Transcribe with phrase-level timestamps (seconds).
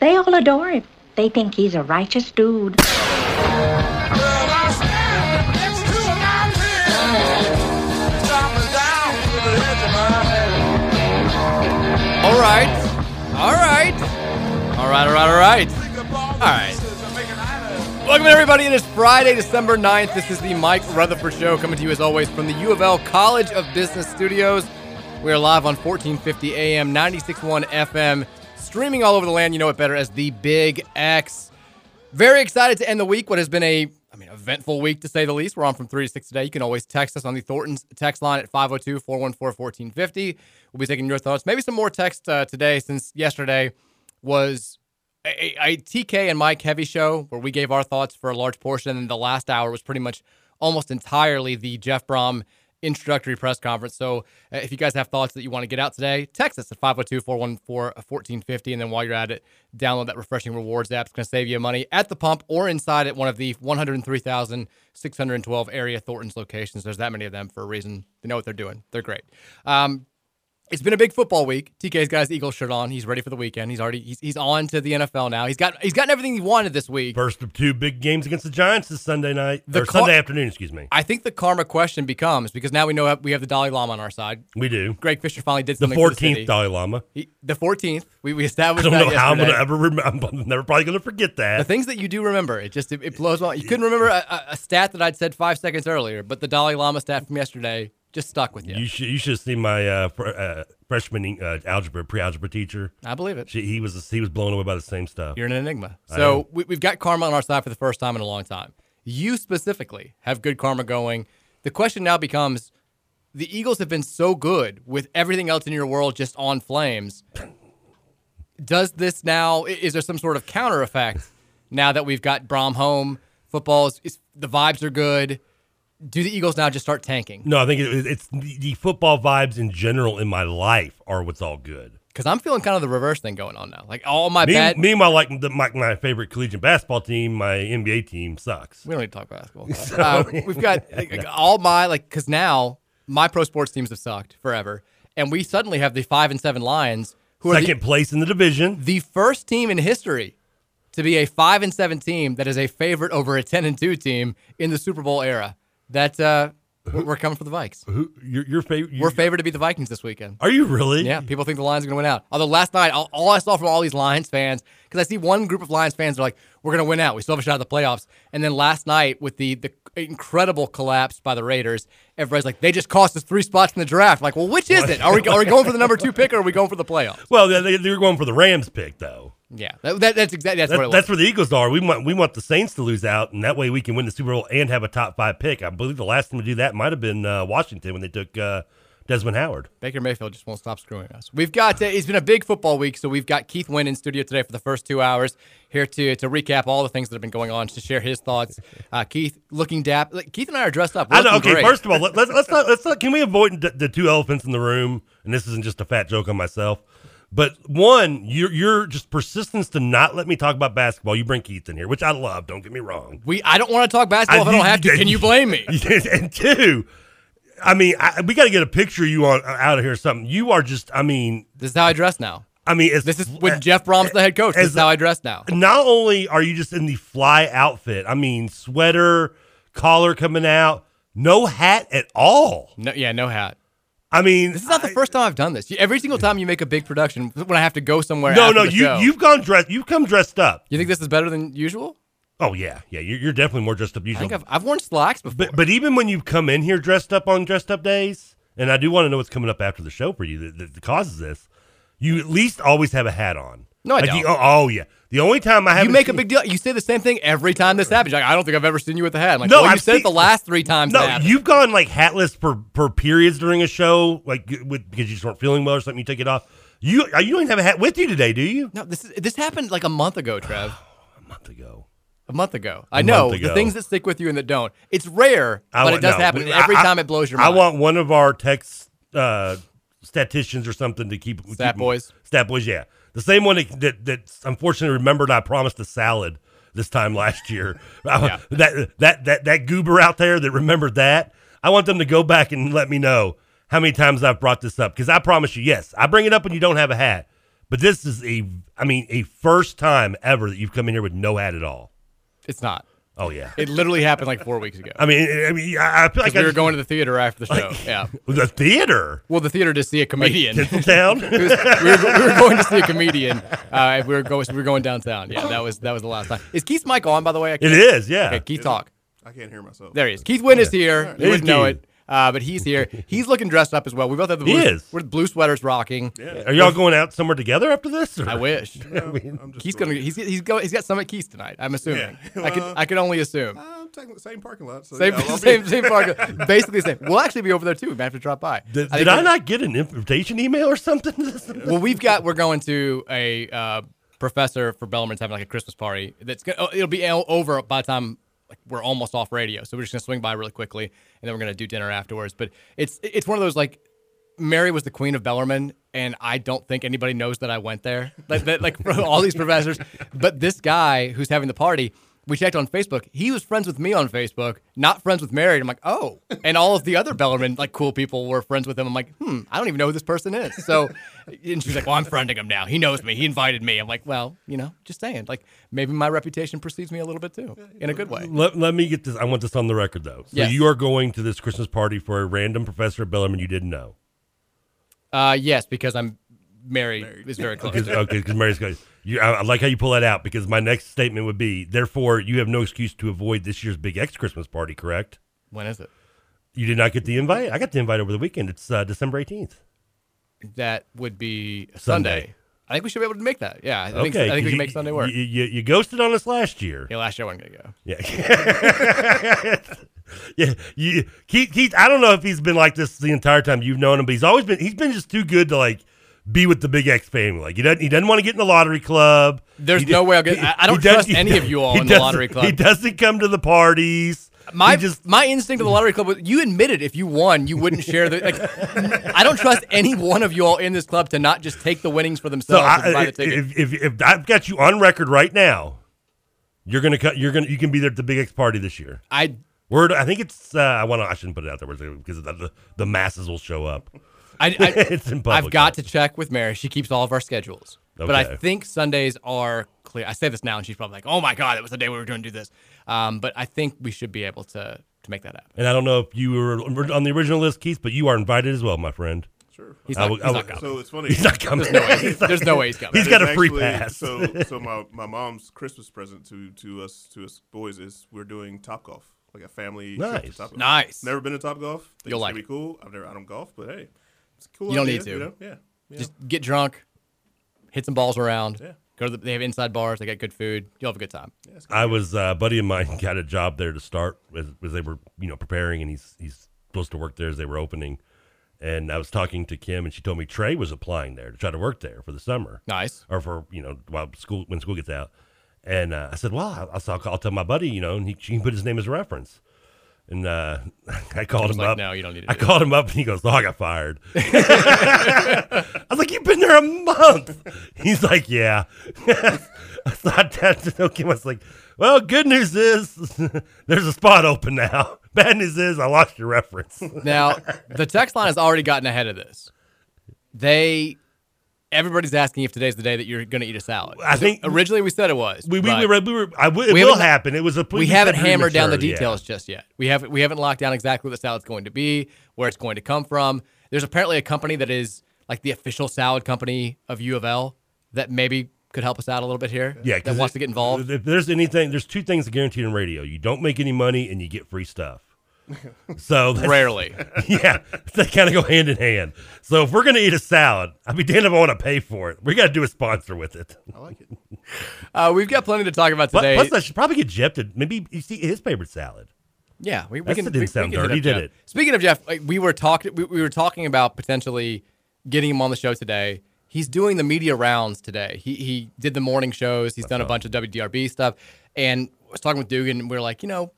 [0.00, 0.82] they all adore him.
[1.14, 2.80] They think he's a righteous dude.
[12.22, 12.68] All right.
[13.34, 13.94] All right.
[14.78, 15.70] All right, all right, all right.
[16.08, 16.76] All right.
[18.06, 18.64] Welcome, everybody.
[18.64, 20.14] It is Friday, December 9th.
[20.14, 22.80] This is the Mike Rutherford Show coming to you, as always, from the U of
[22.80, 24.66] L College of Business Studios.
[25.22, 28.26] We are live on 1450 AM, 96.1 FM,
[28.70, 29.52] streaming all over the land.
[29.52, 31.50] You know it better as the Big X.
[32.12, 33.28] Very excited to end the week.
[33.28, 35.56] What has been a, I mean, eventful week to say the least.
[35.56, 36.44] We're on from 3 to 6 today.
[36.44, 40.38] You can always text us on the Thornton's text line at 502 414 1450.
[40.72, 41.44] We'll be taking your thoughts.
[41.46, 43.72] Maybe some more text uh, today since yesterday
[44.22, 44.78] was
[45.26, 48.36] a, a, a TK and Mike heavy show where we gave our thoughts for a
[48.36, 48.96] large portion.
[48.96, 50.22] And the last hour was pretty much
[50.60, 52.44] almost entirely the Jeff Brohm
[52.82, 53.94] introductory press conference.
[53.94, 56.58] So uh, if you guys have thoughts that you want to get out today, text
[56.58, 58.72] us at 502 414 1450.
[58.72, 59.44] And then while you're at it,
[59.76, 61.06] download that refreshing rewards app.
[61.06, 63.52] It's going to save you money at the pump or inside at one of the
[63.60, 66.82] 103,612 area Thornton's locations.
[66.84, 68.04] There's that many of them for a reason.
[68.22, 68.84] They know what they're doing.
[68.90, 69.22] They're great.
[69.64, 70.06] Um,
[70.70, 71.72] it's been a big football week.
[71.80, 72.90] TK's got his Eagles shirt on.
[72.90, 73.70] He's ready for the weekend.
[73.70, 75.46] He's already he's, he's on to the NFL now.
[75.46, 77.14] He's got he's gotten everything he wanted this week.
[77.14, 80.16] First of two big games against the Giants this Sunday night The or car- Sunday
[80.18, 80.88] afternoon, excuse me.
[80.92, 83.92] I think the karma question becomes because now we know we have the Dalai Lama
[83.94, 84.44] on our side.
[84.56, 84.94] We do.
[84.94, 85.96] Greg Fisher finally did The something.
[85.98, 86.46] the fourteenth.
[86.46, 87.02] Dalai Lama.
[87.14, 88.04] He, the 14th.
[88.22, 88.86] We, we established.
[88.86, 90.28] I don't know how I'm gonna ever remember.
[90.28, 91.58] I'm never probably gonna forget that.
[91.58, 93.54] The things that you do remember, it just it, it blows my.
[93.54, 96.46] You couldn't remember a, a- a stat that I'd said five seconds earlier, but the
[96.48, 98.76] Dalai Lama stat from yesterday just stuck with you.
[98.76, 102.92] You should you should have seen my uh, fr- uh, freshman uh, algebra pre-algebra teacher.
[103.04, 103.48] I believe it.
[103.48, 105.36] She, he was he was blown away by the same stuff.
[105.36, 105.98] You're an enigma.
[106.06, 108.44] So we, we've got karma on our side for the first time in a long
[108.44, 108.72] time.
[109.04, 111.26] You specifically have good karma going.
[111.62, 112.72] The question now becomes
[113.34, 117.22] the Eagles have been so good with everything else in your world just on flames.
[118.62, 121.26] Does this now, is there some sort of counter effect
[121.70, 123.18] now that we've got Brohm home?
[123.48, 125.40] Football is, is the vibes are good.
[126.08, 127.42] Do the Eagles now just start tanking?
[127.44, 131.22] No, I think it, it's the, the football vibes in general in my life are
[131.22, 131.98] what's all good.
[132.08, 133.84] Because I'm feeling kind of the reverse thing going on now.
[133.88, 134.78] Like all my Me, bad.
[134.78, 138.84] meanwhile, like the, my, my favorite collegiate basketball team, my NBA team sucks.
[138.84, 139.72] We don't need to talk basketball.
[139.74, 143.90] So- uh, we've got like, like, all my like because now my pro sports teams
[143.90, 144.82] have sucked forever,
[145.16, 148.26] and we suddenly have the five and seven Lions who are Second place in the
[148.26, 148.78] division.
[148.78, 150.36] the, the first team in history
[150.92, 153.78] to be a five and seven team that is a favorite over a ten and
[153.78, 155.56] two team in the Super Bowl era.
[155.90, 156.50] That uh,
[156.92, 157.84] we're we're coming for the Vikes.
[157.86, 159.00] Who your your favorite?
[159.00, 160.36] We're favored to beat the Vikings this weekend.
[160.40, 161.02] Are you really?
[161.04, 162.24] Yeah, people think the Lions are going to win out.
[162.32, 165.16] Although last night, all, all I saw from all these Lions fans, because I see
[165.18, 167.14] one group of Lions fans are like, "We're going to win out.
[167.14, 169.70] We still have a shot at the playoffs." And then last night, with the the
[169.96, 171.86] incredible collapse by the Raiders,
[172.18, 174.88] everybody's like, "They just cost us three spots in the draft." Like, well, which is
[174.88, 175.00] it?
[175.00, 176.76] Are we are we going for the number two pick or are we going for
[176.76, 177.24] the playoffs?
[177.30, 179.34] Well, they, they- they're going for the Rams pick though.
[179.52, 180.92] Yeah, that, that, that's exactly that's That- what it was.
[180.94, 181.70] that's where the Eagles are.
[181.70, 184.06] We want we want the Saints to lose out, and that way we can win
[184.06, 185.62] the Super Bowl and have a top five pick.
[185.62, 188.08] I believe the last time to do that might have been uh, Washington when they
[188.08, 188.62] took uh,
[189.06, 189.68] Desmond Howard.
[189.80, 191.30] Baker Mayfield just won't stop screwing us.
[191.32, 193.96] We've got uh, it's been a big football week, so we've got Keith Wynn in
[193.96, 195.36] studio today for the first two hours
[195.68, 198.20] here to to recap all the things that have been going on to share his
[198.20, 198.60] thoughts.
[198.92, 200.12] Uh, Keith looking dap.
[200.32, 201.10] Keith and I are dressed up.
[201.10, 201.36] We're I know.
[201.36, 201.64] Okay, great.
[201.64, 203.00] first of all, let, let's let's not let's not.
[203.00, 205.02] Can we avoid the, the two elephants in the room?
[205.24, 206.80] And this isn't just a fat joke on myself,
[207.32, 211.14] but one, your your just persistence to not let me talk about basketball.
[211.14, 212.46] You bring Keith in here, which I love.
[212.46, 213.22] Don't get me wrong.
[213.24, 214.96] We I don't want to talk basketball if I don't have to.
[214.96, 215.64] Can you blame me?
[216.12, 216.86] and two,
[217.62, 219.84] I mean, I, we got to get a picture of you on uh, out of
[219.84, 220.26] here or something.
[220.26, 222.46] You are just, I mean, This is how I dress now.
[222.66, 224.54] I mean, This is when uh, Jeff Brohm's the head coach.
[224.54, 225.44] This is how I dress now.
[225.48, 229.34] Not only are you just in the fly outfit, I mean, sweater,
[229.72, 232.70] collar coming out, no hat at all.
[232.76, 233.56] No, yeah, no hat.
[234.12, 235.70] I mean, This is not the first time I've done this.
[235.78, 238.34] Every single time you make a big production, when I have to go somewhere.
[238.34, 239.70] no, no, you show- you've gone dressed.
[239.70, 240.64] You've come dressed up.
[240.68, 241.96] You think this is better than usual?
[242.40, 243.00] Oh yeah, yeah.
[243.00, 245.36] You're, you're definitely more dressed up I think I've, I've worn slacks before.
[245.36, 248.70] But but even when you come in here dressed up on dressed up days, and
[248.72, 250.74] I do want to know what's coming up after the show for you that, that,
[250.74, 251.48] that causes this,
[251.98, 253.66] you at least always have a hat on.
[253.84, 254.18] No, I Like, don't.
[254.18, 254.84] you- oh, oh, yeah.
[255.10, 256.44] The only time I have you make a big deal.
[256.44, 258.12] You say the same thing every time this happens.
[258.12, 259.34] You're like, I don't think I've ever seen you with a hat.
[259.34, 260.92] I'm like, No, well, you I've said it the last three times.
[260.92, 265.16] No, you've gone like hatless for for periods during a show, like with, because you
[265.16, 265.98] just weren't feeling well or something.
[265.98, 266.46] You take it off.
[266.78, 268.70] You you don't even have a hat with you today, do you?
[268.72, 270.70] No, this is this happened like a month ago, Trev.
[271.18, 271.86] a month ago.
[272.30, 272.86] A month ago.
[272.92, 274.72] I know month the things that stick with you and that don't.
[274.90, 276.44] It's rare, I but want- it does no, happen.
[276.44, 277.52] we- every I- time it blows your mind.
[277.52, 279.56] I want one of our text uh,
[280.02, 282.12] statisticians or something to keep Stat keep- boys?
[282.24, 286.38] Stat boys, yeah, the same one that that, that unfortunately remembered I promised a salad
[286.74, 287.78] this time last year.
[288.04, 288.38] I- Yeah.
[288.50, 291.32] That that that that goober out there that remembered that.
[291.62, 293.36] I want them to go back and let me know
[293.68, 296.32] how many times I've brought this up because I promise you, yes, I bring it
[296.32, 297.28] up when you don't have a hat.
[297.68, 301.02] But this is a, I mean, a first time ever that you've come in here
[301.02, 301.89] with no hat at all.
[302.50, 302.84] It's not.
[303.16, 303.50] Oh yeah.
[303.58, 304.92] It literally happened like four weeks ago.
[304.96, 306.84] I mean, I mean, I I feel like we I were just- going to the
[306.84, 307.68] theater after the show.
[307.68, 308.06] like, yeah.
[308.26, 309.22] the theater.
[309.28, 310.56] Well, the theater to see a comedian.
[310.56, 311.22] Tinseltown?
[311.22, 313.38] It was- we, were, we were going to see a comedian.
[313.70, 314.46] Uh, we were going.
[314.50, 315.30] We were going downtown.
[315.30, 316.40] Yeah, that was that was the last time.
[316.54, 317.22] Is Keith's mic on?
[317.24, 318.28] By the way, I It can't- is, yeah.
[318.28, 318.90] Okay, Keith, Is talk.
[319.26, 319.92] I can't hear myself.
[319.92, 320.22] There he is.
[320.22, 321.14] Keith Wynn is here.
[321.18, 322.88] You wouldn't know it, uh, but he's here.
[323.06, 324.08] He's looking dressed up as well.
[324.08, 324.84] We both have the He blue, is.
[324.92, 326.12] We're blue sweaters rocking.
[326.46, 328.18] Are y'all going out somewhere together after this?
[328.18, 328.76] or- I wish.
[328.94, 329.94] I'm just He's gonna.
[329.94, 331.56] He's he's go, He's got some at Keith's tonight.
[331.58, 332.18] I'm assuming.
[332.36, 332.42] Yeah.
[332.42, 333.56] I can I can only assume.
[333.58, 334.86] I'm taking the same parking lot.
[334.86, 336.16] So Same yeah, same same park.
[336.46, 336.98] Basically the same.
[337.00, 337.88] We'll actually be over there too.
[337.88, 338.62] We might have to drop by.
[338.72, 341.14] Did, think did I not get an invitation email or something?
[341.66, 342.24] Well, we've got.
[342.24, 343.82] We're going to a uh,
[344.18, 346.14] professor for Bellarmine's having like a Christmas party.
[346.20, 348.18] That's gonna, oh, it'll be over by the time
[348.50, 349.64] like we're almost off radio.
[349.64, 350.92] So we're just gonna swing by really quickly, and
[351.22, 352.34] then we're gonna do dinner afterwards.
[352.34, 353.80] But it's it's one of those like.
[354.38, 357.82] Mary was the queen of Bellarmine, and I don't think anybody knows that I went
[357.82, 358.12] there.
[358.26, 359.78] Like, that, like all these professors,
[360.14, 361.92] but this guy who's having the party,
[362.30, 363.08] we checked on Facebook.
[363.12, 365.60] He was friends with me on Facebook, not friends with Mary.
[365.60, 368.78] I'm like, oh, and all of the other Bellarmine like cool people were friends with
[368.78, 368.86] him.
[368.86, 370.54] I'm like, hmm, I don't even know who this person is.
[370.64, 370.88] So,
[371.44, 372.64] and she's like, well, I'm friending him now.
[372.66, 373.14] He knows me.
[373.14, 373.78] He invited me.
[373.78, 375.26] I'm like, well, you know, just saying.
[375.28, 378.26] Like maybe my reputation precedes me a little bit too, in a good way.
[378.30, 379.16] let, let me get this.
[379.16, 380.24] I want this on the record though.
[380.28, 380.52] So Yes.
[380.52, 383.70] you are going to this Christmas party for a random professor at Bellarmine you didn't
[383.70, 383.96] know.
[385.12, 386.18] Uh, yes, because I'm
[386.66, 387.72] Mary is very close.
[387.72, 388.76] Because okay, because Mary's going.
[389.02, 391.64] You, I, I like how you pull that out because my next statement would be:
[391.64, 394.74] therefore, you have no excuse to avoid this year's Big X Christmas party.
[394.74, 395.18] Correct?
[395.50, 395.90] When is it?
[396.54, 397.52] You did not get the invite.
[397.52, 398.50] I got the invite over the weekend.
[398.50, 399.60] It's uh, December eighteenth.
[400.56, 402.20] That would be Sunday.
[402.20, 402.34] Sunday.
[402.70, 403.60] I think we should be able to make that.
[403.64, 405.10] Yeah, I think, okay, I think we can you, make Sunday work.
[405.10, 406.86] You, you, you ghosted on us last year.
[406.88, 407.74] yeah, last year I wasn't gonna go.
[407.84, 409.60] Yeah.
[410.36, 410.54] yeah.
[410.76, 413.80] You, Keith, Keith, I don't know if he's been like this the entire time you've
[413.80, 415.80] known him, but he's always been, he's been just too good to like
[416.30, 417.40] be with the Big X family.
[417.40, 419.40] Like he doesn't, he doesn't want to get in the lottery club.
[419.58, 421.62] There's He no way I'll get- he- I- don't he does- trust any of you
[421.62, 422.44] all in the lottery club.
[422.44, 424.30] He doesn't come to the parties.
[424.52, 427.56] My just, my instinct of the lottery club was you admitted if you won you
[427.56, 429.14] wouldn't share the like.
[429.16, 431.82] I don't trust any one of you all in this club to not just take
[431.82, 432.82] the winnings for so themselves.
[432.84, 435.78] and I, buy the if, if, if, if I've got you on record right now,
[436.64, 437.16] you're gonna cut.
[437.16, 437.46] You're gonna.
[437.46, 439.02] You can be there at the Big X party this year.
[439.10, 439.36] I
[439.68, 439.92] Word.
[439.92, 440.52] I think it's.
[440.54, 441.04] Uh, I want to.
[441.06, 443.88] I shouldn't put it out there because the, the, the masses will show up.
[444.40, 446.54] I, I It's in public, I've got to check with Mary.
[446.54, 447.78] She keeps all of our schedules.
[447.96, 450.06] But I think Sundays are clear.
[450.08, 451.90] I say this now, and she's probably like, "Oh my god, that was the day
[451.90, 452.50] we were going to do this."
[452.86, 455.50] Um, but I think we should be able to to make that happen.
[455.56, 456.60] And I don't know if you were
[456.92, 459.26] on the original list, Keith, but you are invited as well, my friend.
[459.54, 459.76] Sure.
[459.86, 460.60] He's I not, will- he's I not coming.
[460.60, 461.08] So it's funny.
[461.08, 461.70] He's not coming.
[461.70, 461.98] There's no way.
[461.98, 462.98] He's not- There's no way he's coming.
[462.98, 463.96] He's got a free actually- pass.
[463.98, 468.24] So, so my, my mom's Christmas present to to us to us boys is we're
[468.24, 469.96] doing top golf, like a family.
[469.96, 470.36] trip to Nice.
[470.38, 470.58] Top Golf.
[470.58, 471.04] Nice.
[471.04, 471.82] Never been to top golf.
[472.02, 472.78] Think You'll like gonna be cool.
[472.82, 473.99] I've never I don't golf, but hey, it's a
[474.48, 474.70] cool.
[474.70, 475.10] You don't idea, need to.
[475.10, 475.32] You know?
[475.40, 475.54] Yeah.
[475.88, 475.98] yeah.
[475.98, 476.84] Just get drunk,
[477.72, 478.60] hit some balls around.
[478.60, 478.72] Yeah.
[478.96, 479.98] Go to the, they have inside bars.
[479.98, 480.70] They got good food.
[480.78, 481.32] You'll have a good time.
[481.70, 484.72] I was uh, a buddy of mine got a job there to start as, as
[484.72, 487.58] they were you know preparing, and he's he's supposed to work there as they were
[487.58, 487.98] opening.
[488.60, 491.36] And I was talking to Kim, and she told me Trey was applying there to
[491.38, 492.60] try to work there for the summer.
[492.66, 493.06] Nice.
[493.08, 495.10] or for you know while school when school gets out.
[495.64, 498.16] And uh, I said, well, I'll, I'll, I'll tell my buddy, you know, and he,
[498.18, 499.40] he can put his name as a reference.
[500.10, 500.58] And uh,
[501.14, 501.78] I called him like, up.
[501.78, 503.56] "No, you don't need to I called him up, and he goes, "Oh, I got
[503.56, 508.64] fired." I was like, "You've been there a month." He's like, "Yeah."
[509.86, 511.04] I thought that okay.
[511.04, 511.40] I was like,
[511.78, 512.94] "Well, good news is
[513.66, 514.98] there's a spot open now.
[515.14, 517.36] Bad news is I lost your reference." Now,
[517.68, 519.52] the text line has already gotten ahead of this.
[520.34, 520.96] They,
[521.72, 523.98] everybody's asking if today's the day that you're going to eat a salad.
[524.04, 525.46] I think- originally we said it was.
[525.48, 527.34] we we, we were, we were I w- it we will happen.
[527.34, 528.96] It was a we haven't hammered down the premature, yeah.
[528.96, 529.64] details just yet.
[529.78, 532.56] We haven't we haven't locked down exactly what the salad's going to be, where it's
[532.56, 533.42] going to come from.
[533.70, 537.56] There's apparently a company that is like the official salad company of U of L
[537.92, 539.76] that maybe could help us out a little bit here.
[539.82, 540.90] Yeah, that wants to get involved.
[540.90, 544.20] If there's anything, there's two things guaranteed in radio: you don't make any money, and
[544.20, 545.02] you get free stuff.
[545.96, 546.94] So that's- Rarely.
[547.28, 547.58] yeah,
[547.94, 549.12] they kind of go hand in hand.
[549.42, 551.80] So if we're gonna eat a salad, I'd be damned if I want to pay
[551.80, 552.18] for it.
[552.22, 553.56] We got to do a sponsor with it.
[553.74, 554.08] I like it.
[554.92, 556.34] Uh, we've got plenty to talk about today.
[556.34, 559.06] plus I should probably get Jeff to maybe you see his favorite salad.
[559.60, 560.24] Yeah, we, we That can.
[560.24, 561.22] didn't we- we sound can dirty, up did Jeff.
[561.24, 561.32] it?
[561.46, 562.94] Speaking of Jeff, like, we were talking.
[562.96, 564.64] We, we were talking about potentially
[565.08, 566.22] getting him on the show today.
[566.48, 568.20] He's doing the media rounds today.
[568.20, 569.76] He he did the morning shows.
[569.76, 571.14] He's done a bunch of WDRB stuff,
[571.54, 573.52] and I was talking with Dugan, and we are like, you know,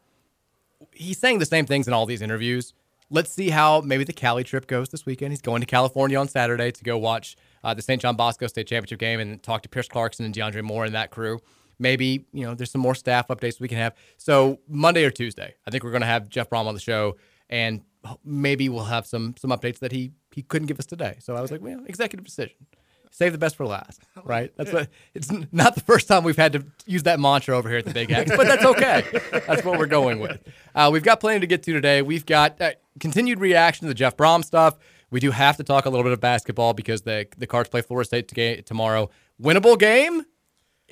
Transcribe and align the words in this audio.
he's 1.02 1.18
saying 1.18 1.38
the 1.38 1.46
same 1.46 1.66
things 1.66 1.86
in 1.86 1.92
all 1.92 2.06
these 2.06 2.22
interviews. 2.22 2.72
Let's 3.10 3.30
see 3.30 3.50
how 3.50 3.82
maybe 3.82 4.04
the 4.04 4.12
Cali 4.12 4.44
trip 4.44 4.66
goes 4.66 4.88
this 4.88 5.04
weekend. 5.04 5.32
He's 5.32 5.42
going 5.42 5.60
to 5.60 5.66
California 5.66 6.18
on 6.18 6.28
Saturday 6.28 6.70
to 6.72 6.84
go 6.84 6.96
watch 6.96 7.36
uh, 7.62 7.74
the 7.74 7.82
St. 7.82 8.00
John 8.00 8.16
Bosco 8.16 8.46
State 8.46 8.66
Championship 8.66 8.98
game 8.98 9.20
and 9.20 9.42
talk 9.42 9.62
to 9.62 9.68
Pierce 9.68 9.88
Clarkson 9.88 10.24
and 10.24 10.34
DeAndre 10.34 10.62
Moore 10.62 10.86
and 10.86 10.94
that 10.94 11.10
crew. 11.10 11.38
Maybe 11.78 12.26
you 12.32 12.46
know 12.46 12.54
there's 12.54 12.70
some 12.70 12.80
more 12.80 12.94
staff 12.94 13.28
updates 13.28 13.60
we 13.60 13.68
can 13.68 13.78
have. 13.78 13.94
So 14.16 14.60
Monday 14.68 15.04
or 15.04 15.10
Tuesday, 15.10 15.54
I 15.66 15.70
think 15.70 15.84
we're 15.84 15.90
going 15.90 16.02
to 16.02 16.06
have 16.06 16.28
Jeff 16.28 16.48
Brohm 16.48 16.66
on 16.66 16.74
the 16.74 16.80
show, 16.80 17.16
and 17.50 17.82
maybe 18.24 18.68
we'll 18.68 18.84
have 18.84 19.06
some 19.06 19.34
some 19.36 19.50
updates 19.50 19.80
that 19.80 19.92
he 19.92 20.12
he 20.30 20.42
couldn't 20.42 20.68
give 20.68 20.78
us 20.78 20.86
today. 20.86 21.16
So 21.18 21.34
I 21.34 21.40
was 21.40 21.50
like, 21.50 21.60
well, 21.60 21.82
executive 21.86 22.24
decision. 22.24 22.54
Save 23.14 23.32
the 23.32 23.38
best 23.38 23.56
for 23.56 23.66
last, 23.66 24.00
right? 24.24 24.50
That's 24.56 24.72
what. 24.72 24.88
It's 25.14 25.30
not 25.52 25.74
the 25.74 25.82
first 25.82 26.08
time 26.08 26.24
we've 26.24 26.36
had 26.36 26.54
to 26.54 26.64
use 26.86 27.02
that 27.02 27.20
mantra 27.20 27.56
over 27.56 27.68
here 27.68 27.78
at 27.78 27.84
the 27.84 27.92
Big 27.92 28.10
X, 28.10 28.32
but 28.34 28.46
that's 28.46 28.64
okay. 28.64 29.04
that's 29.46 29.62
what 29.64 29.78
we're 29.78 29.86
going 29.86 30.18
with. 30.18 30.40
Uh, 30.74 30.88
we've 30.90 31.02
got 31.02 31.20
plenty 31.20 31.40
to 31.40 31.46
get 31.46 31.62
to 31.64 31.74
today. 31.74 32.00
We've 32.00 32.24
got 32.24 32.58
uh, 32.60 32.72
continued 33.00 33.38
reaction 33.38 33.84
to 33.84 33.88
the 33.88 33.94
Jeff 33.94 34.16
Brohm 34.16 34.42
stuff. 34.42 34.78
We 35.10 35.20
do 35.20 35.30
have 35.30 35.58
to 35.58 35.62
talk 35.62 35.84
a 35.84 35.90
little 35.90 36.04
bit 36.04 36.14
of 36.14 36.20
basketball 36.20 36.72
because 36.72 37.02
the 37.02 37.26
the 37.36 37.46
Cards 37.46 37.68
play 37.68 37.82
Florida 37.82 38.06
State 38.06 38.28
to 38.28 38.62
tomorrow. 38.62 39.10
Winnable 39.40 39.78
game. 39.78 40.24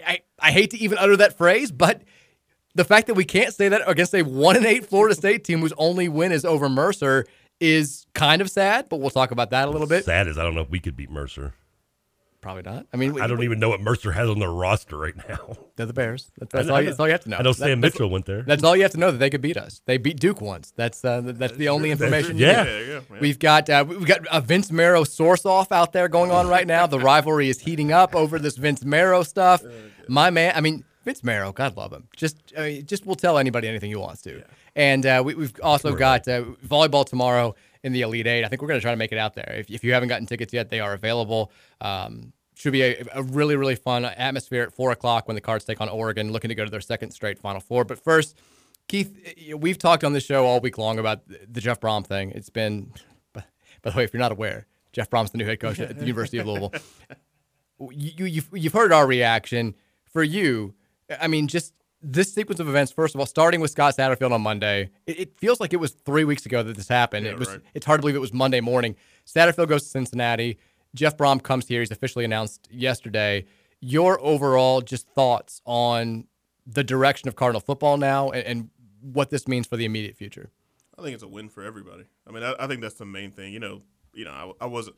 I, 0.07 0.21
I 0.39 0.53
hate 0.53 0.71
to 0.73 0.79
even 0.79 0.99
utter 0.99 1.17
that 1.17 1.39
phrase, 1.39 1.73
but 1.73 2.03
the 2.75 2.85
fact 2.85 3.07
that 3.07 3.15
we 3.15 3.25
can't 3.25 3.55
say 3.55 3.69
that 3.69 3.83
against 3.87 4.15
a 4.15 4.23
one 4.23 4.57
and 4.57 4.67
eight 4.67 4.85
Florida 4.85 5.15
State 5.15 5.45
team 5.45 5.61
whose 5.61 5.73
only 5.79 6.11
win 6.11 6.33
is 6.33 6.45
over 6.45 6.69
Mercer 6.69 7.25
is 7.61 8.07
kind 8.15 8.43
of 8.43 8.51
sad. 8.51 8.91
But 8.91 8.99
we'll 8.99 9.09
talk 9.09 9.31
about 9.31 9.51
that 9.51 9.69
a 9.69 9.71
little 9.71 9.87
bit. 9.87 10.05
Sad 10.05 10.29
as 10.29 10.37
I 10.37 10.43
don't 10.43 10.55
know 10.55 10.61
if 10.61 10.71
we 10.71 10.81
could 10.81 10.97
beat 10.97 11.11
Mercer. 11.11 11.55
Probably 12.41 12.63
not. 12.63 12.87
I 12.95 12.97
mean, 12.97 13.21
I 13.21 13.27
don't 13.27 13.39
we- 13.39 13.45
even 13.45 13.59
know 13.59 13.69
what 13.69 13.81
Mercer 13.83 14.13
has 14.13 14.29
on 14.29 14.39
their 14.39 14.51
roster 14.51 14.97
right 14.97 15.15
now. 15.29 15.57
They're 15.77 15.85
the 15.85 15.93
Bears. 15.93 16.31
That's, 16.39 16.51
that's, 16.53 16.69
know- 16.69 16.75
all, 16.75 16.81
you, 16.81 16.87
that's 16.89 16.99
all 16.99 17.07
you 17.07 17.13
have 17.13 17.21
to 17.25 17.29
know. 17.29 17.37
I 17.37 17.43
know 17.43 17.53
That- 17.53 17.59
Sam 17.59 17.81
that's- 17.83 17.95
Mitchell 17.95 18.09
went 18.11 18.25
there. 18.25 18.43
That's 18.43 18.63
all 18.65 18.75
you 18.75 18.83
have 18.83 18.93
to 18.93 18.99
know 18.99 19.11
that 19.11 19.19
they 19.19 19.29
could 19.29 19.43
beat 19.43 19.59
us. 19.59 19.83
They 19.85 19.99
beat 19.99 20.19
Duke 20.19 20.41
once. 20.41 20.73
That's 20.75 21.05
uh, 21.05 21.21
that's 21.23 21.57
the 21.57 21.69
only 21.69 21.91
information. 21.91 22.39
you 22.39 22.47
yeah. 22.47 22.65
Yeah, 22.65 22.79
yeah, 22.81 23.01
yeah. 23.11 23.19
We've 23.21 23.39
got 23.39 23.69
uh, 23.69 23.85
we've 23.87 24.07
got 24.07 24.21
a 24.33 24.41
Vince 24.41 24.73
Marrow 24.73 25.05
source 25.05 25.45
off 25.45 25.71
out 25.71 25.93
there 25.93 26.09
going 26.09 26.31
on 26.31 26.49
right 26.49 26.67
now. 26.67 26.87
The 26.87 26.99
rivalry 27.13 27.49
is 27.51 27.61
heating 27.61 27.93
up 27.93 28.15
over 28.15 28.39
this 28.39 28.57
Vince 28.57 28.85
Marrow 28.85 29.23
stuff. 29.23 29.63
My 30.09 30.31
man, 30.31 30.53
I 30.57 30.61
mean 30.63 30.85
Vince 31.05 31.23
Marrow, 31.23 31.53
God 31.53 31.77
love 31.77 31.93
him. 31.93 32.09
Just 32.17 32.37
I 32.57 32.61
mean, 32.63 32.87
just 32.87 33.05
will 33.05 33.17
tell 33.17 33.37
anybody 33.39 33.69
anything 33.69 33.91
he 33.91 33.97
wants 33.97 34.23
to. 34.23 34.43
And 34.77 35.05
uh, 35.05 35.23
we, 35.25 35.35
we've 35.35 35.53
also 35.63 35.95
got 35.95 36.27
uh, 36.29 36.45
volleyball 36.67 37.05
tomorrow 37.05 37.55
in 37.83 37.93
the 37.93 38.03
Elite 38.03 38.27
Eight. 38.27 38.45
I 38.45 38.49
think 38.49 38.63
we're 38.63 38.69
going 38.69 38.81
to 38.81 38.83
try 38.83 38.93
to 38.93 38.97
make 38.97 39.13
it 39.13 39.19
out 39.19 39.35
there. 39.35 39.55
If, 39.59 39.71
if 39.71 39.85
you 39.85 39.93
haven't 39.93 40.09
gotten 40.09 40.27
tickets 40.27 40.53
yet, 40.53 40.71
they 40.71 40.81
are 40.81 40.93
available. 40.93 41.51
Um, 41.81 42.33
should 42.55 42.73
be 42.73 42.83
a, 42.83 43.03
a 43.15 43.23
really 43.23 43.57
really 43.57 43.75
fun 43.77 44.05
atmosphere 44.05 44.63
at 44.65 44.75
four 44.75 44.91
o'clock 44.91 45.27
when 45.27 45.35
the 45.35 45.41
Cards 45.41 45.65
take 45.65 45.81
on 45.81 45.89
Oregon, 45.89 46.31
looking 46.33 46.51
to 46.51 46.55
go 46.55 46.65
to 46.65 46.71
their 46.71 46.81
second 46.81 47.11
straight 47.13 47.39
Final 47.39 47.61
Four. 47.61 47.85
But 47.85 48.03
first. 48.03 48.37
Keith, 48.89 49.37
we've 49.57 49.79
talked 49.79 50.03
on 50.03 50.15
this 50.15 50.25
show 50.25 50.45
all 50.45 50.59
week 50.59 50.77
long 50.77 50.99
about 50.99 51.21
the 51.29 51.61
Jeff 51.61 51.79
Brohm 51.79 52.05
thing. 52.05 52.33
It's 52.33 52.51
been, 52.51 52.93
by 53.33 53.45
the 53.85 53.93
way, 53.97 54.03
if 54.03 54.13
you're 54.13 54.19
not 54.21 54.33
aware, 54.33 54.67
Jeff 54.93 55.09
Brohm's 55.09 55.31
the 55.31 55.39
new 55.39 55.45
head 55.47 55.61
coach 55.61 55.79
at 55.79 55.97
the 55.97 56.05
University 56.05 56.39
of 56.39 56.47
Louisville. 56.47 56.73
You, 57.93 58.27
you've, 58.27 58.49
you've 58.53 58.75
heard 58.75 58.93
our 58.93 59.07
reaction. 59.07 59.75
For 60.13 60.23
you, 60.23 60.75
I 61.21 61.29
mean, 61.29 61.49
just 61.49 61.73
this 62.03 62.33
sequence 62.33 62.61
of 62.61 62.69
events, 62.69 62.93
first 62.93 63.15
of 63.15 63.21
all, 63.21 63.27
starting 63.27 63.61
with 63.61 63.71
Scott 63.71 63.97
Satterfield 63.97 64.33
on 64.33 64.41
Monday, 64.43 64.91
it, 65.07 65.19
it 65.21 65.39
feels 65.39 65.61
like 65.61 65.73
it 65.73 65.77
was 65.79 65.93
three 65.93 66.25
weeks 66.25 66.47
ago 66.47 66.63
that 66.63 66.77
this 66.77 66.89
happened. 66.89 67.27
Yeah, 67.27 67.33
it 67.33 67.39
was. 67.39 67.49
right. 67.49 67.61
It's 67.75 67.87
hard 67.87 67.99
to 67.99 68.03
believe 68.03 68.17
it 68.17 68.21
was 68.21 68.33
Monday 68.33 68.61
morning. 68.61 68.97
Satterfield 69.27 69.69
goes 69.69 69.83
to 69.83 69.89
Cincinnati. 69.89 70.59
Jeff 70.95 71.17
Brohm 71.17 71.43
comes 71.43 71.69
here. 71.69 71.81
He's 71.81 71.91
officially 71.91 72.25
announced 72.25 72.69
yesterday. 72.71 73.45
Your 73.81 74.21
overall 74.21 74.81
just 74.81 75.09
thoughts 75.09 75.61
on 75.65 76.27
the 76.67 76.85
direction 76.85 77.29
of 77.29 77.37
Cardinal 77.37 77.61
football 77.61 77.97
now 77.97 78.31
and, 78.31 78.47
and 78.47 78.71
what 79.01 79.31
this 79.31 79.49
means 79.49 79.67
for 79.67 79.77
the 79.77 79.85
immediate 79.85 80.17
future. 80.17 80.51
I 80.99 81.03
think 81.03 81.15
it's 81.15 81.23
a 81.23 81.29
win 81.29 81.49
for 81.49 81.63
everybody. 81.63 82.05
I 82.27 82.33
mean, 82.33 82.43
I, 82.43 82.55
I 82.59 82.67
think 82.67 82.83
that's 82.83 82.95
the 82.95 83.07
main 83.07 83.31
thing. 83.31 83.53
You 83.53 83.61
know, 83.61 83.83
you 84.13 84.25
know, 84.25 84.55
I, 84.61 84.65
I 84.65 84.67
wasn't 84.67 84.97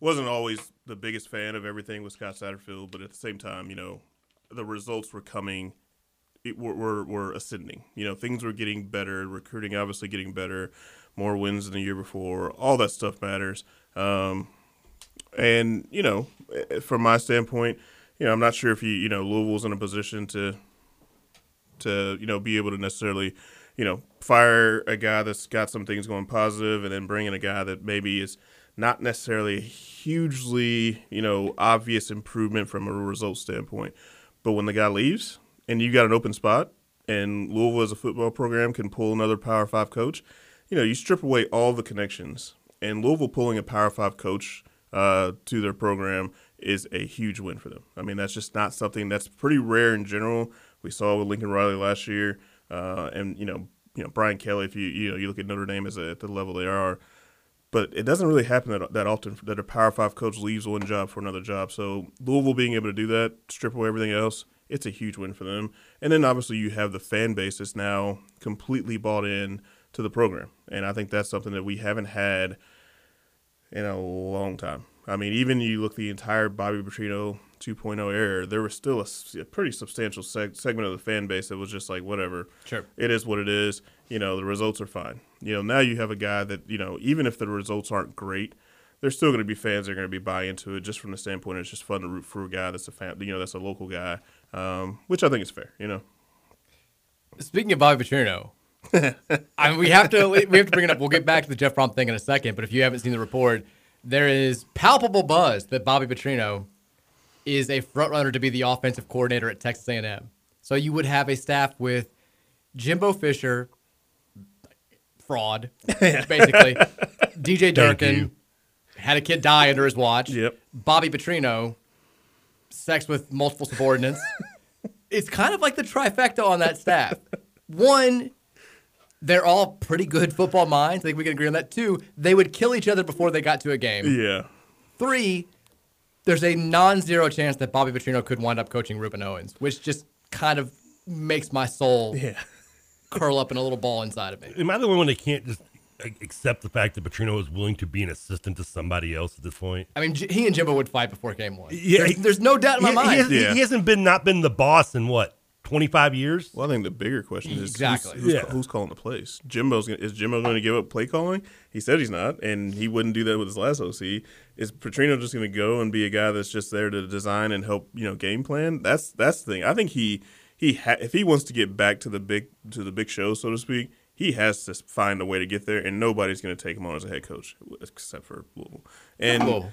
wasn't 0.00 0.28
always 0.28 0.72
the 0.86 0.96
biggest 0.96 1.28
fan 1.28 1.54
of 1.54 1.64
everything 1.64 2.02
with 2.02 2.12
Scott 2.12 2.34
Satterfield, 2.34 2.90
but 2.90 3.00
at 3.00 3.10
the 3.10 3.16
same 3.16 3.38
time, 3.38 3.68
you 3.70 3.76
know, 3.76 4.00
the 4.50 4.64
results 4.64 5.12
were 5.12 5.20
coming, 5.20 5.72
it, 6.48 6.58
were, 6.58 7.04
were 7.04 7.32
ascending. 7.32 7.84
You 7.94 8.04
know, 8.04 8.14
things 8.14 8.44
were 8.44 8.52
getting 8.52 8.88
better. 8.88 9.26
Recruiting 9.26 9.74
obviously 9.74 10.08
getting 10.08 10.32
better. 10.32 10.70
More 11.16 11.36
wins 11.36 11.64
than 11.64 11.74
the 11.74 11.80
year 11.80 11.96
before. 11.96 12.50
All 12.52 12.76
that 12.76 12.90
stuff 12.90 13.20
matters. 13.20 13.64
Um, 13.96 14.48
and 15.36 15.86
you 15.90 16.02
know, 16.02 16.26
eh, 16.70 16.80
from 16.80 17.02
my 17.02 17.16
standpoint, 17.16 17.78
you 18.18 18.26
know, 18.26 18.32
I'm 18.32 18.40
not 18.40 18.54
sure 18.54 18.72
if 18.72 18.82
you 18.82 18.90
you 18.90 19.08
know 19.08 19.22
Louisville's 19.22 19.64
in 19.64 19.72
a 19.72 19.76
position 19.76 20.26
to 20.28 20.54
to 21.80 22.16
you 22.20 22.26
know 22.26 22.40
be 22.40 22.56
able 22.56 22.70
to 22.70 22.78
necessarily 22.78 23.34
you 23.76 23.84
know 23.84 24.02
fire 24.20 24.82
a 24.86 24.96
guy 24.96 25.22
that's 25.22 25.46
got 25.46 25.70
some 25.70 25.86
things 25.86 26.06
going 26.06 26.26
positive 26.26 26.84
and 26.84 26.92
then 26.92 27.06
bring 27.06 27.26
in 27.26 27.34
a 27.34 27.38
guy 27.38 27.64
that 27.64 27.84
maybe 27.84 28.20
is 28.20 28.36
not 28.76 29.02
necessarily 29.02 29.58
a 29.58 29.60
hugely 29.60 31.04
you 31.10 31.22
know 31.22 31.54
obvious 31.56 32.10
improvement 32.10 32.68
from 32.68 32.86
a 32.86 32.92
result 32.92 33.38
standpoint 33.38 33.94
but 34.42 34.52
when 34.52 34.66
the 34.66 34.72
guy 34.72 34.88
leaves 34.88 35.38
and 35.68 35.80
you 35.82 35.92
got 35.92 36.06
an 36.06 36.12
open 36.12 36.32
spot 36.32 36.72
and 37.06 37.50
Louisville 37.50 37.82
as 37.82 37.92
a 37.92 37.96
football 37.96 38.30
program 38.30 38.72
can 38.72 38.90
pull 38.90 39.12
another 39.12 39.36
power 39.36 39.66
5 39.66 39.90
coach 39.90 40.24
you 40.68 40.76
know 40.76 40.82
you 40.82 40.94
strip 40.94 41.22
away 41.22 41.46
all 41.46 41.72
the 41.72 41.82
connections 41.82 42.54
and 42.80 43.04
Louisville 43.04 43.28
pulling 43.28 43.58
a 43.58 43.62
power 43.62 43.90
5 43.90 44.16
coach 44.16 44.64
uh, 44.92 45.32
to 45.44 45.60
their 45.60 45.72
program 45.72 46.32
is 46.58 46.88
a 46.92 47.06
huge 47.06 47.40
win 47.40 47.58
for 47.58 47.68
them. 47.68 47.84
I 47.96 48.02
mean, 48.02 48.16
that's 48.16 48.32
just 48.32 48.54
not 48.54 48.74
something 48.74 49.08
that's 49.08 49.28
pretty 49.28 49.58
rare 49.58 49.94
in 49.94 50.04
general. 50.04 50.52
We 50.82 50.90
saw 50.90 51.16
with 51.16 51.28
Lincoln 51.28 51.50
Riley 51.50 51.74
last 51.74 52.06
year, 52.06 52.38
uh, 52.70 53.10
and 53.12 53.38
you 53.38 53.44
know, 53.44 53.68
you 53.94 54.04
know 54.04 54.10
Brian 54.10 54.38
Kelly. 54.38 54.64
If 54.64 54.76
you 54.76 54.86
you 54.86 55.10
know 55.10 55.16
you 55.16 55.28
look 55.28 55.38
at 55.38 55.46
Notre 55.46 55.66
Dame 55.66 55.86
as 55.86 55.96
a, 55.96 56.10
at 56.10 56.20
the 56.20 56.28
level 56.28 56.54
they 56.54 56.66
are, 56.66 56.98
but 57.70 57.92
it 57.94 58.04
doesn't 58.04 58.26
really 58.26 58.44
happen 58.44 58.72
that, 58.72 58.92
that 58.92 59.06
often 59.06 59.38
that 59.42 59.58
a 59.58 59.64
Power 59.64 59.90
Five 59.90 60.14
coach 60.14 60.38
leaves 60.38 60.66
one 60.66 60.84
job 60.84 61.10
for 61.10 61.20
another 61.20 61.40
job. 61.40 61.72
So 61.72 62.08
Louisville 62.20 62.54
being 62.54 62.74
able 62.74 62.88
to 62.88 62.92
do 62.92 63.06
that, 63.08 63.36
strip 63.48 63.74
away 63.74 63.88
everything 63.88 64.12
else, 64.12 64.44
it's 64.68 64.86
a 64.86 64.90
huge 64.90 65.16
win 65.16 65.32
for 65.32 65.44
them. 65.44 65.72
And 66.00 66.12
then 66.12 66.24
obviously 66.24 66.56
you 66.56 66.70
have 66.70 66.92
the 66.92 67.00
fan 67.00 67.34
base 67.34 67.58
that's 67.58 67.76
now 67.76 68.20
completely 68.40 68.96
bought 68.96 69.24
in 69.24 69.60
to 69.92 70.02
the 70.02 70.10
program, 70.10 70.50
and 70.70 70.84
I 70.84 70.92
think 70.92 71.10
that's 71.10 71.30
something 71.30 71.52
that 71.52 71.64
we 71.64 71.78
haven't 71.78 72.06
had 72.06 72.56
in 73.72 73.84
a 73.84 73.98
long 73.98 74.56
time. 74.56 74.84
I 75.06 75.16
mean, 75.16 75.32
even 75.32 75.60
you 75.60 75.80
look 75.80 75.96
the 75.96 76.10
entire 76.10 76.50
Bobby 76.50 76.82
Petrino 76.82 77.38
2.0 77.60 78.12
era, 78.12 78.46
there 78.46 78.60
was 78.60 78.74
still 78.74 79.00
a 79.00 79.44
pretty 79.44 79.72
substantial 79.72 80.22
seg- 80.22 80.56
segment 80.56 80.86
of 80.86 80.92
the 80.92 80.98
fan 80.98 81.26
base 81.26 81.48
that 81.48 81.56
was 81.56 81.70
just 81.70 81.88
like, 81.88 82.02
whatever. 82.02 82.48
Sure. 82.64 82.84
It 82.98 83.10
is 83.10 83.24
what 83.24 83.38
it 83.38 83.48
is. 83.48 83.80
You 84.08 84.18
know, 84.18 84.36
the 84.36 84.44
results 84.44 84.80
are 84.82 84.86
fine. 84.86 85.20
You 85.40 85.54
know, 85.54 85.62
now 85.62 85.80
you 85.80 85.96
have 85.96 86.10
a 86.10 86.16
guy 86.16 86.44
that, 86.44 86.68
you 86.68 86.76
know, 86.76 86.98
even 87.00 87.26
if 87.26 87.38
the 87.38 87.48
results 87.48 87.90
aren't 87.90 88.16
great, 88.16 88.54
there's 89.00 89.16
still 89.16 89.30
going 89.30 89.38
to 89.38 89.44
be 89.44 89.54
fans 89.54 89.86
that 89.86 89.92
are 89.92 89.94
going 89.94 90.04
to 90.04 90.10
be 90.10 90.18
buy 90.18 90.44
into 90.44 90.74
it 90.74 90.80
just 90.80 91.00
from 91.00 91.12
the 91.12 91.16
standpoint 91.16 91.58
it's 91.58 91.70
just 91.70 91.84
fun 91.84 92.00
to 92.00 92.08
root 92.08 92.24
for 92.24 92.44
a 92.44 92.50
guy 92.50 92.70
that's 92.70 92.88
a 92.88 92.92
fan, 92.92 93.16
you 93.20 93.32
know, 93.32 93.38
that's 93.38 93.54
a 93.54 93.58
local 93.58 93.88
guy, 93.88 94.18
um, 94.52 94.98
which 95.06 95.22
I 95.22 95.28
think 95.28 95.42
is 95.42 95.50
fair, 95.50 95.72
you 95.78 95.86
know. 95.88 96.02
Speaking 97.38 97.72
of 97.72 97.78
Bobby 97.78 98.04
Petrino, 98.04 98.50
I 99.58 99.70
mean, 99.70 99.78
we 99.78 99.90
have 99.90 100.10
to 100.10 100.28
we 100.28 100.58
have 100.58 100.66
to 100.66 100.72
bring 100.72 100.84
it 100.84 100.90
up. 100.90 100.98
We'll 100.98 101.08
get 101.08 101.26
back 101.26 101.44
to 101.44 101.48
the 101.48 101.56
Jeff 101.56 101.74
Brohm 101.74 101.94
thing 101.94 102.08
in 102.08 102.14
a 102.14 102.18
second. 102.18 102.54
But 102.54 102.64
if 102.64 102.72
you 102.72 102.82
haven't 102.82 103.00
seen 103.00 103.12
the 103.12 103.18
report, 103.18 103.64
there 104.02 104.28
is 104.28 104.64
palpable 104.74 105.22
buzz 105.22 105.66
that 105.66 105.84
Bobby 105.84 106.06
Petrino 106.06 106.66
is 107.44 107.70
a 107.70 107.80
front 107.80 108.10
runner 108.10 108.32
to 108.32 108.38
be 108.38 108.50
the 108.50 108.62
offensive 108.62 109.08
coordinator 109.08 109.48
at 109.50 109.60
Texas 109.60 109.88
A&M. 109.88 110.30
So 110.60 110.74
you 110.74 110.92
would 110.92 111.06
have 111.06 111.28
a 111.28 111.36
staff 111.36 111.74
with 111.78 112.08
Jimbo 112.76 113.14
Fisher, 113.14 113.70
fraud, 115.26 115.70
basically. 116.00 116.74
DJ 117.40 117.72
Durkin 117.72 118.32
had 118.96 119.16
a 119.16 119.20
kid 119.20 119.40
die 119.40 119.70
under 119.70 119.84
his 119.84 119.96
watch. 119.96 120.30
Yep. 120.30 120.58
Bobby 120.72 121.08
Petrino, 121.08 121.76
sex 122.70 123.08
with 123.08 123.32
multiple 123.32 123.66
subordinates. 123.66 124.20
it's 125.10 125.28
kind 125.28 125.54
of 125.54 125.60
like 125.60 125.76
the 125.76 125.82
trifecta 125.82 126.44
on 126.46 126.58
that 126.60 126.78
staff. 126.78 127.14
One, 127.66 128.30
they're 129.20 129.44
all 129.44 129.72
pretty 129.72 130.06
good 130.06 130.32
football 130.32 130.66
minds. 130.66 131.04
I 131.04 131.08
think 131.08 131.18
we 131.18 131.24
can 131.24 131.32
agree 131.32 131.46
on 131.46 131.52
that. 131.54 131.70
Two, 131.70 131.98
they 132.16 132.34
would 132.34 132.52
kill 132.52 132.74
each 132.74 132.88
other 132.88 133.02
before 133.02 133.30
they 133.30 133.40
got 133.40 133.60
to 133.62 133.72
a 133.72 133.78
game. 133.78 134.06
Yeah. 134.20 134.42
Three, 134.98 135.46
there's 136.24 136.44
a 136.44 136.54
non-zero 136.54 137.28
chance 137.28 137.56
that 137.56 137.72
Bobby 137.72 137.92
Petrino 137.92 138.24
could 138.24 138.40
wind 138.40 138.58
up 138.58 138.68
coaching 138.68 138.98
Rueben 138.98 139.24
Owens, 139.24 139.54
which 139.58 139.82
just 139.82 140.06
kind 140.30 140.58
of 140.58 140.72
makes 141.06 141.52
my 141.52 141.66
soul 141.66 142.14
Yeah. 142.16 142.38
curl 143.10 143.38
up 143.38 143.50
in 143.50 143.56
a 143.56 143.62
little 143.62 143.78
ball 143.78 144.02
inside 144.02 144.34
of 144.34 144.40
me. 144.42 144.52
Am 144.58 144.70
I 144.70 144.76
the 144.78 144.88
one 144.88 145.06
that 145.06 145.18
can't 145.18 145.46
just 145.46 145.62
accept 146.04 146.62
the 146.62 146.68
fact 146.68 146.94
that 146.94 147.04
Petrino 147.04 147.40
is 147.40 147.50
willing 147.50 147.76
to 147.76 147.86
be 147.86 148.02
an 148.02 148.10
assistant 148.10 148.56
to 148.58 148.64
somebody 148.64 149.14
else 149.14 149.36
at 149.36 149.42
this 149.44 149.54
point? 149.54 149.88
I 149.96 150.00
mean, 150.00 150.14
he 150.14 150.46
and 150.46 150.54
Jimbo 150.54 150.74
would 150.74 150.88
fight 150.88 151.10
before 151.10 151.34
game 151.34 151.56
one. 151.56 151.70
Yeah, 151.72 151.98
there's, 151.98 152.10
he- 152.16 152.22
there's 152.22 152.40
no 152.40 152.56
doubt 152.58 152.78
in 152.78 152.84
my 152.84 152.90
he, 152.90 152.94
mind. 152.94 153.10
He, 153.10 153.16
has, 153.18 153.30
Yeah. 153.30 153.54
he 153.54 153.60
hasn't 153.60 153.84
been 153.84 154.04
not 154.04 154.24
been 154.24 154.40
the 154.40 154.50
boss 154.50 154.94
in 154.94 155.08
what 155.08 155.34
twenty 155.64 155.86
five 155.88 156.14
years. 156.14 156.50
Well, 156.54 156.70
I 156.70 156.72
think 156.72 156.84
the 156.84 156.90
bigger 156.90 157.22
question 157.22 157.52
is 157.52 157.70
Exactly. 157.70 158.12
who's, 158.14 158.22
who's, 158.24 158.34
Yeah. 158.34 158.40
who's 158.46 158.66
calling 158.66 158.88
the 158.88 158.94
plays. 158.94 159.40
Jimbo's 159.46 159.86
gonna, 159.88 159.98
is 159.98 160.12
Jimbo 160.12 160.40
going 160.40 160.54
to 160.54 160.60
give 160.60 160.74
up 160.76 160.88
play 160.88 161.06
calling? 161.06 161.42
He 161.70 161.80
said 161.80 161.98
he's 161.98 162.10
not, 162.10 162.42
and 162.42 162.74
he 162.74 162.88
wouldn't 162.88 163.14
do 163.14 163.24
that 163.24 163.38
with 163.38 163.48
his 163.48 163.56
last 163.58 163.80
OC. 163.80 164.22
Is 164.56 164.72
Petrino 164.72 165.20
just 165.20 165.34
going 165.34 165.50
to 165.50 165.56
go 165.56 165.80
and 165.80 165.92
be 165.92 166.06
a 166.06 166.10
guy 166.10 166.30
that's 166.32 166.48
just 166.50 166.70
there 166.70 166.90
to 166.90 167.06
design 167.06 167.52
and 167.52 167.64
help 167.64 167.88
you 167.94 168.04
know 168.04 168.14
game 168.14 168.44
plan? 168.44 168.82
That's 168.82 169.10
that's 169.10 169.42
the 169.42 169.52
thing. 169.52 169.64
I 169.64 169.74
think 169.74 169.90
he 169.90 170.22
he 170.56 170.74
ha- 170.74 170.96
if 171.00 171.12
he 171.12 171.22
wants 171.24 171.44
to 171.44 171.52
get 171.52 171.76
back 171.76 172.00
to 172.00 172.08
the 172.08 172.20
big 172.20 172.46
to 172.70 172.82
the 172.82 172.92
big 172.92 173.08
show, 173.10 173.34
so 173.34 173.50
to 173.50 173.58
speak, 173.58 173.90
he 174.18 174.32
has 174.32 174.64
to 174.64 174.74
find 174.74 175.20
a 175.20 175.24
way 175.24 175.38
to 175.38 175.46
get 175.46 175.64
there, 175.64 175.78
and 175.78 176.00
nobody's 176.00 176.40
going 176.40 176.56
to 176.56 176.60
take 176.60 176.76
him 176.76 176.84
on 176.84 176.96
as 176.96 177.04
a 177.04 177.08
head 177.08 177.22
coach 177.22 177.56
except 177.80 178.24
for 178.24 178.46
Louisville. 178.56 178.84
And 179.20 179.70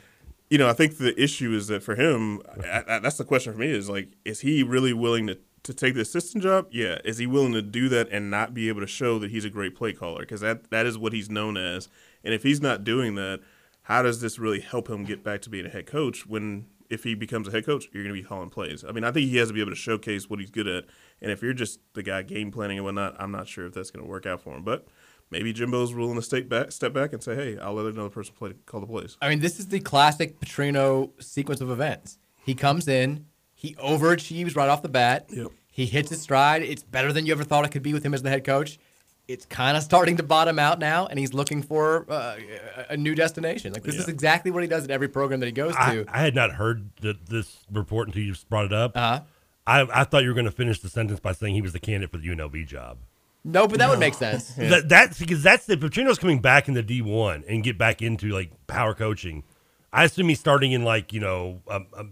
you 0.51 0.59
know, 0.59 0.69
I 0.69 0.73
think 0.73 0.99
the 0.99 1.19
issue 1.19 1.51
is 1.51 1.65
that 1.69 1.81
for 1.81 1.95
him, 1.95 2.43
I, 2.63 2.83
I, 2.87 2.99
that's 2.99 3.17
the 3.17 3.25
question 3.25 3.53
for 3.53 3.57
me 3.59 3.71
is 3.71 3.89
like, 3.89 4.09
is 4.23 4.41
he 4.41 4.61
really 4.61 4.93
willing 4.93 5.25
to, 5.25 5.39
to 5.63 5.73
take 5.73 5.95
the 5.95 6.01
assistant 6.01 6.43
job? 6.43 6.67
Yeah. 6.69 6.99
Is 7.03 7.17
he 7.17 7.25
willing 7.25 7.53
to 7.53 7.63
do 7.63 7.89
that 7.89 8.07
and 8.11 8.29
not 8.29 8.53
be 8.53 8.69
able 8.69 8.81
to 8.81 8.87
show 8.87 9.17
that 9.17 9.31
he's 9.31 9.45
a 9.45 9.49
great 9.49 9.75
play 9.75 9.93
caller? 9.93 10.19
Because 10.19 10.41
that, 10.41 10.69
that 10.69 10.85
is 10.85 10.95
what 10.95 11.11
he's 11.11 11.27
known 11.27 11.57
as. 11.57 11.89
And 12.23 12.31
if 12.31 12.43
he's 12.43 12.61
not 12.61 12.83
doing 12.83 13.15
that, 13.15 13.39
how 13.81 14.03
does 14.03 14.21
this 14.21 14.37
really 14.37 14.59
help 14.59 14.87
him 14.87 15.05
get 15.05 15.23
back 15.23 15.41
to 15.41 15.49
being 15.49 15.65
a 15.65 15.69
head 15.69 15.87
coach 15.87 16.27
when 16.27 16.67
if 16.89 17.03
he 17.03 17.15
becomes 17.15 17.47
a 17.47 17.51
head 17.51 17.65
coach, 17.65 17.87
you're 17.91 18.03
going 18.03 18.15
to 18.15 18.21
be 18.21 18.27
calling 18.27 18.49
plays? 18.49 18.83
I 18.87 18.91
mean, 18.91 19.03
I 19.03 19.11
think 19.11 19.29
he 19.29 19.37
has 19.37 19.49
to 19.49 19.53
be 19.53 19.61
able 19.61 19.71
to 19.71 19.75
showcase 19.75 20.29
what 20.29 20.39
he's 20.39 20.51
good 20.51 20.67
at. 20.67 20.85
And 21.21 21.31
if 21.31 21.41
you're 21.41 21.53
just 21.53 21.79
the 21.93 22.03
guy 22.03 22.21
game 22.21 22.51
planning 22.51 22.77
and 22.77 22.85
whatnot, 22.85 23.15
I'm 23.19 23.31
not 23.31 23.47
sure 23.47 23.65
if 23.65 23.73
that's 23.73 23.91
going 23.91 24.05
to 24.05 24.09
work 24.09 24.25
out 24.25 24.41
for 24.41 24.55
him. 24.55 24.63
But 24.63 24.87
maybe 25.31 25.53
Jimbo's 25.53 25.93
willing 25.93 26.15
to 26.15 26.21
step 26.21 26.49
back, 26.49 26.71
step 26.71 26.93
back 26.93 27.13
and 27.13 27.23
say, 27.23 27.35
hey, 27.35 27.57
I'll 27.57 27.73
let 27.73 27.85
another 27.85 28.09
person 28.09 28.33
play, 28.37 28.53
call 28.65 28.81
the 28.81 28.87
plays. 28.87 29.17
I 29.21 29.29
mean, 29.29 29.39
this 29.39 29.59
is 29.59 29.67
the 29.67 29.79
classic 29.79 30.39
Petrino 30.39 31.11
sequence 31.21 31.61
of 31.61 31.69
events. 31.71 32.19
He 32.43 32.53
comes 32.53 32.87
in, 32.87 33.25
he 33.53 33.73
overachieves 33.75 34.55
right 34.55 34.69
off 34.69 34.81
the 34.81 34.89
bat. 34.89 35.25
Yep. 35.29 35.47
He 35.71 35.85
hits 35.85 36.09
his 36.09 36.21
stride. 36.21 36.61
It's 36.61 36.83
better 36.83 37.11
than 37.11 37.25
you 37.25 37.33
ever 37.33 37.43
thought 37.43 37.65
it 37.65 37.71
could 37.71 37.83
be 37.83 37.93
with 37.93 38.05
him 38.05 38.13
as 38.13 38.21
the 38.21 38.29
head 38.29 38.45
coach. 38.45 38.79
It's 39.27 39.45
kind 39.45 39.75
of 39.75 39.81
starting 39.81 40.17
to 40.17 40.23
bottom 40.23 40.59
out 40.59 40.77
now, 40.77 41.07
and 41.07 41.17
he's 41.17 41.33
looking 41.33 41.63
for 41.63 42.05
uh, 42.09 42.37
a- 42.89 42.97
new 42.97 43.15
destination. 43.15 43.73
Like 43.73 43.83
this 43.83 43.95
is 43.95 44.07
exactly 44.07 44.51
what 44.51 44.61
he 44.61 44.69
does 44.69 44.83
at 44.83 44.91
every 44.91 45.07
program 45.07 45.39
that 45.39 45.47
he 45.47 45.51
goes 45.51 45.73
I, 45.77 45.95
to. 45.95 46.05
I 46.07 46.19
had 46.19 46.35
not 46.35 46.51
heard 46.51 46.89
the, 47.01 47.17
this 47.27 47.65
report 47.71 48.07
until 48.07 48.21
you 48.21 48.35
brought 48.49 48.65
it 48.65 48.73
up. 48.73 48.91
Uh-huh. 48.95 49.21
I, 49.65 49.87
I 50.01 50.03
thought 50.03 50.21
you 50.21 50.29
were 50.29 50.35
going 50.35 50.45
to 50.45 50.51
finish 50.51 50.79
the 50.79 50.89
sentence 50.89 51.19
by 51.19 51.31
saying 51.31 51.55
he 51.55 51.61
was 51.61 51.73
the 51.73 51.79
candidate 51.79 52.11
for 52.11 52.17
the 52.17 52.27
UNLV 52.27 52.67
job. 52.67 52.97
No, 53.43 53.67
but 53.67 53.77
that 53.77 53.89
would 53.89 53.99
make 53.99 54.15
sense. 54.15 54.53
That, 54.57 54.89
that's 54.89 55.19
because 55.19 55.43
that's 55.43 55.65
the 55.65 55.77
Petrino's 55.77 56.17
coming 56.17 56.39
back 56.39 56.67
in 56.67 56.73
the 56.73 56.81
D 56.81 57.01
one 57.01 57.43
and 57.47 57.63
get 57.63 57.77
back 57.77 58.01
into 58.01 58.29
like 58.29 58.51
power 58.67 58.93
coaching. 58.95 59.43
I 59.93 60.03
assume 60.03 60.29
he's 60.29 60.39
starting 60.39 60.71
in 60.71 60.83
like 60.83 61.13
you 61.13 61.19
know 61.19 61.61
a, 61.67 61.81
a, 61.93 62.05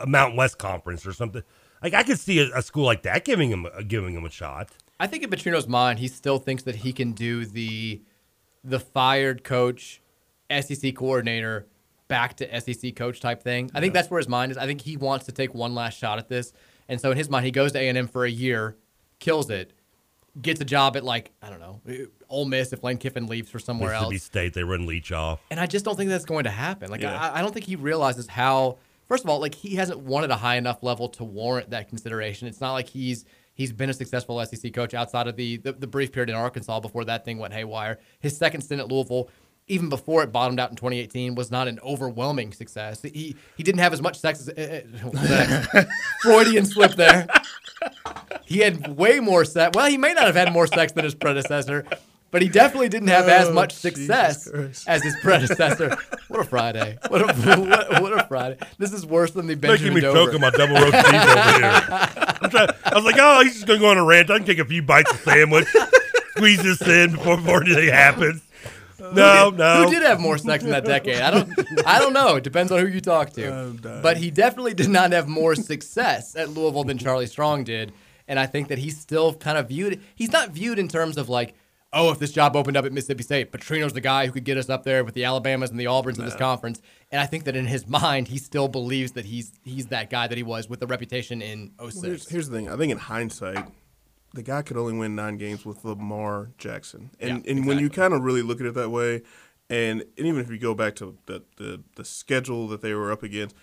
a 0.00 0.06
Mountain 0.06 0.36
West 0.36 0.58
conference 0.58 1.06
or 1.06 1.12
something. 1.12 1.42
Like 1.82 1.94
I 1.94 2.02
could 2.02 2.18
see 2.18 2.40
a, 2.40 2.58
a 2.58 2.62
school 2.62 2.84
like 2.84 3.02
that 3.02 3.24
giving 3.24 3.50
him 3.50 3.66
giving 3.86 4.14
him 4.14 4.24
a 4.24 4.30
shot. 4.30 4.70
I 5.00 5.06
think 5.06 5.24
in 5.24 5.30
Petrino's 5.30 5.66
mind, 5.66 5.98
he 5.98 6.08
still 6.08 6.38
thinks 6.38 6.62
that 6.64 6.76
he 6.76 6.92
can 6.92 7.12
do 7.12 7.44
the 7.44 8.02
the 8.62 8.80
fired 8.80 9.44
coach, 9.44 10.00
SEC 10.50 10.94
coordinator, 10.94 11.66
back 12.08 12.36
to 12.36 12.60
SEC 12.60 12.94
coach 12.96 13.20
type 13.20 13.42
thing. 13.42 13.70
I 13.74 13.80
think 13.80 13.92
that's 13.92 14.10
where 14.10 14.18
his 14.18 14.28
mind 14.28 14.52
is. 14.52 14.58
I 14.58 14.66
think 14.66 14.80
he 14.80 14.96
wants 14.96 15.26
to 15.26 15.32
take 15.32 15.54
one 15.54 15.74
last 15.74 15.98
shot 15.98 16.18
at 16.18 16.28
this, 16.28 16.52
and 16.88 17.00
so 17.00 17.10
in 17.10 17.16
his 17.16 17.28
mind, 17.28 17.44
he 17.44 17.50
goes 17.50 17.72
to 17.72 17.78
A 17.78 17.88
and 17.88 17.98
M 17.98 18.08
for 18.08 18.24
a 18.24 18.30
year, 18.30 18.76
kills 19.18 19.50
it, 19.50 19.72
gets 20.40 20.60
a 20.60 20.64
job 20.64 20.96
at 20.96 21.04
like 21.04 21.32
I 21.42 21.50
don't 21.50 21.60
know, 21.60 21.80
eh, 21.88 22.04
Ole 22.28 22.46
Miss 22.46 22.72
if 22.72 22.82
Lane 22.82 22.98
Kiffin 22.98 23.26
leaves 23.26 23.50
for 23.50 23.58
somewhere 23.58 23.90
Mississippi 23.90 24.14
else. 24.14 24.22
State 24.22 24.54
they 24.54 24.64
run 24.64 24.86
Leach 24.86 25.12
off. 25.12 25.40
And 25.50 25.60
I 25.60 25.66
just 25.66 25.84
don't 25.84 25.96
think 25.96 26.10
that's 26.10 26.24
going 26.24 26.44
to 26.44 26.50
happen. 26.50 26.90
Like 26.90 27.02
Yeah. 27.02 27.18
I, 27.18 27.38
I 27.38 27.42
don't 27.42 27.52
think 27.52 27.66
he 27.66 27.76
realizes 27.76 28.26
how. 28.26 28.78
First 29.06 29.22
of 29.22 29.28
all, 29.28 29.38
like 29.38 29.54
he 29.54 29.74
hasn't 29.74 30.00
won 30.00 30.24
at 30.24 30.30
a 30.30 30.36
high 30.36 30.56
enough 30.56 30.82
level 30.82 31.10
to 31.10 31.24
warrant 31.24 31.70
that 31.70 31.88
consideration. 31.88 32.48
It's 32.48 32.60
not 32.62 32.72
like 32.72 32.88
he's 32.88 33.26
he's 33.54 33.72
been 33.72 33.90
a 33.90 33.94
successful 33.94 34.44
SEC 34.44 34.72
coach 34.72 34.92
outside 34.94 35.26
of 35.26 35.36
the, 35.36 35.56
the 35.58 35.72
the 35.72 35.86
brief 35.86 36.12
period 36.12 36.28
in 36.28 36.36
Arkansas 36.36 36.80
before 36.80 37.04
that 37.04 37.24
thing 37.24 37.38
went 37.38 37.54
haywire. 37.54 37.98
His 38.20 38.36
second 38.36 38.60
stint 38.60 38.80
at 38.80 38.88
Louisville, 38.88 39.30
even 39.68 39.88
before 39.88 40.22
it 40.22 40.32
bottomed 40.32 40.60
out 40.60 40.70
in 40.70 40.76
2018, 40.76 41.34
was 41.34 41.50
not 41.50 41.68
an 41.68 41.80
overwhelming 41.82 42.52
success. 42.52 43.02
He 43.02 43.36
he 43.56 43.62
didn't 43.62 43.80
have 43.80 43.92
as 43.92 44.02
much 44.02 44.18
sex 44.18 44.46
as 44.48 44.48
uh, 45.04 45.84
Freudian 46.20 46.66
slip 46.66 46.94
there. 46.96 47.26
He 48.44 48.58
had 48.58 48.96
way 48.96 49.20
more 49.20 49.44
sex. 49.44 49.70
Well, 49.74 49.86
he 49.86 49.96
may 49.96 50.12
not 50.12 50.24
have 50.24 50.36
had 50.36 50.52
more 50.52 50.66
sex 50.66 50.92
than 50.92 51.04
his 51.04 51.14
predecessor, 51.14 51.86
but 52.34 52.42
he 52.42 52.48
definitely 52.48 52.88
didn't 52.88 53.06
have 53.08 53.28
as 53.28 53.46
Oh, 53.46 53.52
much 53.52 53.72
success 53.74 54.48
as 54.88 55.04
his 55.04 55.14
predecessor. 55.22 55.96
What 56.26 56.40
a 56.40 56.44
Friday! 56.44 56.98
What 57.06 57.20
a 57.22 57.26
what, 57.60 58.02
what 58.02 58.12
a 58.20 58.26
Friday! 58.26 58.58
This 58.76 58.92
is 58.92 59.06
worse 59.06 59.30
than 59.30 59.46
the 59.46 59.54
Making 59.54 59.68
Benjamin 59.70 59.94
me 59.94 60.00
Dover. 60.00 60.18
choke 60.26 60.34
on 60.34 60.40
my 60.40 60.50
double 60.50 60.74
roast 60.74 60.92
beef 60.92 61.14
over 61.14 61.52
here. 61.58 62.38
I'm 62.42 62.50
trying, 62.50 62.68
I 62.86 62.94
was 62.96 63.04
like, 63.04 63.14
oh, 63.20 63.42
he's 63.44 63.54
just 63.54 63.66
going 63.68 63.78
to 63.78 63.84
go 63.86 63.90
on 63.90 63.98
a 63.98 64.04
rant. 64.04 64.30
I 64.32 64.38
can 64.38 64.46
take 64.48 64.58
a 64.58 64.64
few 64.64 64.82
bites 64.82 65.12
of 65.12 65.20
sandwich, 65.20 65.68
squeeze 66.36 66.60
this 66.62 66.82
in 66.82 67.12
before, 67.12 67.36
before 67.36 67.62
anything 67.62 67.88
happens. 67.90 68.42
No, 68.98 69.50
no. 69.50 69.84
Who 69.84 69.90
did 69.90 70.02
have 70.02 70.18
more 70.18 70.36
sex 70.38 70.64
in 70.64 70.70
that 70.70 70.84
decade? 70.84 71.20
I 71.20 71.30
don't. 71.30 71.86
I 71.86 71.98
don't 72.00 72.14
know. 72.14 72.36
It 72.36 72.42
depends 72.44 72.72
on 72.72 72.80
who 72.80 72.86
you 72.88 73.00
talk 73.00 73.30
to. 73.34 73.76
But 74.02 74.16
he 74.16 74.30
definitely 74.30 74.74
did 74.74 74.88
not 74.88 75.12
have 75.12 75.28
more 75.28 75.54
success 75.54 76.34
at 76.34 76.48
Louisville 76.50 76.84
than 76.84 76.98
Charlie 76.98 77.26
Strong 77.26 77.64
did, 77.64 77.92
and 78.26 78.40
I 78.40 78.46
think 78.46 78.68
that 78.68 78.78
he's 78.78 78.98
still 78.98 79.34
kind 79.34 79.56
of 79.58 79.68
viewed. 79.68 80.00
He's 80.16 80.32
not 80.32 80.50
viewed 80.50 80.78
in 80.78 80.88
terms 80.88 81.16
of 81.18 81.28
like, 81.28 81.54
oh, 81.94 82.10
if 82.10 82.18
this 82.18 82.32
job 82.32 82.56
opened 82.56 82.76
up 82.76 82.84
at 82.84 82.92
Mississippi 82.92 83.22
State, 83.22 83.52
Petrino's 83.52 83.92
the 83.92 84.00
guy 84.00 84.26
who 84.26 84.32
could 84.32 84.44
get 84.44 84.58
us 84.58 84.68
up 84.68 84.82
there 84.82 85.04
with 85.04 85.14
the 85.14 85.24
Alabamas 85.24 85.70
and 85.70 85.80
the 85.80 85.86
Auburns 85.86 86.18
of 86.18 86.24
this 86.24 86.34
conference. 86.34 86.82
And 87.10 87.20
I 87.20 87.26
think 87.26 87.44
that 87.44 87.56
in 87.56 87.66
his 87.66 87.86
mind, 87.88 88.28
he 88.28 88.38
still 88.38 88.68
believes 88.68 89.12
that 89.12 89.24
he's 89.24 89.52
he's 89.62 89.86
that 89.86 90.10
guy 90.10 90.26
that 90.26 90.36
he 90.36 90.42
was 90.42 90.68
with 90.68 90.80
the 90.80 90.86
reputation 90.86 91.40
in 91.40 91.72
06. 91.80 91.94
Well, 91.94 92.04
here's, 92.04 92.28
here's 92.28 92.48
the 92.48 92.56
thing. 92.56 92.68
I 92.68 92.76
think 92.76 92.92
in 92.92 92.98
hindsight, 92.98 93.66
the 94.34 94.42
guy 94.42 94.62
could 94.62 94.76
only 94.76 94.94
win 94.94 95.14
nine 95.14 95.36
games 95.36 95.64
with 95.64 95.84
Lamar 95.84 96.50
Jackson, 96.58 97.10
and 97.20 97.44
Yeah, 97.44 97.52
and 97.52 97.66
when 97.66 97.78
you 97.78 97.88
kind 97.88 98.12
of 98.12 98.22
really 98.22 98.42
look 98.42 98.60
at 98.60 98.66
it 98.66 98.74
that 98.74 98.90
way, 98.90 99.22
and, 99.70 100.00
and 100.18 100.26
even 100.26 100.40
if 100.40 100.50
you 100.50 100.58
go 100.58 100.74
back 100.74 100.96
to 100.96 101.16
the, 101.26 101.42
the 101.56 101.82
the 101.94 102.04
schedule 102.04 102.66
that 102.68 102.82
they 102.82 102.94
were 102.94 103.12
up 103.12 103.22
against, 103.22 103.54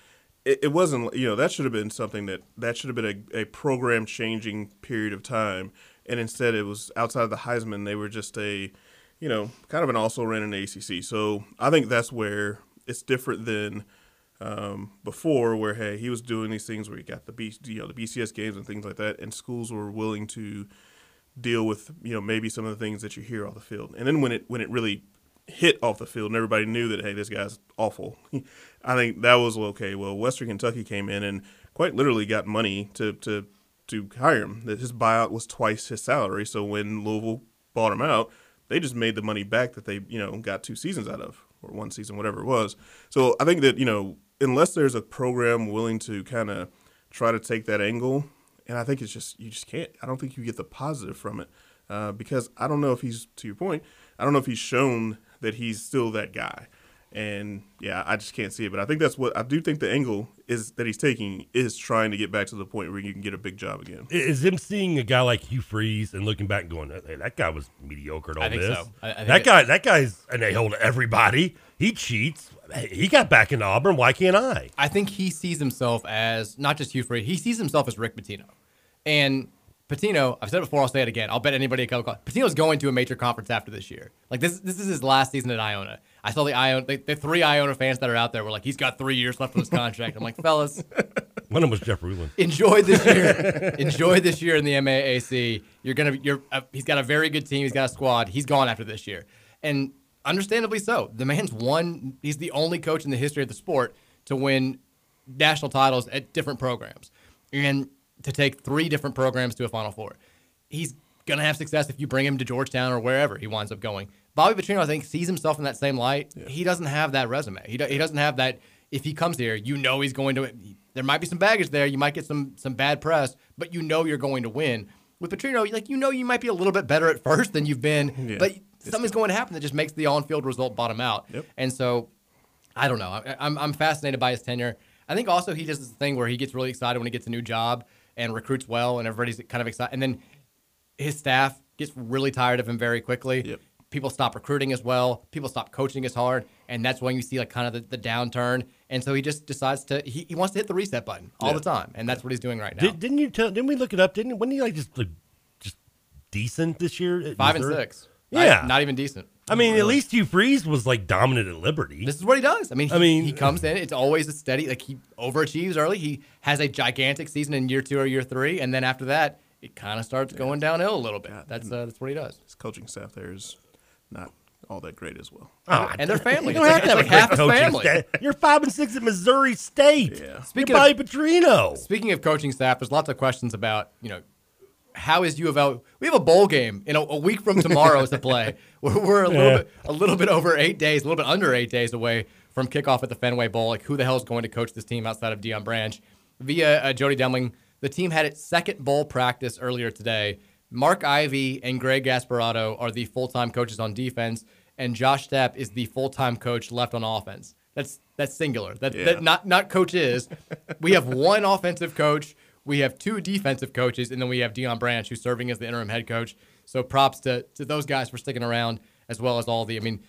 it, 0.46 0.60
it 0.64 0.68
wasn't 0.70 1.14
you 1.14 1.28
know 1.28 1.36
that 1.36 1.52
should 1.52 1.66
have 1.66 1.74
been 1.74 1.90
something 1.90 2.26
that 2.28 2.42
that 2.58 2.78
should 2.78 2.88
have 2.88 2.96
been 2.96 3.26
a, 3.34 3.42
a 3.42 3.46
program 3.46 4.06
changing 4.06 4.70
period 4.82 5.12
of 5.12 5.22
time, 5.24 5.72
and 6.12 6.20
instead 6.20 6.54
it 6.54 6.64
was 6.64 6.92
outside 6.96 7.24
of 7.24 7.30
the 7.30 7.38
Heisman. 7.38 7.86
They 7.86 7.96
were 7.96 8.10
just 8.10 8.38
a 8.38 8.72
you 9.20 9.30
know 9.30 9.50
kind 9.70 9.84
of 9.84 9.90
an 9.90 9.96
also 9.96 10.24
ran 10.24 10.44
in 10.44 10.52
the 10.52 10.64
ACC. 10.64 11.04
So 11.04 11.46
I 11.58 11.70
think 11.70 11.88
that's 11.88 12.12
where 12.12 12.60
it's 12.86 13.02
different 13.02 13.46
than 13.46 13.86
um, 14.42 14.92
before 15.04 15.56
where 15.56 15.76
hey 15.76 15.98
he 15.98 16.10
was 16.10 16.22
doing 16.22 16.52
these 16.52 16.68
things 16.68 16.90
where 16.90 16.98
he 16.98 17.04
got 17.04 17.26
the 17.26 17.32
B, 17.32 17.54
you 17.64 17.80
know 17.80 17.88
the 17.88 17.94
BCS 17.94 18.34
games 18.34 18.58
and 18.58 18.68
things 18.68 18.84
like 18.86 18.98
that, 18.98 19.20
and 19.20 19.34
schools 19.34 19.72
were 19.72 19.90
willing 19.90 20.28
to 20.28 20.68
deal 21.40 21.66
with 21.66 21.92
you 22.04 22.14
know 22.14 22.22
maybe 22.22 22.50
some 22.50 22.66
of 22.66 22.78
the 22.78 22.84
things 22.86 23.02
that 23.02 23.16
you 23.16 23.24
hear 23.24 23.48
off 23.48 23.54
the 23.54 23.62
field, 23.62 23.96
and 23.98 24.06
then 24.06 24.20
when 24.20 24.34
it 24.34 24.44
when 24.48 24.60
it 24.60 24.70
really 24.70 25.04
hit 25.48 25.78
off 25.82 25.98
the 25.98 26.06
field 26.06 26.28
and 26.28 26.36
everybody 26.36 26.66
knew 26.66 26.88
that 26.88 27.02
hey 27.02 27.14
this 27.14 27.30
guy's 27.30 27.60
awful, 27.78 28.18
I 28.84 28.96
think 28.96 29.22
that 29.22 29.36
was 29.36 29.58
okay. 29.58 29.96
Well, 29.96 30.18
Western 30.18 30.50
Kentucky 30.50 30.84
came 30.84 31.08
in 31.08 31.24
and 31.24 31.42
quite 31.74 31.96
literally 31.96 32.26
got 32.26 32.46
money 32.46 32.90
to 32.96 33.14
to 33.14 33.46
to 33.92 34.10
hire 34.18 34.42
him. 34.42 34.64
That 34.66 34.80
his 34.80 34.92
buyout 34.92 35.32
was 35.32 35.46
twice 35.46 35.88
his 35.88 36.04
salary, 36.04 36.46
so 36.46 36.64
when 36.64 37.04
Louisville 37.04 37.44
bought 37.74 37.94
him 37.94 38.02
out, 38.02 38.32
they 38.68 38.80
just 38.80 38.96
made 38.96 39.16
the 39.16 39.22
money 39.22 39.44
back 39.44 39.74
that 39.74 39.86
they 39.86 40.02
you 40.08 40.20
know 40.20 40.38
got 40.38 40.64
two 40.64 40.76
seasons 40.76 41.08
out 41.08 41.22
of 41.22 41.44
or 41.62 41.72
one 41.72 41.92
season, 41.92 42.18
whatever 42.18 42.42
it 42.42 42.46
was. 42.46 42.76
So 43.10 43.36
I 43.40 43.46
think 43.46 43.62
that 43.62 43.78
you 43.78 43.86
know 43.86 44.18
unless 44.40 44.74
there's 44.74 44.96
a 44.96 45.02
program 45.02 45.70
willing 45.70 46.00
to 46.00 46.24
kind 46.24 46.50
of 46.50 46.70
try 47.12 47.32
to 47.32 47.40
take 47.40 47.66
that 47.66 47.82
angle, 47.82 48.26
and 48.68 48.78
I 48.78 48.84
think 48.84 49.02
it's 49.02 49.14
just 49.14 49.40
you 49.40 49.50
just 49.50 49.68
can't. 49.68 49.92
I 50.02 50.08
don't 50.08 50.20
think 50.20 50.38
you 50.38 50.44
get 50.44 50.58
the 50.58 50.64
positive 50.64 51.18
from 51.18 51.40
it 51.40 51.50
uh, 51.90 52.12
because 52.12 52.50
I 52.58 52.68
don't 52.68 52.82
know 52.82 52.92
if 52.92 53.02
he's 53.02 53.28
to 53.38 53.48
your 53.48 53.56
point. 53.56 53.84
I 54.18 54.24
don't 54.24 54.34
know 54.34 54.40
if 54.40 54.46
he's 54.46 54.58
shown 54.58 55.18
that 55.42 55.56
he's 55.56 55.84
still 55.84 56.12
that 56.12 56.34
guy. 56.34 56.68
And 57.14 57.64
yeah, 57.82 58.04
I 58.06 58.16
just 58.16 58.34
can't 58.34 58.54
see 58.54 58.66
it. 58.66 58.72
But 58.72 58.80
I 58.80 58.86
think 58.86 59.02
that's 59.02 59.18
what 59.18 59.36
I 59.36 59.44
do 59.44 59.60
think 59.60 59.80
the 59.82 59.92
angle 59.92 60.30
is 60.48 60.72
that 60.72 60.86
he's 60.86 60.98
taking 60.98 61.46
is 61.54 61.76
trying 61.76 62.12
to 62.12 62.18
get 62.18 62.32
back 62.32 62.48
to 62.48 62.56
the 62.56 62.66
point 62.66 62.90
where 62.92 63.00
you 63.02 63.12
can 63.12 63.22
get 63.22 63.34
a 63.34 63.38
big 63.38 63.58
job 63.58 63.82
again. 63.82 64.08
Is 64.10 64.46
him 64.46 64.58
seeing 64.58 64.98
a 64.98 65.04
guy 65.04 65.20
like 65.22 65.42
Hugh 65.42 65.62
Freeze 65.62 66.14
and 66.14 66.24
looking 66.26 66.48
back 66.48 66.62
and 66.62 66.72
going, 66.72 66.90
hey, 67.06 67.16
that 67.16 67.36
guy 67.36 67.50
was 67.50 67.70
mediocre 67.86 68.32
at 68.32 68.38
all 68.38 68.44
I 68.44 68.50
think 68.50 68.62
this. 68.62 68.78
so. 68.78 68.86
I- 69.02 69.10
I 69.12 69.14
think 69.16 69.28
that 69.28 69.42
it- 69.42 69.46
guy, 69.46 69.64
that 69.64 69.84
guy's 69.84 70.26
an 70.32 70.42
a 70.44 70.54
hole 70.54 70.70
to 70.70 70.82
everybody. 70.82 71.56
He 71.78 71.92
cheats. 71.92 72.52
He 72.90 73.10
got 73.10 73.30
back 73.30 73.52
in 73.52 73.62
Auburn. 73.62 73.98
Why 73.98 74.14
can't 74.14 74.36
I? 74.38 74.70
I 74.78 74.88
think 74.88 75.10
he 75.10 75.30
sees 75.32 75.60
himself 75.60 76.06
as 76.06 76.58
not 76.58 76.78
just 76.78 76.94
Hugh 76.94 77.04
Freeze. 77.04 77.26
He 77.26 77.36
sees 77.36 77.58
himself 77.58 77.88
as 77.90 77.98
Rick 77.98 78.16
Pitino, 78.16 78.46
and 79.06 79.50
Pitino, 79.90 80.38
I've 80.42 80.50
said 80.50 80.60
it 80.60 80.62
before, 80.62 80.82
I'll 80.82 80.88
say 80.88 81.02
it 81.02 81.10
again. 81.10 81.30
I'll 81.30 81.42
bet 81.42 81.54
anybody 81.54 81.84
a 81.84 81.88
couple. 81.88 82.16
Pitino's 82.26 82.54
going 82.54 82.80
to 82.80 82.88
a 82.88 82.94
major 82.94 83.16
conference 83.16 83.50
after 83.50 83.70
this 83.72 83.92
year. 83.92 84.12
Like 84.30 84.40
this, 84.40 84.62
this 84.62 84.80
is 84.80 84.88
his 84.88 85.04
last 85.04 85.34
season 85.34 85.52
at 85.52 85.60
Iona. 85.60 86.00
I 86.24 86.32
saw 86.32 86.44
the 86.44 86.54
Iona, 86.54 86.86
the, 86.86 86.98
the 86.98 87.16
three 87.16 87.42
Iona 87.44 87.74
fans 87.76 88.00
that 88.00 88.10
are 88.10 88.16
out 88.16 88.32
there 88.32 88.44
were 88.44 88.52
like, 88.52 88.64
he's 88.64 88.78
got 88.78 88.98
three 88.98 89.16
years 89.16 89.40
left 89.40 89.56
on 89.56 89.60
his 89.62 89.70
contract. 89.70 90.16
I'm 90.16 90.24
like, 90.24 90.38
fellas, 90.38 90.84
One 91.50 91.64
of 91.64 91.70
them 91.70 91.72
was 91.72 91.82
Jeff 91.82 92.02
Rulin. 92.02 92.30
enjoy 92.38 92.82
this 92.82 93.06
year. 93.06 93.76
enjoy 93.80 94.22
this 94.22 94.42
year 94.42 94.56
in 94.56 94.64
the 94.64 94.72
MAAC. 94.74 95.62
You're 95.84 95.94
gonna, 95.96 96.18
you're. 96.24 96.42
Uh, 96.50 96.62
he's 96.72 96.86
got 96.86 96.98
a 96.98 97.04
very 97.04 97.30
good 97.30 97.46
team. 97.46 97.64
He's 97.64 97.74
got 97.74 97.90
a 97.90 97.94
squad. 97.94 98.30
He's 98.30 98.46
gone 98.46 98.70
after 98.70 98.86
this 98.86 99.06
year, 99.06 99.26
and 99.62 99.92
understandably 100.24 100.80
so. 100.80 101.12
The 101.14 101.26
man's 101.26 101.52
won. 101.52 102.18
He's 102.22 102.38
the 102.38 102.52
only 102.52 102.80
coach 102.80 103.04
in 103.04 103.12
the 103.12 103.18
history 103.18 103.44
of 103.44 103.50
the 103.50 103.54
sport 103.54 103.94
to 104.26 104.36
win 104.38 104.80
national 105.28 105.70
titles 105.70 106.08
at 106.08 106.32
different 106.32 106.58
programs, 106.58 107.12
and 107.52 107.90
to 108.24 108.32
take 108.32 108.62
three 108.62 108.88
different 108.88 109.16
programs 109.16 109.54
to 109.56 109.66
a 109.66 109.68
Final 109.68 109.92
Four. 109.92 110.16
He's 110.70 110.96
gonna 111.26 111.44
have 111.44 111.58
success 111.58 111.90
if 111.90 112.00
you 112.00 112.08
bring 112.08 112.26
him 112.26 112.38
to 112.38 112.46
Georgetown 112.46 112.94
or 112.94 113.00
wherever 113.02 113.38
he 113.38 113.48
winds 113.48 113.74
up 113.74 113.82
going. 113.82 114.10
Bobby 114.36 114.62
Petrino, 114.62 114.80
I 114.80 114.86
think, 114.86 115.04
sees 115.06 115.28
himself 115.28 115.58
in 115.58 115.66
that 115.66 115.78
same 115.78 115.98
light. 115.98 116.34
He 116.48 116.64
doesn't 116.64 116.86
have 116.86 117.12
that 117.14 117.28
resume. 117.30 117.62
He, 117.66 117.78
do, 117.78 117.86
he 117.86 117.98
doesn't 117.98 118.18
have 118.18 118.38
that. 118.38 118.60
If 118.92 119.04
he 119.04 119.14
comes 119.14 119.38
here, 119.38 119.56
you 119.56 119.78
know 119.78 120.02
he's 120.02 120.14
going 120.14 120.36
to. 120.36 120.52
There 120.94 121.04
might 121.04 121.20
be 121.22 121.28
some 121.28 121.38
baggage 121.38 121.70
there. 121.70 121.86
You 121.86 121.98
might 121.98 122.14
get 122.14 122.26
some 122.26 122.54
some 122.58 122.74
bad 122.74 123.00
press, 123.02 123.36
but 123.58 123.74
you 123.74 123.82
know 123.82 124.06
you're 124.06 124.18
going 124.18 124.44
to 124.44 124.50
win. 124.50 124.88
With 125.20 125.32
Petrino, 125.32 125.72
like 125.72 125.88
you 125.90 125.96
know 125.98 126.10
you 126.10 126.26
might 126.26 126.42
be 126.42 126.48
a 126.48 126.54
little 126.54 126.74
bit 126.74 126.88
better 126.88 127.10
at 127.10 127.24
first 127.24 127.54
than 127.54 127.66
you've 127.66 127.80
been, 127.82 128.14
Yeah. 128.30 128.38
but 128.40 128.56
something's 128.80 129.12
going 129.12 129.30
to 129.30 129.34
happen 129.36 129.54
that 129.54 129.60
just 129.62 129.74
makes 129.74 129.94
the 129.94 130.08
on-field 130.08 130.46
result 130.46 130.76
bottom 130.76 131.00
out. 131.00 131.26
Yep. 131.34 131.46
And 131.58 131.72
so, 131.72 132.10
I 132.76 132.88
don't 132.88 133.00
know. 133.00 133.10
I, 133.10 133.36
I'm 133.40 133.58
I'm 133.58 133.72
fascinated 133.74 134.20
by 134.20 134.32
his 134.32 134.42
tenure. 134.42 134.76
I 135.08 135.16
think 135.16 135.30
also 135.30 135.54
he 135.54 135.64
does 135.66 135.80
this 135.80 135.90
thing 135.90 136.16
where 136.16 136.28
he 136.28 136.36
gets 136.38 136.54
really 136.54 136.70
excited 136.70 137.00
when 137.00 137.06
he 137.06 137.12
gets 137.12 137.28
a 137.28 137.30
new 137.30 137.42
job 137.42 137.86
and 138.18 138.34
recruits 138.34 138.68
well, 138.68 139.00
and 139.00 139.08
everybody's 139.08 139.42
kind 139.48 139.62
of 139.62 139.68
excited. 139.68 139.94
And 139.94 140.02
then 140.02 140.22
his 140.98 141.18
staff 141.18 141.58
gets 141.78 141.92
really 141.96 142.32
tired 142.32 142.60
of 142.60 142.68
him 142.68 142.78
very 142.78 143.00
quickly. 143.02 143.42
Yep. 143.48 143.62
People 143.92 144.10
stop 144.10 144.34
recruiting 144.36 144.72
as 144.74 144.82
well. 144.84 145.26
People 145.32 145.50
stop 145.50 145.72
coaching 145.72 146.06
as 146.06 146.14
hard, 146.16 146.46
and 146.70 146.84
that's 146.84 147.02
when 147.02 147.16
you 147.16 147.22
see 147.22 147.38
like 147.38 147.50
kind 147.50 147.68
of 147.68 147.74
the, 147.74 147.82
the 147.82 148.02
downturn. 148.02 148.64
And 148.90 149.04
so 149.04 149.14
he 149.14 149.22
just 149.22 149.46
decides 149.46 149.84
to 149.86 150.02
he, 150.06 150.26
he 150.30 150.34
wants 150.34 150.54
to 150.54 150.60
hit 150.60 150.68
the 150.68 150.74
reset 150.74 151.06
button 151.06 151.32
all 151.42 151.50
Yeah. 151.50 151.56
the 151.56 151.60
time, 151.60 151.92
and 151.94 152.08
that's 152.10 152.24
what 152.24 152.32
he's 152.32 152.40
doing 152.40 152.58
right 152.58 152.74
now. 152.76 152.82
Did, 152.84 153.00
didn't 153.00 153.18
you 153.20 153.30
tell? 153.30 153.52
Didn't 153.52 153.68
we 153.68 153.76
look 153.76 153.92
it 153.94 154.00
up? 154.00 154.14
Didn't 154.14 154.40
when 154.40 154.50
he 154.50 154.62
like 154.62 154.76
just 154.76 154.98
like, 154.98 155.10
just 155.60 155.76
decent 156.32 156.80
this 156.80 157.00
year? 157.00 157.36
Five 157.38 157.56
and 157.58 157.66
six. 157.66 158.08
Yeah, 158.30 158.64
not, 158.66 158.82
even 158.82 158.96
decent. 158.96 159.28
I 159.50 159.56
mean, 159.56 159.76
at 159.76 159.86
least 159.86 160.14
Hugh 160.14 160.24
Freeze 160.24 160.66
was 160.66 160.88
like 160.88 161.06
dominant 161.06 161.50
at 161.50 161.56
Liberty. 161.58 162.06
This 162.06 162.16
is 162.16 162.24
what 162.24 162.38
he 162.38 162.42
does. 162.42 162.72
I 162.72 162.76
mean, 162.76 162.88
he, 162.88 162.96
I 162.96 162.98
mean- 162.98 163.24
he 163.26 163.34
comes 163.34 163.62
in. 163.66 163.76
It's 163.76 163.92
always 163.92 164.30
a 164.30 164.32
steady. 164.32 164.68
Like 164.70 164.82
he 164.82 164.98
overachieves 165.20 165.76
early. 165.76 165.98
He 165.98 166.22
has 166.40 166.62
a 166.62 166.70
gigantic 166.70 167.28
season 167.28 167.54
in 167.54 167.68
year 167.68 167.82
two 167.82 168.00
or 168.00 168.06
year 168.06 168.24
three, 168.24 168.62
and 168.62 168.74
then 168.74 168.86
after 168.86 169.04
that, 169.06 169.42
it 169.62 169.76
kind 169.76 170.00
of 170.00 170.06
starts 170.06 170.32
going 170.32 170.62
downhill 170.62 170.96
a 170.96 170.98
little 170.98 171.20
bit. 171.20 171.34
That's 171.50 171.70
uh, 171.70 171.88
that's 171.88 172.00
what 172.00 172.08
he 172.10 172.14
does. 172.16 172.40
His 172.46 172.56
coaching 172.56 172.88
staff 172.88 173.12
there 173.12 173.34
is 173.34 173.58
not 174.12 174.32
all 174.70 174.80
that 174.82 174.96
great 174.96 175.18
as 175.20 175.32
well. 175.32 175.52
Ah, 175.68 175.94
And 176.00 176.10
their 176.10 176.18
family. 176.18 176.54
You 176.54 176.60
don't 176.62 176.68
have 176.70 176.84
like- 176.96 177.06
to 177.08 177.12
have 177.12 177.32
it's 177.32 177.40
a 177.40 177.46
like 177.46 177.58
great 177.60 177.62
half 177.62 177.72
his 177.72 177.80
coaching 177.80 177.92
family. 177.94 178.04
staff. 178.12 178.22
You're 178.22 178.34
five 178.34 178.64
and 178.64 178.72
six 178.72 178.96
at 178.96 179.04
Missouri 179.04 179.56
State. 179.56 180.20
Yeah. 180.22 180.42
Speaking 180.44 180.76
You're 180.76 180.86
of- 180.90 180.98
Bobby 180.98 181.04
Petrino. 181.04 181.78
Speaking 181.78 182.12
of 182.12 182.22
coaching 182.22 182.52
staff, 182.52 182.80
there's 182.80 182.92
lots 182.92 183.10
of 183.10 183.18
questions 183.18 183.54
about 183.54 183.92
you 184.02 184.10
know 184.10 184.22
how 184.94 185.24
is 185.24 185.40
U 185.40 185.48
of 185.48 185.58
L? 185.58 185.84
We 186.00 186.08
have 186.08 186.14
a 186.16 186.20
bowl 186.20 186.48
game 186.48 186.84
in 186.86 186.96
a, 186.96 187.02
a 187.02 187.18
week 187.18 187.42
from 187.42 187.62
tomorrow 187.62 188.06
to 188.06 188.18
play. 188.18 188.56
We're, 188.82 189.00
we're 189.00 189.24
a 189.24 189.30
little 189.30 189.44
Yeah. 189.46 189.58
bit 189.58 189.70
a 189.86 189.94
little 189.94 190.16
bit 190.16 190.28
over 190.30 190.58
eight 190.58 190.78
days, 190.80 191.02
a 191.02 191.06
little 191.08 191.16
bit 191.24 191.26
under 191.30 191.54
eight 191.54 191.70
days 191.70 191.94
away 191.94 192.26
from 192.50 192.68
kickoff 192.68 193.04
at 193.04 193.10
the 193.10 193.16
Fenway 193.16 193.48
Bowl. 193.48 193.70
Like 193.70 193.84
who 193.84 193.96
the 193.96 194.04
hell 194.04 194.18
is 194.18 194.24
going 194.24 194.42
to 194.44 194.50
coach 194.50 194.74
this 194.74 194.84
team 194.86 195.06
outside 195.06 195.32
of 195.34 195.40
Deion 195.42 195.64
Branch? 195.64 196.00
Via 196.40 196.82
uh, 196.84 196.94
Jody 196.94 197.16
Demling, 197.16 197.52
the 197.82 197.90
team 197.90 198.10
had 198.12 198.26
its 198.26 198.44
second 198.44 198.80
bowl 198.84 199.06
practice 199.06 199.60
earlier 199.60 199.92
today. 199.92 200.40
Mark 200.72 201.04
Ivey 201.04 201.62
and 201.64 201.80
Greg 201.80 202.06
Gasparato 202.06 202.76
are 202.80 202.92
the 202.92 203.06
full 203.06 203.28
time 203.28 203.52
coaches 203.52 203.80
on 203.80 203.94
defense, 203.94 204.46
and 204.78 204.96
Josh 204.96 205.28
Stepp 205.30 205.56
is 205.56 205.72
the 205.72 205.86
full 205.88 206.10
time 206.10 206.38
coach 206.38 206.72
left 206.72 206.94
on 206.94 207.04
offense. 207.04 207.54
That's 207.76 208.00
that's 208.18 208.36
singular. 208.36 208.76
That, 208.76 208.96
Yeah. 208.96 209.06
that 209.06 209.24
not 209.24 209.46
not 209.46 209.70
coach 209.70 209.94
is. 209.94 210.30
we 210.82 210.94
have 210.94 211.08
one 211.08 211.46
offensive 211.46 211.94
coach. 211.96 212.36
We 212.64 212.80
have 212.80 212.98
two 212.98 213.20
defensive 213.22 213.74
coaches, 213.74 214.12
and 214.12 214.22
then 214.22 214.30
we 214.30 214.40
have 214.40 214.54
Deion 214.54 214.80
Branch, 214.80 215.08
who's 215.10 215.22
serving 215.22 215.50
as 215.52 215.58
the 215.60 215.68
interim 215.68 215.90
head 215.90 216.06
coach. 216.08 216.36
So 216.66 216.84
props 216.84 217.20
to, 217.22 217.42
to 217.56 217.66
those 217.66 217.86
guys 217.88 218.10
for 218.10 218.18
sticking 218.20 218.44
around, 218.44 218.80
as 219.10 219.20
well 219.20 219.40
as 219.40 219.46
all 219.48 219.66
the. 219.66 219.78
I 219.78 219.80
mean, 219.80 220.00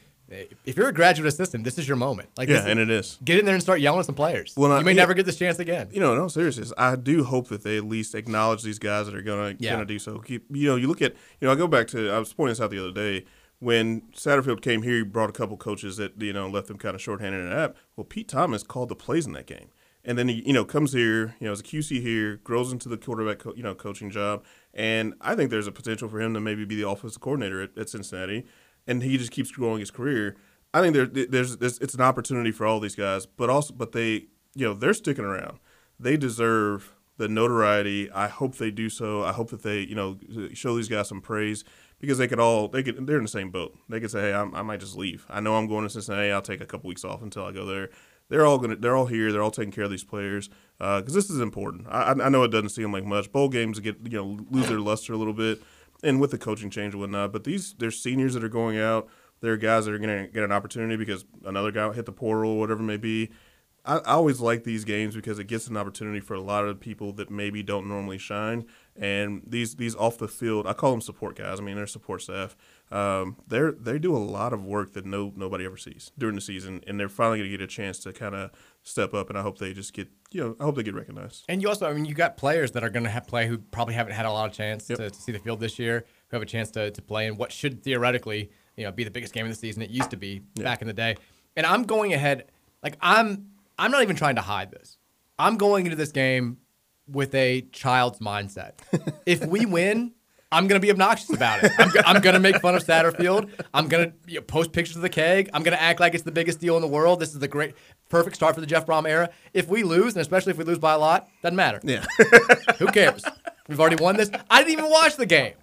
if 0.64 0.76
you're 0.76 0.88
a 0.88 0.92
graduate 0.92 1.26
assistant, 1.28 1.64
this 1.64 1.78
is 1.78 1.86
your 1.86 1.96
moment. 1.96 2.30
Like, 2.36 2.48
Yeah, 2.48 2.64
and 2.66 2.80
it 2.80 2.90
is. 2.90 3.18
Get 3.24 3.38
in 3.38 3.44
there 3.44 3.54
and 3.54 3.62
start 3.62 3.80
yelling 3.80 4.00
at 4.00 4.06
some 4.06 4.14
players. 4.14 4.54
Well, 4.56 4.70
you 4.70 4.76
I- 4.76 4.82
may 4.82 4.92
yeah. 4.92 4.96
never 5.02 5.14
get 5.14 5.26
this 5.26 5.36
chance 5.38 5.58
again. 5.58 5.88
You 5.92 6.00
know, 6.00 6.14
no 6.14 6.28
seriousness. 6.28 6.72
I 6.78 6.96
do 6.96 7.24
hope 7.24 7.48
that 7.48 7.62
they 7.62 7.76
at 7.76 7.84
least 7.84 8.14
acknowledge 8.14 8.62
these 8.62 8.78
guys 8.78 9.06
that 9.06 9.14
are 9.14 9.22
gonna 9.22 9.56
Yeah. 9.58 9.72
gonna 9.72 9.84
do 9.84 9.98
so. 9.98 10.18
Keep 10.20 10.46
you 10.50 10.68
know, 10.68 10.76
you 10.76 10.88
look 10.88 11.02
at 11.02 11.12
you 11.40 11.46
know, 11.46 11.52
I 11.52 11.56
go 11.56 11.66
back 11.66 11.86
to 11.88 12.10
I 12.10 12.18
was 12.18 12.32
pointing 12.32 12.52
this 12.52 12.60
out 12.60 12.70
the 12.70 12.78
other 12.78 12.92
day 12.92 13.24
when 13.58 14.02
Satterfield 14.12 14.60
came 14.62 14.82
here. 14.82 14.96
He 14.96 15.02
brought 15.02 15.30
a 15.30 15.32
couple 15.32 15.56
coaches 15.56 15.96
that 15.98 16.20
you 16.20 16.32
know 16.32 16.48
left 16.48 16.68
them 16.68 16.78
kind 16.78 16.94
of 16.94 17.00
shorthanded 17.02 17.40
in 17.40 17.46
an 17.48 17.52
app. 17.58 17.76
Well, 17.96 18.04
Pete 18.04 18.28
Thomas 18.28 18.62
called 18.62 18.88
the 18.88 18.96
plays 18.96 19.26
in 19.26 19.32
that 19.34 19.46
game, 19.46 19.68
and 20.04 20.18
then 20.18 20.28
he 20.28 20.42
you 20.46 20.52
know 20.52 20.64
comes 20.64 20.92
here, 20.92 21.36
you 21.40 21.46
know, 21.46 21.52
as 21.52 21.60
a 21.60 21.64
QC 21.64 22.00
here, 22.00 22.36
grows 22.42 22.72
into 22.72 22.88
the 22.88 22.96
quarterback 22.96 23.38
co- 23.40 23.54
you 23.54 23.62
know 23.62 23.74
coaching 23.74 24.10
job, 24.10 24.44
and 24.74 25.14
I 25.20 25.34
think 25.34 25.50
there's 25.50 25.66
a 25.66 25.72
potential 25.72 26.08
for 26.08 26.20
him 26.20 26.34
to 26.34 26.40
maybe 26.40 26.64
be 26.64 26.76
the 26.76 26.88
offensive 26.88 27.20
coordinator 27.20 27.62
at, 27.62 27.76
at 27.78 27.88
Cincinnati, 27.88 28.46
and 28.86 29.02
he 29.02 29.18
just 29.18 29.30
keeps 29.30 29.50
growing 29.50 29.80
his 29.80 29.90
career. 29.90 30.36
I 30.74 30.80
think 30.80 30.94
there, 30.94 31.06
there's, 31.06 31.58
there's 31.58 31.78
it's 31.78 31.94
an 31.94 32.00
opportunity 32.00 32.50
for 32.50 32.66
all 32.66 32.80
these 32.80 32.96
guys, 32.96 33.26
but 33.26 33.50
also 33.50 33.74
but 33.74 33.92
they 33.92 34.26
you 34.54 34.66
know 34.66 34.74
they're 34.74 34.94
sticking 34.94 35.24
around. 35.24 35.58
They 35.98 36.16
deserve 36.16 36.94
the 37.18 37.28
notoriety. 37.28 38.10
I 38.10 38.28
hope 38.28 38.56
they 38.56 38.70
do 38.70 38.88
so. 38.88 39.22
I 39.22 39.32
hope 39.32 39.50
that 39.50 39.62
they 39.62 39.80
you 39.80 39.94
know 39.94 40.18
show 40.54 40.76
these 40.76 40.88
guys 40.88 41.08
some 41.08 41.20
praise 41.20 41.64
because 42.00 42.18
they 42.18 42.26
could 42.26 42.40
all 42.40 42.68
they 42.68 42.82
could 42.82 43.06
they're 43.06 43.18
in 43.18 43.24
the 43.24 43.28
same 43.28 43.50
boat. 43.50 43.78
They 43.88 44.00
could 44.00 44.10
say, 44.10 44.22
hey, 44.22 44.34
I'm, 44.34 44.54
I 44.54 44.62
might 44.62 44.80
just 44.80 44.96
leave. 44.96 45.26
I 45.30 45.40
know 45.40 45.56
I'm 45.56 45.68
going 45.68 45.84
to 45.84 45.90
Cincinnati. 45.90 46.30
I'll 46.30 46.42
take 46.42 46.60
a 46.60 46.66
couple 46.66 46.88
weeks 46.88 47.04
off 47.04 47.22
until 47.22 47.44
I 47.44 47.52
go 47.52 47.66
there. 47.66 47.90
They're 48.28 48.46
all 48.46 48.58
gonna 48.58 48.76
they're 48.76 48.96
all 48.96 49.06
here. 49.06 49.30
They're 49.30 49.42
all 49.42 49.50
taking 49.50 49.72
care 49.72 49.84
of 49.84 49.90
these 49.90 50.04
players 50.04 50.48
uh, 50.80 51.00
because 51.00 51.14
this 51.14 51.28
is 51.28 51.40
important. 51.40 51.86
I, 51.88 52.12
I 52.12 52.28
know 52.28 52.42
it 52.44 52.48
doesn't 52.48 52.70
seem 52.70 52.92
like 52.92 53.04
much. 53.04 53.30
Bowl 53.30 53.48
games 53.48 53.78
get 53.78 53.96
you 54.04 54.16
know 54.16 54.38
lose 54.50 54.68
their 54.68 54.80
luster 54.80 55.12
a 55.12 55.16
little 55.16 55.34
bit, 55.34 55.62
and 56.02 56.20
with 56.20 56.30
the 56.30 56.38
coaching 56.38 56.70
change 56.70 56.94
and 56.94 57.00
whatnot. 57.00 57.32
But 57.32 57.44
these 57.44 57.74
there's 57.78 58.00
seniors 58.00 58.34
that 58.34 58.44
are 58.44 58.48
going 58.48 58.78
out. 58.78 59.08
There 59.40 59.52
are 59.52 59.56
guys 59.56 59.86
that 59.86 59.94
are 59.94 59.98
going 59.98 60.26
to 60.26 60.32
get 60.32 60.44
an 60.44 60.52
opportunity 60.52 60.96
because 60.96 61.24
another 61.44 61.72
guy 61.72 61.92
hit 61.92 62.06
the 62.06 62.12
portal, 62.12 62.52
or 62.52 62.60
whatever 62.60 62.80
it 62.80 62.86
may 62.86 62.96
be. 62.96 63.30
I, 63.84 63.96
I 63.98 64.12
always 64.12 64.40
like 64.40 64.64
these 64.64 64.84
games 64.84 65.14
because 65.14 65.38
it 65.38 65.48
gets 65.48 65.66
an 65.66 65.76
opportunity 65.76 66.20
for 66.20 66.34
a 66.34 66.40
lot 66.40 66.64
of 66.64 66.78
people 66.78 67.12
that 67.14 67.30
maybe 67.30 67.62
don't 67.62 67.88
normally 67.88 68.18
shine. 68.18 68.66
And 68.96 69.42
these 69.46 69.76
these 69.76 69.96
off 69.96 70.18
the 70.18 70.28
field, 70.28 70.66
I 70.66 70.72
call 70.74 70.92
them 70.92 71.00
support 71.00 71.36
guys. 71.36 71.58
I 71.58 71.62
mean, 71.62 71.76
they're 71.76 71.86
support 71.86 72.22
staff. 72.22 72.56
Um, 72.92 73.36
they're 73.48 73.72
they 73.72 73.98
do 73.98 74.14
a 74.14 74.18
lot 74.18 74.52
of 74.52 74.64
work 74.64 74.92
that 74.92 75.06
no 75.06 75.32
nobody 75.34 75.64
ever 75.64 75.78
sees 75.78 76.12
during 76.18 76.34
the 76.34 76.42
season, 76.42 76.84
and 76.86 77.00
they're 77.00 77.08
finally 77.08 77.38
going 77.38 77.50
to 77.50 77.56
get 77.56 77.64
a 77.64 77.66
chance 77.66 77.98
to 78.00 78.12
kind 78.12 78.34
of 78.34 78.50
step 78.82 79.14
up. 79.14 79.30
And 79.30 79.38
I 79.38 79.42
hope 79.42 79.58
they 79.58 79.72
just 79.72 79.94
get 79.94 80.08
you 80.30 80.42
know 80.42 80.56
I 80.60 80.64
hope 80.64 80.76
they 80.76 80.82
get 80.82 80.94
recognized. 80.94 81.44
And 81.48 81.62
you 81.62 81.68
also, 81.68 81.88
I 81.88 81.94
mean, 81.94 82.04
you 82.04 82.14
got 82.14 82.36
players 82.36 82.72
that 82.72 82.84
are 82.84 82.90
going 82.90 83.04
to 83.04 83.10
have 83.10 83.26
play 83.26 83.48
who 83.48 83.56
probably 83.56 83.94
haven't 83.94 84.12
had 84.12 84.26
a 84.26 84.30
lot 84.30 84.50
of 84.50 84.54
chance 84.54 84.86
to, 84.88 84.96
to 84.96 85.14
see 85.14 85.32
the 85.32 85.38
field 85.38 85.58
this 85.58 85.78
year, 85.78 86.04
who 86.28 86.36
have 86.36 86.42
a 86.42 86.46
chance 86.46 86.70
to, 86.72 86.90
to 86.90 87.02
play 87.02 87.26
in 87.26 87.38
what 87.38 87.50
should 87.50 87.82
theoretically, 87.82 88.50
you 88.76 88.84
know, 88.84 88.92
be 88.92 89.04
the 89.04 89.10
biggest 89.10 89.32
game 89.32 89.46
of 89.46 89.52
the 89.52 89.56
season. 89.56 89.80
It 89.82 89.88
used 89.88 90.10
to 90.10 90.18
be 90.18 90.40
back 90.56 90.82
in 90.82 90.86
the 90.86 90.92
day. 90.92 91.16
And 91.56 91.64
I'm 91.64 91.84
going 91.84 92.12
ahead, 92.12 92.50
like 92.82 92.98
I'm, 93.00 93.52
I'm 93.78 93.90
not 93.90 94.02
even 94.02 94.16
trying 94.16 94.36
to 94.36 94.42
hide 94.42 94.70
this. 94.70 94.98
I'm 95.38 95.56
going 95.56 95.86
into 95.86 95.96
this 95.96 96.12
game 96.12 96.58
with 97.06 97.34
a 97.34 97.62
child's 97.72 98.18
mindset. 98.18 98.72
if 99.26 99.44
we 99.46 99.64
win, 99.64 100.12
I'm 100.52 100.68
gonna 100.68 100.80
be 100.80 100.90
obnoxious 100.90 101.30
about 101.32 101.64
it. 101.64 101.72
I'm, 101.78 101.90
I'm 102.06 102.22
gonna 102.22 102.38
make 102.38 102.60
fun 102.60 102.74
of 102.74 102.84
Satterfield. 102.84 103.50
I'm 103.74 103.88
gonna 103.88 104.12
you 104.26 104.36
know, 104.36 104.42
post 104.42 104.72
pictures 104.72 104.96
of 104.96 105.02
the 105.02 105.08
keg. 105.08 105.50
I'm 105.52 105.62
gonna 105.62 105.76
act 105.76 105.98
like 105.98 106.14
it's 106.14 106.22
the 106.24 106.30
biggest 106.32 106.60
deal 106.60 106.76
in 106.76 106.82
the 106.82 106.88
world. 106.88 107.18
This 107.20 107.30
is 107.32 107.38
the 107.38 107.48
great, 107.48 107.74
perfect 108.08 108.36
start 108.36 108.54
for 108.54 108.60
the 108.60 108.66
Jeff 108.66 108.86
Brohm 108.86 109.08
era. 109.08 109.30
If 109.54 109.68
we 109.68 109.82
lose, 109.82 110.14
and 110.14 110.20
especially 110.20 110.50
if 110.52 110.58
we 110.58 110.64
lose 110.64 110.78
by 110.78 110.92
a 110.92 110.98
lot, 110.98 111.28
doesn't 111.42 111.56
matter. 111.56 111.80
Yeah. 111.82 112.04
Who 112.78 112.86
cares? 112.88 113.24
We've 113.68 113.80
already 113.80 114.02
won 114.02 114.16
this. 114.16 114.30
I 114.50 114.58
didn't 114.58 114.72
even 114.72 114.90
watch 114.90 115.16
the 115.16 115.26
game. 115.26 115.54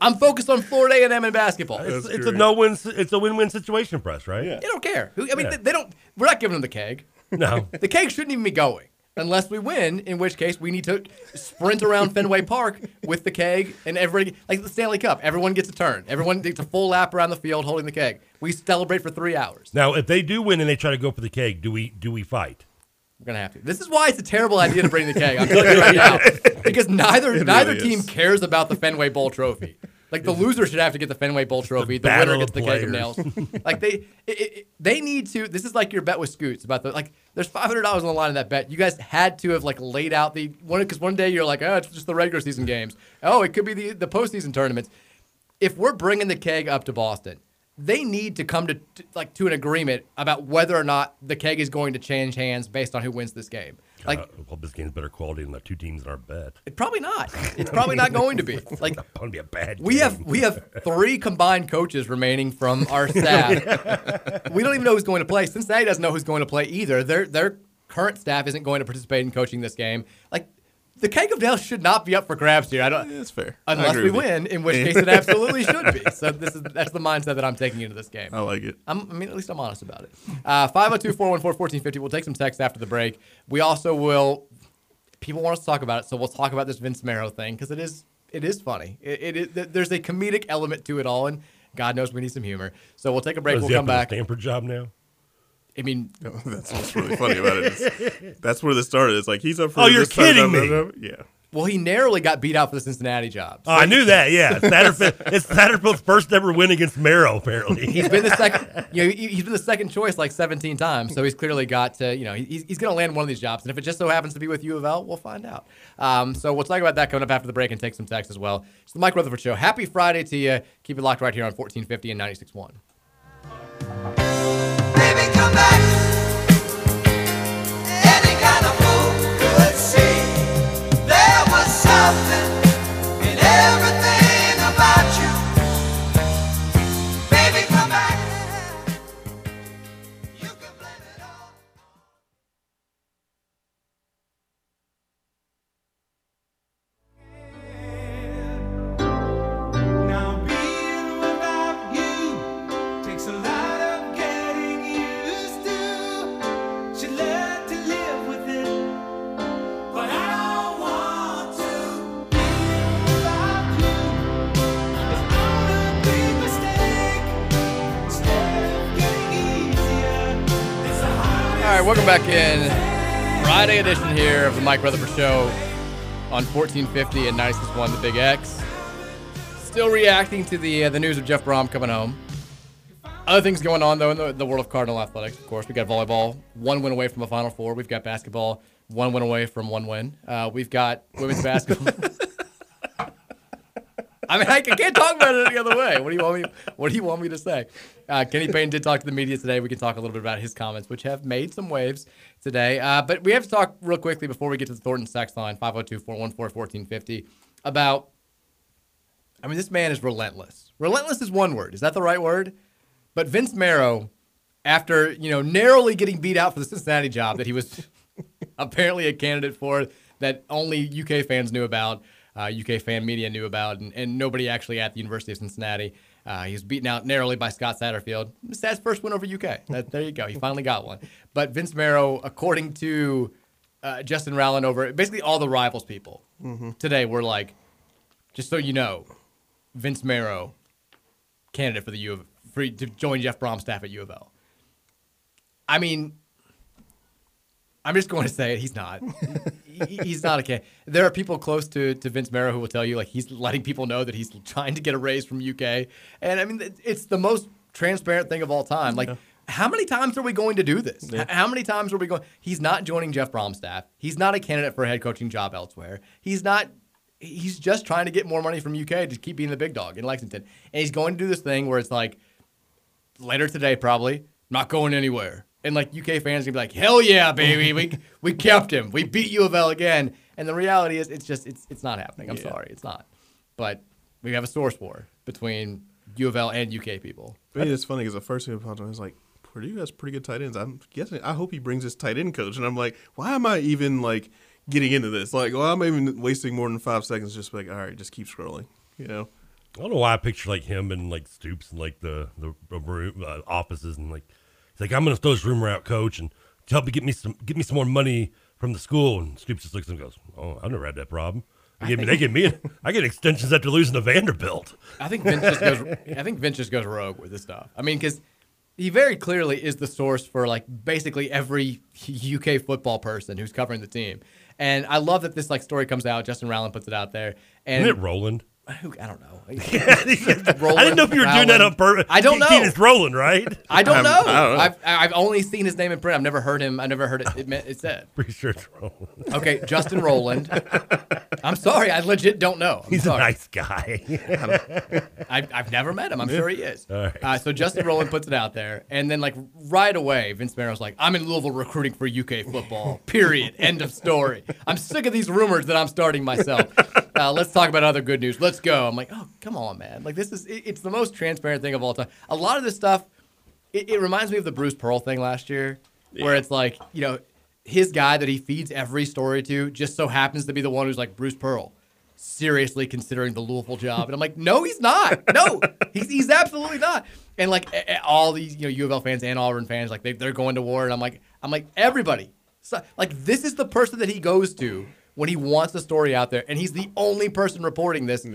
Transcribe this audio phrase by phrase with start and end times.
[0.00, 1.78] I'm focused on Florida A&M and basketball.
[1.80, 2.78] It's, it's a no win.
[2.84, 4.44] It's a win win situation for us, right?
[4.44, 4.60] Yeah.
[4.60, 5.12] They don't care.
[5.16, 5.50] I mean, Yeah.
[5.50, 5.92] they, they don't.
[6.16, 7.04] We're not giving them the keg.
[7.30, 7.68] No.
[7.80, 10.00] The keg shouldn't even be going unless we win.
[10.00, 11.02] In which case, we need to
[11.34, 15.20] sprint around Fenway Park with the keg, and everybody like the Stanley Cup.
[15.22, 16.04] Everyone gets a turn.
[16.08, 18.20] Everyone takes a full lap around the field holding the keg.
[18.40, 19.72] We celebrate for three hours.
[19.74, 21.90] Now, if they do win and they try to go for the keg, do we
[21.90, 22.64] do we fight?
[23.20, 23.60] We're gonna have to.
[23.60, 25.38] This is why it's a terrible idea to bring the keg.
[25.38, 26.18] I'm telling you right now,
[26.64, 28.06] because neither It neither really team is.
[28.06, 29.76] cares about the Fenway Bowl trophy.
[30.12, 31.96] Like the loser should have to get the Fenway Bowl trophy.
[31.96, 33.18] The, battle winner gets the cake of nails.
[33.64, 33.88] like they,
[34.26, 35.48] it, it, they need to.
[35.48, 37.12] This is like your bet with Scoots about the like.
[37.34, 38.70] There's five hundred dollars on the line in that bet.
[38.70, 41.62] You guys had to have like laid out the one because one day you're like,
[41.62, 42.94] oh, it's just the regular season games.
[43.22, 44.90] Oh, it could be the the postseason tournaments.
[45.60, 47.38] If we're bringing the keg up to Boston,
[47.78, 51.36] they need to come to, to like to an agreement about whether or not the
[51.36, 53.78] keg is going to change hands based on who wins this game.
[54.06, 56.54] Like Uh, well, this game's better quality than the two teams in our bet.
[56.66, 57.30] it probably not.
[57.56, 58.58] It's probably not going to be.
[58.80, 59.80] Like It's going to be a bad.
[59.80, 60.02] we game.
[60.02, 63.50] have we have three combined coaches remaining from our staff.
[64.52, 65.46] we don't even know who's going to play.
[65.46, 67.02] Cincinnati doesn't know who's going to play either.
[67.04, 70.04] Their their current staff isn't going to participate in coaching this game.
[70.30, 70.48] Like
[71.02, 72.82] the keg of nails should not be up for grabs here.
[72.82, 73.08] I don't.
[73.10, 73.58] That's fair.
[73.66, 74.18] Unless we with you.
[74.18, 76.10] win, in which case it absolutely should be.
[76.12, 78.30] So this is that's the mindset that I'm taking into this game.
[78.32, 78.76] I like it.
[78.86, 80.12] I'm, I mean, at least I'm honest about it.
[80.44, 81.98] Uh, 502 414 1450.
[81.98, 83.20] We'll take some text after the break.
[83.48, 84.46] We also will.
[85.20, 87.54] People want us to talk about it, so we'll talk about this Vince Marrow thing
[87.54, 88.96] because it is it is funny.
[89.02, 91.42] It, it, it- there's a comedic element to it all, and
[91.76, 92.72] God knows we need some humor.
[92.96, 93.56] So we'll take a break.
[93.56, 94.10] Does we'll come back.
[94.12, 94.86] a Stanford job now?
[95.78, 97.72] I mean, That's what's really funny about it.
[97.82, 99.16] is- that's where this started.
[99.16, 99.80] It's like he's up for.
[99.80, 100.92] Oh, you're this time, kidding blah, blah, me.
[100.92, 101.08] blah.
[101.10, 101.22] Yeah.
[101.54, 103.62] well, he narrowly got beat out for the Cincinnati job.
[103.66, 104.30] Oh, I knew that.
[104.32, 105.32] Yeah, Satterfield.
[105.32, 107.36] it's Satterfield's first ever win against Marrow.
[107.38, 110.76] Apparently, He's been the second, you know, he- he's been the second choice like 17
[110.76, 111.14] times.
[111.14, 113.40] So he's clearly got to, you know, he's, he's going to land one of these
[113.40, 113.64] jobs.
[113.64, 115.66] And if it just so happens to be with U of L, we'll find out.
[115.98, 118.30] Um, so we'll talk about that coming up after the break and take some text
[118.30, 118.66] as well.
[118.82, 119.54] It's the Mike Rutherford Show.
[119.54, 120.60] Happy Friday to you.
[120.82, 124.21] Keep it locked right here on 1450 and 96.1.
[125.42, 125.91] Come back.
[171.82, 173.42] Right, welcome back in.
[173.42, 175.40] Friday edition here of the Mike Rutherford Show
[176.30, 178.62] on 1450 and 96.1 The Big X.
[179.56, 182.16] Still reacting to the uh, the news of Jeff Brohm coming home.
[183.26, 185.36] Other things going on though in the, the world of Cardinal athletics.
[185.36, 187.74] Of course, we got volleyball, one win away from a Final Four.
[187.74, 190.16] We've got basketball, one win away from one win.
[190.24, 192.11] Uh, we've got women's basketball.
[194.32, 196.00] I mean, I can't talk about it any other way.
[196.00, 196.48] What do you want me?
[196.76, 197.66] What do you want me to say?
[198.08, 199.60] Uh, Kenny Payne did talk to the media today.
[199.60, 202.06] We can talk a little bit about his comments, which have made some waves
[202.40, 202.80] today.
[202.80, 205.36] Uh, but we have to talk real quickly before we get to the Thornton sex
[205.36, 207.26] line 502-414-1450
[207.62, 208.08] about.
[209.42, 210.72] I mean, this man is relentless.
[210.78, 211.74] Relentless is one word.
[211.74, 212.54] Is that the right word?
[213.14, 214.08] But Vince Marrow,
[214.64, 217.86] after you know narrowly getting beat out for the Cincinnati job that he was
[218.58, 219.88] apparently a candidate for,
[220.20, 222.02] that only UK fans knew about,
[222.36, 225.94] uh, UK fan media knew about, and, and nobody actually at the University of Cincinnati.
[226.24, 228.32] Uh, he was beaten out narrowly by Scott Satterfield.
[228.50, 229.66] Stats first win over UK.
[229.66, 230.26] That, there you go.
[230.26, 230.98] He finally got one.
[231.34, 233.32] But Vince Marrow, according to
[233.82, 236.22] uh, Justin Rowland over basically all the rivals people
[236.78, 237.54] today, were like,
[238.32, 239.04] just so you know,
[239.74, 240.54] Vince Marrow,
[241.52, 244.30] candidate for the U of for, to join Jeff Brohm's staff at U of L.
[245.68, 246.14] I mean,
[247.84, 248.58] I'm just going to say it.
[248.60, 249.00] He's not.
[249.64, 250.68] He- he's not a candidate.
[250.86, 253.62] There are people close to, to Vince Marrow who will tell you like he's letting
[253.62, 255.86] people know that he's trying to get a raise from UK.
[256.20, 258.94] And I mean, it's the most transparent thing of all time.
[258.94, 259.08] Like,
[259.48, 261.12] how many times are we going to do this?
[261.12, 262.22] H- How many times are we going?
[262.40, 263.84] He's not joining Jeff Brohm's staff.
[263.98, 266.00] He's not a candidate for a head coaching job elsewhere.
[266.20, 266.68] He's not.
[267.18, 269.96] He's just trying to get more money from UK to keep being the big dog
[269.98, 270.44] in Lexington.
[270.72, 272.18] And he's going to do this thing where it's like
[273.18, 275.46] later today, probably not going anywhere.
[275.64, 279.04] And like UK fans gonna be like, hell yeah, baby, we we kept him, we
[279.04, 280.14] beat U of L again.
[280.36, 282.30] And the reality is, it's just it's it's not happening.
[282.30, 282.42] I'm Yeah.
[282.50, 283.06] sorry, it's not.
[283.56, 283.82] But
[284.22, 285.82] we have a source war between
[286.16, 287.36] U of L and UK people.
[287.54, 289.90] I mean, it's funny because the first thing that popped up was like, Purdue has
[289.90, 290.56] pretty good tight ends.
[290.56, 291.20] I'm guessing.
[291.22, 292.56] I hope he brings his tight end coach.
[292.56, 294.30] And I'm like, why am I even like
[294.70, 295.32] getting into this?
[295.34, 298.26] Like, well, I'm even wasting more than five seconds just like, all right, just keep
[298.26, 298.66] scrolling.
[298.98, 299.28] You know.
[299.76, 302.54] I don't know why I picture like him and like Stoops and like the the
[302.70, 304.36] room, uh, offices and like he's
[304.82, 306.34] like I'm gonna throw this rumor out, coach, and
[306.68, 309.20] help me get me some get me some more money from the school.
[309.20, 311.44] And Stoops just looks at him and goes, "Oh, I've never had that problem.
[311.80, 312.52] They give me, they give me,
[312.84, 315.80] I get extensions after losing to Vanderbilt." I think Vince just goes.
[316.16, 317.70] I think Vince just goes rogue with this stuff.
[317.76, 318.20] I mean, because
[318.76, 323.80] he very clearly is the source for like basically every UK football person who's covering
[323.80, 324.20] the team.
[324.58, 326.24] And I love that this like story comes out.
[326.24, 327.36] Justin Rowland puts it out there.
[327.66, 328.44] And Isn't it Roland?
[328.80, 329.28] Who- I don't know.
[329.48, 329.54] I
[330.84, 332.06] didn't know if you were doing that on purpose.
[332.08, 332.46] I don't know.
[332.50, 333.46] It's rolling, right?
[333.70, 334.10] I don't I'm- know.
[334.20, 334.60] I don't know.
[334.62, 336.14] I've I've only seen his name in print.
[336.14, 336.78] I've never heard him.
[336.80, 337.28] I never heard it.
[337.36, 338.06] It, meant, it said.
[338.14, 339.08] Pretty sure it's rolling.
[339.34, 340.48] Okay, Justin Roland.
[341.42, 341.90] I'm sorry.
[341.90, 342.82] I legit don't know.
[342.84, 343.16] I'm He's sorry.
[343.16, 344.04] a nice guy.
[345.28, 346.20] I, I've never met him.
[346.20, 346.86] I'm sure he is.
[346.88, 347.16] All right.
[347.22, 350.80] Uh, so Justin Roland puts it out there, and then like right away, Vince Marrow's
[350.80, 353.00] like, "I'm in Louisville recruiting for UK football.
[353.06, 353.54] Period.
[353.58, 354.44] End of story.
[354.66, 356.66] I'm sick of these rumors that I'm starting myself.
[357.14, 358.40] Uh, let's talk about other good news.
[358.40, 360.04] Let's go." I'm like, "Oh, come on, man!
[360.04, 362.08] Like this is it, it's the most transparent thing of all time.
[362.28, 363.04] A lot of this stuff,
[363.72, 365.78] it, it reminds me of the Bruce Pearl thing last year,
[366.12, 367.18] where it's like, you know,
[367.64, 370.86] his guy that he feeds every story to just so happens to be the one
[370.86, 371.72] who's like Bruce Pearl."
[372.22, 374.04] seriously considering the Louisville job.
[374.04, 375.22] And I'm like, no, he's not.
[375.34, 375.60] No,
[375.92, 377.04] he's, he's absolutely not.
[377.36, 377.68] And like
[378.04, 380.54] all these, you know, U of L fans and Auburn fans, like they, they're going
[380.54, 380.84] to war.
[380.84, 382.30] And I'm like, I'm like, everybody.
[382.60, 386.14] So, like, this is the person that he goes to when he wants the story
[386.14, 386.44] out there.
[386.48, 388.26] And he's the only person reporting this.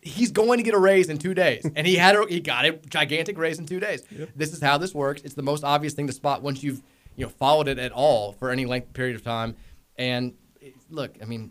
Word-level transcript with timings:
He's 0.00 0.30
going 0.30 0.58
to 0.58 0.62
get 0.62 0.74
a 0.74 0.78
raise 0.78 1.08
in 1.08 1.18
two 1.18 1.34
days. 1.34 1.68
And 1.74 1.86
he 1.86 1.96
had 1.96 2.16
a, 2.16 2.26
he 2.26 2.40
got 2.40 2.64
a 2.64 2.72
gigantic 2.72 3.38
raise 3.38 3.58
in 3.58 3.66
two 3.66 3.80
days. 3.80 4.02
This 4.36 4.52
is 4.52 4.60
how 4.62 4.78
this 4.78 4.94
works. 4.94 5.22
It's 5.22 5.34
the 5.34 5.42
most 5.42 5.64
obvious 5.64 5.94
thing 5.94 6.06
to 6.06 6.12
spot 6.12 6.42
once 6.42 6.62
you've, 6.62 6.82
you 7.16 7.24
know, 7.24 7.30
followed 7.30 7.68
it 7.68 7.78
at 7.78 7.92
all 7.92 8.32
for 8.32 8.50
any 8.50 8.66
length 8.66 8.92
period 8.92 9.16
of 9.16 9.22
time. 9.22 9.56
And 9.96 10.34
look, 10.90 11.16
I 11.20 11.24
mean, 11.24 11.50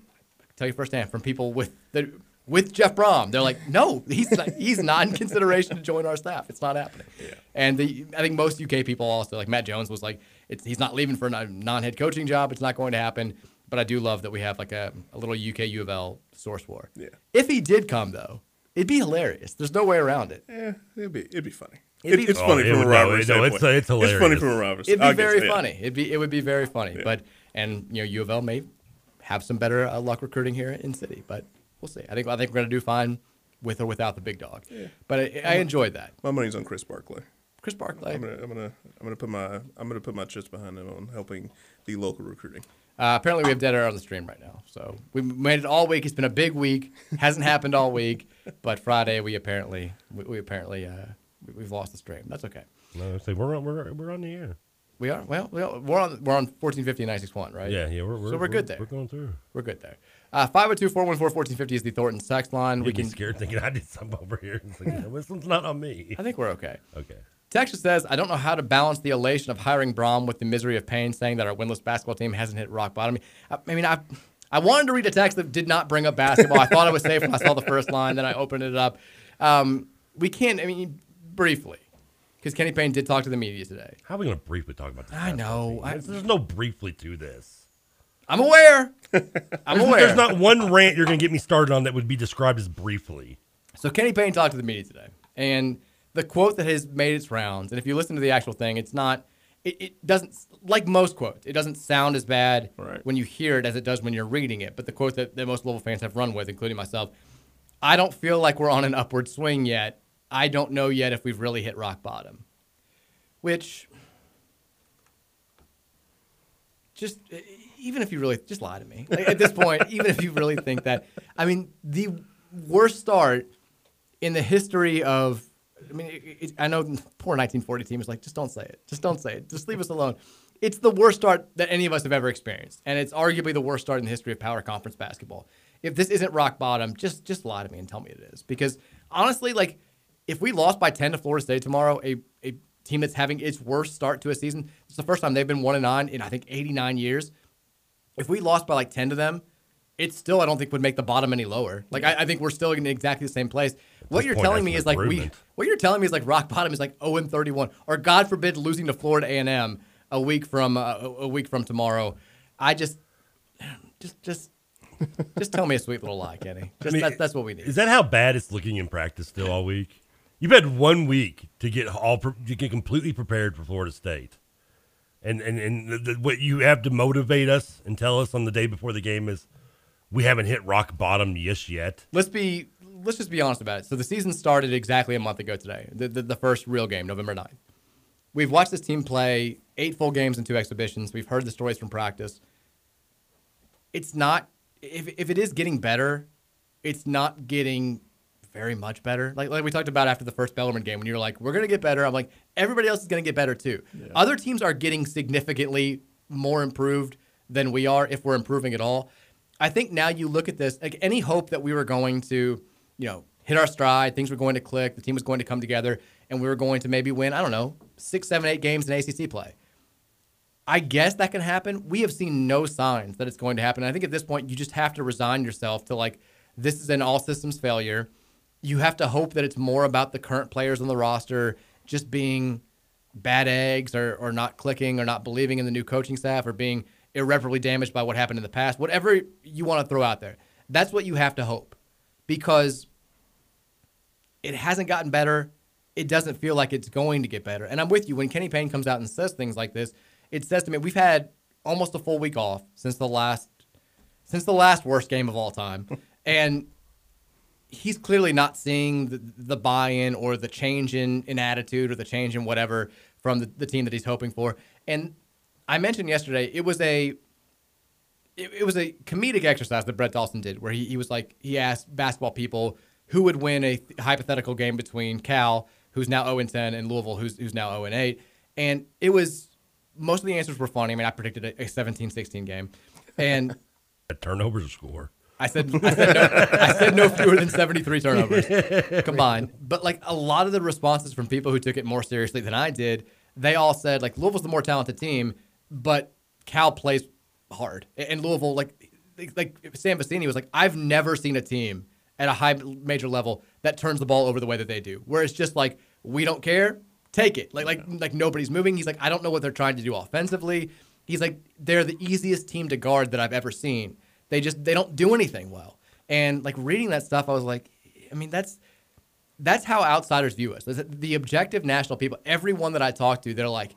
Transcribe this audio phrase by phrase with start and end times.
[0.55, 2.12] tell you firsthand from people with the
[2.47, 3.31] with Jeff Brohm.
[3.31, 6.49] They're like, no, he's not, he's not in consideration to join our staff.
[6.49, 7.07] It's not happening.
[7.55, 10.79] And the I think most UK people also like Matt Jones was like, it's, he's
[10.79, 12.51] not leaving for a non head coaching job.
[12.51, 13.36] It's not going to happen.
[13.71, 16.19] But I do love that we have like a, a little UK U of L
[16.34, 16.91] source war.
[16.95, 17.07] Yeah.
[17.34, 18.41] If he did come though,
[18.75, 19.53] it'd be hilarious.
[19.55, 20.43] There's no way around it.
[20.47, 21.79] Yeah, it'd be it'd be funny.
[22.03, 23.60] It'd It- be- it's funny Oh, it from a would- no, rivalry it- no, it's-
[23.60, 23.75] standpoint.
[23.77, 24.19] it's hilarious.
[24.19, 24.84] funny from a rivalry.
[24.88, 25.53] It'd be I guess, very yeah.
[25.53, 25.77] funny.
[25.79, 26.93] It'd be it would be very funny.
[26.97, 27.01] Yeah.
[27.03, 27.21] But
[27.55, 28.63] and you know U of L may
[29.21, 31.45] have some better uh, luck recruiting here in city, but
[31.79, 32.03] we'll see.
[32.10, 33.19] I think I think we're gonna do fine
[33.62, 34.63] with or without the big dog.
[34.69, 34.88] Yeah.
[35.07, 36.12] But I, I enjoyed that.
[36.23, 37.21] My money's on Chris Barclay.
[37.62, 38.15] Chris Barclay.
[38.15, 38.65] I'm gonna, I'm gonna,
[38.99, 39.45] I'm gonna put my,
[39.77, 41.51] I'm gonna put my chips behind him on helping
[41.86, 42.65] the local recruiting.
[43.01, 44.61] Uh, apparently, we have dead air on the stream right now.
[44.67, 46.05] So we made it all week.
[46.05, 46.93] It's been a big week.
[47.17, 48.29] Hasn't happened all week,
[48.61, 50.91] but Friday we apparently we, we apparently uh,
[51.47, 52.23] we, we've lost the stream.
[52.27, 52.63] That's okay.
[52.93, 54.57] No, say we're on, we're we're on the air.
[54.99, 55.49] We are well.
[55.51, 57.71] we are- We're on we're on fourteen fifty nine six one, right?
[57.71, 58.77] Yeah, yeah, we're- so we're- we're good we're- there.
[58.79, 59.29] we're going through.
[59.53, 59.97] We're good there.
[60.33, 62.77] Uh, 502-414-1450 is the Thornton text line.
[62.77, 64.61] You'd we can scared thinking I did something over here.
[64.63, 66.15] It's like, this one's not on me.
[66.17, 66.77] I think we're okay.
[66.95, 67.17] Okay.
[67.51, 70.45] Texas says, I don't know how to balance the elation of hiring Brohm with the
[70.45, 73.17] misery of pain, saying that our winless basketball team hasn't hit rock bottom.
[73.51, 73.99] I, I mean, I,
[74.51, 76.59] I wanted to read a text that did not bring up basketball.
[76.59, 78.75] I thought I was safe when I saw the first line, then I opened it
[78.75, 78.97] up.
[79.41, 81.01] Um, we can't, I mean,
[81.33, 81.79] briefly,
[82.37, 83.95] because Kenny Payne did talk to the media today.
[84.03, 85.17] How are we going to briefly talk about this?
[85.17, 85.81] I know.
[85.83, 87.67] I, There's, no briefly to this.
[88.29, 88.93] I'm aware.
[89.13, 89.99] I'm There's- aware.
[90.05, 92.59] There's not one rant you're going to get me started on that would be described
[92.59, 93.39] as briefly.
[93.75, 95.81] So Kenny Payne talked to the media today, and
[96.13, 98.78] the quote that has made its rounds, and if you listen to the actual thing,
[98.78, 99.26] it's not.
[99.63, 101.45] It, it doesn't like most quotes.
[101.45, 102.71] It doesn't sound as bad
[103.04, 104.76] when you hear it as it does when you're reading it.
[104.76, 107.12] But the quote that, that most Louisville fans have run with, including myself,
[107.80, 110.02] I don't feel like we're on an upward swing yet.
[110.32, 112.45] I don't know yet if we've really hit rock bottom.
[113.41, 113.88] Which,
[116.95, 117.19] just
[117.78, 120.32] even if you really just lie to me Like, at this point, even if you
[120.32, 122.10] really think that, I mean, the
[122.52, 123.47] worst start
[124.21, 125.43] in the history of.
[125.91, 128.63] I mean, it, it, I know the poor 1940 team is like, just don't say
[128.63, 128.82] it.
[128.88, 129.49] Just don't say it.
[129.49, 130.15] Just leave us alone.
[130.62, 133.62] It's the worst start that any of us have ever experienced, and it's arguably the
[133.62, 135.47] worst start in the history of power conference basketball.
[135.82, 138.43] If this isn't rock bottom, just just lie to me and tell me it is.
[138.43, 138.77] Because
[139.10, 139.80] honestly, like,
[140.27, 143.60] if we lost by 10 to Florida State tomorrow, a, a team that's having its
[143.60, 146.21] worst start to a season, it's the first time they've been one and nine in
[146.21, 147.32] I think 89 years.
[148.17, 149.41] If we lost by like 10 to them,
[149.97, 151.86] it still I don't think would make the bottom any lower.
[151.89, 153.75] Like I, I think we're still in exactly the same place.
[154.12, 156.50] What you're point, telling me is like we what you're telling me is like rock
[156.50, 159.80] bottom is like 0 and 31, or God forbid losing to Florida A&M
[160.12, 162.17] a week from uh, a week from tomorrow.
[162.60, 163.00] I just
[164.02, 164.52] just just
[165.38, 166.71] just tell me a sweet little lie, Kenny.
[166.82, 167.67] Just, I mean, that's, that's what we need.
[167.67, 170.02] Is that how bad it's looking in practice still all week?
[170.39, 174.39] You've had one week to get all to get completely prepared for Florida State,
[175.24, 178.43] and and and the, the, what you have to motivate us and tell us on
[178.43, 179.47] the day before the game is
[180.12, 182.06] we haven't hit rock bottom just yet.
[182.12, 182.67] Let's be
[183.03, 183.85] let's just be honest about it.
[183.85, 185.89] So the season started exactly a month ago today.
[185.91, 187.57] The the, the first real game, November 9th.
[188.33, 191.13] We've watched this team play eight full games and two exhibitions.
[191.13, 192.39] We've heard the stories from practice.
[193.93, 194.49] It's not
[194.81, 196.27] if if it is getting better,
[196.83, 198.01] it's not getting
[198.53, 199.33] very much better.
[199.35, 201.67] Like like we talked about after the first Bellarmine game when you're like, we're gonna
[201.67, 202.05] get better.
[202.05, 203.83] I'm like, everybody else is gonna get better too.
[204.15, 207.17] Other teams are getting significantly more improved
[207.49, 209.12] than we are if we're improving at all.
[209.60, 212.63] I think now you look at this, like any hope that we were going to,
[213.02, 215.45] you know, hit our stride, things were going to click, the team was going to
[215.45, 215.99] come together,
[216.29, 218.93] and we were going to maybe win, I don't know, six, seven, eight games in
[218.93, 219.56] ACC play.
[220.67, 221.89] I guess that can happen.
[221.89, 223.83] We have seen no signs that it's going to happen.
[223.83, 226.19] I think at this point, you just have to resign yourself to like
[226.56, 228.10] this is an all systems failure.
[228.62, 232.12] You have to hope that it's more about the current players on the roster just
[232.12, 232.62] being
[233.15, 236.54] bad eggs or, or not clicking or not believing in the new coaching staff or
[236.54, 236.85] being
[237.15, 238.77] irreparably damaged by what happened in the past.
[238.77, 240.37] Whatever you want to throw out there,
[240.69, 241.75] that's what you have to hope
[242.27, 242.85] because
[244.44, 245.52] it hasn't gotten better.
[245.96, 247.65] It doesn't feel like it's going to get better.
[247.65, 248.15] And I'm with you.
[248.15, 249.94] When Kenny Payne comes out and says things like this,
[250.31, 251.29] it says to me, we've had
[251.65, 253.50] almost a full week off since the last
[254.25, 255.87] since the last worst game of all time.
[256.25, 256.67] and
[257.67, 262.04] he's clearly not seeing the, the buy-in or the change in, in attitude or the
[262.04, 264.58] change in whatever from the, the team that he's hoping for.
[264.87, 265.15] And
[265.67, 267.13] I mentioned yesterday, it was a
[268.37, 271.35] it, it was a comedic exercise that Brett Dawson did, where he, he was like
[271.39, 272.77] he asked basketball people
[273.12, 277.37] who would win a hypothetical game between Cal, who's now 0 10, and Louisville, who's
[277.37, 278.21] who's now 0 8.
[278.57, 279.49] And it was
[279.97, 280.93] most of the answers were funny.
[280.93, 282.69] I mean, I predicted a 17-16 game,
[283.17, 283.55] and
[284.09, 285.12] a turnovers score.
[285.39, 289.51] I said I said no, I said no fewer than 73 turnovers combined.
[289.59, 292.53] But like a lot of the responses from people who took it more seriously than
[292.53, 295.33] I did, they all said like Louisville's the more talented team,
[295.71, 296.13] but
[296.45, 297.03] Cal plays
[297.51, 297.87] hard.
[297.97, 298.95] And Louisville like
[299.35, 301.87] like Sam Vecenie was like I've never seen a team
[302.22, 305.02] at a high major level that turns the ball over the way that they do.
[305.06, 306.80] Where it's just like we don't care,
[307.12, 307.52] take it.
[307.52, 308.78] Like like like nobody's moving.
[308.78, 310.69] He's like I don't know what they're trying to do offensively.
[311.04, 313.98] He's like they're the easiest team to guard that I've ever seen.
[314.30, 315.80] They just they don't do anything well.
[316.10, 317.72] And like reading that stuff, I was like,
[318.12, 318.60] I mean, that's
[319.40, 320.65] that's how outsiders view us.
[320.65, 323.76] The objective national people, everyone that I talk to, they're like,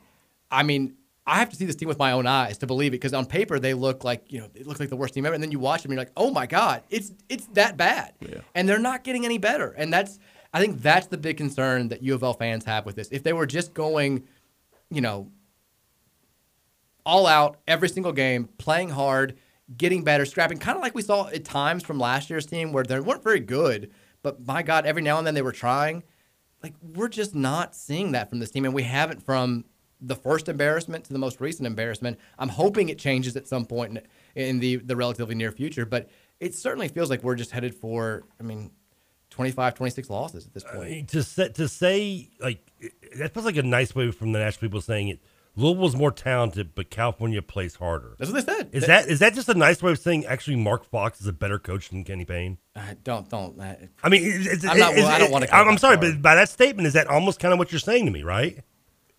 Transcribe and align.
I 0.51 0.61
mean, 0.61 0.93
I 1.27 1.39
have 1.39 1.49
to 1.49 1.55
see 1.55 1.65
this 1.65 1.75
team 1.75 1.87
with 1.87 1.97
my 1.97 2.11
own 2.11 2.27
eyes 2.27 2.59
to 2.59 2.67
believe 2.67 2.89
it 2.93 2.97
because 3.01 3.13
on 3.13 3.25
paper 3.25 3.57
they 3.59 3.73
look 3.73 4.03
like 4.03 4.31
you 4.31 4.39
know 4.39 4.47
they 4.53 4.63
look 4.63 4.79
like 4.79 4.89
the 4.89 4.95
worst 4.95 5.13
team 5.15 5.25
ever, 5.25 5.33
and 5.33 5.43
then 5.43 5.51
you 5.51 5.59
watch 5.59 5.81
them 5.81 5.91
and 5.91 5.97
you're 5.97 6.05
like, 6.05 6.13
oh 6.17 6.29
my 6.31 6.45
god, 6.45 6.83
it's 6.89 7.11
it's 7.29 7.45
that 7.53 7.77
bad, 7.77 8.13
Yeah. 8.19 8.41
and 8.53 8.69
they're 8.69 8.77
not 8.79 9.03
getting 9.03 9.25
any 9.25 9.37
better. 9.39 9.71
And 9.71 9.91
that's 9.91 10.19
I 10.53 10.59
think 10.59 10.81
that's 10.81 11.07
the 11.07 11.17
big 11.17 11.37
concern 11.37 11.89
that 11.89 12.01
U 12.03 12.13
of 12.13 12.23
L 12.23 12.33
fans 12.33 12.63
have 12.65 12.85
with 12.85 12.95
this. 12.95 13.09
If 13.11 13.23
they 13.23 13.33
were 13.33 13.45
just 13.47 13.73
going, 13.73 14.23
you 14.89 15.01
know, 15.01 15.31
all 17.05 17.27
out 17.27 17.57
every 17.67 17.89
single 17.89 18.11
game, 18.13 18.49
playing 18.57 18.89
hard, 18.89 19.37
getting 19.77 20.03
better, 20.03 20.25
scrapping, 20.25 20.57
kind 20.59 20.75
of 20.75 20.81
like 20.81 20.95
we 20.95 21.01
saw 21.01 21.27
at 21.27 21.43
times 21.45 21.83
from 21.83 21.99
last 21.99 22.29
year's 22.29 22.45
team 22.45 22.71
where 22.71 22.83
they 22.83 22.99
weren't 22.99 23.23
very 23.23 23.39
good, 23.39 23.91
but 24.23 24.45
my 24.45 24.63
God, 24.63 24.85
every 24.85 25.01
now 25.01 25.17
and 25.17 25.25
then 25.27 25.33
they 25.33 25.41
were 25.41 25.51
trying. 25.51 26.03
Like 26.63 26.73
we're 26.81 27.09
just 27.09 27.35
not 27.35 27.75
seeing 27.75 28.11
that 28.13 28.29
from 28.29 28.39
this 28.39 28.49
team, 28.51 28.65
and 28.65 28.73
we 28.73 28.83
haven't 28.83 29.23
from 29.23 29.65
the 30.01 30.15
first 30.15 30.49
embarrassment 30.49 31.05
to 31.05 31.13
the 31.13 31.19
most 31.19 31.39
recent 31.39 31.65
embarrassment. 31.67 32.19
I'm 32.37 32.49
hoping 32.49 32.89
it 32.89 32.99
changes 32.99 33.35
at 33.35 33.47
some 33.47 33.65
point 33.65 33.97
in, 33.97 34.01
in 34.41 34.59
the 34.59 34.75
the 34.77 34.95
relatively 34.95 35.35
near 35.35 35.51
future, 35.51 35.85
but 35.85 36.09
it 36.39 36.53
certainly 36.53 36.87
feels 36.87 37.09
like 37.09 37.23
we're 37.23 37.35
just 37.35 37.51
headed 37.51 37.75
for. 37.75 38.23
I 38.39 38.43
mean. 38.43 38.71
25, 39.31 39.73
26 39.73 40.09
losses 40.09 40.45
at 40.47 40.53
this 40.53 40.63
point. 40.63 41.09
to 41.09 41.21
say, 41.21 41.49
to 41.49 41.67
say 41.67 42.29
like 42.39 42.59
that 43.17 43.33
feels 43.33 43.45
like 43.45 43.57
a 43.57 43.63
nice 43.63 43.93
way 43.93 44.09
from 44.11 44.31
the 44.31 44.39
national 44.39 44.61
people 44.61 44.79
saying 44.79 45.09
it. 45.09 45.19
Louisville's 45.57 45.95
more 45.95 46.11
talented, 46.11 46.73
but 46.73 46.89
California 46.89 47.41
plays 47.41 47.75
harder. 47.75 48.15
That's 48.17 48.31
what 48.31 48.45
they 48.45 48.53
said. 48.53 48.69
Is 48.71 48.81
They- 48.81 48.87
that 48.87 49.07
is 49.09 49.19
that 49.19 49.33
just 49.33 49.49
a 49.49 49.53
nice 49.53 49.83
way 49.83 49.91
of 49.91 49.99
saying 49.99 50.25
actually 50.25 50.55
Mark 50.55 50.85
Fox 50.85 51.19
is 51.19 51.27
a 51.27 51.33
better 51.33 51.59
coach 51.59 51.89
than 51.89 52.05
Kenny 52.05 52.23
Payne? 52.23 52.59
I 52.77 52.95
don't 53.03 53.27
don't. 53.29 53.59
Uh, 53.59 53.75
I 54.03 54.07
mean, 54.09 54.21
it's, 54.23 54.47
it's, 54.47 54.65
I'm 54.65 54.77
not- 54.79 54.93
it's- 54.93 55.05
I 55.05 55.17
don't 55.19 55.31
wanna 55.31 55.47
I'm, 55.51 55.67
I'm 55.67 55.77
sorry, 55.79 55.97
far. 55.97 56.11
but 56.11 56.21
by 56.21 56.35
that 56.35 56.47
statement, 56.47 56.87
is 56.87 56.93
that 56.93 57.07
almost 57.07 57.39
kind 57.41 57.51
of 57.51 57.59
what 57.59 57.73
you're 57.73 57.79
saying 57.79 58.05
to 58.05 58.11
me, 58.11 58.23
right? 58.23 58.63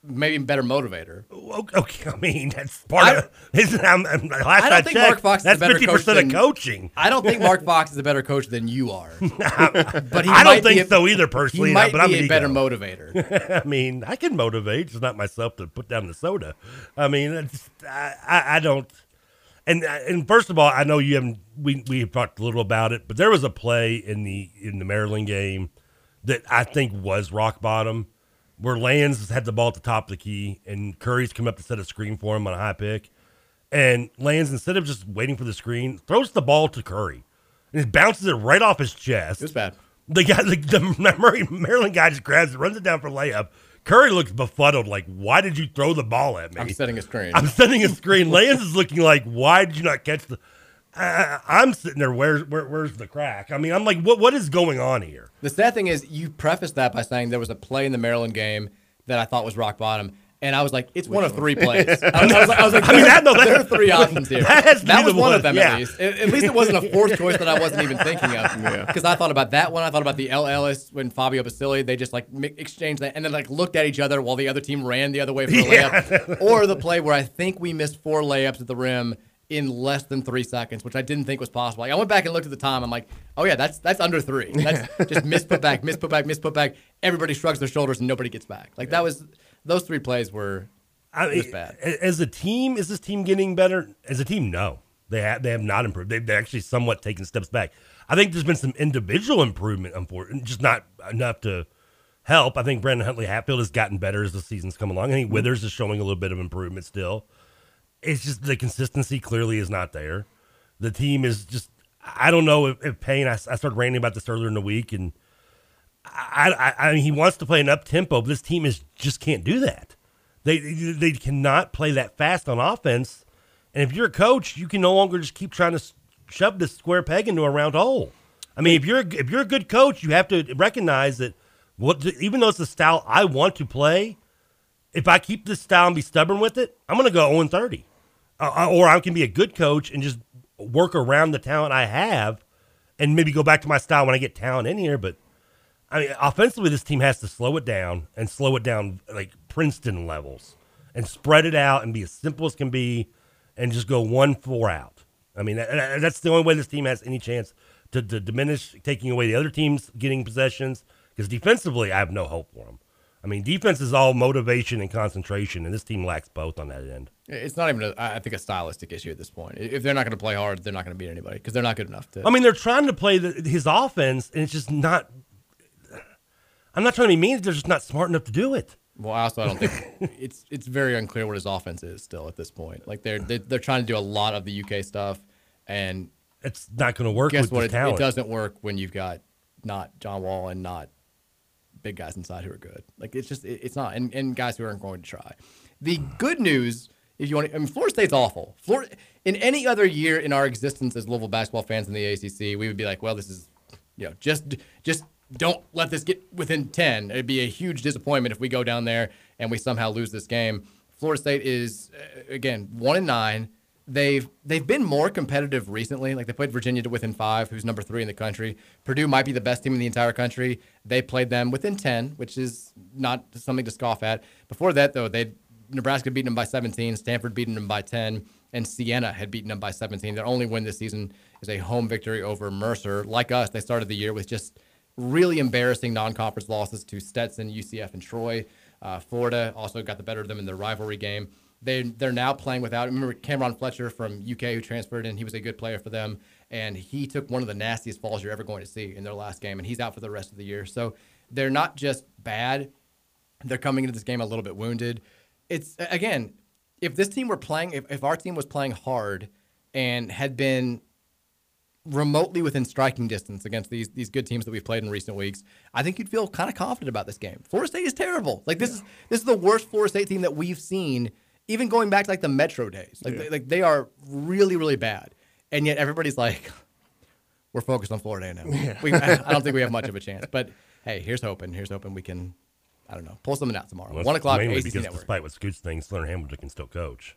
Maybe 0.07 0.37
a 0.37 0.41
better 0.41 0.63
motivator. 0.63 1.25
Oh, 1.31 1.67
okay, 1.75 2.11
I 2.11 2.17
mean 2.17 2.51
that's 2.51 2.79
part 2.85 3.17
of. 3.17 3.31
Isn't, 3.53 3.85
I'm, 3.85 4.07
I'm, 4.07 4.29
last 4.29 4.65
I 4.65 4.69
don't 4.71 4.85
think 4.85 4.97
checked, 4.97 5.09
Mark 5.11 5.21
Fox 5.21 5.41
is 5.41 5.45
that's 5.45 5.57
a 5.59 5.61
better 5.61 5.75
fifty 5.75 5.87
coach 5.87 5.97
percent 5.97 6.19
of 6.19 6.25
than- 6.25 6.33
coaching. 6.33 6.91
I 6.97 7.11
don't 7.11 7.25
think 7.25 7.43
Mark 7.43 7.65
Fox 7.67 7.93
is 7.93 7.99
a 7.99 8.03
better 8.03 8.23
coach 8.23 8.47
than 8.49 8.69
you 8.69 8.91
are. 8.91 9.13
but 9.21 10.25
he 10.25 10.31
I 10.31 10.45
don't 10.45 10.63
think 10.63 10.81
a- 10.81 10.87
so 10.87 11.07
either, 11.07 11.27
personally. 11.27 11.71
He 11.71 11.75
might 11.75 11.93
but 11.93 12.01
I'm 12.01 12.11
be 12.11 12.19
an 12.19 12.25
a 12.25 12.29
better 12.29 12.49
motivator. 12.49 13.65
I 13.65 13.67
mean, 13.69 14.05
I 14.07 14.17
can 14.17 14.37
motivate, 14.37 14.89
just 14.89 15.03
not 15.03 15.17
myself 15.17 15.57
to 15.57 15.67
put 15.67 15.89
down 15.89 16.07
the 16.07 16.15
soda. 16.15 16.55
I 16.97 17.09
mean, 17.09 17.33
it's, 17.33 17.69
I, 17.89 18.15
I, 18.27 18.57
I 18.57 18.61
don't. 18.61 18.91
And 19.67 19.83
and 19.83 20.29
first 20.29 20.49
of 20.51 20.59
all, 20.59 20.71
I 20.73 20.85
know 20.85 20.99
you 20.99 21.17
haven't. 21.17 21.39
We 21.61 21.83
we 21.89 22.01
have 22.01 22.13
talked 22.13 22.39
a 22.39 22.45
little 22.45 22.61
about 22.61 22.93
it, 22.93 23.09
but 23.09 23.17
there 23.17 23.31
was 23.31 23.43
a 23.43 23.51
play 23.51 23.97
in 23.97 24.23
the 24.23 24.51
in 24.63 24.79
the 24.79 24.85
Maryland 24.85 25.27
game 25.27 25.71
that 26.23 26.43
I 26.51 26.63
think 26.65 26.93
was 26.93 27.33
rock 27.33 27.61
bottom, 27.61 28.07
where 28.59 28.79
Lands 28.79 29.29
had 29.29 29.45
the 29.45 29.53
ball 29.53 29.69
at 29.69 29.75
the 29.75 29.81
top 29.81 30.05
of 30.05 30.11
the 30.11 30.17
key, 30.17 30.61
and 30.67 30.99
Curry's 30.99 31.33
come 31.33 31.47
up 31.47 31.57
to 31.57 31.63
set 31.63 31.79
a 31.79 31.85
screen 31.85 32.17
for 32.17 32.37
him 32.37 32.47
on 32.47 32.55
a 32.55 32.59
high 32.59 32.73
pick, 32.73 33.11
and 33.71 34.11
Lands 34.19 34.51
instead 34.51 34.77
of 34.77 34.85
just 34.85 35.07
waiting 35.07 35.37
for 35.37 35.45
the 35.45 35.53
screen, 35.53 35.99
throws 35.99 36.31
the 36.31 36.43
ball 36.43 36.69
to 36.69 36.83
Curry, 36.83 37.25
and 37.73 37.83
it 37.83 37.93
bounces 37.93 38.27
it 38.27 38.35
right 38.35 38.63
off 38.63 38.79
his 38.79 38.95
chest. 38.95 39.41
It 39.41 39.45
was 39.45 39.53
bad. 39.53 39.75
The 40.09 40.25
guy, 40.25 40.43
the, 40.43 40.57
the 40.57 41.47
Maryland 41.51 41.95
guy, 41.95 42.11
just 42.11 42.23
grabs 42.23 42.55
it, 42.55 42.59
runs 42.59 42.77
it 42.77 42.83
down 42.83 43.01
for 43.01 43.11
layup. 43.11 43.49
Curry 43.85 44.11
looks 44.11 44.33
befuddled, 44.33 44.89
like, 44.89 45.07
"Why 45.07 45.41
did 45.41 45.57
you 45.57 45.69
throw 45.73 45.95
the 45.95 46.03
ball 46.03 46.39
at 46.39 46.55
me?" 46.55 46.61
I'm 46.61 46.71
setting 46.71 46.99
a 46.99 47.03
screen. 47.03 47.33
I'm 47.35 47.47
setting 47.47 47.85
a 47.85 47.89
screen. 47.89 48.31
Lands 48.33 48.63
is 48.63 48.75
looking 48.75 49.01
like, 49.01 49.25
"Why 49.25 49.65
did 49.65 49.77
you 49.77 49.85
not 49.85 50.05
catch 50.05 50.27
the?" 50.27 50.39
I, 50.97 51.41
I- 51.47 51.61
I'm 51.63 51.73
sitting 51.75 51.99
there. 51.99 52.13
Where's 52.13 52.45
where, 52.45 52.67
where's 52.67 52.97
the 52.97 53.07
crack? 53.07 53.51
I 53.51 53.59
mean, 53.59 53.73
I'm 53.73 53.85
like, 53.85 54.01
what 54.03 54.19
what 54.19 54.35
is 54.35 54.49
going 54.49 54.81
on 54.81 55.03
here? 55.03 55.31
The 55.43 55.51
sad 55.51 55.75
thing 55.75 55.87
is, 55.89 56.07
you 56.11 56.31
prefaced 56.31 56.75
that 56.77 56.93
by 56.93 57.03
saying 57.03 57.31
there 57.31 57.39
was 57.41 57.51
a 57.51 57.55
play 57.55 57.87
in 57.87 57.93
the 57.93 57.99
Maryland 57.99 58.35
game 58.35 58.71
that 59.07 59.19
I 59.19 59.25
thought 59.25 59.45
was 59.45 59.57
rock 59.57 59.79
bottom. 59.79 60.13
And 60.43 60.55
I 60.55 60.63
was 60.63 60.71
like, 60.71 60.91
it's 60.95 61.09
one 61.09 61.25
of 61.25 61.35
three 61.35 61.55
plays. 61.55 61.87
I 62.03 62.23
was, 62.25 62.33
I 62.33 62.39
was 62.41 62.49
like, 62.49 62.59
I 62.59 62.65
was 62.65 62.75
like, 62.75 62.85
I 62.89 62.93
mean, 62.93 63.01
there- 63.03 63.05
that- 63.11 63.25
no, 63.25 63.33
that- 63.33 63.45
there 63.47 63.57
are 63.61 63.65
three 63.65 63.91
options 64.03 64.29
here. 64.29 64.43
that 64.43 64.65
has 64.65 64.81
to 64.83 64.87
be 64.87 64.93
was 65.05 65.15
one 65.15 65.17
one, 65.17 65.35
of 65.35 65.43
them, 65.43 65.57
yeah. 65.57 65.73
at 65.73 65.79
least. 65.79 65.99
At, 65.99 66.19
at 66.19 66.29
least 66.29 66.45
it 66.45 66.53
wasn't 66.53 66.77
a 66.85 66.91
fourth 66.93 67.17
choice 67.17 67.39
that 67.39 67.49
I 67.49 67.59
wasn't 67.59 67.83
even 67.85 67.97
thinking 67.99 68.37
of. 68.37 68.87
Because 68.87 69.05
I 69.05 69.15
thought 69.15 69.31
about 69.31 69.53
that 69.53 69.73
one. 69.73 69.83
I 69.83 69.89
thought 69.91 70.03
about 70.03 70.19
the 70.19 70.29
El 70.31 70.47
Ellis 70.47 70.91
when 70.93 71.09
Fabio 71.09 71.43
Basili, 71.43 71.83
they 71.83 71.97
just 71.97 72.13
like 72.13 72.27
exchanged 72.59 73.01
that 73.01 73.17
and 73.17 73.25
then 73.25 73.33
like 73.33 73.49
looked 73.49 73.77
at 73.77 73.87
each 73.87 73.99
other 73.99 74.21
while 74.21 74.37
the 74.37 74.49
other 74.49 74.61
team 74.61 74.85
ran 74.87 75.13
the 75.13 75.21
other 75.21 75.33
way 75.33 75.47
for 75.47 75.53
a 75.53 75.55
Yeah. 75.73 76.03
layup. 76.03 76.41
or 76.43 76.67
the 76.67 76.77
play 76.77 77.01
where 77.01 77.15
I 77.15 77.23
think 77.23 77.59
we 77.59 77.73
missed 77.73 78.03
four 78.03 78.21
layups 78.21 78.61
at 78.61 78.67
the 78.67 78.77
rim 78.77 79.15
in 79.49 79.69
less 79.69 80.05
than 80.05 80.23
three 80.23 80.43
seconds, 80.43 80.85
which 80.85 80.97
I 80.97 81.03
didn't 81.03 81.25
think 81.25 81.41
was 81.41 81.49
possible. 81.49 81.83
Like, 81.83 81.93
I 81.93 81.95
went 81.95 82.09
back 82.09 82.25
and 82.25 82.35
looked 82.35 82.47
at 82.47 82.51
the 82.51 82.57
time. 82.57 82.83
I'm 82.83 82.91
like, 82.91 83.09
oh 83.37 83.45
yeah, 83.45 83.55
that's 83.55 83.79
that's 83.79 84.01
under 84.01 84.21
three. 84.21 84.53
That's 84.55 84.89
just 85.09 85.25
miss 85.25 85.45
put 85.45 85.61
back, 85.61 85.85
miss 85.85 85.97
put 85.97 86.11
back, 86.11 86.27
miss 86.27 86.39
put 86.39 86.55
back. 86.55 86.75
Everybody 87.03 87.35
shrugs 87.35 87.59
their 87.59 87.69
shoulders 87.69 87.99
and 87.99 88.09
nobody 88.09 88.29
gets 88.29 88.47
back. 88.47 88.73
Like 88.77 88.91
that 88.91 89.03
was 89.03 89.25
those 89.65 89.83
three 89.85 89.99
plays 89.99 90.33
were 90.33 90.69
I 91.13 91.27
was 91.29 91.47
bad. 91.47 91.77
As 91.79 92.21
a 92.21 92.27
team, 92.27 92.77
is 92.77 92.89
this 92.89 93.01
team 93.01 93.25
getting 93.25 93.55
better? 93.55 93.89
As 94.09 94.21
a 94.21 94.25
team, 94.25 94.51
no. 94.51 94.81
They 95.09 95.23
have 95.23 95.43
they 95.43 95.51
have 95.51 95.63
not 95.63 95.85
improved. 95.85 96.11
They've 96.11 96.25
they're 96.25 96.39
actually 96.39 96.61
somewhat 96.61 97.01
taken 97.01 97.25
steps 97.25 97.49
back. 97.49 97.73
I 98.09 98.15
think 98.15 98.33
there's 98.33 98.45
been 98.45 98.57
some 98.57 98.75
individual 98.77 99.43
improvement, 99.43 99.95
unfortunately, 99.95 100.43
just 100.43 100.63
not 100.63 100.85
enough 101.11 101.41
to 101.43 101.67
help. 102.23 102.57
I 102.57 102.63
think 102.63 102.83
Brandon 102.83 103.07
Huntley 103.07 103.27
Hatfield 103.27 103.61
has 103.61 103.71
gotten 103.71 103.99
better 103.99 104.25
as 104.25 104.33
the 104.33 104.41
season's 104.41 104.77
come 104.77 104.91
along. 104.91 105.11
I 105.11 105.15
think 105.15 105.27
mm-hmm. 105.27 105.35
Withers 105.35 105.65
is 105.65 105.73
showing 105.73 106.01
a 106.01 106.03
little 106.03 106.21
bit 106.21 106.33
of 106.33 106.41
improvement 106.41 106.85
still. 106.85 107.25
It's 108.07 108.25
just 108.25 108.43
the 108.43 108.57
consistency 108.57 109.19
clearly 109.19 109.59
is 109.59 109.71
not 109.71 109.93
there. 109.93 110.27
The 110.81 110.91
team 110.91 111.25
is 111.25 111.45
just 111.45 111.71
I 112.03 112.31
don't 112.31 112.45
know 112.45 112.67
if, 112.67 112.85
if 112.85 113.01
Payne. 113.01 113.27
I, 113.27 113.33
I 113.33 113.37
started 113.37 113.73
ranting 113.73 113.99
about 113.99 114.15
this 114.15 114.29
earlier 114.29 114.49
in 114.49 114.55
the 114.55 114.61
week, 114.61 114.93
and 114.93 115.13
I, 116.05 116.75
I, 116.79 116.89
I 116.89 116.95
mean, 116.95 117.03
he 117.03 117.11
wants 117.11 117.37
to 117.39 117.47
play 117.47 117.61
an 117.61 117.69
up 117.69 117.85
tempo, 117.85 118.21
but 118.21 118.29
this 118.29 118.43
team 118.43 118.65
is 118.65 118.85
just 118.95 119.21
can't 119.21 119.45
do 119.45 119.61
that. 119.61 119.97
They 120.45 120.59
they 120.59 121.13
cannot 121.13 121.73
play 121.73 121.91
that 121.93 122.17
fast 122.17 122.49
on 122.49 122.59
offense. 122.59 123.25
And 123.75 123.83
if 123.83 123.95
you're 123.95 124.07
a 124.07 124.11
coach, 124.11 124.57
you 124.57 124.69
can 124.69 124.81
no 124.81 124.95
longer 124.95 125.19
just 125.19 125.35
keep 125.35 125.51
trying 125.51 125.77
to 125.77 125.83
shove 126.31 126.59
this 126.59 126.77
square 126.77 127.03
peg 127.03 127.29
into 127.29 127.45
a 127.45 127.51
round 127.51 127.75
hole. 127.75 128.13
I 128.57 128.63
mean, 128.63 128.75
if 128.75 128.87
you're 128.87 129.01
if 129.01 129.29
you're 129.29 129.43
a 129.43 129.47
good 129.47 129.69
coach, 129.69 130.03
you 130.03 130.11
have 130.11 130.29
to 130.29 130.55
recognize 130.55 131.19
that 131.19 131.35
what 131.77 132.05
even 132.07 132.41
though 132.41 132.49
it's 132.49 132.59
the 132.59 132.67
style 132.67 133.05
I 133.07 133.25
want 133.25 133.57
to 133.57 133.67
play, 133.67 134.17
if 134.93 135.09
I 135.09 135.19
keep 135.19 135.47
this 135.47 135.61
style 135.61 135.89
and 135.89 135.97
be 135.97 136.03
stubborn 136.03 136.41
with 136.41 136.57
it, 136.57 136.79
I'm 136.89 136.97
going 136.97 137.09
to 137.09 137.13
go 137.13 137.31
0 137.31 137.49
30. 137.49 137.85
Uh, 138.39 138.69
or 138.71 138.87
I 138.89 139.01
can 139.01 139.15
be 139.15 139.23
a 139.23 139.29
good 139.29 139.55
coach 139.55 139.91
and 139.91 140.03
just 140.03 140.19
work 140.59 140.95
around 140.95 141.31
the 141.31 141.39
talent 141.39 141.73
I 141.73 141.87
have 141.87 142.45
and 142.99 143.17
maybe 143.17 143.33
go 143.33 143.43
back 143.43 143.63
to 143.63 143.69
my 143.69 143.79
style 143.79 144.05
when 144.07 144.15
I 144.15 144.19
get 144.19 144.35
talent 144.35 144.69
in 144.69 144.79
here. 144.79 144.99
But 144.99 145.17
I 145.91 146.01
mean, 146.01 146.11
offensively, 146.21 146.71
this 146.71 146.83
team 146.83 147.01
has 147.01 147.21
to 147.21 147.29
slow 147.29 147.57
it 147.57 147.65
down 147.65 148.09
and 148.17 148.29
slow 148.29 148.57
it 148.57 148.63
down 148.63 149.01
like 149.13 149.33
Princeton 149.49 150.07
levels 150.07 150.57
and 150.95 151.07
spread 151.07 151.47
it 151.47 151.55
out 151.55 151.83
and 151.83 151.95
be 151.95 152.03
as 152.03 152.11
simple 152.11 152.47
as 152.47 152.55
can 152.55 152.71
be 152.71 153.09
and 153.57 153.73
just 153.73 153.87
go 153.87 154.01
one 154.01 154.35
four 154.35 154.69
out. 154.71 155.05
I 155.35 155.43
mean, 155.43 155.57
that- 155.57 156.01
that's 156.01 156.21
the 156.21 156.31
only 156.31 156.45
way 156.45 156.55
this 156.55 156.67
team 156.67 156.85
has 156.87 157.03
any 157.05 157.19
chance 157.19 157.55
to, 157.93 158.03
to 158.03 158.21
diminish 158.21 158.75
taking 158.83 159.11
away 159.11 159.27
the 159.27 159.35
other 159.35 159.51
teams 159.51 159.91
getting 159.97 160.25
possessions. 160.25 160.85
Because 161.15 161.29
defensively, 161.29 161.93
I 161.93 161.99
have 161.99 162.11
no 162.11 162.27
hope 162.27 162.53
for 162.53 162.67
them. 162.67 162.79
I 163.25 163.27
mean, 163.27 163.43
defense 163.43 163.81
is 163.81 163.95
all 163.95 164.13
motivation 164.13 164.81
and 164.83 164.91
concentration, 164.91 165.65
and 165.65 165.73
this 165.75 165.83
team 165.85 166.05
lacks 166.05 166.29
both 166.29 166.59
on 166.59 166.69
that 166.69 166.85
end. 166.87 167.11
It's 167.29 167.57
not 167.57 167.69
even, 167.69 167.83
a, 167.83 167.95
I 167.99 168.17
I 168.17 168.19
think, 168.21 168.35
a 168.35 168.39
stylistic 168.39 168.93
issue 168.93 169.11
at 169.11 169.19
this 169.19 169.31
point. 169.31 169.59
If 169.59 169.83
they're 169.83 169.95
not 169.95 170.05
going 170.05 170.13
to 170.13 170.17
play 170.17 170.35
hard, 170.35 170.63
they're 170.63 170.73
not 170.73 170.85
going 170.85 170.95
to 170.95 170.99
beat 170.99 171.11
anybody 171.11 171.39
because 171.39 171.53
they're 171.53 171.63
not 171.63 171.77
good 171.77 171.89
enough 171.89 172.11
to. 172.13 172.27
I 172.27 172.31
mean, 172.31 172.43
they're 172.43 172.53
trying 172.53 172.87
to 172.87 172.93
play 172.93 173.19
the, 173.19 173.49
his 173.49 173.67
offense, 173.67 174.31
and 174.33 174.43
it's 174.43 174.53
just 174.53 174.71
not. 174.71 175.11
I'm 176.75 176.85
not 176.85 176.95
trying 176.95 177.09
to 177.09 177.13
be 177.13 177.17
mean. 177.17 177.41
They're 177.41 177.53
just 177.53 177.69
not 177.69 177.83
smart 177.83 178.11
enough 178.11 178.25
to 178.25 178.33
do 178.33 178.55
it. 178.55 178.77
Well, 178.99 179.13
I 179.13 179.23
also 179.23 179.43
I 179.43 179.47
don't 179.47 179.59
think 179.59 179.73
it's 180.19 180.45
it's 180.51 180.67
very 180.67 180.97
unclear 180.97 181.27
what 181.27 181.35
his 181.35 181.47
offense 181.47 181.83
is 181.83 182.03
still 182.03 182.29
at 182.29 182.37
this 182.37 182.51
point. 182.51 182.87
Like 182.87 183.03
they're 183.03 183.19
they're, 183.19 183.39
they're 183.39 183.59
trying 183.59 183.83
to 183.83 183.87
do 183.87 183.97
a 183.97 184.01
lot 184.01 184.35
of 184.35 184.45
the 184.45 184.63
UK 184.63 184.85
stuff, 184.85 185.19
and 185.67 186.11
it's 186.43 186.69
not 186.75 186.95
going 186.95 187.07
to 187.07 187.13
work. 187.13 187.33
Guess 187.33 187.45
with 187.45 187.53
what? 187.53 187.71
the 187.71 187.89
It, 187.89 187.95
it 187.95 187.99
doesn't 187.99 188.29
work 188.29 188.57
when 188.61 188.79
you've 188.79 188.93
got 188.93 189.21
not 189.65 189.99
John 189.99 190.23
Wall 190.23 190.49
and 190.49 190.63
not 190.63 190.91
big 191.83 191.97
guys 191.97 192.17
inside 192.17 192.45
who 192.45 192.53
are 192.53 192.59
good. 192.59 192.83
Like 192.99 193.15
it's 193.15 193.29
just 193.29 193.45
it, 193.45 193.61
it's 193.63 193.77
not, 193.77 193.95
and, 193.95 194.15
and 194.15 194.35
guys 194.35 194.57
who 194.57 194.65
aren't 194.65 194.81
going 194.81 195.03
to 195.03 195.09
try. 195.09 195.33
The 195.81 195.99
good 196.19 196.41
news, 196.41 196.89
if 197.19 197.31
you 197.31 197.37
want, 197.37 197.49
to, 197.49 197.55
I 197.55 197.59
mean, 197.59 197.69
Florida 197.69 197.95
State's 197.95 198.13
awful. 198.13 198.57
Florida 198.61 198.95
in 199.25 199.37
any 199.37 199.67
other 199.67 199.85
year 199.85 200.19
in 200.19 200.33
our 200.33 200.47
existence 200.47 200.97
as 200.97 201.09
Louisville 201.09 201.29
basketball 201.29 201.63
fans 201.63 201.89
in 201.89 201.95
the 201.95 202.05
ACC, 202.05 202.59
we 202.59 202.69
would 202.69 202.77
be 202.77 202.85
like, 202.85 203.03
well, 203.03 203.15
this 203.15 203.29
is 203.29 203.49
you 203.97 204.09
know 204.09 204.15
just 204.21 204.57
just 204.83 205.05
don't 205.37 205.65
let 205.73 205.91
this 205.91 206.05
get 206.05 206.23
within 206.33 206.69
10 206.69 207.11
it'd 207.11 207.27
be 207.27 207.41
a 207.41 207.49
huge 207.49 207.83
disappointment 207.83 208.33
if 208.33 208.39
we 208.39 208.49
go 208.49 208.63
down 208.63 208.85
there 208.85 209.11
and 209.39 209.51
we 209.51 209.59
somehow 209.59 209.91
lose 209.91 210.13
this 210.13 210.27
game. 210.27 210.67
Florida 210.95 211.21
state 211.21 211.43
is 211.43 211.91
uh, 211.95 212.33
again 212.33 212.69
1 212.73 212.97
and 212.97 213.07
9 213.07 213.49
they've 213.89 214.29
they've 214.45 214.67
been 214.67 214.85
more 214.85 215.11
competitive 215.11 215.69
recently. 215.69 216.15
Like 216.15 216.27
they 216.27 216.33
played 216.33 216.53
virginia 216.53 216.83
to 216.83 216.89
within 216.89 217.13
5 217.13 217.51
who's 217.51 217.65
number 217.65 217.83
3 217.83 218.03
in 218.03 218.09
the 218.09 218.15
country. 218.15 218.57
Purdue 218.85 219.09
might 219.09 219.25
be 219.25 219.33
the 219.33 219.41
best 219.41 219.65
team 219.65 219.73
in 219.73 219.81
the 219.81 219.87
entire 219.87 220.13
country. 220.13 220.61
They 220.85 221.03
played 221.03 221.31
them 221.31 221.51
within 221.51 221.77
10 221.77 222.11
which 222.11 222.39
is 222.39 222.73
not 222.95 223.25
something 223.35 223.65
to 223.65 223.71
scoff 223.71 224.03
at. 224.03 224.23
Before 224.49 224.73
that 224.75 224.93
though 224.93 225.09
they 225.09 225.33
nebraska 225.71 226.11
beaten 226.11 226.27
them 226.27 226.35
by 226.35 226.45
17 226.45 226.97
stanford 226.97 227.35
beaten 227.35 227.55
them 227.55 227.69
by 227.69 227.83
10 227.83 228.25
and 228.53 228.67
siena 228.67 229.13
had 229.13 229.31
beaten 229.31 229.49
them 229.49 229.61
by 229.61 229.71
17 229.71 230.15
their 230.15 230.27
only 230.27 230.47
win 230.47 230.65
this 230.65 230.79
season 230.79 231.13
is 231.43 231.49
a 231.49 231.59
home 231.59 231.89
victory 231.89 232.23
over 232.23 232.51
mercer 232.51 233.05
like 233.05 233.33
us 233.33 233.51
they 233.51 233.61
started 233.61 233.89
the 233.89 233.97
year 233.97 234.13
with 234.13 234.27
just 234.27 234.59
really 234.97 235.39
embarrassing 235.39 235.93
non-conference 235.93 236.49
losses 236.49 236.85
to 236.85 237.01
Stetson, 237.01 237.53
UCF, 237.53 237.93
and 237.93 238.03
Troy. 238.03 238.45
Uh, 238.81 238.99
Florida 238.99 239.53
also 239.57 239.83
got 239.83 239.97
the 239.97 240.03
better 240.03 240.21
of 240.21 240.29
them 240.29 240.39
in 240.39 240.47
their 240.47 240.57
rivalry 240.57 240.97
game. 240.97 241.29
They 241.63 241.83
they're 241.83 242.13
now 242.13 242.35
playing 242.35 242.63
without. 242.63 242.87
Remember 242.87 243.15
Cameron 243.15 243.55
Fletcher 243.55 243.89
from 243.89 244.21
UK 244.31 244.53
who 244.53 244.61
transferred 244.61 245.07
in. 245.07 245.17
He 245.17 245.25
was 245.25 245.33
a 245.33 245.41
good 245.41 245.57
player 245.57 245.79
for 245.79 245.89
them, 245.89 246.19
and 246.51 246.77
he 246.77 247.07
took 247.07 247.31
one 247.31 247.41
of 247.41 247.49
the 247.49 247.55
nastiest 247.55 248.01
falls 248.01 248.23
you're 248.23 248.33
ever 248.33 248.45
going 248.45 248.61
to 248.63 248.71
see 248.71 248.95
in 248.95 249.05
their 249.05 249.15
last 249.15 249.41
game, 249.41 249.59
and 249.59 249.67
he's 249.67 249.81
out 249.81 249.95
for 249.95 250.01
the 250.01 250.11
rest 250.11 250.31
of 250.31 250.37
the 250.37 250.45
year. 250.45 250.67
So 250.67 250.95
they're 251.31 251.51
not 251.51 251.75
just 251.75 252.05
bad; 252.19 252.71
they're 253.43 253.57
coming 253.57 253.85
into 253.85 253.95
this 253.95 254.05
game 254.05 254.21
a 254.21 254.27
little 254.27 254.43
bit 254.43 254.55
wounded. 254.55 255.01
It's 255.49 255.77
again, 255.79 256.35
if 256.81 256.95
this 256.95 257.09
team 257.09 257.29
were 257.29 257.37
playing, 257.37 257.73
if, 257.73 257.91
if 257.91 258.05
our 258.05 258.17
team 258.17 258.35
was 258.35 258.47
playing 258.47 258.73
hard 258.73 259.29
and 259.73 260.11
had 260.11 260.37
been 260.37 260.81
remotely 261.85 262.43
within 262.43 262.65
striking 262.65 263.07
distance 263.07 263.45
against 263.45 263.71
these 263.71 263.89
these 263.91 264.11
good 264.11 264.27
teams 264.27 264.45
that 264.45 264.51
we've 264.51 264.65
played 264.65 264.83
in 264.83 264.91
recent 264.91 265.17
weeks, 265.17 265.43
I 265.73 265.83
think 265.83 265.99
you'd 265.99 266.09
feel 266.09 266.27
kind 266.27 266.51
of 266.51 266.57
confident 266.57 266.89
about 266.89 267.07
this 267.07 267.19
game. 267.19 267.43
Florida 267.49 267.69
State 267.69 267.85
is 267.85 267.93
terrible. 267.93 268.43
Like 268.47 268.59
this 268.59 268.71
is 268.71 268.83
this 269.09 269.21
is 269.21 269.27
the 269.27 269.37
worst 269.37 269.71
Florida 269.71 269.91
State 269.91 270.09
team 270.09 270.23
that 270.23 270.35
we've 270.35 270.59
seen, 270.59 271.13
even 271.49 271.69
going 271.69 271.91
back 271.91 272.07
to 272.07 272.11
like 272.11 272.21
the 272.21 272.29
Metro 272.29 272.71
days. 272.71 273.01
Like 273.05 273.17
they, 273.17 273.29
like 273.31 273.49
they 273.49 273.63
are 273.63 273.89
really 274.09 274.57
really 274.57 274.77
bad, 274.77 275.15
and 275.53 275.67
yet 275.67 275.79
everybody's 275.79 276.19
like, 276.19 276.51
we're 277.53 277.61
focused 277.61 277.93
on 277.93 278.01
Florida 278.01 278.35
now. 278.35 278.45
Yeah. 278.47 278.79
We, 278.83 278.93
I 278.93 279.33
don't 279.33 279.43
think 279.43 279.55
we 279.55 279.61
have 279.61 279.73
much 279.73 279.89
of 279.89 279.95
a 279.95 280.01
chance. 280.01 280.27
But 280.31 280.51
hey, 280.85 281.01
here's 281.01 281.23
hoping. 281.23 281.53
Here's 281.53 281.71
hoping 281.71 281.95
we 281.95 282.03
can. 282.03 282.35
I 282.89 282.95
don't 282.95 283.05
know. 283.05 283.19
Pull 283.23 283.37
something 283.37 283.57
out 283.57 283.69
tomorrow. 283.69 283.95
Well, 283.95 284.05
One 284.05 284.17
o'clock. 284.17 284.39
Mainly 284.39 284.57
ACC 284.57 284.65
because 284.65 284.83
Network. 284.85 285.01
despite 285.01 285.23
what 285.23 285.33
Scoots 285.33 285.59
thinks, 285.59 285.91
Leonard 285.91 286.09
Hamilton 286.09 286.39
can 286.39 286.49
still 286.49 286.67
coach. 286.67 287.17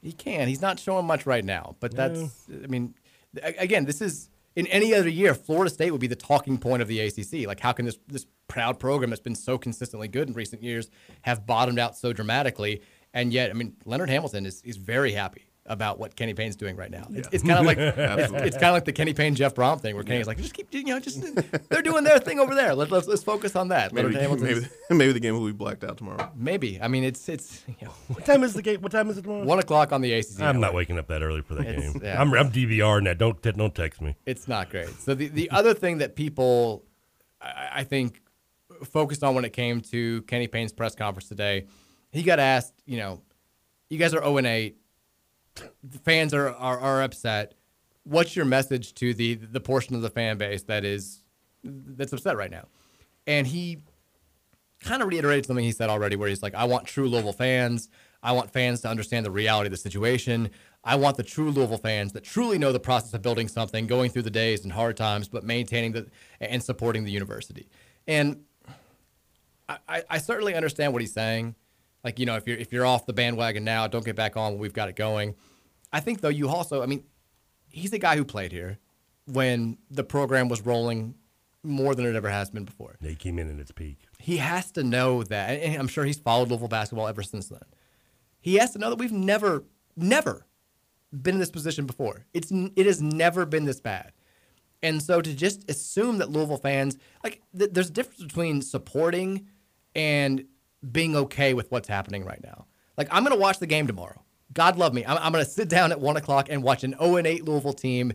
He 0.00 0.12
can. 0.12 0.48
He's 0.48 0.60
not 0.60 0.78
showing 0.78 1.06
much 1.06 1.26
right 1.26 1.44
now, 1.44 1.76
but 1.80 1.94
that's. 1.94 2.20
I 2.50 2.66
mean, 2.66 2.94
again, 3.42 3.84
this 3.84 4.00
is 4.00 4.30
in 4.56 4.66
any 4.66 4.94
other 4.94 5.08
year, 5.08 5.34
Florida 5.34 5.70
State 5.70 5.90
would 5.92 6.00
be 6.00 6.06
the 6.06 6.16
talking 6.16 6.58
point 6.58 6.82
of 6.82 6.88
the 6.88 7.00
ACC. 7.00 7.46
Like, 7.46 7.60
how 7.60 7.72
can 7.72 7.86
this 7.86 7.98
this 8.08 8.26
proud 8.48 8.78
program 8.78 9.10
that's 9.10 9.22
been 9.22 9.34
so 9.34 9.58
consistently 9.58 10.08
good 10.08 10.28
in 10.28 10.34
recent 10.34 10.62
years 10.62 10.90
have 11.22 11.46
bottomed 11.46 11.78
out 11.78 11.96
so 11.96 12.12
dramatically? 12.12 12.82
And 13.14 13.32
yet, 13.32 13.50
I 13.50 13.54
mean, 13.54 13.76
Leonard 13.84 14.10
Hamilton 14.10 14.46
is 14.46 14.62
is 14.62 14.76
very 14.76 15.12
happy 15.12 15.46
about 15.66 15.96
what 15.98 16.16
Kenny 16.16 16.34
Payne's 16.34 16.56
doing 16.56 16.74
right 16.74 16.90
now. 16.90 17.06
It's, 17.10 17.28
Yeah. 17.28 17.28
it's 17.32 17.44
kind 17.44 17.58
of 17.60 17.66
like 17.66 17.78
it's, 17.78 18.32
it's 18.32 18.56
kind 18.56 18.66
of 18.70 18.72
like 18.74 18.84
the 18.84 18.92
Kenny 18.92 19.14
Payne 19.14 19.36
Jeff 19.36 19.54
Brohm 19.54 19.80
thing, 19.80 19.94
where 19.94 20.02
Kenny's 20.02 20.26
like, 20.26 20.38
just 20.38 20.54
keep, 20.54 20.66
you 20.74 20.82
know, 20.84 20.98
just 20.98 21.22
they're 21.68 21.82
doing 21.82 22.02
their 22.02 22.18
thing 22.18 22.40
over 22.40 22.52
there. 22.54 22.74
Let, 22.74 22.90
let's 22.90 23.06
let's 23.06 23.22
focus 23.22 23.54
on 23.54 23.68
that. 23.68 23.92
Maybe, 23.92 24.08
maybe, 24.12 24.66
maybe 24.90 25.12
the 25.12 25.20
game 25.20 25.34
will 25.38 25.46
be 25.46 25.52
blacked 25.52 25.84
out 25.84 25.98
tomorrow. 25.98 26.32
Maybe. 26.34 26.80
I 26.82 26.88
mean, 26.88 27.04
it's 27.04 27.28
it's 27.28 27.62
you 27.68 27.86
know, 27.86 27.92
What 28.08 28.24
time 28.26 28.42
is 28.42 28.54
the 28.54 28.62
game? 28.62 28.80
What 28.80 28.90
time 28.90 29.08
is 29.08 29.18
it 29.18 29.22
tomorrow? 29.22 29.44
one 29.44 29.60
o'clock 29.60 29.92
on 29.92 30.00
the 30.00 30.12
ACC. 30.12 30.40
I'm 30.40 30.46
network. 30.46 30.60
not 30.60 30.74
waking 30.74 30.98
up 30.98 31.06
that 31.08 31.22
early 31.22 31.42
for 31.42 31.54
that 31.54 31.66
It's- 31.66 31.92
game. 31.92 32.02
yeah. 32.04 32.20
I'm, 32.20 32.32
I'm 32.34 32.50
DVRing 32.50 33.04
that. 33.04 33.18
Don't 33.18 33.40
te- 33.40 33.52
don't 33.52 33.74
text 33.74 34.00
me. 34.00 34.16
It's 34.26 34.48
not 34.48 34.68
great. 34.68 34.88
So 35.00 35.14
the, 35.14 35.28
the 35.28 35.48
other 35.50 35.74
thing 35.74 35.98
that 35.98 36.16
people, 36.16 36.84
I, 37.40 37.68
I 37.76 37.84
think, 37.84 38.20
focused 38.84 39.22
on 39.22 39.36
when 39.36 39.44
it 39.44 39.52
came 39.52 39.80
to 39.80 40.22
Kenny 40.22 40.48
Payne's 40.48 40.72
press 40.72 40.96
conference 40.96 41.28
today, 41.28 41.66
he 42.10 42.24
got 42.24 42.40
asked, 42.40 42.74
you 42.84 42.96
know, 42.98 43.20
you 43.88 43.96
guys 43.98 44.12
are 44.12 44.18
0 44.22 44.38
and 44.38 44.46
8. 44.46 44.76
Fans 46.04 46.32
are, 46.34 46.48
are 46.48 46.78
are 46.78 47.02
upset. 47.02 47.54
What's 48.04 48.34
your 48.34 48.44
message 48.44 48.94
to 48.94 49.14
the 49.14 49.34
the 49.34 49.60
portion 49.60 49.94
of 49.94 50.02
the 50.02 50.10
fan 50.10 50.38
base 50.38 50.62
that 50.64 50.84
is 50.84 51.22
that's 51.62 52.12
upset 52.12 52.36
right 52.36 52.50
now? 52.50 52.66
And 53.26 53.46
he 53.46 53.82
kind 54.80 55.02
of 55.02 55.08
reiterated 55.08 55.46
something 55.46 55.64
he 55.64 55.72
said 55.72 55.90
already, 55.90 56.16
where 56.16 56.28
he's 56.28 56.42
like, 56.42 56.54
I 56.54 56.64
want 56.64 56.86
true 56.86 57.08
Louisville 57.08 57.32
fans. 57.32 57.88
I 58.22 58.32
want 58.32 58.52
fans 58.52 58.80
to 58.82 58.88
understand 58.88 59.26
the 59.26 59.30
reality 59.30 59.66
of 59.66 59.72
the 59.72 59.76
situation. 59.76 60.50
I 60.84 60.96
want 60.96 61.16
the 61.16 61.22
true 61.22 61.50
Louisville 61.50 61.78
fans 61.78 62.12
that 62.12 62.24
truly 62.24 62.58
know 62.58 62.72
the 62.72 62.80
process 62.80 63.14
of 63.14 63.22
building 63.22 63.48
something, 63.48 63.86
going 63.86 64.10
through 64.10 64.22
the 64.22 64.30
days 64.30 64.64
and 64.64 64.72
hard 64.72 64.96
times, 64.96 65.28
but 65.28 65.44
maintaining 65.44 65.92
the 65.92 66.06
and 66.40 66.62
supporting 66.62 67.04
the 67.04 67.10
university. 67.10 67.68
And 68.06 68.44
I, 69.68 70.02
I 70.10 70.18
certainly 70.18 70.54
understand 70.54 70.92
what 70.92 71.02
he's 71.02 71.12
saying. 71.12 71.54
Like, 72.04 72.18
you 72.18 72.26
know, 72.26 72.36
if 72.36 72.46
you're 72.46 72.56
if 72.58 72.72
you're 72.72 72.86
off 72.86 73.06
the 73.06 73.12
bandwagon 73.12 73.64
now, 73.64 73.86
don't 73.86 74.04
get 74.04 74.16
back 74.16 74.36
on 74.36 74.52
when 74.52 74.60
we've 74.60 74.72
got 74.72 74.88
it 74.88 74.96
going. 74.96 75.34
I 75.92 76.00
think 76.00 76.20
though 76.20 76.28
you 76.28 76.48
also, 76.48 76.82
I 76.82 76.86
mean, 76.86 77.04
he's 77.68 77.92
a 77.92 77.98
guy 77.98 78.16
who 78.16 78.24
played 78.24 78.50
here 78.52 78.78
when 79.26 79.78
the 79.90 80.02
program 80.04 80.48
was 80.48 80.62
rolling 80.62 81.14
more 81.62 81.94
than 81.94 82.04
it 82.06 82.16
ever 82.16 82.28
has 82.28 82.50
been 82.50 82.64
before 82.64 82.96
They 83.00 83.14
came 83.14 83.38
in 83.38 83.48
at 83.48 83.60
its 83.60 83.70
peak. 83.70 83.98
he 84.18 84.38
has 84.38 84.72
to 84.72 84.82
know 84.82 85.22
that, 85.22 85.50
and 85.62 85.76
I'm 85.78 85.86
sure 85.86 86.04
he's 86.04 86.18
followed 86.18 86.48
Louisville 86.48 86.66
basketball 86.66 87.06
ever 87.06 87.22
since 87.22 87.48
then. 87.48 87.60
He 88.40 88.56
has 88.56 88.72
to 88.72 88.80
know 88.80 88.90
that 88.90 88.98
we've 88.98 89.12
never, 89.12 89.62
never 89.96 90.44
been 91.12 91.34
in 91.34 91.40
this 91.40 91.52
position 91.52 91.86
before. 91.86 92.26
It's 92.34 92.50
it 92.50 92.86
has 92.86 93.00
never 93.00 93.46
been 93.46 93.64
this 93.64 93.80
bad, 93.80 94.10
and 94.82 95.00
so 95.00 95.20
to 95.20 95.32
just 95.36 95.70
assume 95.70 96.18
that 96.18 96.30
Louisville 96.30 96.56
fans 96.56 96.96
like 97.22 97.42
th- 97.56 97.70
there's 97.72 97.90
a 97.90 97.92
difference 97.92 98.24
between 98.24 98.60
supporting 98.62 99.46
and 99.94 100.46
being 100.90 101.14
okay 101.16 101.54
with 101.54 101.70
what's 101.70 101.88
happening 101.88 102.24
right 102.24 102.42
now. 102.42 102.66
Like 102.96 103.08
I'm 103.10 103.22
gonna 103.22 103.36
watch 103.36 103.58
the 103.58 103.66
game 103.66 103.86
tomorrow. 103.86 104.22
God 104.52 104.76
love 104.76 104.92
me. 104.92 105.04
I'm, 105.06 105.18
I'm 105.18 105.32
gonna 105.32 105.44
sit 105.44 105.68
down 105.68 105.92
at 105.92 106.00
one 106.00 106.16
o'clock 106.16 106.48
and 106.50 106.62
watch 106.62 106.84
an 106.84 106.94
0 106.98 107.16
and 107.16 107.26
8 107.26 107.44
Louisville 107.44 107.72
team 107.72 108.12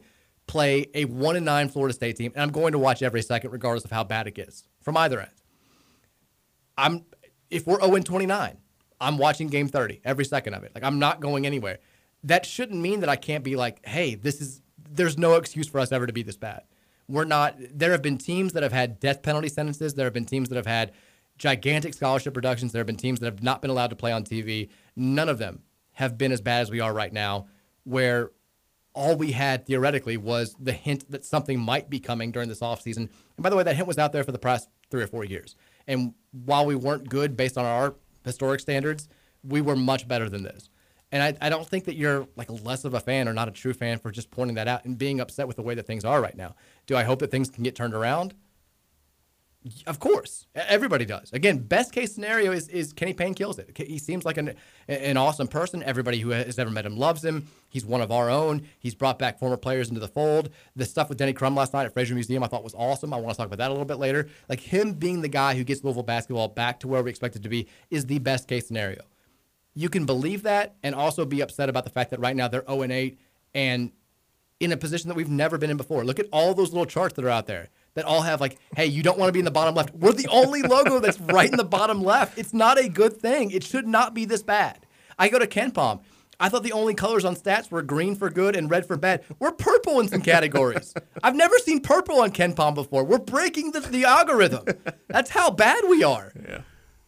play 0.47 0.87
a 0.93 1.05
one 1.05 1.35
and 1.35 1.45
nine 1.45 1.69
Florida 1.69 1.93
State 1.93 2.15
team, 2.15 2.31
and 2.33 2.41
I'm 2.41 2.51
going 2.51 2.71
to 2.71 2.79
watch 2.79 3.03
every 3.03 3.21
second, 3.21 3.51
regardless 3.51 3.85
of 3.85 3.91
how 3.91 4.03
bad 4.03 4.27
it 4.27 4.33
gets 4.33 4.63
from 4.81 4.97
either 4.97 5.19
end. 5.19 5.31
I'm 6.77 7.05
if 7.49 7.67
we're 7.67 7.79
0 7.79 7.99
29, 7.99 8.57
I'm 8.99 9.17
watching 9.17 9.47
game 9.47 9.67
30 9.67 10.01
every 10.03 10.25
second 10.25 10.53
of 10.53 10.63
it. 10.63 10.71
Like 10.73 10.83
I'm 10.83 10.99
not 10.99 11.19
going 11.19 11.45
anywhere. 11.45 11.79
That 12.23 12.45
shouldn't 12.45 12.79
mean 12.79 13.01
that 13.01 13.09
I 13.09 13.15
can't 13.15 13.43
be 13.43 13.55
like, 13.55 13.85
hey, 13.85 14.15
this 14.15 14.41
is 14.41 14.61
there's 14.89 15.17
no 15.17 15.35
excuse 15.35 15.67
for 15.67 15.79
us 15.79 15.91
ever 15.91 16.07
to 16.07 16.13
be 16.13 16.23
this 16.23 16.37
bad. 16.37 16.63
We're 17.07 17.25
not 17.25 17.55
there 17.73 17.91
have 17.91 18.01
been 18.01 18.17
teams 18.17 18.53
that 18.53 18.63
have 18.63 18.73
had 18.73 18.99
death 18.99 19.21
penalty 19.21 19.49
sentences, 19.49 19.93
there 19.93 20.05
have 20.05 20.13
been 20.13 20.25
teams 20.25 20.49
that 20.49 20.55
have 20.55 20.65
had 20.65 20.91
gigantic 21.37 21.93
scholarship 21.93 22.35
reductions, 22.35 22.71
there 22.71 22.79
have 22.79 22.87
been 22.87 22.95
teams 22.95 23.19
that 23.19 23.25
have 23.25 23.43
not 23.43 23.61
been 23.61 23.71
allowed 23.71 23.89
to 23.89 23.95
play 23.95 24.11
on 24.11 24.23
TV. 24.23 24.69
None 24.95 25.29
of 25.29 25.37
them 25.37 25.61
have 25.93 26.17
been 26.17 26.31
as 26.31 26.41
bad 26.41 26.61
as 26.61 26.71
we 26.71 26.79
are 26.79 26.93
right 26.93 27.11
now, 27.11 27.47
where 27.83 28.31
all 28.93 29.15
we 29.15 29.31
had 29.31 29.65
theoretically 29.65 30.17
was 30.17 30.55
the 30.59 30.71
hint 30.71 31.09
that 31.11 31.23
something 31.23 31.59
might 31.59 31.89
be 31.89 31.99
coming 31.99 32.31
during 32.31 32.49
this 32.49 32.61
offseason. 32.61 32.97
And 32.97 33.43
by 33.43 33.49
the 33.49 33.55
way, 33.55 33.63
that 33.63 33.75
hint 33.75 33.87
was 33.87 33.97
out 33.97 34.11
there 34.11 34.23
for 34.23 34.31
the 34.31 34.39
past 34.39 34.69
three 34.89 35.03
or 35.03 35.07
four 35.07 35.23
years. 35.23 35.55
And 35.85 36.13
while 36.31 36.65
we 36.65 36.75
weren't 36.75 37.07
good 37.07 37.37
based 37.37 37.57
on 37.57 37.65
our 37.65 37.95
historic 38.25 38.59
standards, 38.59 39.07
we 39.43 39.61
were 39.61 39.75
much 39.75 40.07
better 40.07 40.29
than 40.29 40.43
this. 40.43 40.69
And 41.11 41.23
I, 41.23 41.47
I 41.47 41.49
don't 41.49 41.65
think 41.65 41.85
that 41.85 41.95
you're 41.95 42.27
like 42.35 42.49
less 42.63 42.83
of 42.83 42.93
a 42.93 42.99
fan 42.99 43.27
or 43.27 43.33
not 43.33 43.47
a 43.47 43.51
true 43.51 43.73
fan 43.73 43.99
for 43.99 44.11
just 44.11 44.29
pointing 44.29 44.55
that 44.55 44.67
out 44.67 44.83
and 44.83 44.97
being 44.97 45.19
upset 45.19 45.47
with 45.47 45.55
the 45.55 45.61
way 45.61 45.75
that 45.75 45.87
things 45.87 46.03
are 46.03 46.21
right 46.21 46.35
now. 46.35 46.55
Do 46.85 46.97
I 46.97 47.03
hope 47.03 47.19
that 47.19 47.31
things 47.31 47.49
can 47.49 47.63
get 47.63 47.75
turned 47.75 47.93
around? 47.93 48.33
Of 49.85 49.99
course, 49.99 50.47
everybody 50.55 51.05
does. 51.05 51.31
Again, 51.33 51.59
best 51.59 51.91
case 51.91 52.13
scenario 52.13 52.51
is, 52.51 52.67
is 52.69 52.93
Kenny 52.93 53.13
Payne 53.13 53.33
kills 53.33 53.59
it. 53.59 53.77
He 53.77 53.97
seems 53.99 54.25
like 54.25 54.37
an 54.37 54.53
an 54.87 55.17
awesome 55.17 55.47
person. 55.47 55.83
Everybody 55.83 56.19
who 56.19 56.29
has 56.29 56.57
ever 56.59 56.69
met 56.69 56.85
him 56.85 56.97
loves 56.97 57.23
him. 57.23 57.47
He's 57.69 57.85
one 57.85 58.01
of 58.01 58.11
our 58.11 58.29
own. 58.29 58.67
He's 58.79 58.95
brought 58.95 59.19
back 59.19 59.39
former 59.39 59.57
players 59.57 59.89
into 59.89 59.99
the 59.99 60.07
fold. 60.07 60.49
The 60.75 60.85
stuff 60.85 61.09
with 61.09 61.17
Denny 61.17 61.33
Crum 61.33 61.55
last 61.55 61.73
night 61.73 61.85
at 61.85 61.93
Frazier 61.93 62.13
Museum, 62.13 62.43
I 62.43 62.47
thought 62.47 62.63
was 62.63 62.75
awesome. 62.75 63.13
I 63.13 63.17
want 63.17 63.33
to 63.33 63.37
talk 63.37 63.47
about 63.47 63.57
that 63.57 63.69
a 63.69 63.73
little 63.73 63.85
bit 63.85 63.97
later. 63.97 64.27
Like 64.47 64.59
him 64.59 64.93
being 64.93 65.21
the 65.21 65.27
guy 65.27 65.55
who 65.55 65.63
gets 65.63 65.83
Louisville 65.83 66.03
basketball 66.03 66.47
back 66.47 66.79
to 66.81 66.87
where 66.87 67.03
we 67.03 67.09
expect 67.09 67.35
it 67.35 67.43
to 67.43 67.49
be 67.49 67.67
is 67.89 68.05
the 68.05 68.19
best 68.19 68.47
case 68.47 68.67
scenario. 68.67 69.01
You 69.73 69.89
can 69.89 70.05
believe 70.05 70.43
that 70.43 70.75
and 70.83 70.95
also 70.95 71.25
be 71.25 71.41
upset 71.41 71.69
about 71.69 71.83
the 71.83 71.91
fact 71.91 72.11
that 72.11 72.19
right 72.19 72.35
now 72.35 72.47
they're 72.47 72.65
0 72.65 72.81
and 72.83 72.91
8 72.91 73.19
and 73.53 73.91
in 74.59 74.71
a 74.71 74.77
position 74.77 75.07
that 75.09 75.15
we've 75.15 75.29
never 75.29 75.57
been 75.57 75.69
in 75.69 75.77
before. 75.77 76.03
Look 76.03 76.19
at 76.19 76.27
all 76.31 76.53
those 76.53 76.71
little 76.71 76.85
charts 76.85 77.15
that 77.15 77.25
are 77.25 77.29
out 77.29 77.45
there 77.45 77.69
that 77.97 78.05
all 78.05 78.21
have 78.21 78.39
like, 78.39 78.57
hey, 78.75 78.85
you 78.85 79.03
don't 79.03 79.17
want 79.19 79.27
to 79.29 79.33
be 79.33 79.39
in 79.39 79.45
the 79.45 79.51
bottom 79.51 79.75
left. 79.75 79.93
We're 79.93 80.13
the 80.13 80.27
only 80.29 80.61
logo 80.61 80.99
that's 80.99 81.19
right 81.19 81.49
in 81.49 81.57
the 81.57 81.63
bottom 81.65 82.01
left. 82.01 82.37
It's 82.37 82.53
not 82.53 82.79
a 82.79 82.87
good 82.87 83.17
thing. 83.17 83.51
It 83.51 83.63
should 83.63 83.87
not 83.87 84.13
be 84.13 84.23
this 84.25 84.41
bad. 84.43 84.85
I 85.19 85.29
go 85.29 85.39
to 85.39 85.47
KenPom. 85.47 86.01
I 86.39 86.49
thought 86.49 86.61
the 86.61 86.71
only 86.73 86.93
colors 86.93 87.25
on 87.25 87.35
stats 87.35 87.71
were 87.71 87.81
green 87.81 88.15
for 88.15 88.29
good 88.29 88.55
and 88.55 88.69
red 88.69 88.85
for 88.85 88.95
bad. 88.95 89.23
We're 89.39 89.51
purple 89.51 89.99
in 89.99 90.07
some 90.07 90.21
categories. 90.21 90.93
I've 91.23 91.35
never 91.35 91.57
seen 91.57 91.79
purple 91.79 92.21
on 92.21 92.29
KenPom 92.31 92.75
before. 92.75 93.03
We're 93.03 93.17
breaking 93.17 93.71
the, 93.71 93.79
the 93.79 94.05
algorithm. 94.05 94.65
That's 95.07 95.31
how 95.31 95.49
bad 95.49 95.83
we 95.89 96.03
are. 96.03 96.31
Yeah. 96.47 96.61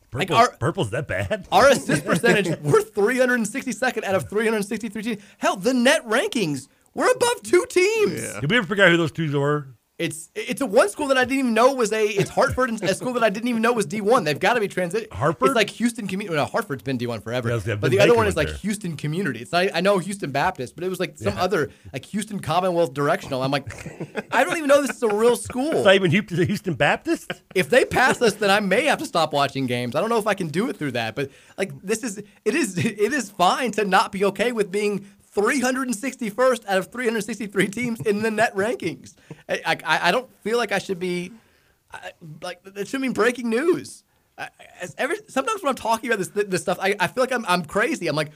Purple, 0.09 0.35
our- 0.35 0.57
purple's 0.57 0.89
that 0.89 1.07
bad? 1.07 1.47
Our 1.51 1.69
assist 1.69 2.03
percentage, 2.05 2.59
we're 2.61 2.81
362nd 2.81 4.03
out 4.03 4.15
of 4.15 4.27
363 4.27 5.01
teams. 5.03 5.21
Hell, 5.37 5.55
the 5.55 5.75
net 5.75 6.03
rankings, 6.07 6.67
we're 6.95 7.11
above 7.11 7.43
two 7.43 7.63
teams. 7.69 8.19
Yeah. 8.23 8.39
Did 8.39 8.49
we 8.49 8.57
ever 8.57 8.65
figure 8.65 8.85
out 8.85 8.89
who 8.89 8.97
those 8.97 9.11
two 9.11 9.39
were? 9.39 9.67
It's 9.99 10.29
it's 10.33 10.61
a 10.61 10.65
one 10.65 10.87
school 10.87 11.07
that 11.07 11.17
I 11.17 11.25
didn't 11.25 11.39
even 11.39 11.53
know 11.53 11.73
was 11.73 11.91
a 11.91 12.05
it's 12.07 12.29
Hartford 12.29 12.69
and 12.69 12.81
a 12.81 12.95
school 12.95 13.11
that 13.13 13.23
I 13.23 13.29
didn't 13.29 13.49
even 13.49 13.61
know 13.61 13.73
was 13.73 13.85
D 13.85 13.99
one. 13.99 14.23
They've 14.23 14.39
got 14.39 14.53
to 14.53 14.61
be 14.61 14.69
transit. 14.69 15.11
Hartford? 15.11 15.49
It's 15.49 15.55
like 15.57 15.69
Houston 15.71 16.07
Community. 16.07 16.37
No, 16.37 16.45
Hartford's 16.45 16.83
been 16.83 16.97
D 16.97 17.05
one 17.05 17.19
forever. 17.19 17.49
Yes, 17.49 17.67
yeah, 17.67 17.75
but 17.75 17.91
the 17.91 17.99
other 17.99 18.15
one 18.15 18.25
is 18.25 18.37
like 18.37 18.47
there. 18.47 18.55
Houston 18.55 18.95
Community. 18.95 19.41
It's 19.41 19.51
not, 19.51 19.67
I 19.73 19.81
know 19.81 19.97
Houston 19.97 20.31
Baptist, 20.31 20.75
but 20.75 20.85
it 20.85 20.89
was 20.89 21.01
like 21.01 21.17
some 21.17 21.37
other 21.37 21.69
like 21.91 22.05
Houston 22.05 22.39
Commonwealth 22.39 22.93
Directional. 22.93 23.43
I'm 23.43 23.51
like, 23.51 23.67
I 24.33 24.45
don't 24.45 24.55
even 24.55 24.69
know 24.69 24.81
this 24.81 24.95
is 24.95 25.03
a 25.03 25.09
real 25.09 25.35
school. 25.35 25.71
It's 25.73 25.83
not 25.83 25.95
even 25.95 26.11
Houston, 26.11 26.47
Houston 26.47 26.75
Baptist? 26.75 27.33
if 27.53 27.69
they 27.69 27.83
pass 27.83 28.19
this, 28.19 28.35
then 28.35 28.49
I 28.49 28.61
may 28.61 28.85
have 28.85 28.99
to 28.99 29.05
stop 29.05 29.33
watching 29.33 29.65
games. 29.65 29.95
I 29.95 29.99
don't 29.99 30.09
know 30.09 30.17
if 30.17 30.27
I 30.27 30.33
can 30.33 30.47
do 30.47 30.69
it 30.69 30.77
through 30.77 30.93
that, 30.93 31.13
but 31.13 31.29
like 31.57 31.73
this 31.81 32.05
is 32.05 32.19
it 32.45 32.55
is 32.55 32.77
it 32.77 33.11
is 33.11 33.31
fine 33.31 33.71
to 33.73 33.83
not 33.83 34.13
be 34.13 34.23
okay 34.23 34.53
with 34.53 34.71
being 34.71 35.05
361st 35.35 36.65
out 36.67 36.77
of 36.77 36.91
363 36.91 37.67
teams 37.67 38.01
in 38.01 38.21
the 38.21 38.31
net 38.31 38.55
rankings. 38.55 39.15
I, 39.47 39.77
I, 39.83 40.09
I 40.09 40.11
don't 40.11 40.29
feel 40.43 40.57
like 40.57 40.71
I 40.71 40.79
should 40.79 40.99
be 40.99 41.31
I, 41.91 42.11
like 42.41 42.63
that 42.63 42.87
should 42.87 43.01
be 43.01 43.09
breaking 43.09 43.49
news. 43.49 44.03
I, 44.37 44.49
as 44.81 44.95
every, 44.97 45.17
sometimes 45.27 45.61
when 45.61 45.69
I'm 45.69 45.75
talking 45.75 46.09
about 46.11 46.19
this 46.19 46.29
this 46.29 46.61
stuff, 46.61 46.77
I, 46.81 46.95
I 46.99 47.07
feel 47.07 47.23
like 47.23 47.31
I'm 47.33 47.45
I'm 47.47 47.65
crazy. 47.65 48.07
I'm 48.07 48.15
like. 48.15 48.31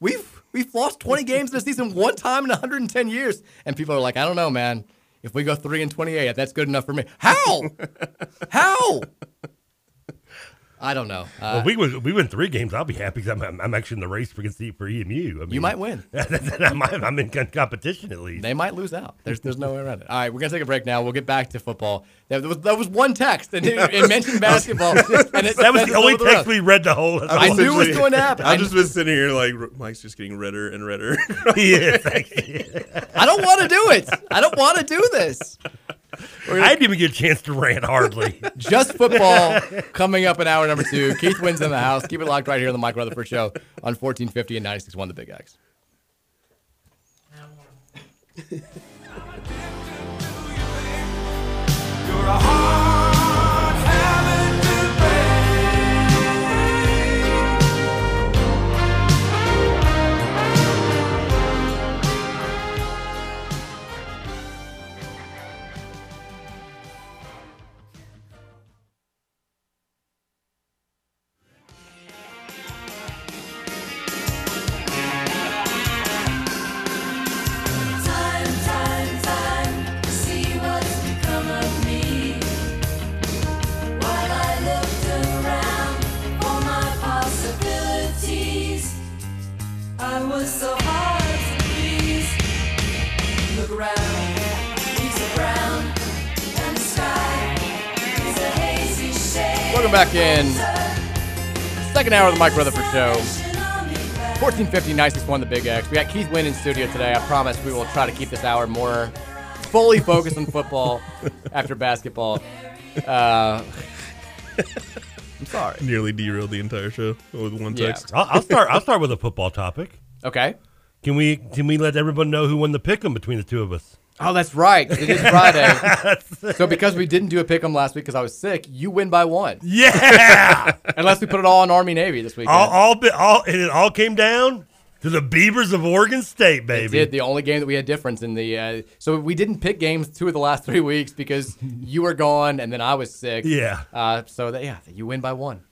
We've 0.00 0.42
we've 0.52 0.74
lost 0.74 1.00
20 1.00 1.22
games 1.24 1.50
in 1.52 1.56
a 1.56 1.60
season 1.60 1.94
one 1.94 2.14
time 2.14 2.44
in 2.44 2.50
110 2.50 3.08
years, 3.08 3.42
and 3.64 3.74
people 3.74 3.94
are 3.94 4.00
like, 4.00 4.18
I 4.18 4.26
don't 4.26 4.36
know, 4.36 4.50
man. 4.50 4.84
If 5.22 5.34
we 5.34 5.44
go 5.44 5.54
three 5.54 5.80
and 5.80 5.90
28, 5.90 6.36
that's 6.36 6.52
good 6.52 6.68
enough 6.68 6.84
for 6.84 6.92
me. 6.92 7.04
How? 7.16 7.62
How? 8.50 9.00
I 10.84 10.92
don't 10.92 11.08
know. 11.08 11.22
Uh, 11.40 11.54
well, 11.54 11.64
we 11.64 11.76
win, 11.76 12.02
we 12.02 12.12
win 12.12 12.28
three 12.28 12.48
games. 12.48 12.74
I'll 12.74 12.84
be 12.84 12.92
happy 12.92 13.22
because 13.22 13.30
I'm, 13.30 13.42
I'm, 13.42 13.58
I'm 13.58 13.74
actually 13.74 13.96
in 13.96 14.00
the 14.00 14.08
race 14.08 14.30
for 14.30 14.42
for 14.76 14.86
EMU. 14.86 15.40
I 15.40 15.44
mean, 15.46 15.50
You 15.50 15.60
might 15.62 15.78
win. 15.78 16.04
I'm, 16.60 16.82
I'm 16.82 17.18
in 17.18 17.30
competition 17.30 18.12
at 18.12 18.20
least. 18.20 18.42
They 18.42 18.52
might 18.52 18.74
lose 18.74 18.92
out. 18.92 19.16
There's 19.24 19.40
there's 19.40 19.56
no 19.56 19.72
way 19.72 19.80
around 19.80 20.02
it. 20.02 20.10
All 20.10 20.16
right, 20.18 20.32
we're 20.32 20.40
gonna 20.40 20.50
take 20.50 20.62
a 20.62 20.66
break 20.66 20.84
now. 20.84 21.02
We'll 21.02 21.12
get 21.12 21.24
back 21.24 21.50
to 21.50 21.58
football. 21.58 22.04
There 22.28 22.40
was, 22.42 22.58
that 22.60 22.76
was 22.76 22.88
one 22.88 23.14
text 23.14 23.54
and 23.54 23.64
it, 23.66 23.94
it 23.94 24.08
mentioned 24.08 24.40
basketball. 24.42 24.90
and 24.90 25.46
it, 25.46 25.56
that 25.56 25.72
was 25.72 25.86
the 25.86 25.94
only 25.94 26.16
the 26.16 26.24
text 26.24 26.36
rest. 26.36 26.48
we 26.48 26.60
read 26.60 26.84
the 26.84 26.94
whole. 26.94 27.20
I 27.28 27.48
knew 27.48 27.74
it 27.74 27.88
was 27.88 27.96
going 27.96 28.12
to 28.12 28.20
happen. 28.20 28.44
I 28.44 28.52
I've 28.52 28.60
just 28.60 28.74
been 28.74 28.86
sitting 28.86 29.14
here 29.14 29.30
like 29.30 29.54
Mike's 29.78 30.02
just 30.02 30.16
getting 30.18 30.36
redder 30.36 30.70
and 30.70 30.84
redder. 30.84 31.16
he 31.54 31.74
is. 31.74 32.04
actually. 32.04 32.66
I 33.14 33.24
don't 33.26 33.42
want 33.42 33.60
to 33.62 33.68
do 33.68 33.90
it. 33.90 34.08
I 34.30 34.40
don't 34.40 34.56
want 34.56 34.78
to 34.78 34.84
do 34.84 35.02
this. 35.12 35.58
I 36.48 36.70
didn't 36.70 36.82
even 36.84 36.98
get 36.98 37.10
a 37.10 37.14
chance 37.14 37.42
to 37.42 37.52
rant 37.52 37.84
hardly. 37.84 38.40
Just 38.56 38.94
football 38.94 39.60
coming 39.92 40.26
up 40.26 40.40
in 40.40 40.46
hour 40.46 40.66
number 40.66 40.84
two. 40.84 41.14
Keith 41.16 41.40
Wynn's 41.40 41.60
in 41.60 41.70
the 41.70 41.78
house. 41.78 42.06
Keep 42.06 42.20
it 42.20 42.26
locked 42.26 42.48
right 42.48 42.58
here 42.58 42.68
on 42.68 42.74
the 42.74 42.78
Mike 42.78 42.96
Rutherford 42.96 43.28
Show 43.28 43.52
on 43.82 43.94
1450 43.94 44.56
and 44.56 44.66
96.1 44.66 45.08
The 45.08 45.14
Big 45.14 45.30
X. 45.30 45.58
Second 102.04 102.18
hour 102.18 102.28
of 102.28 102.34
the 102.34 102.38
Mike 102.38 102.54
Rutherford 102.54 102.84
Show. 102.92 103.14
1450 104.44 104.90
961 104.90 105.40
The 105.40 105.46
Big 105.46 105.64
X. 105.64 105.88
We 105.88 105.94
got 105.94 106.10
Keith 106.10 106.30
Wynn 106.30 106.44
in 106.44 106.52
studio 106.52 106.86
today. 106.92 107.14
I 107.14 107.18
promise 107.20 107.56
we 107.64 107.72
will 107.72 107.86
try 107.86 108.04
to 108.04 108.12
keep 108.12 108.28
this 108.28 108.44
hour 108.44 108.66
more 108.66 109.06
fully 109.70 110.00
focused 110.00 110.36
on 110.36 110.44
football 110.44 111.00
after 111.54 111.74
basketball. 111.74 112.42
Uh, 113.06 113.64
I'm 114.58 115.46
sorry. 115.46 115.78
Nearly 115.80 116.12
derailed 116.12 116.50
the 116.50 116.60
entire 116.60 116.90
show 116.90 117.16
with 117.32 117.54
one 117.54 117.74
Yeah. 117.74 117.86
text. 117.86 118.12
I'll, 118.12 118.26
I'll 118.32 118.42
start. 118.42 118.68
I'll 118.70 118.82
start 118.82 119.00
with 119.00 119.10
a 119.10 119.16
football 119.16 119.50
topic. 119.50 119.98
Okay. 120.24 120.56
Can 121.02 121.16
we 121.16 121.36
can 121.36 121.66
we 121.66 121.78
let 121.78 121.96
everyone 121.96 122.28
know 122.30 122.48
who 122.48 122.58
won 122.58 122.72
the 122.72 122.80
pick'em 122.80 123.14
between 123.14 123.38
the 123.38 123.44
two 123.44 123.62
of 123.62 123.72
us? 123.72 123.96
Oh, 124.20 124.32
that's 124.32 124.54
right. 124.54 124.88
It 124.90 125.10
is 125.10 125.20
Friday. 125.20 126.16
so 126.54 126.66
because 126.66 126.94
we 126.94 127.04
didn't 127.06 127.28
do 127.30 127.40
a 127.40 127.44
pick 127.44 127.64
'em 127.64 127.74
last 127.74 127.94
week 127.94 128.04
because 128.04 128.14
I 128.14 128.22
was 128.22 128.36
sick, 128.36 128.66
you 128.70 128.90
win 128.90 129.10
by 129.10 129.24
one. 129.24 129.58
Yeah. 129.62 130.76
Unless 130.96 131.20
we 131.20 131.26
put 131.26 131.40
it 131.40 131.46
all 131.46 131.62
on 131.62 131.70
Army 131.70 131.94
Navy 131.94 132.22
this 132.22 132.36
weekend. 132.36 132.54
all 132.56 132.70
all, 132.70 133.08
all 133.12 133.42
and 133.42 133.56
it 133.60 133.70
all 133.70 133.90
came 133.90 134.14
down 134.14 134.66
to 135.00 135.10
the 135.10 135.20
Beavers 135.20 135.72
of 135.72 135.84
Oregon 135.84 136.22
State, 136.22 136.58
It 136.62 136.66
baby. 136.66 136.98
did 136.98 137.10
the 137.10 137.20
only 137.22 137.42
game 137.42 137.60
that 137.60 137.66
we 137.66 137.74
had 137.74 137.84
difference 137.86 138.22
in 138.22 138.34
the. 138.34 138.56
Uh, 138.58 138.82
so 138.98 139.18
we 139.18 139.34
didn't 139.34 139.58
pick 139.58 139.78
games 139.80 140.08
two 140.08 140.28
of 140.28 140.32
the 140.32 140.38
last 140.38 140.64
three 140.64 140.80
weeks 140.80 141.12
because 141.12 141.56
you 141.60 142.02
were 142.02 142.14
gone 142.14 142.60
and 142.60 142.72
then 142.72 142.80
I 142.80 142.94
was 142.94 143.12
sick. 143.14 143.44
Yeah. 143.44 143.80
Uh, 143.92 144.22
so 144.26 144.52
that, 144.52 144.62
yeah, 144.62 144.78
you 144.86 145.06
win 145.06 145.20
by 145.20 145.32
one. 145.32 145.62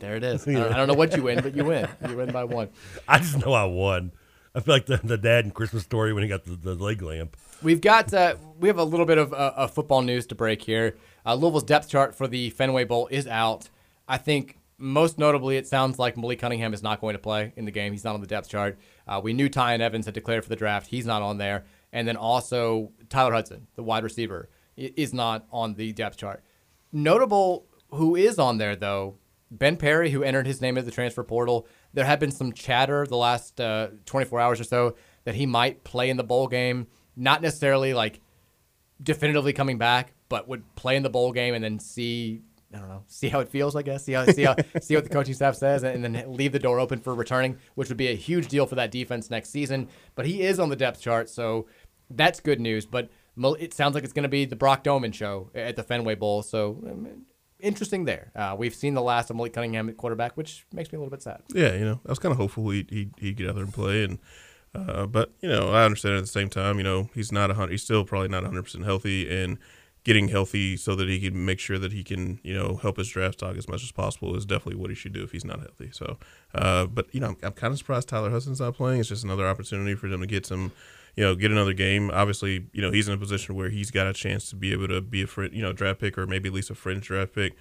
There 0.00 0.16
it 0.16 0.24
is. 0.24 0.48
I 0.48 0.52
don't, 0.54 0.72
I 0.72 0.76
don't 0.76 0.88
know 0.88 0.94
what 0.94 1.16
you 1.16 1.22
win, 1.22 1.40
but 1.42 1.54
you 1.54 1.64
win. 1.64 1.86
You 2.08 2.16
win 2.16 2.32
by 2.32 2.44
one. 2.44 2.70
I 3.08 3.18
just 3.18 3.38
know 3.44 3.52
I 3.52 3.64
won. 3.64 4.10
I 4.54 4.60
feel 4.60 4.74
like 4.74 4.86
the, 4.86 4.96
the 5.04 5.18
dad 5.18 5.44
in 5.44 5.50
Christmas 5.52 5.84
story 5.84 6.12
when 6.12 6.22
he 6.24 6.28
got 6.28 6.44
the, 6.44 6.56
the 6.56 6.74
leg 6.74 7.02
lamp. 7.02 7.36
We've 7.60 7.80
got 7.80 8.14
uh, 8.14 8.36
we 8.60 8.68
have 8.68 8.78
a 8.78 8.84
little 8.84 9.06
bit 9.06 9.18
of 9.18 9.32
uh, 9.32 9.52
uh, 9.56 9.66
football 9.66 10.02
news 10.02 10.26
to 10.26 10.36
break 10.36 10.62
here. 10.62 10.96
Uh, 11.26 11.34
Louisville's 11.34 11.64
depth 11.64 11.88
chart 11.88 12.14
for 12.14 12.28
the 12.28 12.50
Fenway 12.50 12.84
Bowl 12.84 13.08
is 13.10 13.26
out. 13.26 13.68
I 14.06 14.16
think 14.16 14.58
most 14.78 15.18
notably, 15.18 15.56
it 15.56 15.66
sounds 15.66 15.98
like 15.98 16.16
Malik 16.16 16.38
Cunningham 16.38 16.72
is 16.72 16.84
not 16.84 17.00
going 17.00 17.14
to 17.14 17.18
play 17.18 17.52
in 17.56 17.64
the 17.64 17.72
game. 17.72 17.92
He's 17.92 18.04
not 18.04 18.14
on 18.14 18.20
the 18.20 18.28
depth 18.28 18.48
chart. 18.48 18.78
Uh, 19.08 19.20
we 19.22 19.32
knew 19.32 19.48
Tiyon 19.48 19.80
Evans 19.80 20.04
had 20.04 20.14
declared 20.14 20.44
for 20.44 20.48
the 20.48 20.56
draft. 20.56 20.86
He's 20.86 21.04
not 21.04 21.20
on 21.20 21.38
there. 21.38 21.64
And 21.92 22.06
then 22.06 22.16
also 22.16 22.92
Tyler 23.08 23.32
Hudson, 23.32 23.66
the 23.74 23.82
wide 23.82 24.04
receiver, 24.04 24.48
is 24.76 25.12
not 25.12 25.46
on 25.50 25.74
the 25.74 25.92
depth 25.92 26.16
chart. 26.16 26.44
Notable 26.92 27.66
who 27.90 28.14
is 28.14 28.38
on 28.38 28.58
there 28.58 28.76
though, 28.76 29.16
Ben 29.50 29.76
Perry, 29.76 30.10
who 30.10 30.22
entered 30.22 30.46
his 30.46 30.60
name 30.60 30.78
at 30.78 30.84
the 30.84 30.90
transfer 30.92 31.24
portal. 31.24 31.66
There 31.92 32.04
had 32.04 32.20
been 32.20 32.30
some 32.30 32.52
chatter 32.52 33.04
the 33.04 33.16
last 33.16 33.60
uh, 33.60 33.88
24 34.06 34.38
hours 34.38 34.60
or 34.60 34.64
so 34.64 34.94
that 35.24 35.34
he 35.34 35.46
might 35.46 35.82
play 35.82 36.08
in 36.08 36.18
the 36.18 36.24
bowl 36.24 36.46
game. 36.46 36.86
Not 37.18 37.42
necessarily 37.42 37.92
like 37.92 38.20
definitively 39.02 39.52
coming 39.52 39.76
back, 39.76 40.14
but 40.28 40.48
would 40.48 40.74
play 40.76 40.96
in 40.96 41.02
the 41.02 41.10
bowl 41.10 41.32
game 41.32 41.54
and 41.54 41.62
then 41.62 41.78
see 41.78 42.42
I 42.72 42.78
don't 42.78 42.88
know, 42.88 43.02
see 43.06 43.28
how 43.28 43.40
it 43.40 43.48
feels. 43.48 43.74
I 43.76 43.82
guess 43.82 44.04
see 44.04 44.12
how 44.12 44.26
see 44.26 44.42
how 44.42 44.54
see 44.80 44.94
what 44.94 45.04
the 45.04 45.10
coaching 45.10 45.34
staff 45.34 45.56
says, 45.56 45.82
and 45.82 46.04
then 46.04 46.24
leave 46.26 46.52
the 46.52 46.58
door 46.58 46.78
open 46.80 47.00
for 47.00 47.14
returning, 47.14 47.58
which 47.74 47.88
would 47.88 47.96
be 47.96 48.08
a 48.08 48.14
huge 48.14 48.48
deal 48.48 48.66
for 48.66 48.74
that 48.74 48.90
defense 48.90 49.30
next 49.30 49.50
season. 49.50 49.88
But 50.14 50.26
he 50.26 50.42
is 50.42 50.58
on 50.60 50.68
the 50.68 50.76
depth 50.76 51.00
chart, 51.00 51.30
so 51.30 51.66
that's 52.10 52.40
good 52.40 52.60
news. 52.60 52.84
But 52.84 53.10
it 53.58 53.72
sounds 53.72 53.94
like 53.94 54.04
it's 54.04 54.12
going 54.12 54.24
to 54.24 54.28
be 54.28 54.44
the 54.44 54.56
Brock 54.56 54.84
Domann 54.84 55.14
show 55.14 55.50
at 55.54 55.76
the 55.76 55.82
Fenway 55.82 56.16
Bowl. 56.16 56.42
So 56.42 56.82
um, 56.86 57.22
interesting 57.60 58.04
there. 58.04 58.32
Uh, 58.34 58.54
we've 58.58 58.74
seen 58.74 58.94
the 58.94 59.02
last 59.02 59.30
of 59.30 59.36
Malik 59.36 59.54
Cunningham 59.54 59.88
at 59.88 59.96
quarterback, 59.96 60.36
which 60.36 60.66
makes 60.72 60.92
me 60.92 60.96
a 60.96 61.00
little 61.00 61.10
bit 61.10 61.22
sad. 61.22 61.42
Yeah, 61.54 61.74
you 61.74 61.84
know, 61.84 62.00
I 62.06 62.10
was 62.10 62.18
kind 62.18 62.32
of 62.32 62.38
hopeful 62.38 62.68
he'd, 62.70 62.90
he'd, 62.90 63.14
he'd 63.18 63.36
get 63.36 63.48
out 63.48 63.54
there 63.54 63.64
and 63.64 63.72
play, 63.72 64.04
and 64.04 64.18
uh, 64.74 65.06
but 65.06 65.32
you 65.40 65.48
know, 65.48 65.70
I 65.70 65.84
understand 65.84 66.16
at 66.16 66.20
the 66.20 66.26
same 66.26 66.48
time, 66.48 66.78
you 66.78 66.84
know, 66.84 67.10
he's 67.14 67.32
not 67.32 67.50
a 67.50 67.54
hundred, 67.54 67.72
he's 67.72 67.82
still 67.82 68.04
probably 68.04 68.28
not 68.28 68.42
100 68.42 68.62
percent 68.62 68.84
healthy, 68.84 69.28
and 69.30 69.58
getting 70.04 70.28
healthy 70.28 70.76
so 70.76 70.94
that 70.94 71.08
he 71.08 71.20
can 71.20 71.44
make 71.44 71.58
sure 71.58 71.78
that 71.78 71.92
he 71.92 72.02
can, 72.02 72.40
you 72.42 72.54
know, 72.54 72.76
help 72.76 72.96
his 72.96 73.08
draft 73.08 73.34
stock 73.34 73.56
as 73.56 73.68
much 73.68 73.82
as 73.82 73.92
possible 73.92 74.34
is 74.36 74.46
definitely 74.46 74.80
what 74.80 74.90
he 74.90 74.96
should 74.96 75.12
do 75.12 75.22
if 75.22 75.32
he's 75.32 75.44
not 75.44 75.60
healthy. 75.60 75.90
So, 75.92 76.18
uh, 76.54 76.86
but 76.86 77.12
you 77.12 77.20
know, 77.20 77.28
I'm, 77.28 77.36
I'm 77.42 77.52
kind 77.52 77.72
of 77.72 77.78
surprised 77.78 78.08
Tyler 78.08 78.30
Hudson's 78.30 78.60
not 78.60 78.74
playing. 78.74 79.00
It's 79.00 79.08
just 79.08 79.24
another 79.24 79.46
opportunity 79.46 79.94
for 79.94 80.08
them 80.08 80.20
to 80.20 80.26
get 80.26 80.46
some. 80.46 80.72
You 81.16 81.24
know, 81.24 81.34
get 81.34 81.50
another 81.50 81.72
game. 81.72 82.12
Obviously, 82.12 82.66
you 82.72 82.80
know 82.80 82.92
he's 82.92 83.08
in 83.08 83.14
a 83.14 83.18
position 83.18 83.56
where 83.56 83.70
he's 83.70 83.90
got 83.90 84.06
a 84.06 84.12
chance 84.12 84.50
to 84.50 84.56
be 84.56 84.72
able 84.72 84.86
to 84.86 85.00
be 85.00 85.22
a 85.22 85.26
fr- 85.26 85.46
you 85.46 85.62
know 85.62 85.72
draft 85.72 85.98
pick 85.98 86.16
or 86.16 86.28
maybe 86.28 86.48
at 86.48 86.54
least 86.54 86.70
a 86.70 86.76
fringe 86.76 87.08
draft 87.08 87.34
pick 87.34 87.56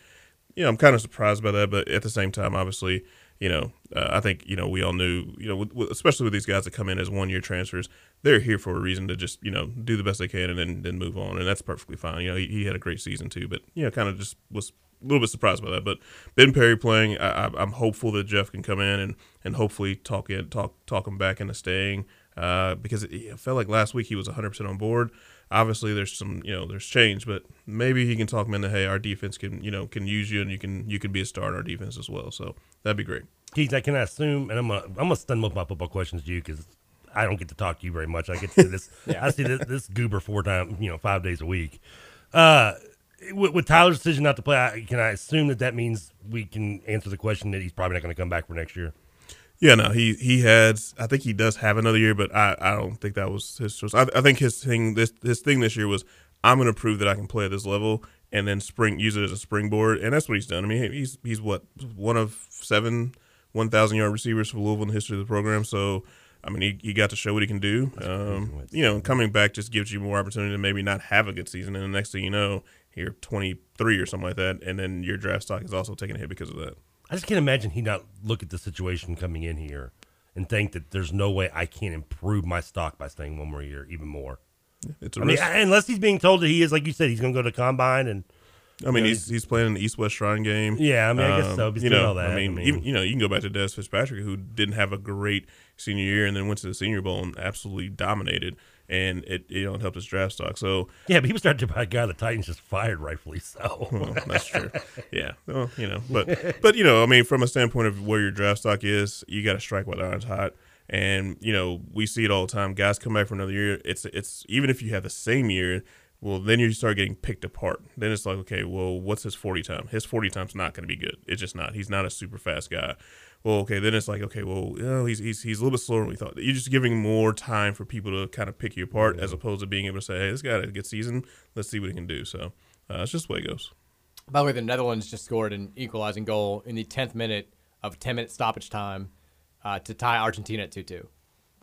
you 0.58 0.64
know, 0.64 0.70
I'm 0.70 0.78
kind 0.78 0.95
of 0.95 1.01
surprised 1.01 1.43
by 1.43 1.51
that, 1.51 1.70
but 1.70 1.88
at 1.88 2.01
the 2.01 2.10
same 2.10 2.32
time, 2.32 2.55
obviously, 2.55 3.03
you 3.40 3.50
know, 3.50 3.72
uh, 3.96 4.10
I 4.12 4.20
think 4.20 4.44
you 4.46 4.56
know 4.56 4.68
we 4.68 4.82
all 4.82 4.94
knew, 4.94 5.34
you 5.38 5.48
know, 5.48 5.56
with, 5.56 5.74
with, 5.74 5.92
especially 5.92 6.26
with 6.26 6.34
these 6.34 6.46
guys 6.46 6.64
that 6.66 6.72
come 6.72 6.90
in 6.90 7.00
as 7.00 7.10
one 7.10 7.30
year 7.30 7.42
transfers, 7.42 7.90
they're 8.24 8.40
here 8.40 8.58
for 8.58 8.76
a 8.76 8.80
reason 8.80 9.08
to 9.08 9.16
just 9.16 9.44
you 9.44 9.52
know 9.52 9.68
do 9.68 9.96
the 9.96 10.04
best 10.04 10.20
they 10.20 10.28
can 10.28 10.50
and 10.50 10.58
then 10.58 10.82
then 10.82 10.98
move 10.98 11.18
on, 11.18 11.38
and 11.38 11.48
that's 11.48 11.62
perfectly 11.62 11.96
fine. 11.96 12.22
You 12.22 12.32
know, 12.32 12.38
he, 12.38 12.48
he 12.48 12.66
had 12.66 12.76
a 12.76 12.80
great 12.80 13.00
season 13.00 13.30
too, 13.30 13.48
but 13.48 13.62
you 13.74 13.84
know, 13.84 13.92
kind 13.92 14.10
of 14.10 14.18
just 14.18 14.38
was 14.52 14.72
a 15.02 15.06
little 15.06 15.20
bit 15.20 15.30
surprised 15.30 15.64
by 15.64 15.70
that. 15.72 15.86
But 15.86 16.00
Ben 16.36 16.54
Perry 16.54 16.76
playing, 16.76 17.18
I, 17.20 17.46
I'm 17.46 17.74
hopeful 17.74 18.12
that 18.14 18.26
Jeff 18.26 18.52
can 18.52 18.64
come 18.64 18.80
in 18.80 19.00
and 19.00 19.16
and 19.44 19.56
hopefully 19.56 19.96
talk 19.96 20.30
in 20.30 20.50
talk 20.50 20.74
talk 20.86 21.08
him 21.08 21.18
back 21.18 21.40
into 21.40 21.54
staying. 21.54 22.06
Uh, 22.36 22.76
because 22.76 23.04
it, 23.04 23.12
it 23.12 23.40
felt 23.40 23.58
like 23.58 23.68
last 23.68 23.96
week 23.96 24.06
he 24.06 24.16
was 24.16 24.28
100% 24.28 24.70
on 24.70 24.78
board 24.78 25.10
obviously 25.52 25.93
there's 25.93 26.14
some 26.14 26.41
you 26.43 26.54
know 26.54 26.66
there's 26.66 26.86
change 26.86 27.26
but 27.26 27.43
maybe 27.66 28.06
he 28.06 28.16
can 28.16 28.28
talk 28.28 28.48
him 28.48 28.54
into 28.54 28.70
hey 28.70 28.86
our 28.86 29.00
defense 29.00 29.38
can 29.38 29.64
you 29.64 29.72
know 29.72 29.88
can 29.88 30.06
use 30.06 30.32
you 30.32 30.41
and 30.41 30.52
you 30.52 30.58
can 30.58 30.89
you 30.89 31.00
can 31.00 31.12
be 31.12 31.22
a 31.22 31.26
star 31.26 31.50
in 31.50 31.56
our 31.56 31.64
defense 31.64 31.98
as 31.98 32.10
well 32.10 32.32
so 32.32 32.56
that'd 32.84 32.98
be 32.98 33.04
great 33.04 33.24
Keith, 33.54 33.74
I 33.74 33.82
can 33.82 33.95
I 33.95 34.02
assume, 34.02 34.50
and 34.50 34.60
I'm 34.60 34.68
gonna 34.68 34.84
I'm 34.84 34.93
gonna 34.95 35.16
stun 35.16 35.39
most 35.39 35.52
of 35.52 35.56
my 35.56 35.66
football 35.66 35.88
questions 35.88 36.24
to 36.24 36.32
you 36.32 36.41
because 36.41 36.68
I 37.16 37.26
don't 37.26 37.38
get 37.38 37.48
to 37.50 37.56
talk 37.56 37.80
to 37.80 37.86
you 37.86 37.91
very 37.91 38.08
much. 38.08 38.30
I 38.30 38.36
get 38.36 38.52
to 38.52 38.64
this. 38.68 38.89
Yeah. 39.08 39.26
I 39.26 39.32
see 39.32 39.43
this, 39.43 39.66
this 39.66 39.88
goober 39.88 40.20
four 40.20 40.43
times, 40.43 40.76
you 40.80 40.89
know, 40.89 40.98
five 40.98 41.24
days 41.24 41.41
a 41.41 41.45
week. 41.45 41.82
Uh, 42.34 42.74
with, 43.32 43.54
with 43.54 43.66
Tyler's 43.66 43.98
decision 43.98 44.24
not 44.24 44.36
to 44.36 44.41
play, 44.41 44.58
I, 44.58 44.86
can 44.88 45.00
I 45.00 45.10
assume 45.10 45.48
that 45.48 45.60
that 45.60 45.74
means 45.74 46.14
we 46.30 46.45
can 46.45 46.82
answer 46.86 47.10
the 47.10 47.18
question 47.18 47.52
that 47.52 47.62
he's 47.62 47.72
probably 47.72 47.95
not 47.95 48.04
going 48.04 48.14
to 48.14 48.22
come 48.22 48.30
back 48.30 48.48
for 48.48 48.54
next 48.54 48.76
year? 48.76 48.93
Yeah 49.60 49.76
no 49.76 49.89
he 49.89 50.14
he 50.16 50.41
has 50.41 50.93
i 50.99 51.08
think 51.08 51.24
he 51.24 51.34
does 51.34 51.58
have 51.58 51.78
another 51.78 51.97
year 51.97 52.14
but 52.14 52.34
i 52.36 52.55
i 52.60 52.72
don't 52.72 52.95
think 53.01 53.16
that 53.16 53.32
was 53.32 53.58
his 53.58 53.76
choice 53.76 53.93
i, 53.93 54.03
I 54.16 54.22
think 54.22 54.39
his 54.39 54.64
thing 54.64 54.93
this 54.93 55.12
his 55.24 55.39
thing 55.39 55.60
this 55.60 55.76
year 55.76 55.88
was 55.88 56.03
i'm 56.43 56.58
going 56.58 56.68
to 56.68 56.80
prove 56.80 56.99
that 56.99 57.08
i 57.08 57.16
can 57.16 57.28
play 57.28 57.45
at 57.45 57.51
this 57.51 57.66
level 57.66 58.03
and 58.32 58.47
then 58.47 58.60
spring 58.60 58.99
use 58.99 59.16
it 59.16 59.24
as 59.24 59.32
a 59.32 59.38
springboard 59.38 59.99
and 59.99 60.14
that's 60.14 60.28
what 60.28 60.36
he's 60.36 60.47
done 60.47 60.64
i 60.64 60.68
mean 60.68 60.91
he's 60.91 61.18
he's 61.24 61.41
what 61.41 61.64
one 61.95 62.18
of 62.18 62.47
seven 62.49 63.14
1000 63.53 63.97
yard 63.97 64.12
receivers 64.12 64.49
for 64.49 64.60
louisville 64.60 64.84
in 64.84 64.88
the 64.89 64.93
history 64.93 65.20
of 65.20 65.26
the 65.26 65.28
program 65.28 65.64
so 65.64 66.03
I 66.43 66.49
mean, 66.49 66.62
he, 66.62 66.80
he 66.82 66.93
got 66.93 67.10
to 67.10 67.16
show 67.16 67.34
what 67.34 67.43
he 67.43 67.47
can 67.47 67.60
do. 67.60 67.91
Um, 68.01 68.64
you 68.72 68.84
know, 68.84 69.01
coming 69.01 69.32
back 69.32 69.53
just 69.53 69.72
gives 69.72 69.91
you 69.91 69.99
more 69.99 70.18
opportunity 70.18 70.53
to 70.53 70.58
maybe 70.58 70.82
not 70.82 71.01
have 71.01 71.28
a 71.28 71.34
good 71.34 71.49
season. 71.49 71.76
And 71.76 71.84
the 71.84 71.89
next 71.89 72.12
thing 72.12 72.24
you 72.24 72.30
know, 72.30 72.64
you're 72.95 73.12
23 73.12 73.99
or 73.99 74.05
something 74.05 74.28
like 74.28 74.38
that. 74.38 74.64
And 74.64 74.80
then 74.80 75.03
your 75.03 75.18
draft 75.18 75.43
stock 75.43 75.64
is 75.64 75.74
also 75.74 75.93
taking 75.93 76.16
a 76.16 76.20
hit 76.20 76.30
because 76.30 76.49
of 76.49 76.55
that. 76.58 76.78
I 77.10 77.16
just 77.16 77.26
can't 77.28 77.38
imagine 77.38 77.72
he 77.72 77.82
not 77.82 78.03
look 78.24 78.43
at 78.43 78.49
the 78.49 78.58
situation 78.58 79.16
coming 79.16 79.43
in 79.43 79.58
here 79.58 79.91
and 80.36 80.47
think 80.47 80.74
that 80.74 80.91
there's 80.91 81.14
no 81.14 81.32
way 81.32 81.49
I 81.53 81.66
can't 81.66 81.93
improve 81.93 82.45
my 82.45 82.60
stock 82.62 82.97
by 82.97 83.08
staying 83.08 83.38
one 83.38 83.49
more 83.49 83.62
year, 83.64 83.88
even 83.89 84.08
more. 84.08 84.39
It's 85.01 85.18
a 85.18 85.22
I 85.22 85.24
mean, 85.26 85.38
unless 85.41 85.88
he's 85.88 85.99
being 85.99 86.20
told 86.20 86.41
that 86.41 86.47
he 86.47 86.62
is, 86.62 86.72
like 86.72 86.86
you 86.86 86.93
said, 86.93 87.10
he's 87.10 87.20
going 87.20 87.34
to 87.34 87.38
go 87.38 87.41
to 87.43 87.51
combine 87.51 88.08
and. 88.08 88.24
I 88.86 88.91
mean, 88.91 88.97
you 88.97 89.01
know, 89.01 89.08
he's 89.08 89.28
he's 89.28 89.45
playing 89.45 89.66
in 89.68 89.74
the 89.74 89.84
East 89.84 89.97
West 89.97 90.14
Shrine 90.14 90.43
game. 90.43 90.74
Um, 90.74 90.80
Yeah, 90.80 91.10
I 91.10 91.14
mean, 91.14 91.26
I 91.26 91.41
guess 91.41 91.55
so, 91.55 91.72
but 91.72 91.82
he's 91.82 91.86
you 91.86 91.89
know, 91.89 92.10
all 92.10 92.14
that. 92.14 92.30
I 92.30 92.36
mean, 92.36 92.51
I 92.51 92.55
mean- 92.55 92.68
even, 92.68 92.84
you 92.84 92.93
know, 92.93 93.01
you 93.01 93.10
can 93.10 93.20
go 93.20 93.28
back 93.28 93.41
to 93.41 93.49
Dez 93.49 93.74
Fitzpatrick, 93.74 94.22
who 94.22 94.38
didn't 94.38 94.76
have 94.76 94.93
a 94.93 94.99
great 94.99 95.47
senior 95.78 96.03
year, 96.03 96.28
and 96.28 96.38
then 96.38 96.47
went 96.47 96.60
to 96.60 96.68
the 96.68 96.76
Senior 96.76 97.01
Bowl 97.01 97.24
and 97.24 97.36
absolutely 97.39 97.89
dominated, 97.89 98.55
and 98.90 99.24
it 99.26 99.46
you 99.50 99.66
know 99.66 99.76
it 99.76 99.82
helped 99.82 99.96
his 99.96 100.06
draft 100.06 100.34
stock. 100.34 100.58
So 100.58 100.88
Yeah, 101.08 101.20
but 101.20 101.28
he 101.28 101.34
was 101.34 101.42
drafted 101.42 101.74
by 101.74 101.84
a 101.84 101.86
guy 101.86 102.06
the 102.06 102.14
Titans 102.14 102.46
just 102.46 102.62
fired, 102.62 103.00
rightfully 103.00 103.40
so. 103.40 103.88
Well, 103.92 104.16
that's 104.28 104.46
true. 104.46 104.70
Yeah, 105.12 105.34
well, 105.46 105.70
you 105.78 105.88
know, 105.88 106.02
but 106.10 106.60
but 106.62 106.76
you 106.76 106.84
know, 106.84 107.04
I 107.04 107.06
mean, 107.06 107.24
from 107.24 107.44
a 107.44 107.48
standpoint 107.48 107.88
of 107.88 108.06
where 108.06 108.20
your 108.22 108.32
draft 108.32 108.60
stock 108.60 108.84
is, 108.84 109.24
you 109.28 109.44
got 109.44 109.54
to 109.54 109.60
strike 109.60 109.88
while 109.88 109.98
the 109.98 110.04
iron's 110.04 110.26
hot. 110.26 110.54
And 110.90 111.36
you 111.42 111.52
know, 111.52 111.82
we 111.92 112.06
see 112.06 112.24
it 112.24 112.32
all 112.32 112.46
the 112.46 112.52
time. 112.52 112.74
Guys 112.74 112.98
come 112.98 113.14
back 113.14 113.28
for 113.28 113.34
another 113.34 113.52
year. 113.52 113.82
It's 113.84 114.06
it's 114.06 114.46
even 114.48 114.70
if 114.70 114.82
you 114.82 114.92
have 114.92 115.04
the 115.04 115.10
same 115.10 115.50
year, 115.50 115.84
well, 116.20 116.39
then 116.39 116.59
you 116.59 116.72
start 116.72 116.97
getting 116.97 117.15
picked 117.15 117.43
apart. 117.43 117.82
Then 117.95 118.11
it's 118.11 118.26
like, 118.26 118.38
okay, 118.39 118.63
well, 118.63 118.99
what's 118.99 119.24
his 119.24 119.36
forty 119.36 119.61
time? 119.61 119.88
His 119.89 120.05
forty 120.05 120.30
time's 120.30 120.55
not 120.55 120.74
going 120.74 120.84
to 120.84 120.88
be 120.88 120.95
good. 120.95 121.18
It's 121.28 121.41
just 121.41 121.55
not. 121.55 121.76
He's 121.76 121.89
not 121.89 122.05
a 122.05 122.09
super 122.09 122.38
fast 122.38 122.72
guy. 122.72 122.95
Well, 123.43 123.57
okay, 123.59 123.80
then 123.80 123.93
it's 123.93 124.07
like, 124.07 124.22
okay, 124.22 124.43
well, 124.43 124.74
you 124.78 124.84
know, 124.84 125.05
he's 125.05 125.20
he's 125.20 125.43
he's 125.43 125.59
a 125.59 125.63
little 125.63 125.78
bit 125.78 125.82
slower 125.82 126.01
than 126.01 126.09
we 126.09 126.15
thought. 126.15 126.38
You're 126.38 126.55
just 126.55 126.72
giving 126.72 126.97
more 126.97 127.34
time 127.34 127.74
for 127.74 127.86
people 127.86 128.11
to 128.11 128.28
kind 128.30 128.49
of 128.49 128.57
pick 128.57 128.76
you 128.76 128.84
apart, 128.84 129.20
as 129.20 129.32
opposed 129.32 129.61
to 129.61 129.68
being 129.68 129.86
able 129.86 129.99
to 129.99 130.05
say, 130.05 130.18
hey, 130.18 130.32
this 130.32 130.41
guy 130.41 130.53
had 130.53 130.63
a 130.63 130.68
good 130.68 130.88
season. 130.88 131.24
Let's 131.55 131.70
see 131.70 131.80
what 131.80 131.89
he 131.89 131.95
can 131.95 132.07
do. 132.07 132.26
So 132.26 132.53
uh, 132.89 133.01
it's 133.01 133.11
just 133.11 133.28
the 133.28 133.34
way 133.34 133.39
it 133.39 133.47
goes. 133.47 133.74
By 134.30 134.41
the 134.41 134.47
way, 134.47 134.51
the 134.51 134.61
Netherlands 134.61 135.09
just 135.09 135.24
scored 135.24 135.53
an 135.53 135.72
equalizing 135.76 136.26
goal 136.26 136.61
in 136.65 136.76
the 136.76 136.84
10th 136.84 137.15
minute 137.15 137.53
of 137.82 137.99
10 137.99 138.15
minute 138.15 138.32
stoppage 138.32 138.70
time 138.70 139.09
uh, 139.63 139.80
to 139.80 139.93
tie 139.93 140.18
Argentina 140.18 140.63
at 140.63 140.72
2 140.72 140.84
2. 140.84 141.07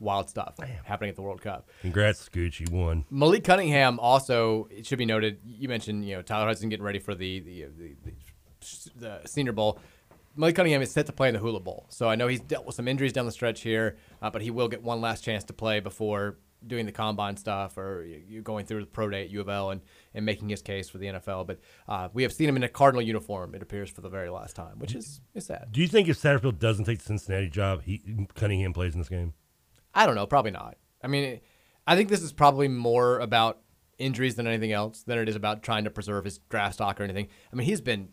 Wild 0.05 0.31
stuff 0.31 0.57
happening 0.85 1.11
at 1.11 1.17
the 1.17 1.23
World 1.23 1.43
Cup. 1.43 1.69
Congrats, 1.81 2.29
Scooch. 2.29 2.61
You 2.61 2.67
won. 2.71 3.05
Malik 3.11 3.45
Cunningham 3.45 3.99
also, 3.99 4.69
it 4.71 4.87
should 4.87 4.99
be 4.99 5.07
noted, 5.07 5.39
you 5.45 5.69
mentioned, 5.69 6.07
you 6.07 6.15
know, 6.15 6.23
Tyler 6.23 6.47
Hudson 6.47 6.69
getting 6.69 6.85
ready 6.85 6.99
for 6.99 7.15
the, 7.15 7.41
the, 7.41 7.67
the, 7.79 7.97
the, 8.05 8.91
the 8.97 9.29
Senior 9.29 9.53
Bowl. 9.53 9.81
Malik 10.37 10.57
Cunningham 10.57 10.83
is 10.83 10.91
set 10.91 11.07
to 11.07 11.13
play 11.13 11.29
in 11.29 11.35
the 11.35 11.41
Hula 11.41 11.61
Bowl. 11.61 11.87
So 11.89 12.09
I 12.09 12.17
know 12.17 12.27
he's 12.27 12.41
dealt 12.41 12.67
with 12.67 12.75
some 12.75 12.89
injuries 12.89 13.13
down 13.13 13.27
the 13.27 13.33
stretch 13.33 13.61
here, 13.63 13.97
uh, 14.21 14.31
but 14.31 14.43
he 14.43 14.51
will 14.51 14.69
get 14.69 14.83
one 14.83 15.01
last 15.01 15.23
chance 15.23 15.45
to 15.45 15.53
play 15.53 15.81
before 15.81 16.39
doing 16.67 16.87
the 16.87 16.93
combine 16.93 17.37
stuff 17.37 17.77
or 17.77 18.05
you 18.05 18.23
you 18.27 18.43
going 18.43 18.65
through 18.67 18.81
the 18.81 18.87
pro 18.87 19.09
day 19.09 19.25
at 19.25 19.31
U 19.31 19.41
of 19.41 19.49
L 19.49 19.71
and, 19.71 19.81
and 20.15 20.25
making 20.25 20.49
his 20.49 20.63
case 20.63 20.89
for 20.89 20.99
the 20.99 21.07
NFL. 21.07 21.47
But 21.47 21.61
uh, 21.89 22.09
we 22.13 22.23
have 22.23 22.33
seen 22.33 22.49
him 22.49 22.57
in 22.57 22.63
a 22.63 22.69
Cardinal 22.69 23.03
uniform, 23.03 23.55
it 23.55 23.63
appears, 23.63 23.91
for 23.91 24.01
the 24.01 24.09
very 24.09 24.31
last 24.31 24.57
time, 24.57 24.79
which 24.79 24.95
is, 24.95 25.21
is 25.35 25.47
sad. 25.47 25.69
Do 25.71 25.81
you 25.81 25.89
think 25.89 26.09
if 26.09 26.21
Satterfield 26.21 26.59
doesn't 26.59 26.85
take 26.85 26.99
the 26.99 27.05
Cincinnati 27.05 27.49
job, 27.49 27.83
he 27.83 28.27
Cunningham 28.35 28.73
plays 28.73 28.95
in 28.95 29.01
this 29.01 29.09
game? 29.09 29.35
I 29.95 30.07
don't 30.07 30.15
know. 30.15 30.27
Probably 30.27 30.51
not. 30.51 30.77
I 31.03 31.07
mean, 31.07 31.41
I 31.87 31.97
think 31.97 32.09
this 32.09 32.23
is 32.23 32.33
probably 32.33 32.69
more 32.69 33.19
about 33.19 33.61
injuries 33.99 34.35
than 34.35 34.47
anything 34.47 34.73
else 34.73 35.03
than 35.03 35.19
it 35.19 35.29
is 35.29 35.37
about 35.37 35.63
trying 35.63 35.85
to 35.85 35.91
preserve 35.91 36.25
his 36.25 36.39
draft 36.49 36.75
stock 36.75 37.01
or 37.01 37.05
anything. 37.05 37.29
I 37.53 37.57
mean, 37.57 37.67
he's 37.67 37.81
been 37.81 38.09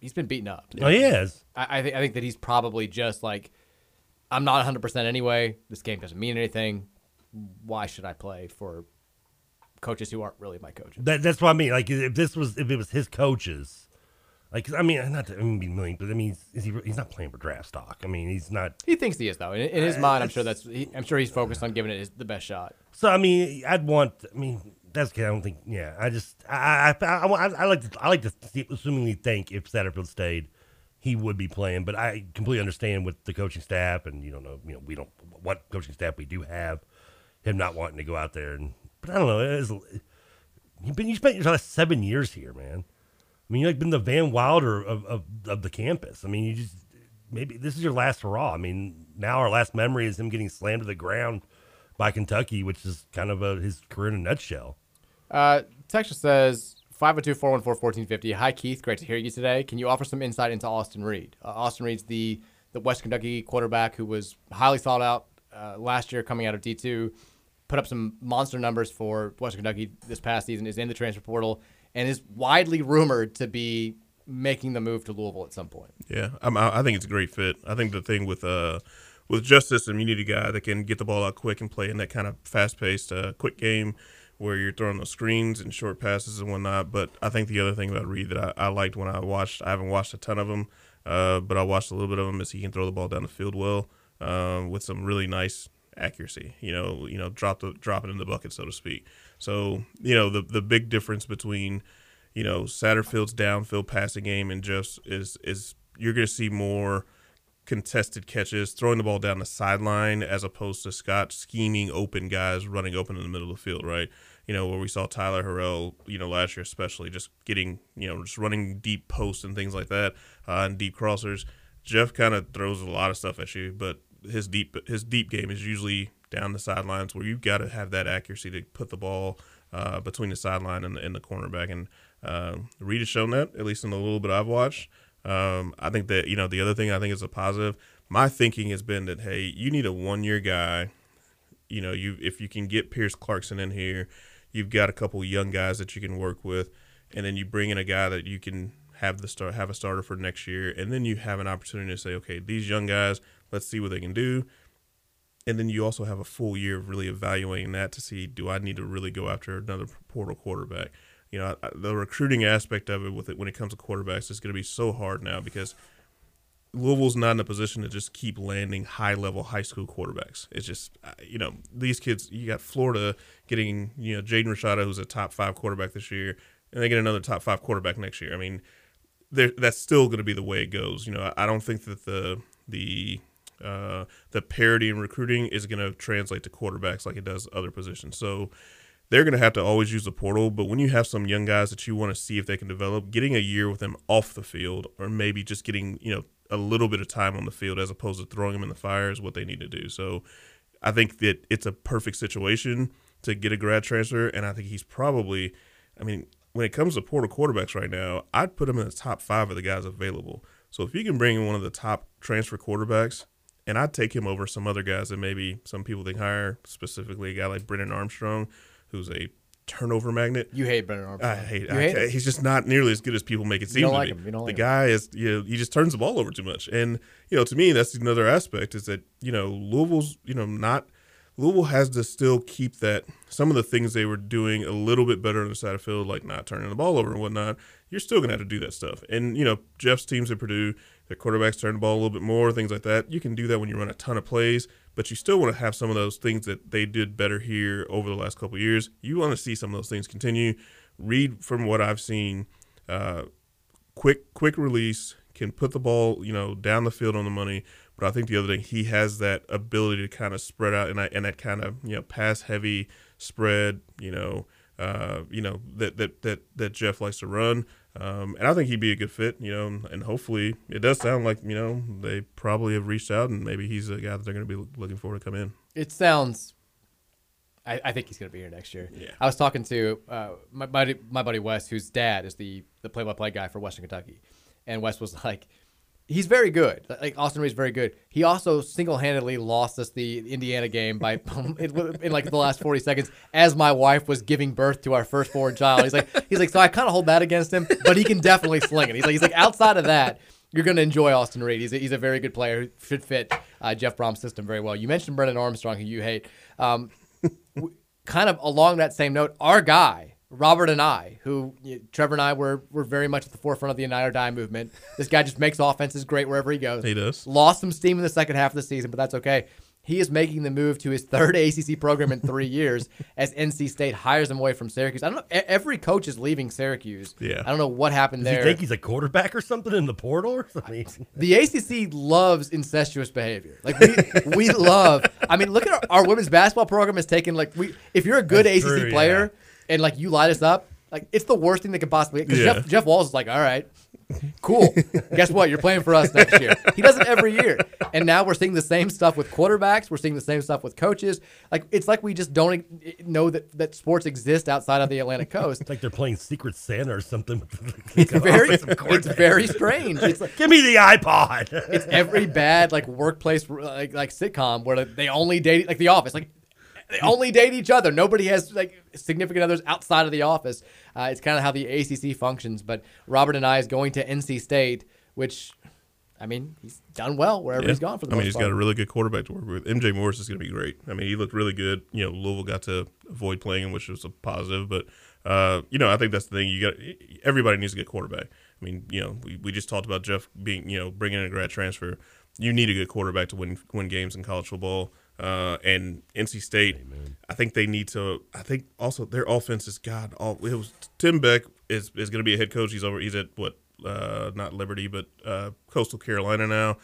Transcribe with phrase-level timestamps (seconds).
[0.00, 0.66] he's been beaten up.
[0.80, 1.44] Oh, he is.
[1.56, 3.50] I, I think I think that he's probably just like,
[4.30, 5.56] I'm not 100 percent anyway.
[5.70, 6.88] This game doesn't mean anything.
[7.64, 8.84] Why should I play for
[9.80, 11.02] coaches who aren't really my coaches?
[11.04, 11.70] That, that's what I mean.
[11.70, 13.88] Like if this was if it was his coaches,
[14.52, 16.96] like I mean not to I mean, be mean, but I mean is he he's
[16.96, 18.02] not playing for draft stock.
[18.04, 18.74] I mean he's not.
[18.84, 19.52] He thinks he is though.
[19.52, 21.90] In, in his uh, mind, I'm sure that's he, I'm sure he's focused on giving
[21.90, 22.74] it his, the best shot.
[22.92, 24.12] So I mean I'd want.
[24.34, 24.60] I mean
[24.92, 25.24] that's okay.
[25.24, 25.58] I don't think.
[25.66, 29.52] Yeah, I just I I I, I, I like to I like to assumingly think
[29.52, 30.48] if Satterfield stayed.
[30.98, 34.44] He would be playing, but I completely understand with the coaching staff, and you don't
[34.44, 35.08] know, you know, we don't
[35.42, 36.78] what coaching staff we do have,
[37.40, 39.40] him not wanting to go out there, and but I don't know.
[39.40, 39.72] It is,
[40.84, 42.84] you've been you spent your last seven years here, man.
[43.52, 46.24] I mean, you've like been the Van Wilder of, of, of the campus.
[46.24, 46.86] I mean, you just
[47.30, 48.54] maybe this is your last hurrah.
[48.54, 51.42] I mean, now our last memory is him getting slammed to the ground
[51.98, 54.78] by Kentucky, which is kind of a, his career in a nutshell.
[55.30, 58.32] Uh, Texas says 502 414 1450.
[58.32, 58.80] Hi, Keith.
[58.80, 59.64] Great to hear you today.
[59.64, 61.36] Can you offer some insight into Austin Reed?
[61.44, 62.40] Uh, Austin Reed's the,
[62.72, 66.62] the West Kentucky quarterback who was highly sought out uh, last year coming out of
[66.62, 67.12] D2,
[67.68, 71.20] put up some monster numbers for West Kentucky this past season, is in the transfer
[71.20, 71.60] portal,
[71.94, 75.92] and is widely rumored to be making the move to Louisville at some point.
[76.08, 77.56] Yeah, I'm, I think it's a great fit.
[77.66, 78.80] I think the thing with uh
[79.28, 81.70] with Justice, and you need a guy that can get the ball out quick and
[81.70, 83.94] play in that kind of fast paced, uh, quick game
[84.36, 86.90] where you're throwing those screens and short passes and whatnot.
[86.90, 89.62] But I think the other thing about Reed that I, I liked when I watched,
[89.62, 90.68] I haven't watched a ton of them,
[91.06, 93.08] uh, but I watched a little bit of him, is he can throw the ball
[93.08, 93.88] down the field well
[94.20, 96.54] um, with some really nice accuracy.
[96.60, 99.06] You know, you know, drop the drop it in the bucket, so to speak.
[99.42, 101.82] So you know, the the big difference between
[102.32, 107.04] you know Satterfield's downfield passing game and just is is you're going to see more
[107.64, 112.68] contested catches, throwing the ball down the sideline as opposed to Scott scheming open guys
[112.68, 114.08] running open in the middle of the field, right?
[114.46, 118.06] You know, where we saw Tyler Harrell, you know, last year especially, just getting, you
[118.06, 120.14] know, just running deep posts and things like that,
[120.46, 121.44] uh, and deep crossers.
[121.82, 125.30] Jeff kind of throws a lot of stuff at you, but his deep his deep
[125.30, 128.90] game is usually down the sidelines where you've got to have that accuracy to put
[128.90, 129.38] the ball
[129.72, 131.70] uh, between the sideline and the, and the cornerback.
[131.70, 131.88] And
[132.24, 134.88] um, Reed has shown that, at least in the little bit I've watched.
[135.24, 137.76] Um, I think that you know the other thing I think is a positive.
[138.08, 140.90] My thinking has been that hey, you need a one year guy.
[141.68, 144.08] You know, you if you can get Pierce Clarkson in here,
[144.50, 146.70] you've got a couple young guys that you can work with,
[147.14, 149.74] and then you bring in a guy that you can have the start have a
[149.74, 152.86] starter for next year, and then you have an opportunity to say, okay, these young
[152.86, 153.20] guys,
[153.50, 154.44] let's see what they can do.
[155.46, 158.48] And then you also have a full year of really evaluating that to see do
[158.48, 160.90] I need to really go after another portal quarterback
[161.32, 164.38] you know, the recruiting aspect of it with it when it comes to quarterbacks is
[164.38, 165.74] going to be so hard now because
[166.74, 170.46] Louisville's not in a position to just keep landing high level high school quarterbacks.
[170.52, 173.16] It's just, uh, you know, these kids, you got Florida
[173.46, 176.36] getting, you know, Jaden Rashada, who's a top five quarterback this year,
[176.70, 178.34] and they get another top five quarterback next year.
[178.34, 178.60] I mean,
[179.30, 181.06] that's still going to be the way it goes.
[181.06, 183.20] You know, I don't think that the, the,
[183.62, 187.70] uh, the parity in recruiting is going to translate to quarterbacks like it does other
[187.70, 188.16] positions.
[188.16, 188.50] So,
[189.12, 190.50] they're going to have to always use the portal.
[190.50, 192.66] But when you have some young guys that you want to see if they can
[192.66, 196.24] develop, getting a year with them off the field, or maybe just getting you know
[196.48, 198.74] a little bit of time on the field as opposed to throwing them in the
[198.74, 199.90] fire is what they need to do.
[199.90, 200.22] So
[200.82, 202.90] I think that it's a perfect situation
[203.22, 205.54] to get a grad transfer, and I think he's probably,
[206.00, 208.92] I mean, when it comes to portal quarterbacks right now, I'd put him in the
[208.92, 210.44] top five of the guys available.
[210.70, 213.26] So if you can bring in one of the top transfer quarterbacks,
[213.66, 217.32] and I'd take him over some other guys that maybe some people think higher, specifically
[217.32, 218.48] a guy like Brennan Armstrong,
[218.88, 219.28] who's a
[219.66, 220.50] turnover magnet.
[220.52, 221.32] You hate Brennan Armstrong.
[221.32, 221.62] I hate.
[221.62, 223.82] You I, hate he's just not nearly as good as people make it seem.
[223.82, 224.14] don't to like be.
[224.14, 224.26] him.
[224.26, 224.64] You don't the like him.
[224.64, 225.08] guy is.
[225.12, 226.98] You know, he just turns the ball over too much, and
[227.30, 230.18] you know, to me, that's another aspect is that you know Louisville's.
[230.24, 230.88] You know, not
[231.36, 235.06] Louisville has to still keep that some of the things they were doing a little
[235.06, 237.20] bit better on the side of the field, like not turning the ball over and
[237.20, 237.56] whatnot.
[237.88, 240.74] You're still gonna have to do that stuff, and you know, Jeff's teams at Purdue,
[241.12, 243.12] their quarterbacks turn the ball a little bit more, things like that.
[243.12, 245.54] You can do that when you run a ton of plays but you still want
[245.54, 248.58] to have some of those things that they did better here over the last couple
[248.58, 248.90] years.
[249.00, 250.54] You want to see some of those things continue.
[250.98, 252.46] Reed from what I've seen,
[252.88, 253.22] uh,
[253.94, 257.64] quick quick release can put the ball you know down the field on the money.
[257.96, 260.90] But I think the other thing he has that ability to kind of spread out
[260.90, 264.46] and and that kind of you know pass heavy spread you know
[264.78, 267.64] uh, you know that that that that Jeff likes to run.
[267.94, 270.98] Um, and I think he'd be a good fit, you know, and hopefully it does
[270.98, 274.24] sound like, you know, they probably have reached out and maybe he's a guy that
[274.24, 275.52] they're going to be looking for to come in.
[275.74, 276.54] It sounds.
[277.66, 278.90] I, I think he's going to be here next year.
[278.92, 279.10] Yeah.
[279.20, 282.88] I was talking to uh, my buddy, my buddy Wes, whose dad is the the
[282.88, 284.20] play by play guy for Western Kentucky,
[284.66, 285.46] and Wes was like,
[286.12, 286.86] he's very good.
[286.88, 287.96] Like Austin Reed's very good.
[288.08, 291.14] He also single handedly lost us the Indiana game by
[291.58, 295.56] in, like the last forty seconds as my wife was giving birth to our firstborn
[295.56, 295.84] child.
[295.84, 298.20] He's like he's like so I kind of hold that against him, but he can
[298.20, 298.94] definitely sling it.
[298.94, 300.20] He's like he's like outside of that.
[300.54, 301.62] You're going to enjoy Austin Reed.
[301.62, 303.32] He's a, he's a very good player should fit
[303.62, 304.76] uh, Jeff Brohm's system very well.
[304.76, 306.26] You mentioned Brennan Armstrong, who you hate.
[306.58, 306.90] Um,
[308.04, 312.22] kind of along that same note, our guy, Robert Anae, who you know, Trevor and
[312.22, 314.72] I were were very much at the forefront of the United or Die movement.
[314.96, 316.82] This guy just makes offenses great wherever he goes.
[316.82, 317.26] He does.
[317.26, 319.46] Lost some steam in the second half of the season, but that's okay.
[319.84, 323.68] He is making the move to his third ACC program in three years as NC
[323.68, 325.02] State hires him away from Syracuse.
[325.02, 325.24] I don't know.
[325.30, 327.16] Every coach is leaving Syracuse.
[327.18, 327.42] Yeah.
[327.44, 328.42] I don't know what happened Does there.
[328.42, 330.86] he think he's a quarterback or something in the portal or something?
[331.16, 333.58] The ACC loves incestuous behavior.
[333.64, 335.04] Like we, we love.
[335.28, 337.74] I mean, look at our, our women's basketball program has taken like we.
[337.92, 339.32] If you're a good That's ACC true, player
[339.72, 342.22] and like you light us up, like it's the worst thing that could possibly.
[342.22, 342.52] Because Yeah.
[342.54, 343.66] Jeff, Jeff Walz is like, all right,
[344.42, 344.74] cool.
[345.14, 345.48] Guess what?
[345.48, 346.54] You're playing for us next year.
[346.76, 347.58] He does it every year,
[347.94, 349.90] and now we're seeing the same stuff with quarterbacks.
[349.90, 351.20] We're seeing the same stuff with coaches.
[351.50, 352.64] Like it's like we just don't
[353.06, 355.62] know that that sports exist outside of the Atlantic Coast.
[355.62, 357.42] It's like they're playing Secret Santa or something.
[357.94, 359.98] It's very, it's very strange.
[360.02, 361.48] It's like, Give me the iPod.
[361.52, 366.12] it's every bad like workplace like like sitcom where they only date like The Office.
[366.14, 366.28] Like
[366.92, 367.90] they only date each other.
[367.90, 370.62] Nobody has like significant others outside of the office.
[370.94, 372.62] Uh, it's kind of how the ACC functions.
[372.62, 374.84] But Robert Anae is going to NC State,
[375.14, 375.52] which,
[376.20, 377.70] I mean, he's done well wherever Yeah.
[377.70, 378.44] he's gone for the I mean, he's part.
[378.44, 379.64] got a really good quarterback to work with.
[379.64, 380.78] MJ Morris is going to be great.
[380.86, 381.82] I mean, he looked really good.
[381.92, 384.68] You know, Louisville got to avoid playing him, which was a positive.
[384.68, 384.86] But
[385.24, 386.48] uh, you know, I think that's the thing.
[386.48, 386.74] You got
[387.24, 388.24] everybody needs to get quarterback.
[388.60, 391.26] I mean, you know, we, we just talked about Jeff being you know bringing in
[391.26, 391.96] a grad transfer.
[392.38, 394.92] You need a good quarterback to win win games in college football.
[395.18, 396.78] Uh, and NC State,
[397.28, 398.22] I think they need to.
[398.34, 400.14] I think also their offense is God.
[400.14, 402.72] All it was Tim Beck is is going to be a head coach.
[402.72, 402.98] He's over.
[402.98, 403.58] He's at what?
[403.84, 406.76] Uh, not Liberty, but uh, Coastal Carolina now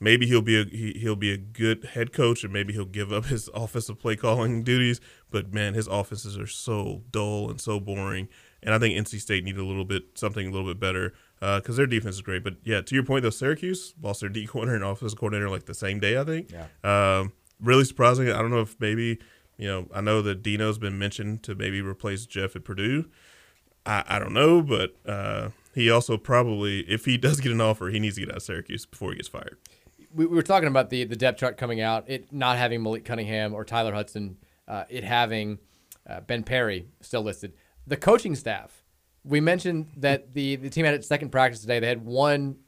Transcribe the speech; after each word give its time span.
maybe 0.00 0.26
he'll 0.26 0.42
be 0.42 0.60
a 0.60 0.64
he, 0.64 0.98
he'll 0.98 1.14
be 1.14 1.32
a 1.32 1.36
good 1.36 1.84
head 1.92 2.12
coach 2.12 2.42
and 2.42 2.52
maybe 2.52 2.72
he'll 2.72 2.84
give 2.84 3.12
up 3.12 3.24
his 3.34 3.48
offensive 3.54 3.96
play 4.00 4.16
calling 4.16 4.64
duties 4.64 5.00
but 5.30 5.54
man 5.54 5.74
his 5.74 5.86
offenses 5.86 6.36
are 6.36 6.46
so 6.48 7.02
dull 7.12 7.48
and 7.48 7.60
so 7.60 7.78
boring 7.78 8.26
and 8.64 8.74
i 8.74 8.78
think 8.80 8.96
nc 8.98 9.20
state 9.20 9.44
need 9.44 9.56
a 9.56 9.64
little 9.64 9.84
bit 9.84 10.02
something 10.16 10.48
a 10.48 10.50
little 10.50 10.66
bit 10.66 10.80
better 10.80 11.14
because 11.38 11.76
their 11.76 11.86
defense 11.86 12.16
is 12.16 12.20
great 12.20 12.42
but 12.42 12.54
yeah 12.64 12.80
to 12.80 12.96
your 12.96 13.04
point 13.04 13.22
though 13.22 13.30
syracuse 13.30 13.94
lost 14.02 14.18
their 14.18 14.28
d 14.28 14.44
coordinator 14.44 14.74
and 14.74 14.84
offensive 14.84 15.16
coordinator 15.16 15.48
like 15.48 15.66
the 15.66 15.74
same 15.74 16.00
day 16.00 16.18
i 16.18 16.24
think 16.24 16.50
Yeah. 16.50 16.66
um, 17.20 17.32
really 17.62 17.84
surprising 17.84 18.28
i 18.30 18.38
don't 18.38 18.50
know 18.50 18.60
if 18.60 18.78
maybe 18.80 19.18
you 19.56 19.68
know 19.68 19.86
i 19.94 20.00
know 20.00 20.20
that 20.20 20.42
dino's 20.42 20.78
been 20.78 20.98
mentioned 20.98 21.42
to 21.42 21.54
maybe 21.54 21.80
replace 21.80 22.26
jeff 22.26 22.54
at 22.56 22.64
purdue 22.64 23.06
I, 23.84 24.04
I 24.06 24.18
don't 24.18 24.32
know, 24.32 24.62
but 24.62 24.94
uh, 25.06 25.50
he 25.74 25.90
also 25.90 26.16
probably, 26.16 26.80
if 26.80 27.04
he 27.04 27.16
does 27.16 27.40
get 27.40 27.52
an 27.52 27.60
offer, 27.60 27.88
he 27.88 27.98
needs 27.98 28.16
to 28.16 28.22
get 28.22 28.30
out 28.30 28.36
of 28.36 28.42
Syracuse 28.42 28.86
before 28.86 29.10
he 29.10 29.16
gets 29.16 29.28
fired. 29.28 29.58
we, 30.14 30.26
we 30.26 30.36
were 30.36 30.42
talking 30.42 30.68
about 30.68 30.90
the 30.90 31.04
the 31.04 31.16
depth 31.16 31.38
chart 31.38 31.56
coming 31.56 31.80
out, 31.80 32.04
it 32.06 32.32
not 32.32 32.58
having 32.58 32.82
Malik 32.82 33.04
Cunningham 33.04 33.54
or 33.54 33.64
Tyler 33.64 33.92
Hudson, 33.92 34.36
uh, 34.68 34.84
it 34.88 35.04
having 35.04 35.58
uh, 36.08 36.20
Ben 36.20 36.42
Perry 36.42 36.88
still 37.00 37.22
listed. 37.22 37.54
The 37.86 37.96
coaching 37.96 38.34
staff, 38.34 38.84
we 39.24 39.40
mentioned 39.40 39.90
that 39.96 40.34
the 40.34 40.56
the 40.56 40.70
team 40.70 40.84
had 40.84 40.94
its 40.94 41.08
second 41.08 41.30
practice 41.30 41.60
today. 41.60 41.80
They 41.80 41.88
had 41.88 42.04
one 42.04 42.58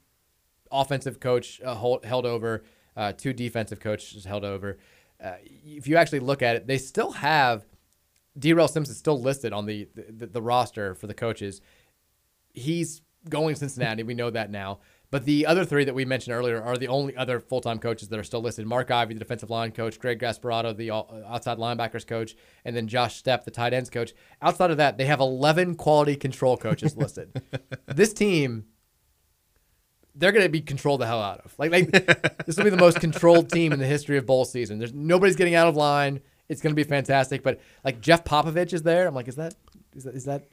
offensive 0.71 1.19
coach 1.19 1.61
uh, 1.63 1.75
hold, 1.75 2.03
held 2.03 2.25
over, 2.25 2.63
uh, 2.95 3.11
two 3.13 3.33
defensive 3.33 3.79
coaches 3.79 4.25
held 4.25 4.43
over. 4.43 4.77
Uh, 5.23 5.33
if 5.43 5.87
you 5.87 5.97
actually 5.97 6.19
look 6.19 6.41
at 6.41 6.55
it, 6.55 6.67
they 6.67 6.77
still 6.77 7.11
have 7.11 7.65
Derel 8.37 8.69
Simpson 8.69 8.95
still 8.95 9.19
listed 9.19 9.53
on 9.53 9.65
the, 9.65 9.87
the 9.95 10.27
the 10.27 10.41
roster 10.41 10.93
for 10.93 11.07
the 11.07 11.13
coaches. 11.13 11.61
He's 12.53 13.01
going 13.29 13.55
to 13.55 13.59
Cincinnati. 13.59 14.03
We 14.03 14.13
know 14.13 14.29
that 14.29 14.51
now. 14.51 14.79
But 15.11 15.25
the 15.25 15.45
other 15.45 15.63
three 15.63 15.85
that 15.85 15.95
we 15.95 16.03
mentioned 16.03 16.35
earlier 16.35 16.61
are 16.61 16.77
the 16.77 16.87
only 16.87 17.15
other 17.15 17.39
full 17.39 17.61
time 17.61 17.79
coaches 17.79 18.09
that 18.09 18.19
are 18.19 18.23
still 18.23 18.41
listed 18.41 18.65
Mark 18.65 18.91
Ivey, 18.91 19.13
the 19.13 19.19
defensive 19.19 19.49
line 19.49 19.71
coach, 19.71 19.99
Greg 19.99 20.19
Gasparato, 20.19 20.75
the 20.75 20.91
uh, 20.91 21.03
outside 21.27 21.57
linebackers 21.57 22.05
coach, 22.05 22.35
and 22.65 22.75
then 22.75 22.87
Josh 22.87 23.21
Stepp, 23.21 23.43
the 23.43 23.51
tight 23.51 23.73
ends 23.73 23.89
coach. 23.89 24.13
Outside 24.41 24.71
of 24.71 24.77
that, 24.77 24.97
they 24.97 25.05
have 25.05 25.19
11 25.19 25.75
quality 25.75 26.15
control 26.15 26.57
coaches 26.57 26.97
listed. 26.97 27.41
this 27.85 28.13
team, 28.13 28.65
they're 30.15 30.31
going 30.31 30.45
to 30.45 30.49
be 30.49 30.61
controlled 30.61 31.01
the 31.01 31.07
hell 31.07 31.21
out 31.21 31.41
of. 31.41 31.53
Like, 31.57 31.71
like 31.71 31.91
this 32.45 32.57
will 32.57 32.63
be 32.63 32.69
the 32.69 32.77
most 32.77 32.99
controlled 32.99 33.49
team 33.51 33.71
in 33.73 33.79
the 33.79 33.85
history 33.85 34.17
of 34.17 34.25
bowl 34.25 34.45
season. 34.45 34.79
There's 34.79 34.93
nobody's 34.93 35.35
getting 35.35 35.55
out 35.55 35.67
of 35.67 35.75
line. 35.75 36.21
It's 36.47 36.61
going 36.61 36.75
to 36.75 36.75
be 36.75 36.87
fantastic. 36.87 37.43
But 37.43 37.59
like 37.83 38.01
Jeff 38.01 38.23
Popovich 38.23 38.73
is 38.73 38.83
there. 38.83 39.07
I'm 39.07 39.15
like, 39.15 39.27
is 39.27 39.35
that 39.35 39.55
is 39.95 40.03
that 40.05 40.15
is 40.15 40.25
that 40.25 40.47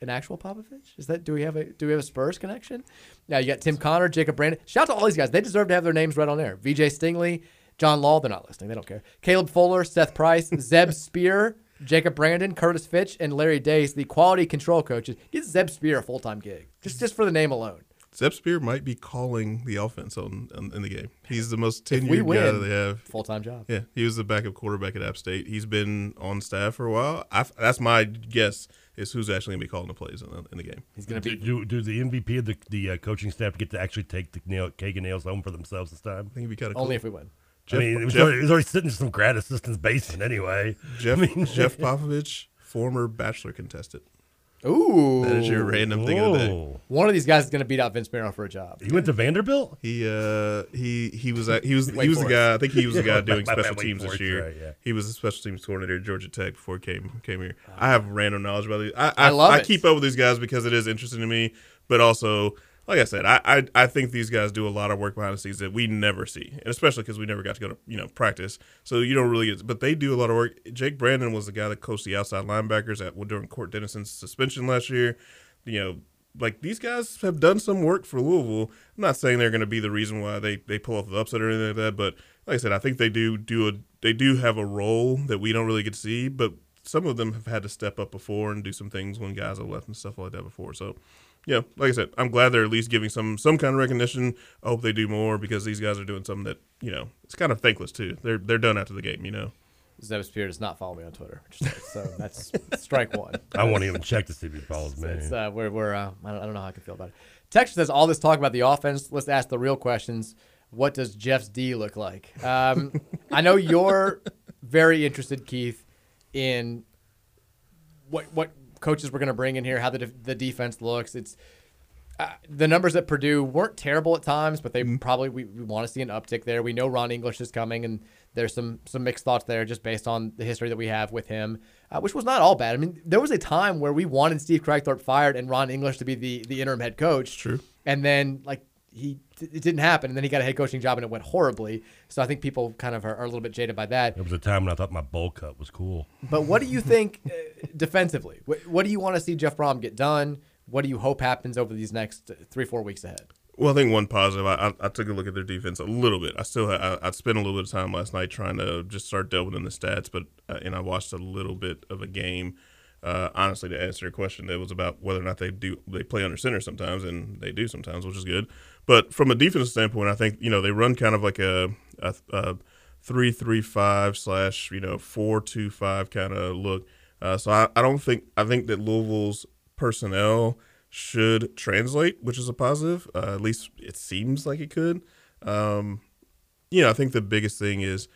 an 0.00 0.08
actual 0.08 0.38
Popovich? 0.38 0.96
Is 0.96 1.06
that 1.08 1.24
do 1.24 1.32
we 1.32 1.42
have 1.42 1.56
a 1.56 1.64
do 1.64 1.86
we 1.86 1.92
have 1.92 2.00
a 2.00 2.04
Spurs 2.04 2.38
connection? 2.38 2.84
Now 3.28 3.38
you 3.38 3.46
got 3.46 3.60
Tim 3.60 3.76
Connor, 3.76 4.08
Jacob 4.08 4.36
Brandon. 4.36 4.60
Shout 4.66 4.88
out 4.88 4.94
to 4.94 5.00
all 5.00 5.06
these 5.06 5.16
guys. 5.16 5.30
They 5.30 5.40
deserve 5.40 5.68
to 5.68 5.74
have 5.74 5.84
their 5.84 5.92
names 5.92 6.16
right 6.16 6.28
on 6.28 6.38
there. 6.38 6.56
VJ 6.56 6.90
Stingley, 6.90 7.42
John 7.78 8.00
Law. 8.00 8.20
They're 8.20 8.30
not 8.30 8.46
listening. 8.48 8.68
They 8.68 8.74
don't 8.74 8.86
care. 8.86 9.02
Caleb 9.22 9.50
Fuller, 9.50 9.84
Seth 9.84 10.14
Price, 10.14 10.50
Zeb 10.60 10.92
Spear, 10.92 11.56
Jacob 11.84 12.14
Brandon, 12.14 12.54
Curtis 12.54 12.86
Fitch, 12.86 13.16
and 13.18 13.32
Larry 13.32 13.60
Dace, 13.60 13.92
the 13.92 14.04
quality 14.04 14.46
control 14.46 14.82
coaches. 14.82 15.16
Get 15.30 15.44
Zeb 15.44 15.68
Spear 15.68 15.98
a 15.98 16.02
full 16.02 16.20
time 16.20 16.38
gig 16.38 16.68
just 16.80 17.00
just 17.00 17.14
for 17.14 17.24
the 17.24 17.32
name 17.32 17.50
alone. 17.50 17.82
Zeb 18.14 18.32
Spear 18.32 18.58
might 18.60 18.84
be 18.84 18.94
calling 18.94 19.64
the 19.64 19.76
offense 19.76 20.18
on, 20.18 20.48
on 20.56 20.72
in 20.74 20.82
the 20.82 20.88
game. 20.88 21.10
He's 21.28 21.50
the 21.50 21.56
most 21.56 21.90
If 21.92 22.02
we 22.04 22.08
tenured 22.08 22.16
guy 22.18 22.22
win, 22.22 22.44
that 22.60 22.66
they 22.66 22.74
have. 22.74 23.00
full 23.02 23.22
time 23.22 23.42
job. 23.42 23.66
Yeah, 23.68 23.80
he 23.94 24.04
was 24.04 24.16
the 24.16 24.24
backup 24.24 24.54
quarterback 24.54 24.96
at 24.96 25.02
App 25.02 25.16
State. 25.16 25.46
He's 25.46 25.64
been 25.66 26.14
on 26.18 26.40
staff 26.40 26.74
for 26.74 26.86
a 26.86 26.92
while. 26.92 27.24
I, 27.30 27.44
that's 27.58 27.78
my 27.80 28.04
guess 28.04 28.66
is 28.96 29.12
who's 29.12 29.30
actually 29.30 29.54
gonna 29.54 29.64
be 29.64 29.68
calling 29.68 29.86
the 29.88 29.94
plays 29.94 30.22
in 30.22 30.30
the, 30.30 30.44
in 30.50 30.58
the 30.58 30.64
game. 30.64 30.82
He's 30.96 31.06
gonna 31.06 31.20
do, 31.20 31.36
do, 31.36 31.64
do 31.64 31.80
the 31.80 32.00
MVP 32.00 32.38
of 32.40 32.44
the, 32.46 32.56
the 32.68 32.90
uh, 32.90 32.96
coaching 32.96 33.30
staff 33.30 33.56
get 33.56 33.70
to 33.70 33.80
actually 33.80 34.02
take 34.02 34.32
the 34.32 34.40
nail, 34.44 34.70
cake 34.70 34.96
and 34.96 35.04
nails 35.06 35.24
home 35.24 35.42
for 35.42 35.50
themselves 35.52 35.90
this 35.92 36.00
time? 36.00 36.26
I 36.30 36.34
think 36.34 36.36
it'd 36.38 36.50
be 36.50 36.56
kind 36.56 36.70
of 36.70 36.74
cool. 36.76 36.82
Only 36.84 36.96
if 36.96 37.04
we 37.04 37.10
win. 37.10 37.30
I 37.72 37.76
mean, 37.76 38.02
it 38.02 38.04
was, 38.04 38.14
Jeff- 38.14 38.22
already, 38.22 38.38
it 38.38 38.42
was 38.42 38.50
already 38.50 38.66
sitting 38.66 38.90
in 38.90 38.94
some 38.96 39.10
grad 39.10 39.36
assistant's 39.36 39.78
basement 39.78 40.22
anyway. 40.22 40.76
Jeff 40.98 41.18
I 41.22 41.26
mean, 41.26 41.46
Jeff 41.46 41.76
Popovich, 41.78 42.46
former 42.58 43.06
bachelor 43.06 43.52
contestant. 43.52 44.02
Ooh, 44.66 45.24
That 45.24 45.36
is 45.36 45.48
your 45.48 45.64
random 45.64 46.04
thing 46.04 46.18
of 46.18 46.32
the 46.32 46.38
day. 46.38 46.76
One 46.88 47.06
of 47.06 47.14
these 47.14 47.24
guys 47.24 47.44
is 47.44 47.50
going 47.50 47.60
to 47.60 47.64
beat 47.64 47.80
out 47.80 47.94
Vince 47.94 48.12
Marrow 48.12 48.30
for 48.30 48.44
a 48.44 48.48
job. 48.48 48.82
He 48.82 48.92
went 48.92 49.06
to 49.06 49.12
Vanderbilt. 49.12 49.78
He 49.80 50.06
uh 50.06 50.64
he 50.74 51.08
he 51.10 51.32
was 51.32 51.48
at- 51.48 51.64
he 51.64 51.74
was 51.74 51.88
he 51.88 52.08
was 52.08 52.18
the 52.18 52.24
Forest. 52.24 52.28
guy. 52.30 52.54
I 52.54 52.58
think 52.58 52.72
he 52.74 52.86
was 52.86 52.96
the 52.96 53.02
guy 53.04 53.20
doing 53.22 53.44
My 53.46 53.54
special 53.54 53.76
Wake 53.76 53.86
teams 53.86 54.02
this 54.02 54.20
year. 54.20 54.44
right, 54.46 54.56
yeah. 54.60 54.70
He 54.80 54.92
was 54.92 55.08
a 55.08 55.12
special 55.12 55.42
teams 55.42 55.64
coordinator 55.64 55.96
at 55.96 56.02
Georgia 56.02 56.28
Tech 56.28 56.54
before 56.54 56.76
he 56.76 56.80
came 56.80 57.20
came 57.22 57.40
here. 57.40 57.56
I 57.78 57.88
have 57.88 58.08
random 58.08 58.42
knowledge 58.42 58.66
about 58.66 58.78
these. 58.78 58.92
I 58.96 59.08
I, 59.08 59.14
I 59.16 59.28
love 59.30 59.52
I 59.52 59.58
it. 59.60 59.64
keep 59.66 59.84
up 59.84 59.94
with 59.94 60.02
these 60.02 60.16
guys 60.16 60.38
because 60.38 60.66
it 60.66 60.72
is 60.74 60.86
interesting 60.86 61.20
to 61.20 61.26
me, 61.26 61.54
but 61.88 62.00
also. 62.00 62.54
Like 62.90 62.98
I 62.98 63.04
said, 63.04 63.24
I, 63.24 63.40
I 63.44 63.68
I 63.72 63.86
think 63.86 64.10
these 64.10 64.30
guys 64.30 64.50
do 64.50 64.66
a 64.66 64.68
lot 64.68 64.90
of 64.90 64.98
work 64.98 65.14
behind 65.14 65.32
the 65.32 65.38
scenes 65.38 65.60
that 65.60 65.72
we 65.72 65.86
never 65.86 66.26
see, 66.26 66.50
and 66.54 66.66
especially 66.66 67.04
because 67.04 67.20
we 67.20 67.24
never 67.24 67.40
got 67.40 67.54
to 67.54 67.60
go 67.60 67.68
to 67.68 67.76
you 67.86 67.96
know 67.96 68.08
practice, 68.08 68.58
so 68.82 68.98
you 68.98 69.14
don't 69.14 69.30
really 69.30 69.46
get. 69.46 69.64
But 69.64 69.78
they 69.78 69.94
do 69.94 70.12
a 70.12 70.18
lot 70.18 70.28
of 70.28 70.34
work. 70.34 70.58
Jake 70.72 70.98
Brandon 70.98 71.32
was 71.32 71.46
the 71.46 71.52
guy 71.52 71.68
that 71.68 71.80
coached 71.80 72.04
the 72.04 72.16
outside 72.16 72.46
linebackers 72.46 73.00
at 73.00 73.16
during 73.28 73.46
Cort 73.46 73.70
Dennison's 73.70 74.10
suspension 74.10 74.66
last 74.66 74.90
year. 74.90 75.16
You 75.64 75.78
know, 75.78 75.96
like 76.36 76.62
these 76.62 76.80
guys 76.80 77.20
have 77.20 77.38
done 77.38 77.60
some 77.60 77.84
work 77.84 78.04
for 78.04 78.20
Louisville. 78.20 78.72
I'm 78.96 79.02
not 79.02 79.16
saying 79.16 79.38
they're 79.38 79.50
going 79.50 79.60
to 79.60 79.68
be 79.68 79.78
the 79.78 79.92
reason 79.92 80.20
why 80.20 80.40
they, 80.40 80.56
they 80.56 80.80
pull 80.80 80.96
off 80.96 81.08
the 81.08 81.16
upset 81.16 81.40
or 81.40 81.48
anything 81.48 81.68
like 81.68 81.76
that, 81.76 81.96
but 81.96 82.16
like 82.44 82.54
I 82.54 82.58
said, 82.58 82.72
I 82.72 82.80
think 82.80 82.98
they 82.98 83.08
do 83.08 83.38
do 83.38 83.68
a 83.68 83.72
they 84.00 84.12
do 84.12 84.38
have 84.38 84.58
a 84.58 84.66
role 84.66 85.16
that 85.28 85.38
we 85.38 85.52
don't 85.52 85.68
really 85.68 85.84
get 85.84 85.92
to 85.92 85.98
see, 86.00 86.26
but 86.26 86.54
some 86.82 87.06
of 87.06 87.16
them 87.16 87.34
have 87.34 87.46
had 87.46 87.62
to 87.62 87.68
step 87.68 88.00
up 88.00 88.10
before 88.10 88.50
and 88.50 88.64
do 88.64 88.72
some 88.72 88.90
things 88.90 89.20
when 89.20 89.34
guys 89.34 89.58
have 89.58 89.68
left 89.68 89.86
and 89.86 89.96
stuff 89.96 90.18
like 90.18 90.32
that 90.32 90.42
before. 90.42 90.74
So, 90.74 90.96
yeah, 91.46 91.60
like 91.76 91.88
I 91.88 91.92
said, 91.92 92.10
I'm 92.18 92.30
glad 92.30 92.50
they're 92.50 92.64
at 92.64 92.70
least 92.70 92.90
giving 92.90 93.08
some 93.08 93.38
some 93.38 93.58
kind 93.58 93.74
of 93.74 93.78
recognition. 93.78 94.34
I 94.62 94.68
hope 94.68 94.82
they 94.82 94.92
do 94.92 95.08
more 95.08 95.38
because 95.38 95.64
these 95.64 95.80
guys 95.80 95.98
are 95.98 96.04
doing 96.04 96.24
something 96.24 96.44
that 96.44 96.60
you 96.80 96.90
know 96.90 97.08
it's 97.24 97.34
kind 97.34 97.50
of 97.50 97.60
thankless 97.60 97.92
too. 97.92 98.16
They're 98.22 98.38
they're 98.38 98.58
done 98.58 98.78
after 98.78 98.92
the 98.92 99.02
game, 99.02 99.24
you 99.24 99.30
know. 99.30 99.52
Zeb 100.02 100.24
Spear 100.24 100.46
does 100.46 100.60
not 100.60 100.78
follow 100.78 100.94
me 100.94 101.04
on 101.04 101.12
Twitter, 101.12 101.42
so 101.92 102.02
that's 102.18 102.52
strike 102.82 103.14
one. 103.14 103.34
I 103.54 103.64
won't 103.64 103.84
even 103.84 104.00
check 104.00 104.26
to 104.26 104.32
see 104.32 104.46
if 104.46 104.54
he 104.54 104.60
follows 104.60 104.96
me. 104.96 105.08
It's, 105.10 105.30
uh, 105.30 105.50
we're, 105.52 105.70
we're, 105.70 105.94
uh, 105.94 106.12
I, 106.24 106.30
don't, 106.30 106.40
I 106.40 106.44
don't 106.44 106.54
know 106.54 106.60
how 106.60 106.68
I 106.68 106.72
can 106.72 106.82
feel 106.82 106.94
about 106.94 107.08
it. 107.08 107.14
Texas 107.50 107.74
says 107.74 107.90
all 107.90 108.06
this 108.06 108.18
talk 108.18 108.38
about 108.38 108.52
the 108.52 108.60
offense. 108.60 109.12
Let's 109.12 109.28
ask 109.28 109.50
the 109.50 109.58
real 109.58 109.76
questions. 109.76 110.36
What 110.70 110.94
does 110.94 111.14
Jeff's 111.14 111.48
D 111.48 111.74
look 111.74 111.96
like? 111.96 112.32
Um, 112.42 112.92
I 113.30 113.42
know 113.42 113.56
you're 113.56 114.22
very 114.62 115.04
interested, 115.04 115.44
Keith, 115.46 115.84
in 116.32 116.84
what 118.08 118.32
what 118.32 118.52
coaches 118.80 119.12
we're 119.12 119.18
going 119.18 119.28
to 119.28 119.34
bring 119.34 119.56
in 119.56 119.64
here, 119.64 119.80
how 119.80 119.90
the 119.90 119.98
def- 119.98 120.22
the 120.22 120.34
defense 120.34 120.80
looks. 120.80 121.14
It's 121.14 121.36
uh, 122.18 122.28
the 122.50 122.68
numbers 122.68 122.94
at 122.96 123.06
Purdue 123.06 123.42
weren't 123.42 123.78
terrible 123.78 124.14
at 124.14 124.22
times, 124.22 124.60
but 124.60 124.74
they 124.74 124.84
probably 124.84 125.30
we, 125.30 125.44
we 125.44 125.64
want 125.64 125.86
to 125.86 125.92
see 125.92 126.02
an 126.02 126.08
uptick 126.08 126.44
there. 126.44 126.62
We 126.62 126.74
know 126.74 126.86
Ron 126.86 127.10
English 127.10 127.40
is 127.40 127.50
coming, 127.50 127.84
and 127.84 128.00
there's 128.34 128.52
some 128.52 128.80
some 128.84 129.04
mixed 129.04 129.24
thoughts 129.24 129.44
there 129.44 129.64
just 129.64 129.82
based 129.82 130.06
on 130.06 130.32
the 130.36 130.44
history 130.44 130.68
that 130.68 130.76
we 130.76 130.88
have 130.88 131.12
with 131.12 131.28
him, 131.28 131.60
uh, 131.90 132.00
which 132.00 132.14
was 132.14 132.24
not 132.24 132.42
all 132.42 132.56
bad. 132.56 132.74
I 132.74 132.76
mean, 132.76 133.00
there 133.06 133.20
was 133.20 133.30
a 133.30 133.38
time 133.38 133.80
where 133.80 133.92
we 133.92 134.04
wanted 134.04 134.40
Steve 134.42 134.62
Kragthorpe 134.62 135.00
fired 135.00 135.34
and 135.34 135.48
Ron 135.48 135.70
English 135.70 135.96
to 135.98 136.04
be 136.04 136.14
the 136.14 136.44
the 136.46 136.60
interim 136.60 136.80
head 136.80 136.98
coach. 136.98 137.38
True. 137.38 137.60
And 137.86 138.04
then 138.04 138.42
like 138.44 138.66
he 138.92 139.18
it 139.40 139.62
didn't 139.62 139.78
happen, 139.78 140.10
and 140.10 140.16
then 140.16 140.24
he 140.24 140.30
got 140.30 140.40
a 140.40 140.44
head 140.44 140.56
coaching 140.56 140.80
job, 140.80 140.98
and 140.98 141.04
it 141.04 141.10
went 141.10 141.24
horribly. 141.24 141.82
So 142.08 142.22
I 142.22 142.26
think 142.26 142.40
people 142.40 142.72
kind 142.72 142.94
of 142.94 143.04
are, 143.04 143.14
are 143.16 143.24
a 143.24 143.26
little 143.26 143.40
bit 143.40 143.52
jaded 143.52 143.76
by 143.76 143.86
that. 143.86 144.16
It 144.16 144.22
was 144.22 144.32
a 144.32 144.38
time 144.38 144.64
when 144.64 144.72
I 144.72 144.74
thought 144.74 144.90
my 144.90 145.00
bowl 145.00 145.30
cut 145.30 145.58
was 145.58 145.70
cool. 145.70 146.06
But 146.28 146.42
what 146.42 146.60
do 146.60 146.66
you 146.66 146.80
think 146.80 147.20
uh, 147.26 147.66
defensively? 147.76 148.40
What, 148.44 148.66
what 148.66 148.84
do 148.84 148.90
you 148.90 149.00
want 149.00 149.16
to 149.16 149.20
see 149.20 149.34
Jeff 149.34 149.56
Brohm 149.56 149.80
get 149.80 149.96
done? 149.96 150.38
What 150.66 150.82
do 150.82 150.88
you 150.88 150.98
hope 150.98 151.20
happens 151.20 151.56
over 151.56 151.74
these 151.74 151.92
next 151.92 152.30
uh, 152.30 152.34
three, 152.50 152.64
four 152.64 152.82
weeks 152.82 153.04
ahead? 153.04 153.28
Well, 153.56 153.72
I 153.72 153.74
think 153.74 153.92
one 153.92 154.06
positive. 154.06 154.46
I, 154.46 154.54
I, 154.54 154.86
I 154.86 154.88
took 154.88 155.08
a 155.08 155.12
look 155.12 155.26
at 155.26 155.34
their 155.34 155.42
defense 155.42 155.80
a 155.80 155.84
little 155.84 156.18
bit. 156.18 156.34
I 156.38 156.42
still 156.44 156.70
I, 156.70 156.98
I 157.02 157.10
spent 157.10 157.36
a 157.36 157.40
little 157.40 157.60
bit 157.60 157.66
of 157.66 157.70
time 157.70 157.92
last 157.92 158.14
night 158.14 158.30
trying 158.30 158.56
to 158.56 158.84
just 158.84 159.06
start 159.06 159.30
delving 159.30 159.54
in 159.54 159.64
the 159.64 159.70
stats, 159.70 160.10
but 160.10 160.24
uh, 160.48 160.60
and 160.62 160.74
I 160.74 160.80
watched 160.80 161.12
a 161.12 161.18
little 161.18 161.54
bit 161.54 161.84
of 161.90 162.00
a 162.00 162.06
game. 162.06 162.54
Uh, 163.02 163.30
honestly, 163.34 163.68
to 163.68 163.82
answer 163.82 164.06
your 164.06 164.12
question, 164.12 164.46
that 164.46 164.58
was 164.58 164.70
about 164.70 165.02
whether 165.02 165.20
or 165.20 165.24
not 165.24 165.38
they 165.38 165.50
do 165.50 165.78
they 165.86 166.02
play 166.02 166.24
under 166.24 166.36
center 166.36 166.60
sometimes, 166.60 167.04
and 167.04 167.40
they 167.40 167.52
do 167.52 167.68
sometimes, 167.68 168.06
which 168.06 168.16
is 168.16 168.24
good. 168.24 168.46
But 168.86 169.14
from 169.14 169.30
a 169.30 169.34
defensive 169.34 169.68
standpoint, 169.68 170.08
I 170.08 170.14
think 170.14 170.38
you 170.40 170.50
know 170.50 170.60
they 170.60 170.70
run 170.70 170.94
kind 170.94 171.14
of 171.14 171.22
like 171.22 171.38
a, 171.38 171.70
a, 172.00 172.14
a 172.32 172.56
three 173.02 173.32
three 173.32 173.62
five 173.62 174.16
slash 174.16 174.70
you 174.70 174.80
know 174.80 174.98
four 174.98 175.40
two 175.40 175.70
five 175.70 176.10
kind 176.10 176.32
of 176.32 176.56
look. 176.56 176.86
Uh, 177.22 177.36
so 177.36 177.50
I, 177.50 177.68
I 177.76 177.82
don't 177.82 177.98
think 177.98 178.24
I 178.36 178.44
think 178.44 178.66
that 178.66 178.80
Louisville's 178.80 179.46
personnel 179.76 180.58
should 180.88 181.56
translate, 181.56 182.18
which 182.22 182.38
is 182.38 182.48
a 182.48 182.52
positive. 182.52 183.08
Uh, 183.14 183.34
at 183.34 183.40
least 183.40 183.70
it 183.78 183.96
seems 183.96 184.46
like 184.46 184.60
it 184.60 184.70
could. 184.70 185.02
Um, 185.42 186.00
you 186.70 186.82
know, 186.82 186.90
I 186.90 186.92
think 186.92 187.12
the 187.12 187.22
biggest 187.22 187.58
thing 187.58 187.80
is 187.80 188.08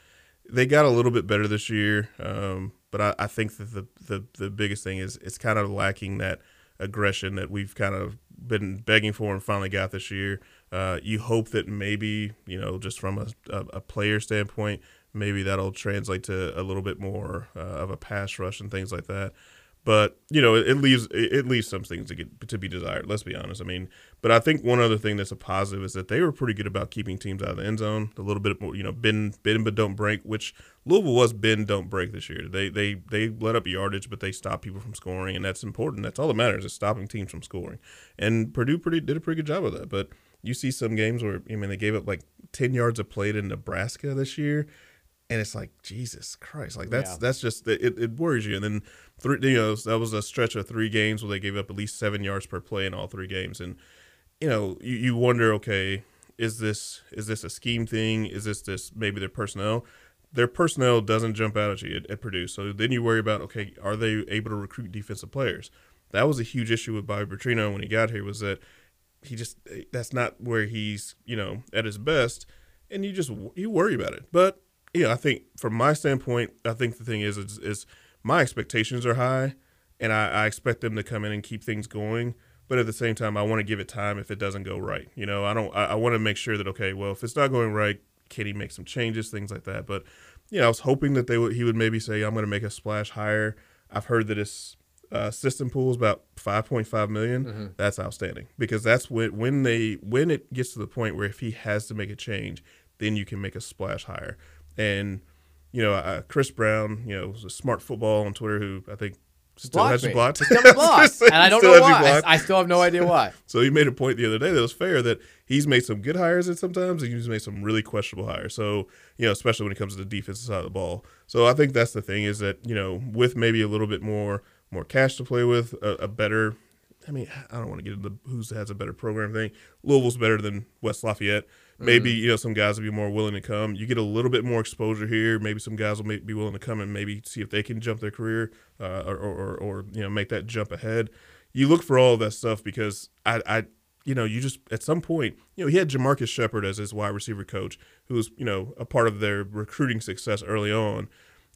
they 0.50 0.66
got 0.66 0.84
a 0.84 0.90
little 0.90 1.10
bit 1.10 1.26
better 1.26 1.48
this 1.48 1.70
year, 1.70 2.10
um, 2.18 2.72
but 2.90 3.00
I, 3.00 3.14
I 3.18 3.26
think 3.26 3.56
that 3.56 3.72
the, 3.72 3.86
the 4.00 4.24
the 4.38 4.50
biggest 4.50 4.84
thing 4.84 4.98
is 4.98 5.16
it's 5.18 5.38
kind 5.38 5.58
of 5.58 5.70
lacking 5.70 6.18
that 6.18 6.40
aggression 6.78 7.36
that 7.36 7.50
we've 7.50 7.74
kind 7.74 7.94
of 7.94 8.18
been 8.46 8.78
begging 8.78 9.12
for 9.12 9.32
and 9.32 9.42
finally 9.42 9.68
got 9.68 9.90
this 9.90 10.10
year. 10.10 10.40
Uh, 10.74 10.98
you 11.04 11.20
hope 11.20 11.50
that 11.50 11.68
maybe 11.68 12.32
you 12.46 12.60
know 12.60 12.78
just 12.78 12.98
from 12.98 13.16
a, 13.16 13.28
a, 13.48 13.80
player 13.80 14.18
standpoint, 14.18 14.82
maybe 15.12 15.44
that'll 15.44 15.70
translate 15.70 16.24
to 16.24 16.60
a 16.60 16.62
little 16.62 16.82
bit 16.82 16.98
more 16.98 17.46
uh, 17.54 17.60
of 17.60 17.90
a 17.90 17.96
pass 17.96 18.40
rush 18.40 18.60
and 18.60 18.72
things 18.72 18.90
like 18.90 19.06
that. 19.06 19.32
But 19.84 20.18
you 20.30 20.42
know, 20.42 20.56
it, 20.56 20.66
it 20.66 20.74
leaves 20.78 21.06
it, 21.12 21.32
it 21.32 21.46
leaves 21.46 21.68
some 21.68 21.84
things 21.84 22.08
to 22.08 22.16
get 22.16 22.48
to 22.48 22.58
be 22.58 22.66
desired. 22.66 23.06
Let's 23.06 23.22
be 23.22 23.36
honest. 23.36 23.60
I 23.60 23.64
mean, 23.64 23.88
but 24.20 24.32
I 24.32 24.40
think 24.40 24.64
one 24.64 24.80
other 24.80 24.98
thing 24.98 25.16
that's 25.16 25.30
a 25.30 25.36
positive 25.36 25.84
is 25.84 25.92
that 25.92 26.08
they 26.08 26.20
were 26.20 26.32
pretty 26.32 26.54
good 26.54 26.66
about 26.66 26.90
keeping 26.90 27.18
teams 27.18 27.40
out 27.40 27.50
of 27.50 27.56
the 27.58 27.66
end 27.66 27.78
zone. 27.78 28.10
A 28.18 28.22
little 28.22 28.42
bit 28.42 28.60
more, 28.60 28.74
you 28.74 28.82
know, 28.82 28.90
bend 28.90 29.40
bend 29.44 29.64
but 29.64 29.76
don't 29.76 29.94
break. 29.94 30.22
Which 30.24 30.56
Louisville 30.84 31.14
was 31.14 31.32
bend 31.32 31.68
don't 31.68 31.88
break 31.88 32.10
this 32.10 32.28
year. 32.28 32.48
They 32.48 32.68
they 32.68 32.94
they 32.94 33.28
let 33.28 33.54
up 33.54 33.68
yardage, 33.68 34.10
but 34.10 34.18
they 34.18 34.32
stopped 34.32 34.64
people 34.64 34.80
from 34.80 34.94
scoring, 34.94 35.36
and 35.36 35.44
that's 35.44 35.62
important. 35.62 36.02
That's 36.02 36.18
all 36.18 36.26
that 36.26 36.34
matters 36.34 36.64
is 36.64 36.72
stopping 36.72 37.06
teams 37.06 37.30
from 37.30 37.42
scoring. 37.42 37.78
And 38.18 38.52
Purdue 38.52 38.78
pretty 38.78 38.98
did 38.98 39.16
a 39.16 39.20
pretty 39.20 39.36
good 39.36 39.46
job 39.46 39.64
of 39.64 39.72
that. 39.74 39.88
But 39.88 40.08
you 40.44 40.54
see 40.54 40.70
some 40.70 40.94
games 40.94 41.22
where 41.22 41.42
I 41.50 41.56
mean 41.56 41.70
they 41.70 41.76
gave 41.76 41.94
up 41.94 42.06
like 42.06 42.20
ten 42.52 42.74
yards 42.74 43.00
of 43.00 43.10
play 43.10 43.32
to 43.32 43.42
Nebraska 43.42 44.14
this 44.14 44.38
year 44.38 44.66
and 45.30 45.40
it's 45.40 45.54
like 45.54 45.70
Jesus 45.82 46.36
Christ, 46.36 46.76
like 46.76 46.90
that's 46.90 47.12
Yeah. 47.12 47.16
that's 47.20 47.40
just 47.40 47.66
it, 47.66 47.98
it 47.98 48.12
worries 48.18 48.46
you. 48.46 48.56
And 48.56 48.64
then 48.64 48.82
three, 49.18 49.38
you 49.42 49.56
know, 49.56 49.74
that 49.74 49.98
was 49.98 50.12
a 50.12 50.22
stretch 50.22 50.54
of 50.54 50.68
three 50.68 50.88
games 50.90 51.22
where 51.22 51.30
they 51.30 51.40
gave 51.40 51.56
up 51.56 51.70
at 51.70 51.76
least 51.76 51.98
seven 51.98 52.22
yards 52.22 52.46
per 52.46 52.60
play 52.60 52.86
in 52.86 52.94
all 52.94 53.06
three 53.06 53.26
games, 53.26 53.60
and 53.60 53.76
you 54.40 54.48
know, 54.48 54.76
you, 54.80 54.96
you 54.96 55.16
wonder, 55.16 55.52
okay, 55.54 56.04
is 56.36 56.58
this 56.58 57.00
is 57.12 57.26
this 57.26 57.42
a 57.42 57.50
scheme 57.50 57.86
thing? 57.86 58.26
Is 58.26 58.44
this 58.44 58.60
this 58.62 58.92
maybe 58.94 59.18
their 59.18 59.28
personnel? 59.30 59.84
Their 60.32 60.48
personnel 60.48 61.00
doesn't 61.00 61.34
jump 61.34 61.56
out 61.56 61.70
at 61.70 61.82
you 61.82 61.96
at, 61.96 62.10
at 62.10 62.20
Purdue, 62.20 62.46
so 62.46 62.72
then 62.72 62.92
you 62.92 63.02
worry 63.02 63.20
about, 63.20 63.40
okay, 63.42 63.72
are 63.82 63.96
they 63.96 64.24
able 64.28 64.50
to 64.50 64.56
recruit 64.56 64.92
defensive 64.92 65.30
players? 65.30 65.70
That 66.10 66.28
was 66.28 66.38
a 66.38 66.42
huge 66.42 66.70
issue 66.70 66.92
with 66.94 67.06
Bobby 67.06 67.34
Petrino 67.36 67.72
when 67.72 67.82
he 67.82 67.88
got 67.88 68.10
here. 68.10 68.24
Was 68.24 68.40
that 68.40 68.60
he 69.26 69.36
just 69.36 69.58
that's 69.92 70.12
not 70.12 70.40
where 70.40 70.66
he's 70.66 71.14
you 71.24 71.36
know 71.36 71.62
at 71.72 71.84
his 71.84 71.98
best, 71.98 72.46
and 72.90 73.04
you 73.04 73.12
just 73.12 73.30
you 73.54 73.70
worry 73.70 73.94
about 73.94 74.12
it. 74.12 74.26
But 74.32 74.60
yeah, 74.92 75.12
I 75.12 75.16
think 75.16 75.42
from 75.56 75.74
my 75.74 75.92
standpoint, 75.92 76.52
I 76.64 76.72
think 76.72 76.98
the 76.98 77.04
thing 77.04 77.20
is 77.20 77.36
is, 77.36 77.58
is 77.58 77.86
my 78.22 78.40
expectations 78.40 79.04
are 79.04 79.14
high, 79.14 79.54
and 80.00 80.12
I, 80.12 80.28
I 80.28 80.46
expect 80.46 80.80
them 80.80 80.96
to 80.96 81.02
come 81.02 81.24
in 81.24 81.32
and 81.32 81.42
keep 81.42 81.62
things 81.62 81.86
going. 81.86 82.34
But 82.66 82.78
at 82.78 82.86
the 82.86 82.94
same 82.94 83.14
time, 83.14 83.36
I 83.36 83.42
want 83.42 83.60
to 83.60 83.64
give 83.64 83.78
it 83.78 83.88
time 83.88 84.18
if 84.18 84.30
it 84.30 84.38
doesn't 84.38 84.62
go 84.62 84.78
right. 84.78 85.08
You 85.14 85.26
know, 85.26 85.44
I 85.44 85.52
don't. 85.52 85.74
I, 85.74 85.86
I 85.86 85.94
want 85.94 86.14
to 86.14 86.18
make 86.18 86.36
sure 86.36 86.56
that 86.56 86.68
okay, 86.68 86.92
well, 86.92 87.12
if 87.12 87.22
it's 87.22 87.36
not 87.36 87.48
going 87.48 87.72
right, 87.72 88.00
can 88.30 88.46
he 88.46 88.52
make 88.52 88.72
some 88.72 88.84
changes, 88.84 89.30
things 89.30 89.50
like 89.50 89.64
that. 89.64 89.86
But 89.86 90.04
you 90.50 90.58
know, 90.58 90.66
I 90.66 90.68
was 90.68 90.80
hoping 90.80 91.14
that 91.14 91.26
they 91.26 91.38
would 91.38 91.54
he 91.54 91.64
would 91.64 91.76
maybe 91.76 92.00
say 92.00 92.22
I'm 92.22 92.32
going 92.32 92.44
to 92.44 92.50
make 92.50 92.62
a 92.62 92.70
splash 92.70 93.10
higher. 93.10 93.56
I've 93.90 94.06
heard 94.06 94.26
that 94.28 94.38
his 94.38 94.76
uh, 95.12 95.30
system 95.30 95.70
pool 95.70 95.90
is 95.90 95.96
about 95.96 96.22
5.5 96.36 97.08
million. 97.10 97.44
Mhm. 97.44 97.76
That's 97.76 97.98
outstanding 97.98 98.46
because 98.58 98.82
that's 98.82 99.10
when 99.10 99.36
when 99.36 99.62
they 99.62 99.94
when 100.02 100.30
it 100.30 100.52
gets 100.52 100.72
to 100.74 100.78
the 100.78 100.86
point 100.86 101.16
where 101.16 101.26
if 101.26 101.40
he 101.40 101.50
has 101.52 101.86
to 101.88 101.94
make 101.94 102.10
a 102.10 102.16
change, 102.16 102.62
then 102.98 103.16
you 103.16 103.24
can 103.24 103.40
make 103.40 103.54
a 103.56 103.60
splash 103.60 104.04
higher. 104.04 104.36
And 104.76 105.20
you 105.72 105.82
know, 105.82 105.92
uh, 105.94 106.22
Chris 106.22 106.50
Brown, 106.50 107.02
you 107.06 107.16
know, 107.18 107.28
was 107.28 107.44
a 107.44 107.50
smart 107.50 107.82
football 107.82 108.24
on 108.26 108.32
Twitter 108.34 108.60
who 108.60 108.84
I 108.90 108.94
think 108.94 109.16
still 109.56 109.80
Blocked 109.80 109.90
has 109.92 110.02
you 110.04 110.10
blocked. 110.12 110.38
Still 110.38 110.56
has 110.62 110.64
me 110.64 110.72
blocked. 110.72 111.20
And 111.22 111.34
I 111.34 111.48
don't 111.48 111.60
Still 111.60 111.72
know 111.80 111.86
you 111.88 111.92
why. 111.92 112.20
I- 112.24 112.34
I 112.34 112.36
still 112.38 112.56
have 112.58 112.68
no 112.68 112.80
idea 112.80 113.04
why. 113.04 113.32
So 113.46 113.60
he 113.60 113.70
made 113.70 113.86
a 113.88 113.92
point 113.92 114.16
the 114.16 114.26
other 114.26 114.38
day 114.38 114.50
that 114.52 114.60
was 114.60 114.72
fair 114.72 115.00
that 115.02 115.20
he's 115.46 115.66
made 115.66 115.84
some 115.84 116.00
good 116.00 116.16
hires 116.16 116.48
at 116.48 116.58
sometimes 116.58 117.02
and 117.04 117.12
he's 117.12 117.28
made 117.28 117.42
some 117.42 117.62
really 117.62 117.82
questionable 117.82 118.28
hires. 118.28 118.54
So, 118.54 118.88
you 119.16 119.26
know, 119.26 119.32
especially 119.32 119.64
when 119.64 119.72
it 119.72 119.78
comes 119.78 119.94
to 119.94 119.98
the 120.02 120.04
defensive 120.08 120.44
side 120.46 120.58
of 120.58 120.64
the 120.64 120.70
ball. 120.70 121.04
So 121.28 121.46
I 121.46 121.54
think 121.54 121.72
that's 121.72 121.92
the 121.92 122.02
thing 122.02 122.22
is 122.24 122.38
that, 122.40 122.58
you 122.66 122.74
know, 122.74 123.00
with 123.12 123.36
maybe 123.36 123.60
a 123.62 123.68
little 123.68 123.86
bit 123.86 124.02
more 124.02 124.42
more 124.70 124.84
cash 124.84 125.16
to 125.16 125.24
play 125.24 125.44
with, 125.44 125.74
a, 125.82 126.04
a 126.04 126.08
better 126.08 126.56
I 127.06 127.10
mean, 127.10 127.28
I 127.50 127.58
don't 127.58 127.68
want 127.68 127.80
to 127.80 127.82
get 127.84 127.94
into 127.94 128.18
who 128.26 128.42
has 128.54 128.70
a 128.70 128.74
better 128.74 128.92
program 128.92 129.32
thing. 129.32 129.50
Louisville's 129.82 130.16
better 130.16 130.40
than 130.40 130.66
West 130.80 131.04
Lafayette. 131.04 131.44
Maybe 131.78 132.10
Mm-hmm. 132.12 132.22
you 132.22 132.28
know 132.28 132.36
some 132.36 132.54
guys 132.54 132.78
will 132.78 132.86
be 132.86 132.94
more 132.94 133.10
willing 133.10 133.34
to 133.34 133.40
come. 133.40 133.74
You 133.74 133.86
get 133.86 133.98
a 133.98 134.02
little 134.02 134.30
bit 134.30 134.44
more 134.44 134.60
exposure 134.60 135.06
here. 135.06 135.38
Maybe 135.38 135.58
some 135.58 135.76
guys 135.76 136.00
will 136.00 136.18
be 136.18 136.32
willing 136.32 136.52
to 136.52 136.58
come 136.58 136.80
and 136.80 136.92
maybe 136.92 137.20
see 137.24 137.40
if 137.40 137.50
they 137.50 137.62
can 137.62 137.80
jump 137.80 138.00
their 138.00 138.12
career 138.12 138.52
uh, 138.80 139.02
or, 139.06 139.16
or, 139.16 139.56
or 139.56 139.84
you 139.92 140.02
know 140.02 140.08
make 140.08 140.28
that 140.28 140.46
jump 140.46 140.70
ahead. 140.70 141.10
You 141.52 141.68
look 141.68 141.82
for 141.82 141.98
all 141.98 142.14
of 142.14 142.20
that 142.20 142.30
stuff 142.30 142.62
because 142.62 143.10
I, 143.26 143.42
I 143.46 143.64
you 144.04 144.14
know 144.14 144.24
you 144.24 144.40
just 144.40 144.60
at 144.70 144.82
some 144.82 145.00
point 145.00 145.36
you 145.56 145.64
know 145.64 145.70
he 145.70 145.76
had 145.78 145.90
JaMarcus 145.90 146.28
Shephard 146.28 146.64
as 146.64 146.76
his 146.78 146.94
wide 146.94 147.08
receiver 147.08 147.44
coach, 147.44 147.78
who 148.06 148.14
was 148.14 148.30
you 148.36 148.44
know 148.44 148.72
a 148.78 148.84
part 148.84 149.08
of 149.08 149.20
their 149.20 149.42
recruiting 149.42 150.00
success 150.00 150.42
early 150.44 150.72
on. 150.72 151.08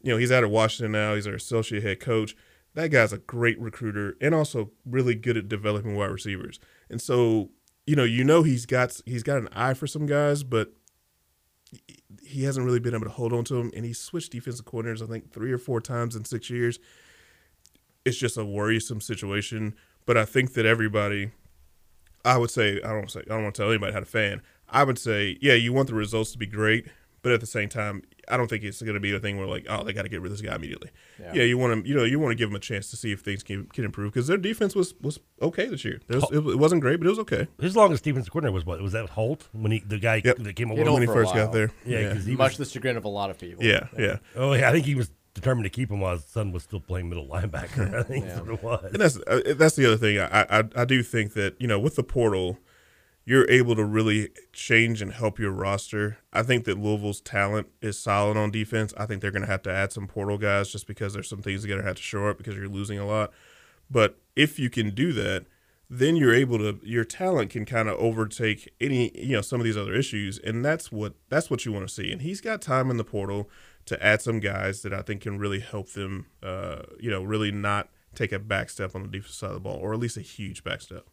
You 0.03 0.13
know 0.13 0.19
he's 0.19 0.33
out 0.33 0.45
of 0.45 0.51
Washington 0.51 0.93
now. 0.93 1.15
He's 1.15 1.27
our 1.29 1.35
associate 1.35 1.85
head 1.85 2.01
coach 2.01 2.37
that 2.75 2.89
guy's 2.91 3.13
a 3.13 3.19
great 3.19 3.61
recruiter 3.61 4.17
and 4.21 4.35
also 4.35 4.71
really 4.85 5.15
good 5.15 5.37
at 5.37 5.49
developing 5.49 5.97
wide 5.97 6.11
receivers. 6.11 6.61
And 6.91 7.01
so, 7.01 7.51
you 7.87 7.97
know, 7.97 8.05
you 8.05 8.25
know 8.25 8.43
he's 8.43 8.67
got 8.67 9.01
he's 9.07 9.23
got 9.23 9.39
an 9.39 9.49
eye 9.53 9.75
for 9.75 9.87
some 9.87 10.07
guys, 10.07 10.43
but 10.43 10.73
he 12.23 12.45
hasn't 12.45 12.65
really 12.65 12.81
been 12.81 12.95
able 12.95 13.05
to 13.05 13.11
hold 13.11 13.33
on 13.33 13.45
to 13.45 13.55
them. 13.55 13.71
And 13.75 13.85
he 13.85 13.93
switched 13.93 14.33
defensive 14.33 14.65
coordinators, 14.65 15.03
I 15.03 15.07
think, 15.07 15.33
three 15.33 15.53
or 15.53 15.59
four 15.59 15.81
times 15.81 16.17
in 16.17 16.25
six 16.25 16.51
years. 16.51 16.79
It's 18.05 18.17
just 18.17 18.39
a 18.39 18.45
worrisome 18.45 19.01
situation. 19.01 19.75
But 20.07 20.17
I 20.17 20.25
think 20.25 20.55
that 20.55 20.65
everybody, 20.65 21.33
I 22.25 22.39
would 22.39 22.51
say, 22.51 22.81
I 22.83 22.93
don't 22.93 23.11
say, 23.11 23.21
I 23.21 23.35
don't 23.35 23.43
want 23.43 23.55
to 23.57 23.63
tell 23.63 23.71
anybody 23.71 23.93
how 23.93 24.01
to 24.01 24.07
fan. 24.07 24.41
I 24.69 24.85
would 24.85 24.99
say, 24.99 25.37
yeah, 25.41 25.55
you 25.55 25.73
want 25.73 25.89
the 25.89 25.95
results 25.95 26.33
to 26.33 26.39
be 26.39 26.47
great, 26.47 26.87
but 27.23 27.33
at 27.33 27.41
the 27.41 27.47
same 27.47 27.69
time, 27.69 28.03
I 28.31 28.37
don't 28.37 28.49
think 28.49 28.65
it's 28.65 28.81
going 28.83 28.95
to 28.95 29.01
be 29.01 29.15
a 29.15 29.19
thing 29.21 29.39
where 29.39 29.47
like, 29.47 29.67
oh, 29.69 29.83
they 29.85 29.93
got 29.93 30.03
to 30.03 30.09
get 30.09 30.21
rid 30.21 30.31
of 30.33 30.39
this 30.39 30.47
guy 30.47 30.55
immediately. 30.55 30.91
Yeah. 31.21 31.33
Yeah, 31.35 31.43
you 31.45 31.59
want 31.59 31.83
to, 31.85 31.89
you 31.89 31.95
know, 31.95 32.05
you 32.05 32.19
want 32.19 32.33
to 32.33 32.37
give 32.37 32.49
them 32.51 32.57
a 32.57 32.61
chance 32.61 32.91
to 32.91 32.97
see 32.97 33.13
if 33.13 33.21
things 33.21 33.43
can, 33.43 33.67
can 33.67 33.85
improve 33.85 34.13
because 34.13 34.27
their 34.27 34.37
defense 34.37 34.75
was 34.75 34.95
was 35.01 35.19
okay 35.43 35.67
this 35.67 35.85
year. 35.85 36.01
It, 36.09 36.15
was, 36.17 36.25
it, 36.31 36.37
it 36.39 36.59
wasn't 36.59 36.81
great, 36.81 36.97
but 37.01 37.07
it 37.07 37.11
was 37.11 37.19
okay. 37.21 37.47
His 37.61 37.77
longest 37.77 38.05
defensive 38.05 38.33
coordinator 38.33 38.53
was 38.55 38.65
what? 38.67 38.81
Was 38.81 38.93
that 38.93 39.09
Holt 39.11 39.49
when 39.53 39.73
he 39.73 39.81
the 39.81 39.99
guy 39.99 40.21
that 40.21 40.55
came 40.57 40.71
over 40.71 40.83
when 40.93 41.03
he 41.03 41.07
first 41.07 41.35
got 41.35 41.53
there. 41.53 41.71
Yeah, 41.85 42.01
Yeah. 42.01 42.13
'cause 42.15 42.25
he 42.27 42.37
Much 42.37 42.59
was, 42.59 42.69
the 42.69 42.73
chagrin 42.73 42.97
of 42.97 43.05
a 43.05 43.09
lot 43.09 43.31
of 43.31 43.39
people. 43.39 43.65
Yeah, 43.65 43.89
yeah. 43.99 44.19
Oh 44.37 44.53
yeah, 44.53 44.69
I 44.69 44.73
think 44.73 44.85
he 44.87 44.95
was 44.95 45.11
determined 45.35 45.65
to 45.65 45.71
keep 45.71 45.91
him 45.91 46.01
while 46.01 46.17
his 46.17 46.25
son 46.25 46.51
was 46.53 46.65
still 46.65 46.81
playing 46.81 47.09
middle 47.09 47.27
linebacker. 47.29 47.95
I 47.99 48.03
think 48.03 48.25
Yeah. 48.25 48.35
that's 48.35 48.47
what 48.47 48.55
it 48.55 48.63
was. 48.63 48.85
And 48.93 49.01
that's 49.01 49.17
uh, 49.27 49.55
that's 49.57 49.77
the 49.77 49.87
other 49.87 49.97
thing. 49.97 50.19
I, 50.19 50.43
I 50.61 50.65
I 50.77 50.85
do 50.85 51.03
think 51.03 51.35
that 51.35 51.55
you 51.61 51.67
know 51.69 51.79
with 51.79 51.95
the 51.97 52.03
portal, 52.03 52.59
you're 53.29 53.51
able 53.51 53.77
to 53.77 53.85
really 53.85 54.31
change 54.55 55.03
and 55.03 55.13
help 55.13 55.39
your 55.39 55.51
roster. 55.51 56.17
I 56.33 56.43
think 56.43 56.65
that 56.65 56.79
Louisville's 56.79 57.21
talent 57.21 57.67
is 57.83 57.99
solid 57.99 58.39
on 58.39 58.51
defense. 58.51 58.95
I 58.97 59.05
think 59.05 59.21
they're 59.21 59.31
going 59.31 59.45
to 59.45 59.51
have 59.51 59.61
to 59.65 59.71
add 59.71 59.93
some 59.93 60.07
portal 60.07 60.39
guys 60.39 60.73
just 60.73 60.87
because 60.87 61.13
there's 61.13 61.29
some 61.29 61.43
things 61.43 61.61
that 61.61 61.69
are 61.69 61.75
going 61.75 61.83
to 61.83 61.87
have 61.87 61.97
to 61.97 62.03
show 62.03 62.27
up 62.27 62.39
because 62.39 62.57
you're 62.57 62.69
losing 62.69 62.99
a 62.99 63.07
lot. 63.07 63.31
But 63.91 64.19
if 64.35 64.59
you 64.59 64.71
can 64.71 64.95
do 64.95 65.13
that, 65.13 65.45
then 65.91 66.17
you're 66.17 66.35
able 66.35 66.57
to 66.57 66.81
your 66.83 67.05
talent 67.05 67.51
can 67.51 67.67
kind 67.67 67.91
of 67.91 67.99
overtake 67.99 68.73
any 68.81 69.11
you 69.15 69.37
know 69.37 69.43
some 69.43 69.61
of 69.61 69.65
these 69.65 69.77
other 69.77 69.95
issues, 69.95 70.39
and 70.39 70.65
that's 70.65 70.91
what 70.91 71.13
that's 71.29 71.51
what 71.51 71.67
you 71.67 71.73
want 71.73 71.87
to 71.87 71.93
see. 71.93 72.11
And 72.11 72.23
he's 72.23 72.41
got 72.41 72.63
time 72.63 72.91
in 72.91 72.97
the 72.97 73.05
portal 73.05 73.51
to 73.85 74.03
add 74.03 74.23
some 74.23 74.41
guys 74.41 74.81
that 74.83 74.95
I 74.95 75.03
think 75.03 75.21
can 75.21 75.39
really 75.39 75.61
help 75.61 75.91
them. 75.91 76.29
Uh, 76.43 76.81
you 76.99 77.11
know, 77.11 77.23
really 77.23 77.53
not 77.53 77.91
take 78.15 78.33
a 78.33 78.39
back 78.39 78.71
step 78.71 78.95
on 78.95 79.03
the 79.03 79.09
defensive 79.09 79.35
side 79.35 79.49
of 79.49 79.55
the 79.55 79.61
ball, 79.61 79.77
or 79.77 79.93
at 79.93 80.01
least 80.01 80.17
a 80.17 80.23
huge 80.23 80.65
back 80.65 80.81
step. 80.81 81.09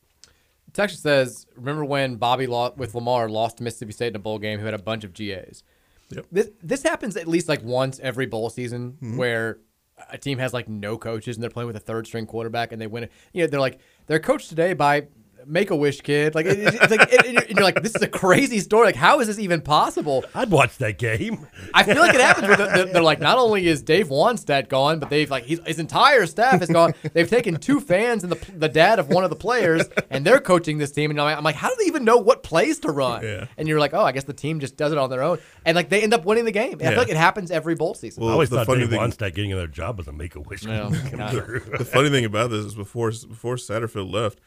Texas 0.73 0.99
says, 0.99 1.45
remember 1.55 1.85
when 1.85 2.15
Bobby 2.15 2.47
lost, 2.47 2.77
with 2.77 2.93
Lamar 2.95 3.29
lost 3.29 3.57
to 3.57 3.63
Mississippi 3.63 3.93
State 3.93 4.07
in 4.09 4.15
a 4.15 4.19
bowl 4.19 4.39
game 4.39 4.59
who 4.59 4.65
had 4.65 4.73
a 4.73 4.79
bunch 4.81 5.03
of 5.03 5.13
GAs? 5.13 5.63
Yep. 6.09 6.25
This, 6.31 6.49
this 6.61 6.83
happens 6.83 7.15
at 7.17 7.27
least 7.27 7.47
like 7.49 7.63
once 7.63 7.99
every 7.99 8.25
bowl 8.25 8.49
season 8.49 8.97
Mhm. 9.01 9.17
where 9.17 9.59
a 10.09 10.17
team 10.17 10.37
has 10.39 10.53
like 10.53 10.67
no 10.67 10.97
coaches 10.97 11.37
and 11.37 11.43
they're 11.43 11.49
playing 11.49 11.67
with 11.67 11.75
a 11.77 11.79
third 11.79 12.05
string 12.05 12.25
quarterback 12.25 12.71
and 12.73 12.81
they 12.81 12.87
win 12.87 13.05
it. 13.05 13.11
You 13.33 13.43
know, 13.43 13.47
they're 13.47 13.59
like, 13.61 13.79
they're 14.07 14.19
coached 14.19 14.49
today 14.49 14.73
by 14.73 15.07
Make 15.47 15.69
a 15.71 15.75
Wish 15.75 16.01
kid. 16.01 16.35
Like, 16.35 16.45
it, 16.45 16.57
it's 16.59 16.91
like, 16.91 17.01
it, 17.13 17.25
it- 17.25 17.49
you're 17.51 17.63
like, 17.63 17.81
this 17.81 17.95
is 17.95 18.01
a 18.01 18.07
crazy 18.07 18.59
story. 18.59 18.87
Like, 18.87 18.95
how 18.95 19.19
is 19.19 19.27
this 19.27 19.39
even 19.39 19.61
possible? 19.61 20.23
I'd 20.33 20.49
watch 20.51 20.77
that 20.77 20.97
game. 20.97 21.47
I 21.73 21.83
feel 21.83 21.97
like 21.97 22.13
it 22.15 22.21
happens 22.21 22.47
with 22.47 22.57
the, 22.57 22.65
the- 22.85 22.91
they're 22.93 23.01
like 23.03 23.19
not 23.19 23.37
only 23.37 23.67
is 23.67 23.81
Dave 23.81 24.07
Wannstedt 24.09 24.69
gone, 24.69 24.99
but 24.99 25.09
they've 25.09 25.29
like 25.29 25.43
he's, 25.45 25.59
his 25.65 25.79
entire 25.79 26.25
staff 26.25 26.61
is 26.61 26.69
gone. 26.69 26.93
They've 27.13 27.29
taken 27.29 27.57
two 27.57 27.79
fans 27.79 28.23
and 28.23 28.31
the 28.31 28.51
the 28.51 28.69
dad 28.69 28.99
of 28.99 29.09
one 29.09 29.23
of 29.23 29.29
the 29.29 29.35
players, 29.35 29.83
and 30.09 30.25
they're 30.25 30.39
coaching 30.39 30.77
this 30.77 30.91
team. 30.91 31.11
And 31.11 31.19
I'm 31.19 31.25
like, 31.25 31.37
I'm 31.37 31.43
like, 31.43 31.55
how 31.55 31.69
do 31.69 31.75
they 31.79 31.85
even 31.85 32.03
know 32.05 32.17
what 32.17 32.43
plays 32.43 32.79
to 32.79 32.91
run? 32.91 33.23
Yeah. 33.23 33.45
And 33.57 33.67
you're 33.67 33.79
like, 33.79 33.93
oh, 33.93 34.03
I 34.03 34.11
guess 34.11 34.23
the 34.23 34.33
team 34.33 34.59
just 34.59 34.77
does 34.77 34.91
it 34.91 34.97
on 34.97 35.09
their 35.09 35.21
own, 35.23 35.37
and 35.65 35.75
like 35.75 35.89
they 35.89 36.01
end 36.01 36.13
up 36.13 36.25
winning 36.25 36.45
the 36.45 36.51
game. 36.51 36.73
And 36.73 36.81
I 36.81 36.85
Yeah. 36.85 36.89
feel 36.91 36.99
like 36.99 37.09
it 37.09 37.17
happens 37.17 37.51
every 37.51 37.75
bowl 37.75 37.93
season. 37.93 38.21
Well, 38.21 38.29
I 38.31 38.33
always 38.33 38.49
the 38.49 38.57
thought 38.57 38.67
funny 38.67 38.81
Dave 38.81 38.89
thing- 38.91 38.99
Wannstedt 39.01 39.35
getting 39.35 39.51
another 39.51 39.67
job 39.67 39.97
was 39.97 40.07
a 40.07 40.11
make 40.11 40.35
a 40.35 40.39
wish. 40.41 40.63
Yeah. 40.65 40.89
the 40.89 41.87
funny 41.89 42.09
thing 42.09 42.25
about 42.25 42.49
this 42.49 42.65
is 42.65 42.75
before 42.75 43.11
before 43.11 43.55
Satterfield 43.55 44.11
left, 44.11 44.39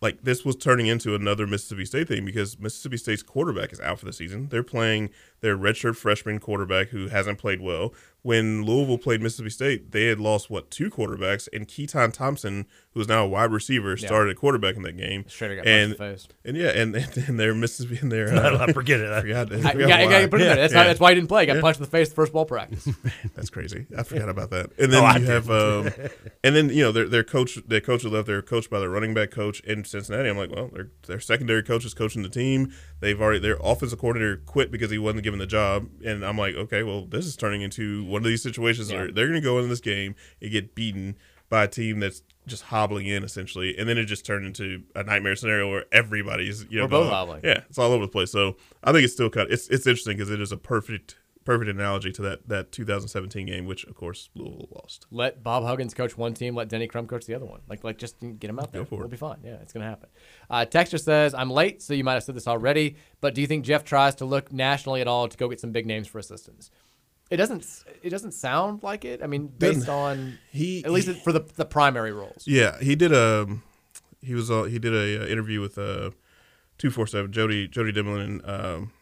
like 0.00 0.22
this 0.22 0.44
was 0.44 0.56
turning 0.56 0.86
into 0.86 1.14
another 1.14 1.46
Mississippi 1.46 1.84
State 1.84 2.08
thing 2.08 2.24
because 2.24 2.58
Mississippi 2.58 2.96
State's 2.96 3.22
quarterback 3.22 3.72
is 3.72 3.80
out 3.80 3.98
for 3.98 4.06
the 4.06 4.12
season. 4.12 4.48
They're 4.48 4.62
playing 4.62 5.10
their 5.40 5.58
redshirt 5.58 5.96
freshman 5.96 6.38
quarterback 6.38 6.88
who 6.88 7.08
hasn't 7.08 7.38
played 7.38 7.60
well. 7.60 7.92
When 8.22 8.64
Louisville 8.64 8.98
played 8.98 9.20
Mississippi 9.20 9.50
State, 9.50 9.92
they 9.92 10.06
had 10.06 10.18
lost 10.18 10.48
what 10.48 10.70
two 10.70 10.90
quarterbacks, 10.90 11.48
and 11.52 11.68
Keytaon 11.68 12.12
Thompson, 12.12 12.66
who's 12.94 13.06
now 13.08 13.24
a 13.24 13.28
wide 13.28 13.52
receiver, 13.52 13.96
Yeah. 13.96 14.06
started 14.08 14.30
at 14.32 14.36
quarterback 14.36 14.74
in 14.76 14.82
that 14.82 14.96
game. 14.96 15.24
Straight 15.28 15.56
got 15.56 15.66
and, 15.66 15.96
punched 15.96 16.00
in 16.00 16.06
the 16.06 16.12
face. 16.16 16.28
and 16.44 16.56
yeah, 16.56 16.68
and 16.68 17.28
and 17.28 17.38
their 17.40 17.54
Mississippi 17.54 17.98
and 18.02 18.10
their 18.10 18.32
No, 18.32 18.42
uh, 18.56 18.66
I 18.68 18.72
forget 18.72 19.00
it. 19.00 19.10
I 19.12 19.20
forgot, 19.20 19.52
I 19.52 19.56
I, 19.56 19.72
forgot 19.72 19.74
you 19.78 19.88
got, 19.88 20.00
you 20.00 20.08
to 20.22 20.28
put 20.28 20.40
it 20.40 20.48
in. 20.50 20.56
That's, 20.56 20.72
Yeah. 20.72 20.80
how, 20.80 20.86
that's 20.88 21.00
why 21.00 21.10
he 21.10 21.14
didn't 21.14 21.28
play. 21.28 21.42
He 21.42 21.46
got 21.46 21.56
Yeah. 21.56 21.60
punched 21.62 21.78
in 21.80 21.84
the 21.84 21.90
face 21.90 22.08
the 22.08 22.14
first 22.16 22.32
ball 22.32 22.44
practice. 22.46 22.88
That's 23.34 23.50
crazy. 23.50 23.86
I 23.96 24.02
forgot 24.02 24.28
about 24.28 24.50
that. 24.50 24.70
And 24.78 24.92
then 24.92 25.02
Oh, 25.02 25.06
I 25.06 25.16
you 25.18 25.26
have, 25.26 25.50
um, 25.50 25.90
and 26.42 26.56
then 26.56 26.68
you 26.70 26.82
know 26.82 26.92
their 26.92 27.08
their 27.08 27.24
coach, 27.24 27.58
their 27.66 27.80
coach 27.80 28.04
left. 28.04 28.26
They're 28.26 28.42
coached 28.42 28.70
by 28.70 28.80
their 28.80 28.90
running 28.90 29.14
back 29.14 29.30
coach 29.30 29.60
in 29.60 29.84
Cincinnati. 29.84 30.28
I'm 30.28 30.36
like, 30.36 30.50
well, 30.50 30.68
their 30.72 30.88
their 31.06 31.20
secondary 31.20 31.62
coach 31.62 31.84
is 31.84 31.94
coaching 31.94 32.22
the 32.22 32.28
team. 32.28 32.72
They've 33.00 33.20
already 33.20 33.38
their 33.40 33.56
offensive 33.62 33.98
coordinator 33.98 34.36
quit 34.36 34.70
because 34.70 34.90
he 34.90 34.98
wasn't 34.98 35.22
given 35.24 35.38
the 35.38 35.46
job. 35.46 35.88
And 36.04 36.24
I'm 36.24 36.36
like, 36.36 36.54
okay, 36.54 36.82
well, 36.82 37.06
this 37.06 37.24
is 37.26 37.36
turning 37.36 37.62
into 37.62 38.04
one 38.04 38.22
of 38.22 38.26
these 38.26 38.42
situations 38.42 38.90
Yeah. 38.90 38.98
where 38.98 39.12
they're 39.12 39.28
going 39.28 39.40
to 39.40 39.44
go 39.44 39.58
into 39.58 39.68
this 39.68 39.80
game 39.80 40.14
and 40.42 40.50
get 40.50 40.74
beaten 40.74 41.16
by 41.48 41.64
a 41.64 41.68
team 41.68 41.98
that's 42.00 42.22
just 42.46 42.62
hobbling 42.64 43.06
in 43.06 43.22
essentially, 43.24 43.76
and 43.78 43.88
then 43.88 43.98
it 43.98 44.04
just 44.06 44.24
turned 44.26 44.44
into 44.46 44.82
a 44.94 45.02
nightmare 45.02 45.36
scenario 45.36 45.70
where 45.70 45.84
everybody's 45.92 46.64
you 46.70 46.78
know 46.78 46.84
We're 46.84 46.88
both 46.88 47.00
going- 47.04 47.10
hobbling. 47.12 47.40
Yeah, 47.44 47.62
it's 47.68 47.78
all 47.78 47.92
over 47.92 48.04
the 48.06 48.10
place. 48.12 48.30
So 48.32 48.56
I 48.82 48.92
think 48.92 49.04
it's 49.04 49.12
still 49.12 49.30
kind. 49.30 49.46
Of, 49.46 49.52
it's 49.52 49.68
it's 49.68 49.86
interesting 49.86 50.16
because 50.16 50.30
it 50.30 50.40
is 50.40 50.50
a 50.52 50.56
perfect 50.56 51.16
perfect 51.44 51.70
analogy 51.70 52.12
to 52.12 52.22
that 52.22 52.48
that 52.48 52.70
2017 52.72 53.46
game, 53.46 53.66
which 53.66 53.84
of 53.84 53.94
course 53.94 54.28
Louisville 54.34 54.68
lost. 54.74 55.06
Let 55.10 55.42
Bob 55.42 55.64
Huggins 55.64 55.94
coach 55.94 56.16
one 56.16 56.34
team. 56.34 56.54
Let 56.54 56.68
Denny 56.68 56.86
Crum 56.86 57.06
coach 57.06 57.24
the 57.26 57.34
other 57.34 57.46
one. 57.46 57.60
Like, 57.68 57.82
like 57.84 57.98
just 57.98 58.16
get 58.20 58.50
him 58.50 58.58
out 58.58 58.72
there. 58.72 58.82
Go 58.82 58.86
for 58.86 58.96
We'll 58.96 59.06
it. 59.06 59.10
be 59.10 59.16
fine. 59.16 59.38
Yeah, 59.44 59.54
it's 59.62 59.72
gonna 59.72 59.86
happen. 59.88 60.08
Uh, 60.48 60.64
Texture 60.64 60.98
says 60.98 61.34
I'm 61.34 61.50
late, 61.50 61.82
so 61.82 61.94
you 61.94 62.04
might 62.04 62.14
have 62.14 62.24
said 62.24 62.36
this 62.36 62.48
already. 62.48 62.96
But 63.20 63.34
do 63.34 63.40
you 63.40 63.46
think 63.46 63.64
Jeff 63.64 63.84
tries 63.84 64.14
to 64.16 64.24
look 64.24 64.52
nationally 64.52 65.00
at 65.00 65.08
all 65.08 65.28
to 65.28 65.36
go 65.36 65.48
get 65.48 65.60
some 65.60 65.72
big 65.72 65.86
names 65.86 66.08
for 66.08 66.18
assistants? 66.18 66.70
It 67.30 67.36
doesn't. 67.36 67.64
It 68.02 68.10
doesn't 68.10 68.32
sound 68.32 68.82
like 68.82 69.04
it. 69.04 69.22
I 69.22 69.26
mean, 69.28 69.46
based 69.46 69.86
Doesn't- 69.86 69.88
on 69.94 70.38
he- 70.50 70.84
at 70.84 70.90
least 70.90 71.08
he- 71.08 71.14
for 71.14 71.32
the 71.32 71.40
the 71.56 71.64
primary 71.64 72.12
roles. 72.12 72.42
Yeah, 72.46 72.78
he 72.80 72.96
did 72.96 73.12
a 73.12 73.46
he 74.20 74.34
was 74.34 74.48
he 74.48 74.78
did 74.78 74.92
a, 74.92 75.22
uh 75.22 75.26
interview 75.26 75.60
with 75.60 75.78
uh 75.78 76.10
two 76.78 76.90
four 76.90 77.06
seven 77.06 77.32
Jody 77.32 77.68
Jody 77.68 77.92
Demling 77.92 78.24
and 78.24 78.48
um 78.50 78.92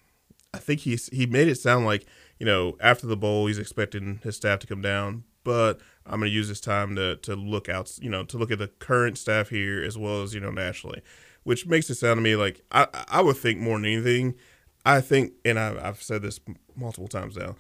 I 0.55 0.59
think 0.59 0.81
he 0.81 0.97
he 1.13 1.27
made 1.27 1.49
it 1.49 1.57
sound 1.57 1.87
like 1.87 2.07
you 2.39 2.47
know 2.47 2.77
after 2.81 3.07
the 3.07 3.17
bowl 3.17 3.47
he's 3.47 3.59
expecting 3.59 4.21
his 4.23 4.37
staff 4.37 4.59
to 4.61 4.67
come 4.67 4.83
down, 4.83 5.25
but 5.45 5.81
I'm 6.07 6.21
going 6.21 6.31
to 6.31 6.35
use 6.35 6.49
this 6.49 6.61
time 6.61 6.97
to 6.97 7.17
to 7.17 7.35
look 7.35 7.69
out 7.69 7.99
you 8.01 8.11
know 8.11 8.25
to 8.25 8.37
look 8.39 8.51
at 8.51 8.59
the 8.59 8.69
current 8.69 9.17
staff 9.19 9.49
here 9.49 9.83
as 9.83 9.97
well 9.97 10.23
as 10.23 10.35
you 10.35 10.41
know 10.41 10.51
nationally, 10.51 11.01
which 11.45 11.67
makes 11.67 11.89
it 11.91 11.95
sound 11.97 12.19
to 12.19 12.23
me 12.23 12.37
like 12.37 12.61
I 12.73 12.87
I 13.09 13.23
would 13.23 13.37
think 13.39 13.59
more 13.59 13.77
than 13.79 13.87
anything, 13.87 14.35
I 14.85 15.01
think 15.01 15.33
and 15.45 15.59
I, 15.59 15.89
I've 15.89 16.03
said 16.03 16.23
this 16.23 16.41
multiple 16.77 17.09
times 17.09 17.37
now, 17.37 17.57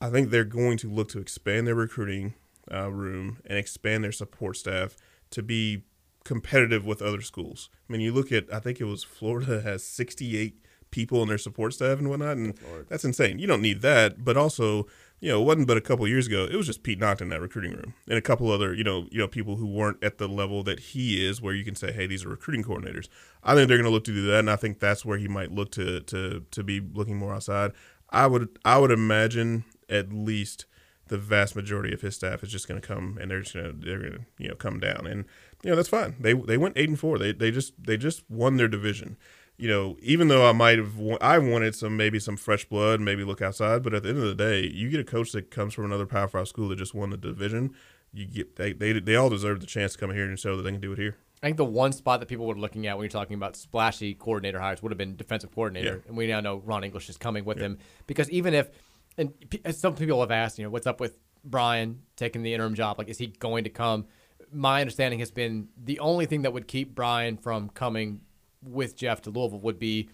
I 0.00 0.10
think 0.10 0.30
they're 0.30 0.44
going 0.44 0.78
to 0.78 0.90
look 0.90 1.08
to 1.10 1.18
expand 1.18 1.66
their 1.66 1.74
recruiting 1.74 2.34
uh, 2.72 2.90
room 2.90 3.38
and 3.46 3.58
expand 3.58 4.04
their 4.04 4.12
support 4.12 4.56
staff 4.56 4.96
to 5.30 5.42
be 5.42 5.82
competitive 6.24 6.84
with 6.84 7.00
other 7.00 7.20
schools. 7.20 7.70
I 7.88 7.92
mean, 7.92 8.00
you 8.00 8.12
look 8.12 8.32
at, 8.32 8.52
I 8.52 8.58
think 8.58 8.80
it 8.80 8.84
was 8.84 9.04
Florida 9.04 9.60
has 9.64 9.84
68 9.84 10.56
people 10.90 11.22
in 11.22 11.28
their 11.28 11.38
support 11.38 11.74
staff 11.74 11.98
and 11.98 12.08
whatnot, 12.08 12.36
and 12.36 12.58
that's 12.88 13.04
insane. 13.04 13.38
You 13.38 13.46
don't 13.46 13.62
need 13.62 13.82
that, 13.82 14.24
but 14.24 14.36
also, 14.36 14.86
you 15.20 15.30
know, 15.30 15.40
it 15.42 15.44
wasn't 15.44 15.66
but 15.66 15.76
a 15.76 15.80
couple 15.80 16.06
years 16.06 16.26
ago. 16.26 16.44
It 16.44 16.56
was 16.56 16.66
just 16.66 16.82
Pete 16.82 17.00
Nochta 17.00 17.22
in 17.22 17.28
that 17.30 17.40
recruiting 17.40 17.72
room, 17.72 17.94
and 18.08 18.16
a 18.16 18.22
couple 18.22 18.50
other, 18.50 18.72
you 18.74 18.84
know, 18.84 19.06
you 19.10 19.18
know, 19.18 19.28
people 19.28 19.56
who 19.56 19.66
weren't 19.66 20.02
at 20.02 20.18
the 20.18 20.28
level 20.28 20.62
that 20.62 20.80
he 20.80 21.26
is, 21.26 21.40
where 21.40 21.54
you 21.54 21.64
can 21.64 21.74
say, 21.74 21.92
hey, 21.92 22.06
these 22.06 22.24
are 22.24 22.28
recruiting 22.28 22.64
coordinators. 22.64 23.08
I 23.42 23.54
think 23.54 23.68
they're 23.68 23.78
going 23.78 23.88
to 23.88 23.90
look 23.90 24.04
to 24.04 24.14
do 24.14 24.26
that, 24.26 24.40
and 24.40 24.50
I 24.50 24.56
think 24.56 24.78
that's 24.78 25.04
where 25.04 25.18
he 25.18 25.28
might 25.28 25.52
look 25.52 25.70
to 25.72 26.00
to 26.00 26.44
to 26.50 26.64
be 26.64 26.80
looking 26.80 27.16
more 27.16 27.34
outside. 27.34 27.72
I 28.10 28.26
would 28.26 28.58
I 28.64 28.78
would 28.78 28.90
imagine 28.90 29.64
at 29.88 30.12
least 30.12 30.66
the 31.08 31.18
vast 31.18 31.54
majority 31.54 31.94
of 31.94 32.00
his 32.00 32.16
staff 32.16 32.42
is 32.42 32.50
just 32.50 32.66
going 32.66 32.80
to 32.80 32.86
come 32.86 33.16
and 33.20 33.30
they're 33.30 33.40
just 33.42 33.54
going 33.54 33.66
to 33.80 33.86
they're 33.86 33.98
going 34.00 34.12
to 34.12 34.20
you 34.38 34.48
know 34.48 34.54
come 34.56 34.80
down 34.80 35.06
and 35.06 35.24
you 35.62 35.70
know 35.70 35.76
that's 35.76 35.88
fine. 35.88 36.16
They 36.20 36.32
they 36.34 36.56
went 36.56 36.76
eight 36.76 36.88
and 36.88 36.98
four. 36.98 37.18
They 37.18 37.32
they 37.32 37.50
just 37.50 37.72
they 37.82 37.96
just 37.96 38.28
won 38.28 38.56
their 38.56 38.68
division. 38.68 39.16
You 39.58 39.68
know, 39.68 39.96
even 40.02 40.28
though 40.28 40.46
I 40.46 40.52
might 40.52 40.78
have 40.78 40.92
I 41.20 41.38
wanted 41.38 41.74
some 41.74 41.96
maybe 41.96 42.18
some 42.18 42.36
fresh 42.36 42.64
blood, 42.66 43.00
maybe 43.00 43.24
look 43.24 43.40
outside, 43.40 43.82
but 43.82 43.94
at 43.94 44.02
the 44.02 44.10
end 44.10 44.18
of 44.18 44.24
the 44.24 44.34
day, 44.34 44.66
you 44.66 44.90
get 44.90 45.00
a 45.00 45.04
coach 45.04 45.32
that 45.32 45.50
comes 45.50 45.72
from 45.72 45.86
another 45.86 46.04
Power 46.06 46.28
Five 46.28 46.48
school 46.48 46.68
that 46.68 46.76
just 46.76 46.94
won 46.94 47.08
the 47.10 47.16
division. 47.16 47.72
You 48.12 48.26
get 48.26 48.56
they 48.56 48.72
they 48.74 48.98
they 49.00 49.16
all 49.16 49.30
deserve 49.30 49.60
the 49.60 49.66
chance 49.66 49.92
to 49.94 49.98
come 49.98 50.10
here 50.10 50.24
and 50.24 50.38
show 50.38 50.56
that 50.56 50.62
they 50.62 50.72
can 50.72 50.80
do 50.80 50.92
it 50.92 50.98
here. 50.98 51.16
I 51.42 51.46
think 51.46 51.56
the 51.58 51.64
one 51.64 51.92
spot 51.92 52.20
that 52.20 52.26
people 52.26 52.46
were 52.46 52.54
looking 52.54 52.86
at 52.86 52.96
when 52.96 53.04
you're 53.04 53.10
talking 53.10 53.34
about 53.34 53.56
splashy 53.56 54.14
coordinator 54.14 54.58
hires 54.58 54.82
would 54.82 54.90
have 54.90 54.98
been 54.98 55.16
defensive 55.16 55.54
coordinator, 55.54 55.96
Yeah. 56.02 56.08
and 56.08 56.16
we 56.16 56.26
now 56.26 56.40
know 56.40 56.56
Ron 56.64 56.82
English 56.82 57.08
is 57.10 57.16
coming 57.18 57.44
with 57.44 57.58
him 57.58 57.78
because 58.06 58.28
even 58.30 58.52
if 58.54 58.70
and 59.18 59.32
some 59.70 59.94
people 59.94 60.20
have 60.20 60.30
asked, 60.30 60.58
you 60.58 60.64
know, 60.64 60.70
what's 60.70 60.86
up 60.86 61.00
with 61.00 61.18
Brian 61.44 62.02
taking 62.16 62.42
the 62.42 62.52
interim 62.52 62.74
job? 62.74 62.98
Like, 62.98 63.08
is 63.08 63.18
he 63.18 63.28
going 63.28 63.64
to 63.64 63.70
come? 63.70 64.06
My 64.52 64.80
understanding 64.80 65.20
has 65.20 65.30
been 65.30 65.68
the 65.82 65.98
only 66.00 66.26
thing 66.26 66.42
that 66.42 66.52
would 66.52 66.68
keep 66.68 66.94
Brian 66.94 67.36
from 67.36 67.68
coming 67.70 68.20
with 68.62 68.96
Jeff 68.96 69.22
to 69.22 69.30
Louisville 69.30 69.60
would 69.60 69.78
be 69.78 70.08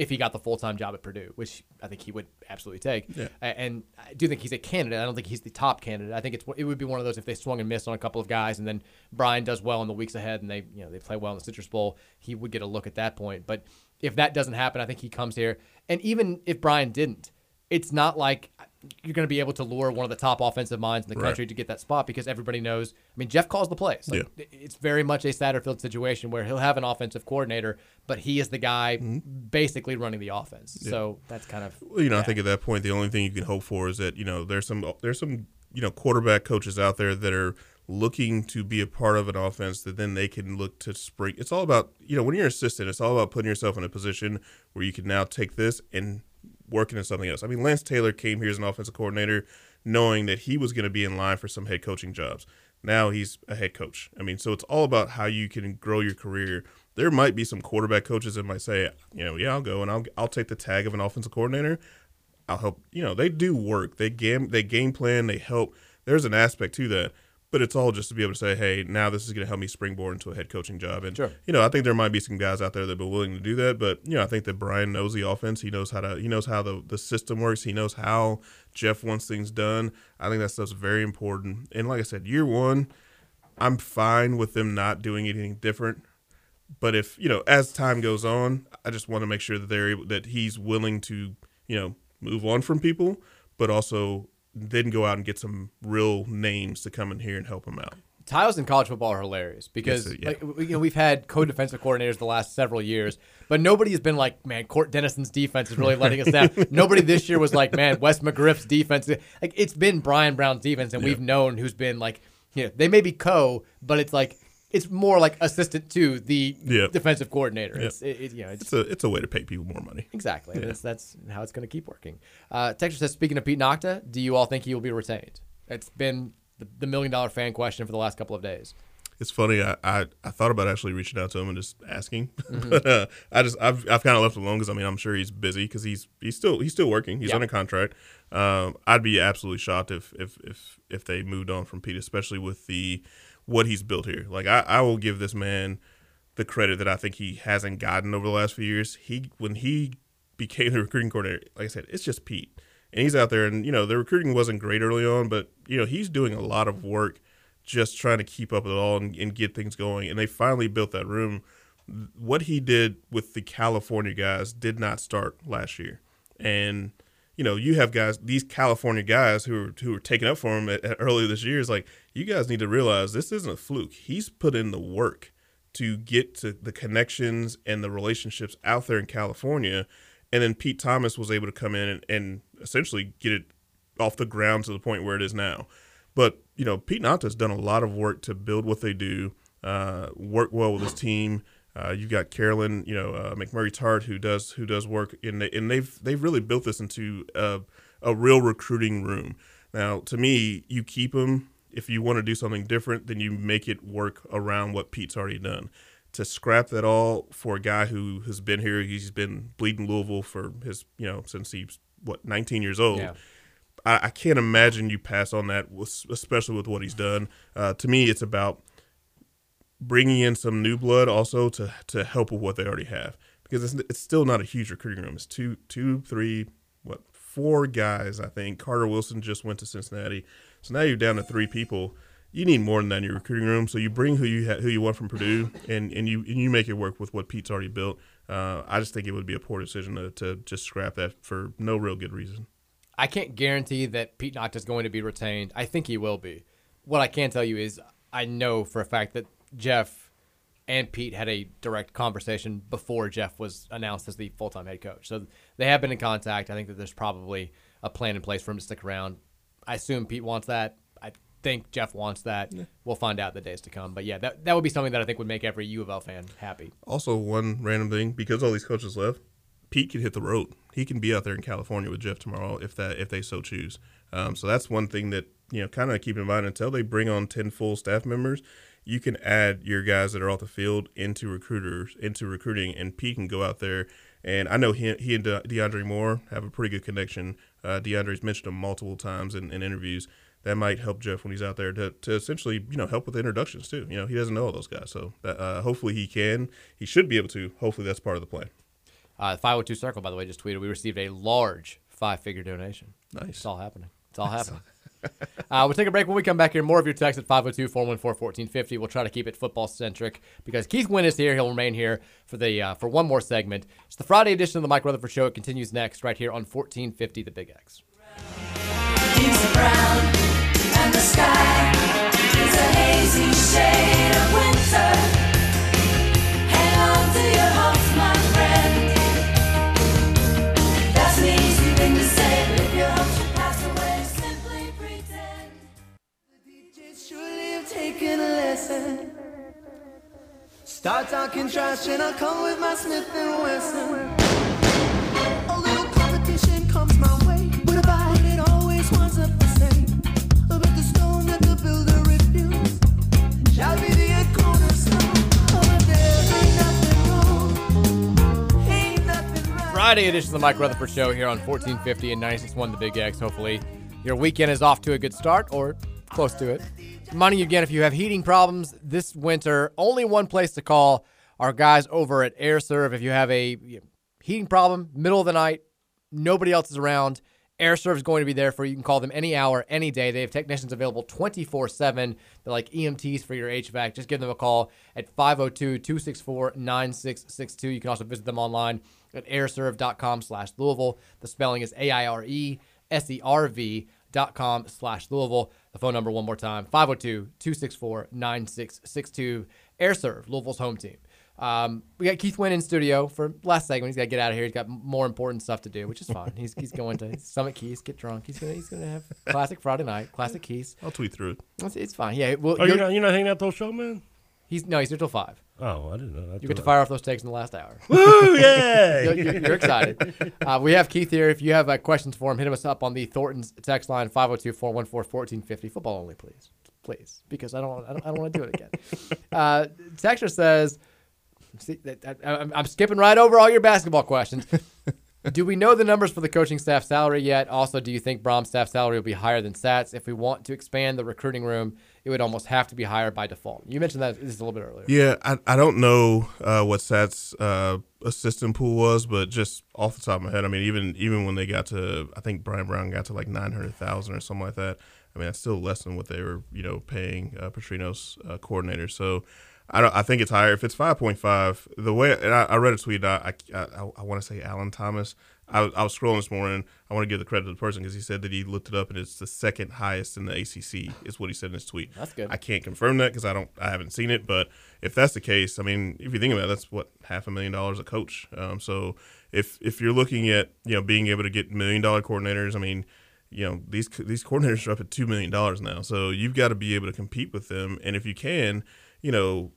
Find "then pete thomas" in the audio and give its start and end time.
180.42-181.16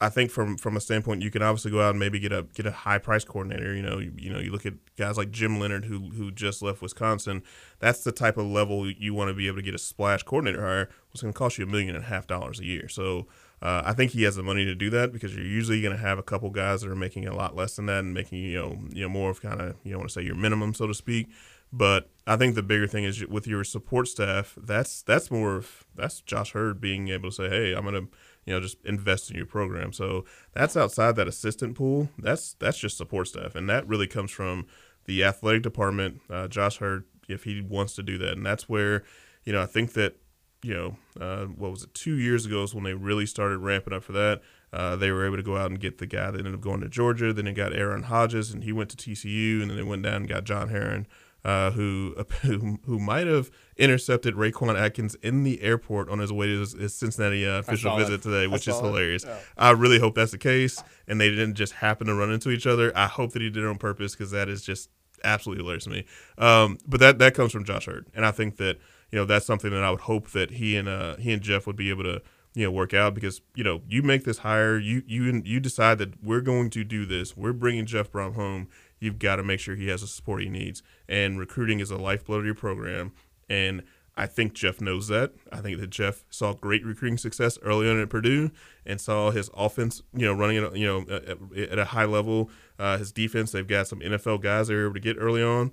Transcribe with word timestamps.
I 0.00 0.10
think 0.10 0.30
from 0.30 0.56
from 0.56 0.76
a 0.76 0.80
standpoint, 0.80 1.22
you 1.22 1.30
can 1.30 1.42
obviously 1.42 1.72
go 1.72 1.80
out 1.80 1.90
and 1.90 1.98
maybe 1.98 2.20
get 2.20 2.32
a 2.32 2.46
get 2.54 2.66
a 2.66 2.70
high 2.70 2.98
price 2.98 3.24
coordinator. 3.24 3.74
You 3.74 3.82
know, 3.82 3.98
you, 3.98 4.12
you 4.16 4.32
know, 4.32 4.38
you 4.38 4.52
look 4.52 4.64
at 4.64 4.74
guys 4.96 5.16
like 5.16 5.32
Jim 5.32 5.58
Leonhard 5.58 5.86
who 5.86 6.10
who 6.10 6.30
just 6.30 6.62
left 6.62 6.80
Wisconsin. 6.80 7.42
That's 7.80 8.04
the 8.04 8.12
type 8.12 8.36
of 8.36 8.46
level 8.46 8.88
you 8.88 9.12
want 9.12 9.28
to 9.28 9.34
be 9.34 9.48
able 9.48 9.56
to 9.56 9.62
get 9.62 9.74
a 9.74 9.78
splash 9.78 10.22
coordinator 10.22 10.64
hire. 10.64 10.88
It's 11.12 11.22
going 11.22 11.32
to 11.32 11.38
cost 11.38 11.58
you 11.58 11.64
a 11.64 11.68
million 11.68 11.96
and 11.96 12.04
a 12.04 12.08
half 12.08 12.28
dollars 12.28 12.60
a 12.60 12.64
year. 12.64 12.88
So 12.88 13.26
uh, 13.60 13.82
I 13.84 13.92
think 13.92 14.12
he 14.12 14.22
has 14.22 14.36
the 14.36 14.42
money 14.44 14.64
to 14.64 14.74
do 14.76 14.88
that 14.90 15.12
because 15.12 15.34
you're 15.34 15.44
usually 15.44 15.82
going 15.82 15.96
to 15.96 16.00
have 16.00 16.16
a 16.16 16.22
couple 16.22 16.50
guys 16.50 16.82
that 16.82 16.90
are 16.90 16.96
making 16.96 17.26
a 17.26 17.34
lot 17.34 17.56
less 17.56 17.74
than 17.74 17.86
that 17.86 18.04
and 18.04 18.14
making 18.14 18.38
you 18.38 18.56
know 18.56 18.78
you 18.90 19.02
know 19.02 19.08
more 19.08 19.30
of 19.30 19.42
kind 19.42 19.60
of 19.60 19.74
you 19.82 19.90
know 19.90 19.98
want 19.98 20.10
to 20.10 20.12
say 20.12 20.22
your 20.22 20.36
minimum 20.36 20.74
so 20.74 20.86
to 20.86 20.94
speak. 20.94 21.28
But 21.72 22.08
I 22.26 22.36
think 22.36 22.54
the 22.54 22.62
bigger 22.62 22.86
thing 22.86 23.04
is 23.04 23.26
with 23.26 23.46
your 23.46 23.64
support 23.64 24.08
staff. 24.08 24.56
That's 24.56 25.02
that's 25.02 25.30
more 25.30 25.56
of 25.56 25.84
that's 25.94 26.20
Josh 26.20 26.54
Heird 26.54 26.80
being 26.80 27.08
able 27.08 27.30
to 27.30 27.34
say, 27.34 27.48
hey, 27.48 27.72
I'm 27.74 27.82
going 27.82 28.06
to 28.06 28.08
you 28.48 28.54
know 28.54 28.60
just 28.60 28.78
invest 28.84 29.30
in 29.30 29.36
your 29.36 29.44
program. 29.44 29.92
So 29.92 30.24
that's 30.54 30.74
outside 30.74 31.16
that 31.16 31.28
assistant 31.28 31.76
pool. 31.76 32.08
That's 32.18 32.54
that's 32.54 32.78
just 32.78 32.96
support 32.96 33.28
staff, 33.28 33.54
and 33.54 33.68
that 33.68 33.86
really 33.86 34.06
comes 34.06 34.30
from 34.30 34.66
the 35.04 35.22
athletic 35.22 35.62
department. 35.62 36.22
Uh, 36.30 36.48
Josh 36.48 36.80
Heird, 36.80 37.04
if 37.28 37.44
he 37.44 37.60
wants 37.60 37.94
to 37.96 38.02
do 38.02 38.16
that, 38.18 38.32
and 38.32 38.46
that's 38.46 38.66
where 38.66 39.04
you 39.44 39.52
know 39.52 39.62
I 39.62 39.66
think 39.66 39.92
that 39.92 40.16
you 40.62 40.72
know 40.72 40.96
uh, 41.20 41.44
what 41.44 41.70
was 41.70 41.84
it 41.84 41.92
two 41.92 42.14
years 42.14 42.46
ago 42.46 42.62
is 42.62 42.74
when 42.74 42.84
they 42.84 42.94
really 42.94 43.26
started 43.26 43.58
ramping 43.58 43.92
up 43.92 44.02
for 44.02 44.12
that. 44.12 44.40
Uh, 44.72 44.96
they 44.96 45.10
were 45.10 45.26
able 45.26 45.36
to 45.36 45.42
go 45.42 45.56
out 45.56 45.70
and 45.70 45.80
get 45.80 45.98
the 45.98 46.06
guy 46.06 46.30
that 46.30 46.38
ended 46.38 46.54
up 46.54 46.60
going 46.60 46.80
to 46.80 46.88
Georgia. 46.88 47.34
Then 47.34 47.44
they 47.44 47.52
got 47.52 47.74
Aaron 47.74 48.04
Hodges, 48.04 48.50
and 48.50 48.64
he 48.64 48.72
went 48.72 48.88
to 48.90 48.96
TCU, 48.96 49.60
and 49.60 49.70
then 49.70 49.76
they 49.76 49.82
went 49.82 50.02
down 50.02 50.16
and 50.16 50.28
got 50.28 50.44
John 50.44 50.68
Heron. 50.68 51.06
Uh, 51.44 51.70
who, 51.70 52.14
who 52.42 52.78
who 52.84 52.98
might 52.98 53.26
have 53.26 53.50
intercepted 53.76 54.34
Raquan 54.34 54.78
Atkins 54.78 55.14
in 55.22 55.44
the 55.44 55.62
airport 55.62 56.08
on 56.08 56.18
his 56.18 56.32
way 56.32 56.46
to 56.46 56.60
his, 56.60 56.72
his 56.72 56.94
Cincinnati 56.94 57.46
uh, 57.46 57.60
official 57.60 57.96
visit 57.96 58.22
today, 58.22 58.48
which 58.48 58.66
is 58.66 58.76
hilarious. 58.76 59.24
Yeah. 59.24 59.38
I 59.56 59.70
really 59.70 60.00
hope 60.00 60.16
that's 60.16 60.32
the 60.32 60.38
case, 60.38 60.82
and 61.06 61.20
they 61.20 61.30
didn't 61.30 61.54
just 61.54 61.74
happen 61.74 62.08
to 62.08 62.14
run 62.14 62.32
into 62.32 62.50
each 62.50 62.66
other. 62.66 62.92
I 62.96 63.06
hope 63.06 63.32
that 63.32 63.42
he 63.42 63.50
did 63.50 63.62
it 63.62 63.66
on 63.66 63.78
purpose 63.78 64.12
because 64.12 64.32
that 64.32 64.48
is 64.48 64.62
just 64.62 64.90
absolutely 65.24 65.62
hilarious 65.62 65.84
to 65.84 65.90
me. 65.90 66.04
Um, 66.36 66.78
but 66.86 67.00
that 67.00 67.18
that 67.18 67.34
comes 67.34 67.52
from 67.52 67.64
Josh 67.64 67.86
Heird, 67.88 68.06
and 68.14 68.26
I 68.26 68.30
think 68.30 68.56
that 68.56 68.78
you 69.12 69.18
know 69.18 69.24
that's 69.24 69.46
something 69.46 69.70
that 69.70 69.82
I 69.82 69.90
would 69.90 70.00
hope 70.00 70.30
that 70.30 70.52
he 70.52 70.76
and 70.76 70.88
uh, 70.88 71.16
he 71.16 71.32
and 71.32 71.42
Jeff 71.42 71.66
would 71.66 71.76
be 71.76 71.90
able 71.90 72.04
to 72.04 72.22
you 72.54 72.64
know 72.64 72.70
work 72.70 72.94
out 72.94 73.14
because 73.14 73.40
you 73.54 73.64
know 73.64 73.82
you 73.88 74.02
make 74.02 74.24
this 74.24 74.38
hire, 74.38 74.78
you 74.78 75.02
you 75.06 75.42
you 75.44 75.60
decide 75.60 75.98
that 75.98 76.22
we're 76.22 76.40
going 76.40 76.70
to 76.70 76.84
do 76.84 77.06
this. 77.06 77.36
We're 77.36 77.52
bringing 77.52 77.86
Jeff 77.86 78.10
Brohm 78.10 78.34
home. 78.34 78.68
You've 79.00 79.18
got 79.18 79.36
to 79.36 79.44
make 79.44 79.60
sure 79.60 79.74
he 79.74 79.88
has 79.88 80.00
the 80.00 80.06
support 80.06 80.42
he 80.42 80.48
needs, 80.48 80.82
and 81.08 81.38
recruiting 81.38 81.80
is 81.80 81.90
a 81.90 81.96
lifeblood 81.96 82.40
of 82.40 82.46
your 82.46 82.54
program, 82.54 83.12
and 83.48 83.82
I 84.18 84.26
think 84.26 84.52
Jeff 84.52 84.80
knows 84.80 85.06
that. 85.08 85.32
I 85.52 85.60
think 85.60 85.78
that 85.78 85.90
Jeff 85.90 86.24
saw 86.28 86.52
great 86.52 86.84
recruiting 86.84 87.18
success 87.18 87.56
early 87.62 87.88
on 87.88 88.00
at 88.00 88.10
Purdue 88.10 88.50
and 88.84 89.00
saw 89.00 89.30
his 89.30 89.48
offense, 89.54 90.02
you 90.12 90.26
know, 90.26 90.32
running 90.32 90.56
at, 90.58 90.74
you 90.76 90.86
know 90.86 91.02
at, 91.08 91.38
at 91.70 91.78
a 91.78 91.84
high 91.84 92.04
level. 92.04 92.50
Uh, 92.80 92.98
his 92.98 93.12
defense, 93.12 93.52
they've 93.52 93.66
got 93.66 93.86
some 93.86 94.00
NFL 94.00 94.42
guys 94.42 94.66
they 94.66 94.74
were 94.74 94.86
able 94.86 94.94
to 94.94 95.00
get 95.00 95.16
early 95.20 95.40
on, 95.40 95.70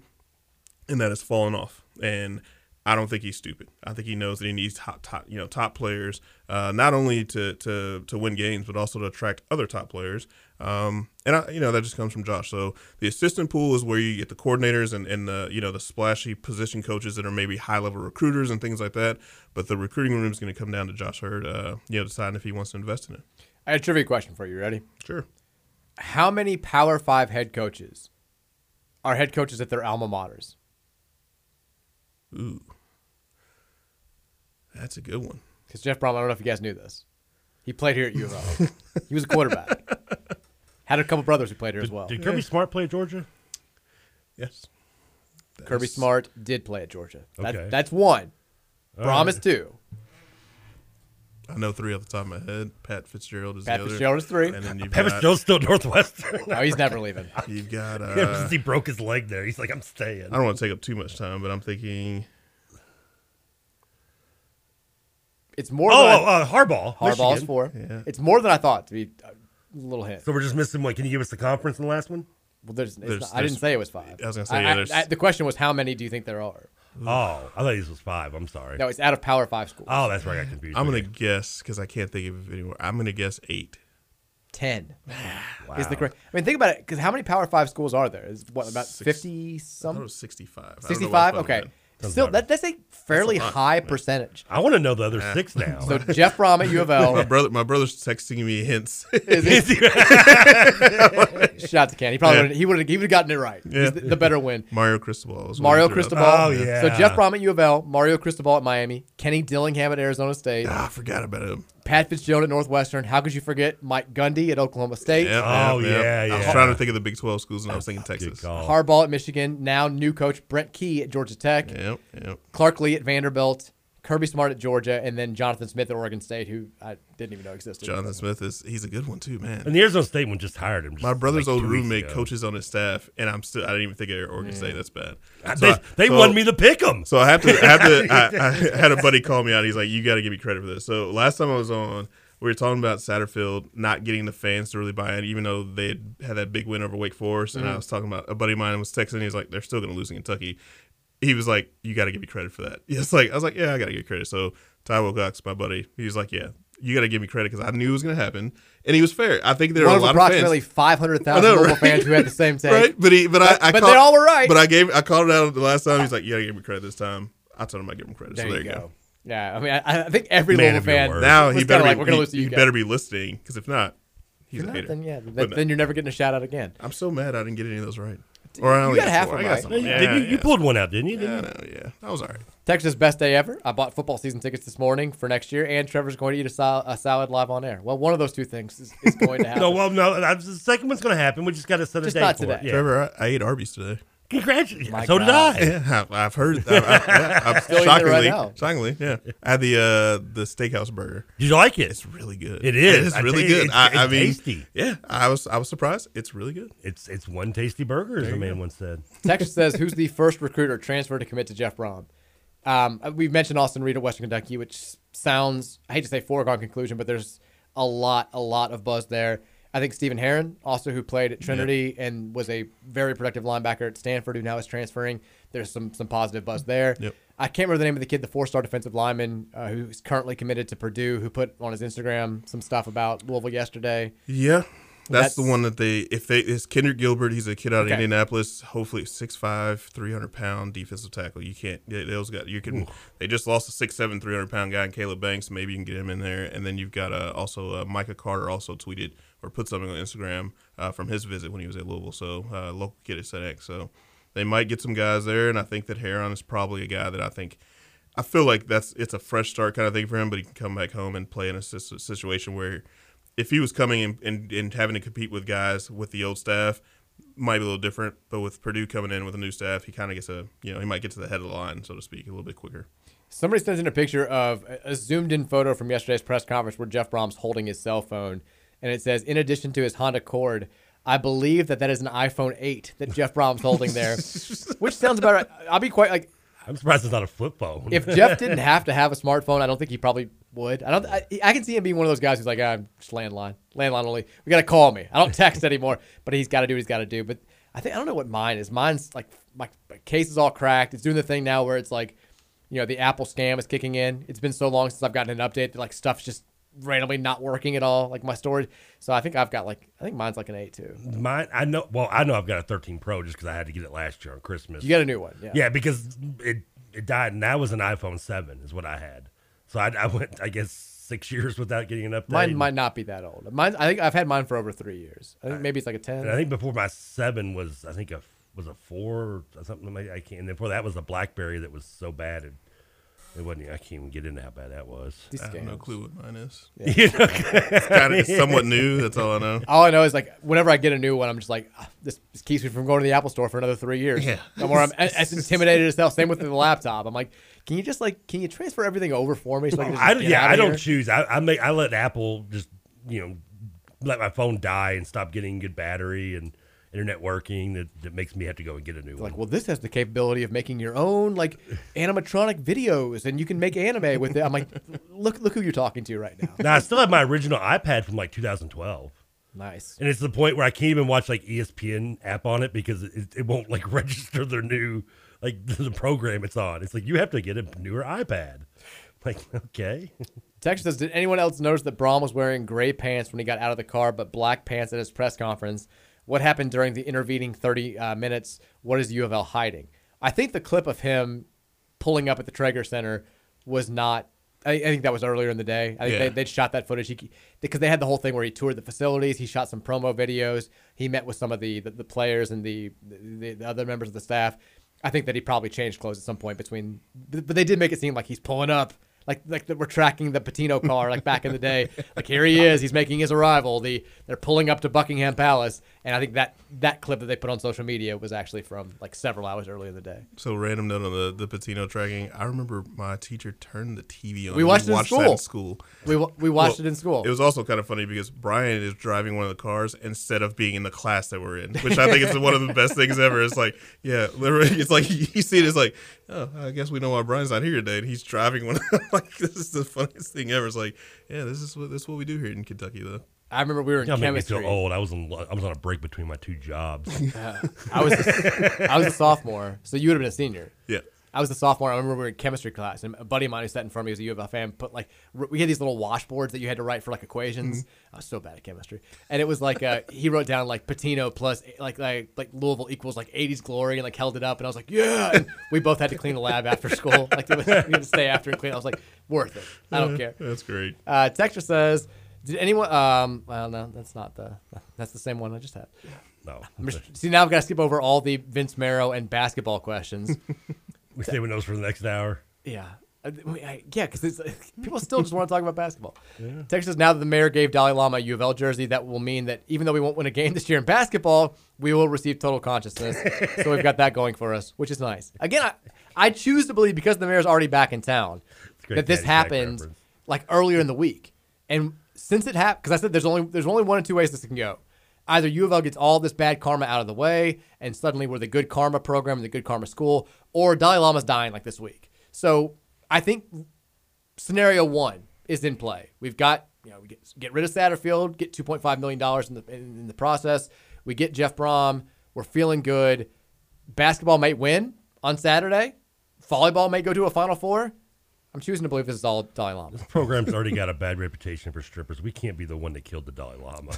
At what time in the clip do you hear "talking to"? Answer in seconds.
365.72-366.17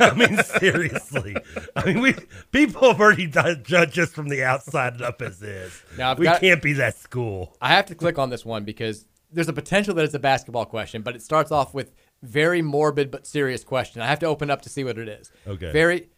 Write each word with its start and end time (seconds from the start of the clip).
I 0.00 0.12
mean, 0.14 0.36
seriously. 0.42 1.36
I 1.76 1.84
mean, 1.84 2.00
we 2.00 2.14
people 2.50 2.88
have 2.90 3.00
already 3.00 3.28
done, 3.28 3.62
judged 3.62 3.96
us 4.00 4.10
from 4.10 4.30
the 4.30 4.42
outside 4.42 4.94
and 4.94 5.02
up 5.02 5.22
as 5.22 5.40
is. 5.40 5.80
Now, 5.96 6.10
I've 6.10 6.18
we 6.18 6.24
got- 6.24 6.40
can't 6.40 6.60
be 6.60 6.72
that 6.72 6.96
school. 6.96 7.56
I 7.60 7.68
have 7.68 7.86
to 7.86 7.94
click 7.94 8.18
on 8.18 8.30
this 8.30 8.44
one 8.44 8.64
because 8.64 9.06
there's 9.30 9.48
a 9.48 9.52
potential 9.52 9.94
that 9.94 10.04
it's 10.04 10.14
a 10.14 10.18
basketball 10.18 10.64
question, 10.66 11.02
but 11.02 11.14
it 11.14 11.22
starts 11.22 11.52
off 11.52 11.72
with 11.72 11.92
very 12.20 12.62
morbid 12.62 13.12
but 13.12 13.28
serious 13.28 13.62
question. 13.62 14.02
I 14.02 14.08
have 14.08 14.18
to 14.18 14.26
open 14.26 14.50
up 14.50 14.62
to 14.62 14.68
see 14.68 14.82
what 14.82 14.98
it 14.98 15.08
is. 15.08 15.30
Okay. 15.46 15.70
Very. 15.70 16.08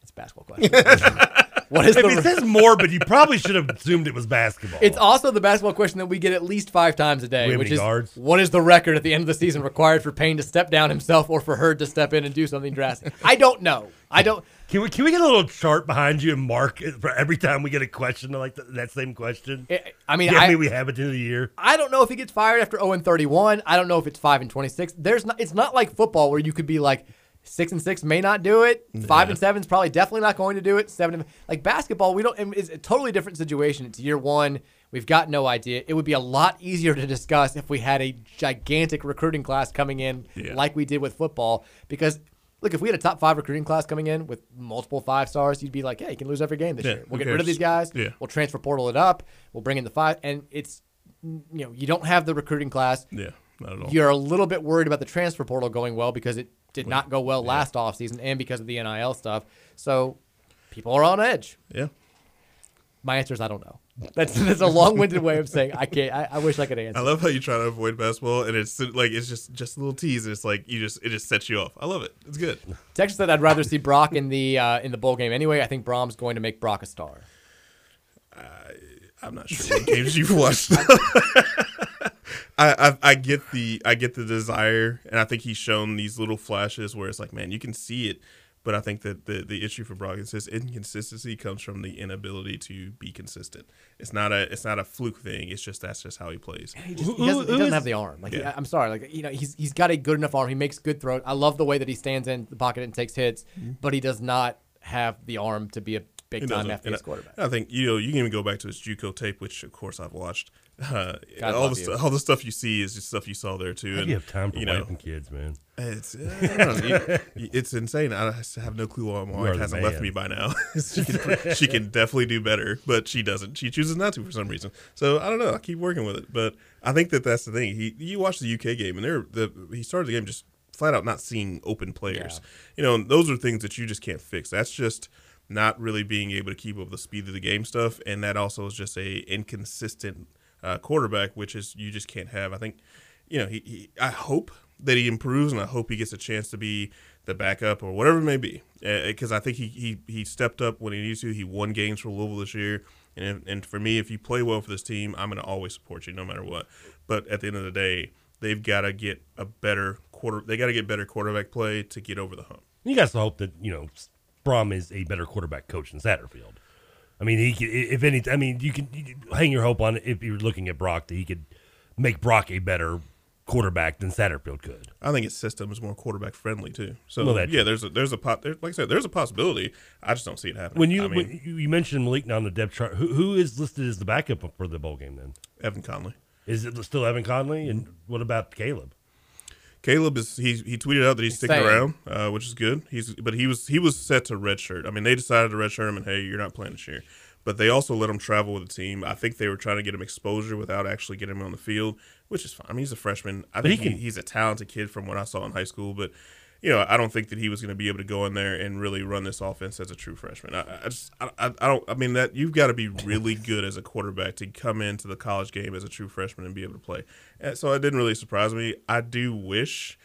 It's 0.00 0.10
a 0.10 0.14
basketball 0.14 0.46
question. 0.46 0.70
what 1.68 1.86
is 1.86 1.96
if 1.96 2.04
the? 2.04 2.10
it 2.10 2.22
says 2.22 2.44
morbid, 2.44 2.92
you 2.92 3.00
probably 3.00 3.38
should 3.38 3.54
have 3.54 3.68
assumed 3.70 4.06
it 4.06 4.14
was 4.14 4.26
basketball. 4.26 4.78
It's 4.82 4.96
also 4.96 5.30
the 5.30 5.40
basketball 5.40 5.72
question 5.72 5.98
that 5.98 6.06
we 6.06 6.18
get 6.18 6.32
at 6.32 6.42
least 6.42 6.70
five 6.70 6.96
times 6.96 7.22
a 7.22 7.28
day, 7.28 7.56
which 7.56 7.70
is 7.70 7.78
guards? 7.78 8.16
what 8.16 8.40
is 8.40 8.50
the 8.50 8.60
record 8.60 8.96
at 8.96 9.02
the 9.02 9.14
end 9.14 9.22
of 9.22 9.26
the 9.26 9.34
season 9.34 9.62
required 9.62 10.02
for 10.02 10.12
Payne 10.12 10.36
to 10.36 10.42
step 10.42 10.70
down 10.70 10.90
himself 10.90 11.30
or 11.30 11.40
for 11.40 11.56
Heird 11.56 11.78
to 11.80 11.86
step 11.86 12.12
in 12.12 12.24
and 12.24 12.34
do 12.34 12.46
something 12.46 12.72
drastic? 12.74 13.14
I 13.24 13.36
don't 13.36 13.62
know. 13.62 13.88
I 14.10 14.22
don't. 14.22 14.44
Can 14.68 14.80
we 14.82 14.88
can 14.88 15.04
we 15.04 15.10
get 15.10 15.20
a 15.20 15.24
little 15.24 15.44
chart 15.44 15.86
behind 15.86 16.22
you 16.22 16.32
and 16.32 16.42
mark 16.42 16.80
it 16.80 16.94
for 17.00 17.10
every 17.10 17.36
time 17.36 17.62
we 17.62 17.70
get 17.70 17.82
a 17.82 17.86
question 17.86 18.30
like 18.32 18.54
th- 18.54 18.68
that 18.70 18.90
same 18.92 19.14
question? 19.14 19.66
I 20.08 20.16
mean, 20.16 20.34
I- 20.34 20.48
me 20.48 20.56
we 20.56 20.68
have 20.68 20.88
it 20.88 20.98
in 20.98 21.10
the 21.10 21.18
year. 21.18 21.52
I 21.58 21.76
don't 21.76 21.90
know 21.90 22.02
if 22.02 22.08
he 22.08 22.16
gets 22.16 22.32
fired 22.32 22.60
after 22.60 22.78
0 22.78 22.92
and 22.92 23.04
31. 23.04 23.62
I 23.66 23.76
don't 23.76 23.88
know 23.88 23.98
if 23.98 24.06
it's 24.06 24.18
5 24.18 24.40
and 24.42 24.50
26. 24.50 24.94
There's 24.96 25.26
not. 25.26 25.40
It's 25.40 25.52
not 25.54 25.74
like 25.74 25.94
football 25.96 26.30
where 26.30 26.40
you 26.40 26.52
could 26.52 26.66
be 26.66 26.78
like 26.78 27.06
six 27.44 27.70
and 27.72 27.80
six 27.80 28.02
may 28.02 28.20
not 28.20 28.42
do 28.42 28.64
it. 28.64 28.86
Five 29.06 29.28
and 29.30 29.38
seven 29.38 29.60
is 29.60 29.66
probably 29.66 29.90
definitely 29.90 30.22
not 30.22 30.36
going 30.36 30.56
to 30.56 30.62
do 30.62 30.78
it. 30.78 30.90
Seven 30.90 31.14
and, 31.20 31.24
like 31.48 31.62
basketball, 31.62 32.14
we 32.14 32.22
don't. 32.22 32.38
It's 32.56 32.68
a 32.70 32.78
totally 32.78 33.12
different 33.12 33.38
situation. 33.38 33.86
It's 33.86 34.00
year 34.00 34.18
one. 34.18 34.60
We've 34.90 35.06
got 35.06 35.28
no 35.28 35.46
idea. 35.46 35.82
It 35.88 35.94
would 35.94 36.04
be 36.04 36.12
a 36.12 36.20
lot 36.20 36.56
easier 36.60 36.94
to 36.94 37.06
discuss 37.06 37.56
if 37.56 37.68
we 37.68 37.80
had 37.80 38.00
a 38.00 38.16
gigantic 38.36 39.02
recruiting 39.04 39.42
class 39.42 39.72
coming 39.72 40.00
in 40.00 40.26
Yeah. 40.34 40.54
like 40.54 40.76
we 40.76 40.84
did 40.84 40.98
with 40.98 41.14
football. 41.14 41.64
Because 41.88 42.20
look, 42.60 42.74
if 42.74 42.80
we 42.80 42.88
had 42.88 42.94
a 42.94 43.02
top 43.02 43.18
five 43.20 43.36
recruiting 43.36 43.64
class 43.64 43.84
coming 43.86 44.06
in 44.06 44.26
with 44.26 44.42
multiple 44.56 45.00
five 45.00 45.28
stars, 45.28 45.62
you'd 45.62 45.72
be 45.72 45.82
like, 45.82 46.00
hey, 46.00 46.10
you 46.10 46.16
can 46.16 46.28
lose 46.28 46.40
every 46.40 46.56
game 46.56 46.76
this 46.76 46.86
Yeah, 46.86 46.92
year. 46.94 47.04
We'll 47.08 47.18
get 47.18 47.26
rid 47.26 47.40
of 47.40 47.46
these 47.46 47.58
guys. 47.58 47.90
Yeah. 47.94 48.10
We'll 48.20 48.28
transfer 48.28 48.58
portal 48.58 48.88
it 48.88 48.96
up. 48.96 49.22
We'll 49.52 49.62
bring 49.62 49.78
in 49.78 49.84
the 49.84 49.90
five, 49.90 50.18
and 50.22 50.44
it's 50.50 50.80
you 51.22 51.42
know 51.52 51.72
you 51.72 51.86
don't 51.86 52.06
have 52.06 52.24
the 52.26 52.34
recruiting 52.34 52.70
class. 52.70 53.06
Yeah, 53.10 53.30
not 53.60 53.72
at 53.72 53.82
all. 53.82 53.90
You're 53.90 54.10
a 54.10 54.16
little 54.16 54.46
bit 54.46 54.62
worried 54.62 54.86
about 54.86 55.00
the 55.00 55.06
transfer 55.06 55.44
portal 55.44 55.70
going 55.70 55.96
well 55.96 56.12
because 56.12 56.36
it 56.36 56.48
did 56.74 56.86
not 56.86 57.08
go 57.08 57.20
well 57.20 57.42
last 57.42 57.74
offseason 57.74 58.20
and 58.22 58.38
because 58.38 58.60
of 58.60 58.66
the 58.66 58.82
NIL 58.82 59.14
stuff. 59.14 59.44
So 59.76 60.18
people 60.70 60.92
are 60.92 61.02
on 61.02 61.20
edge. 61.20 61.56
Yeah. 61.74 61.88
My 63.02 63.16
answer 63.16 63.32
is 63.32 63.40
I 63.40 63.48
don't 63.48 63.64
know. 63.64 63.78
That's 64.14 64.34
that's 64.34 64.60
a 64.60 64.66
long-winded 64.66 65.22
way 65.22 65.38
of 65.38 65.48
saying 65.48 65.72
I 65.74 65.86
can't. 65.86 66.12
I, 66.12 66.28
I 66.32 66.38
wish 66.38 66.58
I 66.58 66.66
could 66.66 66.78
answer. 66.80 66.98
I 66.98 67.02
love 67.02 67.20
how 67.20 67.28
you 67.28 67.38
try 67.40 67.56
to 67.56 67.62
avoid 67.62 67.96
basketball, 67.96 68.42
and 68.42 68.56
it's 68.56 68.80
like 68.80 69.12
it's 69.12 69.28
just 69.28 69.52
just 69.52 69.76
a 69.76 69.80
little 69.80 69.94
tease, 69.94 70.26
and 70.26 70.32
it's 70.32 70.44
like 70.44 70.68
you 70.68 70.80
just 70.80 71.02
it 71.02 71.10
just 71.10 71.28
sets 71.28 71.48
you 71.48 71.58
off. 71.58 71.72
I 71.78 71.86
love 71.86 72.02
it. 72.02 72.14
It's 72.26 72.36
good. 72.36 72.58
Texas 72.94 73.16
said 73.16 73.30
I'd 73.30 73.40
rather 73.40 73.62
see 73.62 73.78
Brock 73.78 74.14
in 74.14 74.30
the 74.30 74.58
uh, 74.58 74.80
in 74.80 74.90
the 74.90 74.98
bowl 74.98 75.16
game 75.16 75.32
anyway. 75.32 75.60
I 75.60 75.66
think 75.66 75.84
Brohm's 75.86 76.16
going 76.16 76.34
to 76.34 76.40
make 76.40 76.60
Brock 76.60 76.82
a 76.82 76.86
star. 76.86 77.20
I'm 79.24 79.34
not 79.34 79.48
sure 79.48 79.78
what 79.78 79.86
games 79.86 80.16
you've 80.16 80.34
watched. 80.34 80.70
I, 82.58 82.74
I 83.02 83.10
I 83.10 83.14
get 83.14 83.50
the 83.52 83.80
I 83.84 83.94
get 83.94 84.14
the 84.14 84.24
desire, 84.24 85.00
and 85.08 85.18
I 85.18 85.24
think 85.24 85.42
he's 85.42 85.56
shown 85.56 85.96
these 85.96 86.18
little 86.18 86.36
flashes 86.36 86.94
where 86.94 87.08
it's 87.08 87.18
like, 87.18 87.32
man, 87.32 87.50
you 87.50 87.58
can 87.58 87.72
see 87.72 88.08
it. 88.08 88.20
But 88.62 88.74
I 88.74 88.80
think 88.80 89.02
that 89.02 89.26
the, 89.26 89.42
the 89.42 89.62
issue 89.62 89.84
for 89.84 89.94
Brock 89.94 90.16
is 90.16 90.30
his 90.30 90.48
inconsistency 90.48 91.36
comes 91.36 91.60
from 91.60 91.82
the 91.82 92.00
inability 92.00 92.56
to 92.58 92.92
be 92.92 93.12
consistent. 93.12 93.66
It's 93.98 94.14
not 94.14 94.32
a 94.32 94.50
it's 94.50 94.64
not 94.64 94.78
a 94.78 94.84
fluke 94.84 95.20
thing. 95.20 95.50
It's 95.50 95.60
just 95.60 95.82
that's 95.82 96.02
just 96.02 96.18
how 96.18 96.30
he 96.30 96.38
plays. 96.38 96.72
He, 96.72 96.94
just, 96.94 97.10
he 97.10 97.26
doesn't, 97.26 97.46
he 97.46 97.58
doesn't 97.58 97.74
have 97.74 97.84
the 97.84 97.92
arm. 97.92 98.22
Like 98.22 98.32
he- 98.32 98.42
I'm 98.42 98.64
sorry, 98.64 98.88
like 98.88 99.14
you 99.14 99.22
know, 99.22 99.28
he's 99.28 99.54
he's 99.56 99.74
got 99.74 99.90
a 99.90 99.98
good 99.98 100.16
enough 100.16 100.34
arm. 100.34 100.48
He 100.48 100.54
makes 100.54 100.78
good 100.78 100.98
throws. 100.98 101.20
I 101.26 101.34
love 101.34 101.58
the 101.58 101.64
way 101.66 101.76
that 101.76 101.88
he 101.88 101.94
stands 101.94 102.26
in 102.26 102.46
the 102.48 102.56
pocket 102.56 102.84
and 102.84 102.94
takes 102.94 103.14
hits, 103.14 103.44
mm-hmm. 103.60 103.72
but 103.82 103.92
he 103.92 104.00
does 104.00 104.22
not 104.22 104.58
have 104.80 105.16
the 105.26 105.36
arm 105.36 105.68
to 105.70 105.82
be 105.82 105.96
a 105.96 106.02
big 106.30 106.42
He 106.42 106.48
time 106.48 106.66
doesn't. 106.68 106.84
FBS 106.84 106.86
And 106.86 106.94
I- 106.94 106.98
quarterback. 106.98 107.38
I 107.38 107.48
think 107.48 107.70
you 107.70 107.86
know 107.86 107.98
you 107.98 108.08
can 108.08 108.18
even 108.20 108.32
go 108.32 108.42
back 108.42 108.60
to 108.60 108.68
his 108.68 108.80
JUCO 108.80 109.14
tape, 109.14 109.42
which 109.42 109.62
of 109.62 109.72
course 109.72 110.00
I've 110.00 110.12
watched. 110.14 110.50
Uh, 110.90 111.16
all 111.42 111.68
the 111.68 111.76
you. 111.78 111.84
stu- 111.84 111.92
all 111.92 112.10
the 112.10 112.18
stuff 112.18 112.44
you 112.44 112.50
see 112.50 112.82
is 112.82 112.94
just 112.94 113.06
stuff 113.06 113.28
you 113.28 113.34
saw 113.34 113.56
there 113.56 113.74
too. 113.74 113.94
How 113.94 114.02
do 114.02 114.08
you 114.08 114.14
have 114.14 114.26
time 114.26 114.50
for 114.50 114.58
you 114.58 114.66
know, 114.66 114.80
wiping 114.80 114.96
kids, 114.96 115.30
man? 115.30 115.54
It's 115.78 116.16
uh, 116.16 116.36
I 116.42 116.56
don't 116.56 116.88
know, 116.88 117.18
you- 117.36 117.50
it's 117.52 117.72
insane. 117.72 118.12
I 118.12 118.32
have 118.60 118.74
no 118.76 118.86
clue 118.88 119.06
why 119.12 119.24
my 119.24 119.30
You 119.32 119.38
wife 119.38 119.54
are 119.54 119.58
hasn't 119.58 119.82
left 119.84 120.00
me 120.00 120.10
by 120.10 120.26
now. 120.26 120.52
she, 120.84 121.04
can, 121.04 121.54
she 121.54 121.66
can 121.68 121.90
definitely 121.90 122.26
do 122.26 122.40
better, 122.40 122.80
but 122.86 123.06
she 123.06 123.22
doesn't. 123.22 123.56
She 123.56 123.70
chooses 123.70 123.96
not 123.96 124.14
to 124.14 124.24
for 124.24 124.32
some 124.32 124.48
reason. 124.48 124.72
So 124.96 125.20
I 125.20 125.30
don't 125.30 125.38
know. 125.38 125.54
I 125.54 125.58
keep 125.58 125.78
working 125.78 126.04
with 126.04 126.16
it, 126.16 126.32
but 126.32 126.56
I 126.82 126.92
think 126.92 127.10
that 127.10 127.22
that's 127.22 127.44
the 127.44 127.52
thing. 127.52 127.76
He 127.76 127.94
you 127.98 128.18
watch 128.18 128.40
the 128.40 128.52
UK 128.52 128.76
game 128.76 128.96
and 128.96 129.04
they're 129.04 129.26
the 129.30 129.52
he 129.72 129.84
started 129.84 130.08
the 130.08 130.12
game 130.12 130.26
just 130.26 130.44
flat 130.76 130.92
out 130.92 131.04
not 131.04 131.20
seeing 131.20 131.60
open 131.62 131.92
players. 131.92 132.40
You 132.76 132.82
know, 132.82 132.96
and 132.96 133.08
those 133.08 133.30
are 133.30 133.36
things 133.36 133.62
that 133.62 133.78
you 133.78 133.86
just 133.86 134.02
can't 134.02 134.20
fix. 134.20 134.50
That's 134.50 134.72
just 134.72 135.08
not 135.48 135.78
really 135.78 136.02
being 136.02 136.32
able 136.32 136.50
to 136.50 136.56
keep 136.56 136.78
up 136.78 136.90
the 136.90 136.98
speed 136.98 137.28
of 137.28 137.32
the 137.34 137.38
game 137.40 137.64
stuff, 137.64 138.00
and 138.06 138.24
that 138.24 138.36
also 138.36 138.66
is 138.66 138.74
just 138.74 138.96
a 138.98 139.18
inconsistent 139.32 140.26
uh, 140.64 140.78
quarterback, 140.78 141.30
which 141.34 141.54
is 141.54 141.76
you 141.76 141.90
just 141.90 142.08
can't 142.08 142.30
have. 142.30 142.52
I 142.52 142.58
think, 142.58 142.78
you 143.28 143.38
know, 143.38 143.46
he, 143.46 143.62
he 143.64 143.90
I 144.00 144.08
hope 144.08 144.50
that 144.80 144.96
he 144.96 145.06
improves, 145.06 145.52
and 145.52 145.60
I 145.60 145.66
hope 145.66 145.90
he 145.90 145.96
gets 145.96 146.12
a 146.12 146.16
chance 146.16 146.50
to 146.50 146.56
be 146.56 146.90
the 147.26 147.34
backup 147.34 147.82
or 147.82 147.92
whatever 147.92 148.18
it 148.18 148.22
may 148.22 148.36
be, 148.36 148.62
because 148.80 149.30
I 149.30 149.40
think 149.40 149.56
he, 149.56 149.68
he 149.68 149.98
he 150.06 150.24
stepped 150.24 150.60
up 150.60 150.80
when 150.80 150.92
he 150.92 151.00
needs 151.00 151.20
to. 151.20 151.32
He 151.32 151.44
won 151.44 151.72
games 151.72 152.00
for 152.00 152.08
Louisville 152.08 152.38
this 152.38 152.54
year. 152.54 152.84
And 153.16 153.24
if, 153.24 153.46
and 153.46 153.64
for 153.64 153.78
me, 153.78 153.98
if 153.98 154.10
you 154.10 154.18
play 154.18 154.42
well 154.42 154.60
for 154.60 154.70
this 154.70 154.82
team, 154.82 155.14
I'm 155.16 155.28
going 155.30 155.40
to 155.40 155.46
always 155.46 155.72
support 155.74 156.06
you 156.06 156.12
no 156.12 156.24
matter 156.24 156.42
what. 156.42 156.66
But 157.06 157.28
at 157.28 157.40
the 157.40 157.46
end 157.46 157.56
of 157.56 157.62
the 157.62 157.70
day, 157.70 158.10
they've 158.40 158.60
got 158.60 158.80
to 158.80 158.92
get 158.92 159.22
a 159.36 159.44
better 159.44 159.98
quarter. 160.10 160.42
They 160.44 160.56
got 160.56 160.66
to 160.66 160.72
get 160.72 160.88
better 160.88 161.06
quarterback 161.06 161.50
play 161.50 161.82
to 161.82 162.00
get 162.00 162.18
over 162.18 162.34
the 162.34 162.42
hump. 162.42 162.62
You 162.82 162.96
guys 162.96 163.12
hope 163.12 163.38
that 163.38 163.52
you 163.60 163.70
know 163.70 163.88
Brohm 164.44 164.74
is 164.74 164.90
a 164.92 165.04
better 165.04 165.26
quarterback 165.26 165.68
coach 165.68 165.92
than 165.92 166.00
Satterfield. 166.00 166.54
I 167.24 167.26
mean, 167.26 167.38
he 167.38 167.54
could, 167.54 167.70
if 167.70 168.04
any. 168.04 168.22
I 168.30 168.36
mean, 168.36 168.60
you 168.60 168.70
can 168.70 168.86
you 168.92 169.02
can 169.02 169.22
hang 169.32 169.50
your 169.50 169.62
hope 169.62 169.80
on 169.80 169.96
if 170.04 170.22
you're 170.22 170.36
looking 170.36 170.68
at 170.68 170.76
Brock 170.76 171.06
that 171.06 171.14
he 171.14 171.24
could 171.24 171.46
make 171.96 172.20
Brock 172.20 172.50
a 172.50 172.58
better 172.58 173.00
quarterback 173.46 173.98
than 173.98 174.10
Satterfield 174.10 174.60
could. 174.60 174.88
I 175.00 175.10
think 175.10 175.24
his 175.24 175.34
system 175.34 175.72
is 175.72 175.80
more 175.80 175.94
quarterback 175.94 176.34
friendly 176.34 176.70
too. 176.70 176.96
So 177.08 177.24
Well, 177.24 177.48
yeah, 177.48 177.62
there's 177.62 177.82
a 177.82 177.88
there's 177.88 178.12
a 178.12 178.18
pot. 178.18 178.42
There, 178.42 178.56
like 178.60 178.70
I 178.70 178.72
said, 178.72 178.90
there's 178.90 179.06
a 179.06 179.08
possibility. 179.08 179.72
I 180.02 180.12
just 180.12 180.26
don't 180.26 180.38
see 180.38 180.50
it 180.50 180.56
happening. 180.56 180.80
When 180.80 180.90
you 180.90 181.04
I 181.04 181.08
mean, 181.08 181.16
when 181.16 181.58
you, 181.58 181.68
mentioned 181.70 182.04
Malik 182.04 182.26
now 182.26 182.36
on 182.36 182.44
the 182.44 182.50
depth 182.50 182.74
chart, 182.74 182.96
who, 182.96 183.06
who 183.14 183.34
is 183.34 183.58
listed 183.58 183.88
as 183.88 183.98
the 183.98 184.04
backup 184.04 184.44
for 184.54 184.68
the 184.68 184.78
bowl 184.78 184.96
game? 184.96 185.16
Then 185.16 185.32
Evan 185.62 185.80
Conley. 185.80 186.12
Is 186.46 186.66
it 186.66 186.76
still 186.84 187.06
Evan 187.06 187.24
Conley? 187.24 187.70
And 187.70 187.86
mm. 187.86 187.92
what 188.06 188.20
about 188.20 188.54
Caleb? 188.54 188.94
Caleb 189.84 190.16
is 190.18 190.36
he 190.36 190.54
he 190.54 190.76
tweeted 190.78 191.06
out 191.06 191.16
that 191.18 191.22
he's 191.22 191.36
sticking 191.36 191.56
Same. 191.56 191.66
around, 191.66 191.94
uh, 192.06 192.30
which 192.30 192.46
is 192.46 192.54
good. 192.54 192.82
He's 192.90 193.14
but 193.14 193.34
he 193.34 193.46
was 193.46 193.66
he 193.68 193.78
was 193.78 193.96
set 193.96 194.24
to 194.26 194.34
redshirt. 194.34 194.86
I 194.86 194.90
mean, 194.90 195.04
they 195.04 195.14
decided 195.14 195.50
to 195.50 195.56
redshirt 195.56 195.88
him 195.88 195.96
and 195.98 196.06
hey, 196.06 196.20
you're 196.22 196.38
not 196.38 196.54
playing 196.54 196.72
this 196.72 196.88
year. 196.88 197.02
But 197.44 197.58
they 197.58 197.68
also 197.68 197.94
let 197.94 198.08
him 198.08 198.16
travel 198.16 198.54
with 198.54 198.66
the 198.66 198.72
team. 198.74 199.04
I 199.04 199.14
think 199.14 199.36
they 199.36 199.48
were 199.48 199.58
trying 199.58 199.76
to 199.76 199.82
get 199.82 199.92
him 199.94 200.00
exposure 200.00 200.56
without 200.56 200.86
actually 200.86 201.18
getting 201.18 201.36
him 201.36 201.42
on 201.42 201.50
the 201.52 201.58
field, 201.58 201.98
which 202.28 202.42
is 202.46 202.54
fine. 202.54 202.66
I 202.70 202.72
mean, 202.72 202.78
he's 202.78 202.92
a 202.92 202.96
freshman. 202.96 203.44
I 203.52 203.60
But 203.60 203.68
think 203.68 203.80
he 203.82 203.88
can- 203.90 203.98
he's 203.98 204.16
a 204.16 204.22
talented 204.22 204.68
kid 204.68 204.90
from 204.90 205.04
what 205.04 205.18
I 205.18 205.24
saw 205.24 205.44
in 205.44 205.52
high 205.52 205.64
school. 205.64 205.92
But 205.92 206.10
you 206.64 206.70
know, 206.70 206.86
I 206.88 206.96
don't 206.96 207.12
think 207.12 207.28
that 207.28 207.38
he 207.38 207.50
was 207.50 207.60
going 207.60 207.68
to 207.68 207.74
be 207.74 207.88
able 207.88 207.98
to 207.98 208.04
go 208.04 208.24
in 208.24 208.32
there 208.32 208.54
and 208.54 208.80
really 208.80 209.02
run 209.02 209.24
this 209.24 209.42
offense 209.42 209.78
as 209.80 209.90
a 209.90 209.94
true 209.94 210.16
freshman. 210.16 210.54
I, 210.54 210.78
I 210.82 210.88
just 210.88 211.12
I, 211.20 211.28
I 211.38 211.66
don't. 211.66 211.84
I 211.86 211.92
mean 211.92 212.14
that 212.14 212.34
you've 212.34 212.52
got 212.52 212.68
to 212.68 212.72
be 212.74 212.88
really 212.88 213.34
good 213.34 213.64
as 213.66 213.76
a 213.76 213.82
quarterback 213.82 214.36
to 214.36 214.46
come 214.46 214.80
into 214.80 215.06
the 215.06 215.14
college 215.14 215.52
game 215.52 215.74
as 215.74 215.84
a 215.84 215.90
true 215.90 216.08
freshman 216.08 216.46
and 216.46 216.54
be 216.54 216.62
able 216.62 216.72
to 216.72 216.78
play. 216.78 217.04
And 217.38 217.58
so 217.58 217.70
it 217.72 217.80
didn't 217.80 217.98
really 217.98 218.14
surprise 218.14 218.54
me. 218.54 218.76
I 218.88 219.02
do 219.02 219.34
wish 219.36 219.98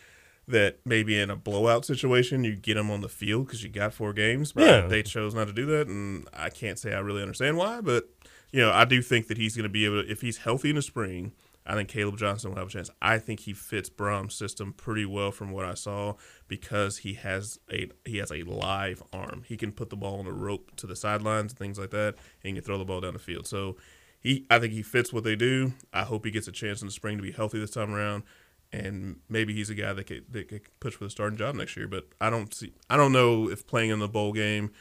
that 0.49 0.79
maybe 0.83 1.17
in 1.17 1.29
a 1.29 1.37
blowout 1.37 1.85
situation 1.85 2.43
you 2.43 2.57
get 2.57 2.75
him 2.75 2.91
on 2.91 2.99
the 2.99 3.07
field 3.07 3.45
because 3.45 3.63
you 3.63 3.69
got 3.69 3.93
four 3.93 4.11
games. 4.11 4.51
But 4.51 4.65
Yeah. 4.65 4.87
they 4.87 5.01
chose 5.01 5.33
not 5.33 5.47
to 5.47 5.53
do 5.53 5.65
that, 5.67 5.87
and 5.87 6.27
I 6.33 6.49
can't 6.49 6.77
say 6.77 6.93
I 6.93 6.99
really 6.99 7.21
understand 7.21 7.55
why. 7.55 7.79
But 7.79 8.09
you 8.51 8.59
know, 8.59 8.71
I 8.71 8.83
do 8.83 9.01
think 9.01 9.27
that 9.29 9.37
he's 9.37 9.55
going 9.55 9.63
to 9.63 9.69
be 9.69 9.85
able 9.85 10.03
to 10.03 10.11
if 10.11 10.19
he's 10.19 10.39
healthy 10.39 10.71
in 10.71 10.75
the 10.75 10.81
spring. 10.81 11.31
I 11.69 11.75
think 11.75 11.87
Caleb 11.87 12.17
Johnson 12.17 12.49
will 12.49 12.57
have 12.57 12.69
a 12.69 12.71
chance. 12.71 12.89
I 12.99 13.19
think 13.19 13.41
he 13.41 13.53
fits 13.53 13.91
Brohm's 13.91 14.33
system 14.33 14.73
pretty 14.73 15.05
well 15.05 15.31
from 15.31 15.51
what 15.51 15.65
I 15.65 15.75
saw 15.75 16.15
because 16.47 16.97
he 16.97 17.13
has 17.13 17.59
a 17.71 17.91
he 18.05 18.17
has 18.17 18.31
a 18.31 18.41
live 18.41 19.03
arm. 19.13 19.43
He 19.45 19.55
can 19.55 19.71
put 19.71 19.91
the 19.91 19.95
ball 19.95 20.19
on 20.19 20.25
a 20.25 20.31
rope 20.31 20.75
to 20.77 20.87
the 20.87 20.95
sidelines 20.95 21.51
and 21.51 21.59
things 21.59 21.77
like 21.77 21.91
that, 21.91 22.15
and 22.15 22.15
he 22.41 22.53
can 22.53 22.63
throw 22.63 22.79
the 22.79 22.85
ball 22.85 23.01
down 23.01 23.13
the 23.13 23.19
field. 23.19 23.45
So 23.45 23.77
he 24.19 24.47
I 24.49 24.57
think 24.57 24.73
he 24.73 24.81
fits 24.81 25.13
what 25.13 25.23
they 25.23 25.35
do. 25.35 25.73
I 25.93 26.05
hope 26.05 26.25
he 26.25 26.31
gets 26.31 26.47
a 26.47 26.51
chance 26.51 26.81
in 26.81 26.87
the 26.87 26.91
spring 26.91 27.17
to 27.17 27.23
be 27.23 27.31
healthy 27.31 27.59
this 27.59 27.71
time 27.71 27.93
around. 27.93 28.23
And 28.71 29.17
maybe 29.29 29.53
he's 29.53 29.69
a 29.69 29.75
guy 29.75 29.93
that 29.93 30.05
could, 30.05 30.25
that 30.31 30.47
could 30.47 30.61
push 30.79 30.93
for 30.93 31.03
the 31.03 31.09
starting 31.09 31.37
job 31.37 31.55
next 31.55 31.75
year. 31.75 31.87
But 31.87 32.07
I 32.19 32.29
don't 32.29 32.53
see. 32.53 32.73
I 32.89 32.97
don't 32.97 33.11
know 33.11 33.49
if 33.49 33.65
playing 33.65 33.89
in 33.89 33.97
the 33.97 34.07
bowl 34.07 34.31
game, 34.31 34.71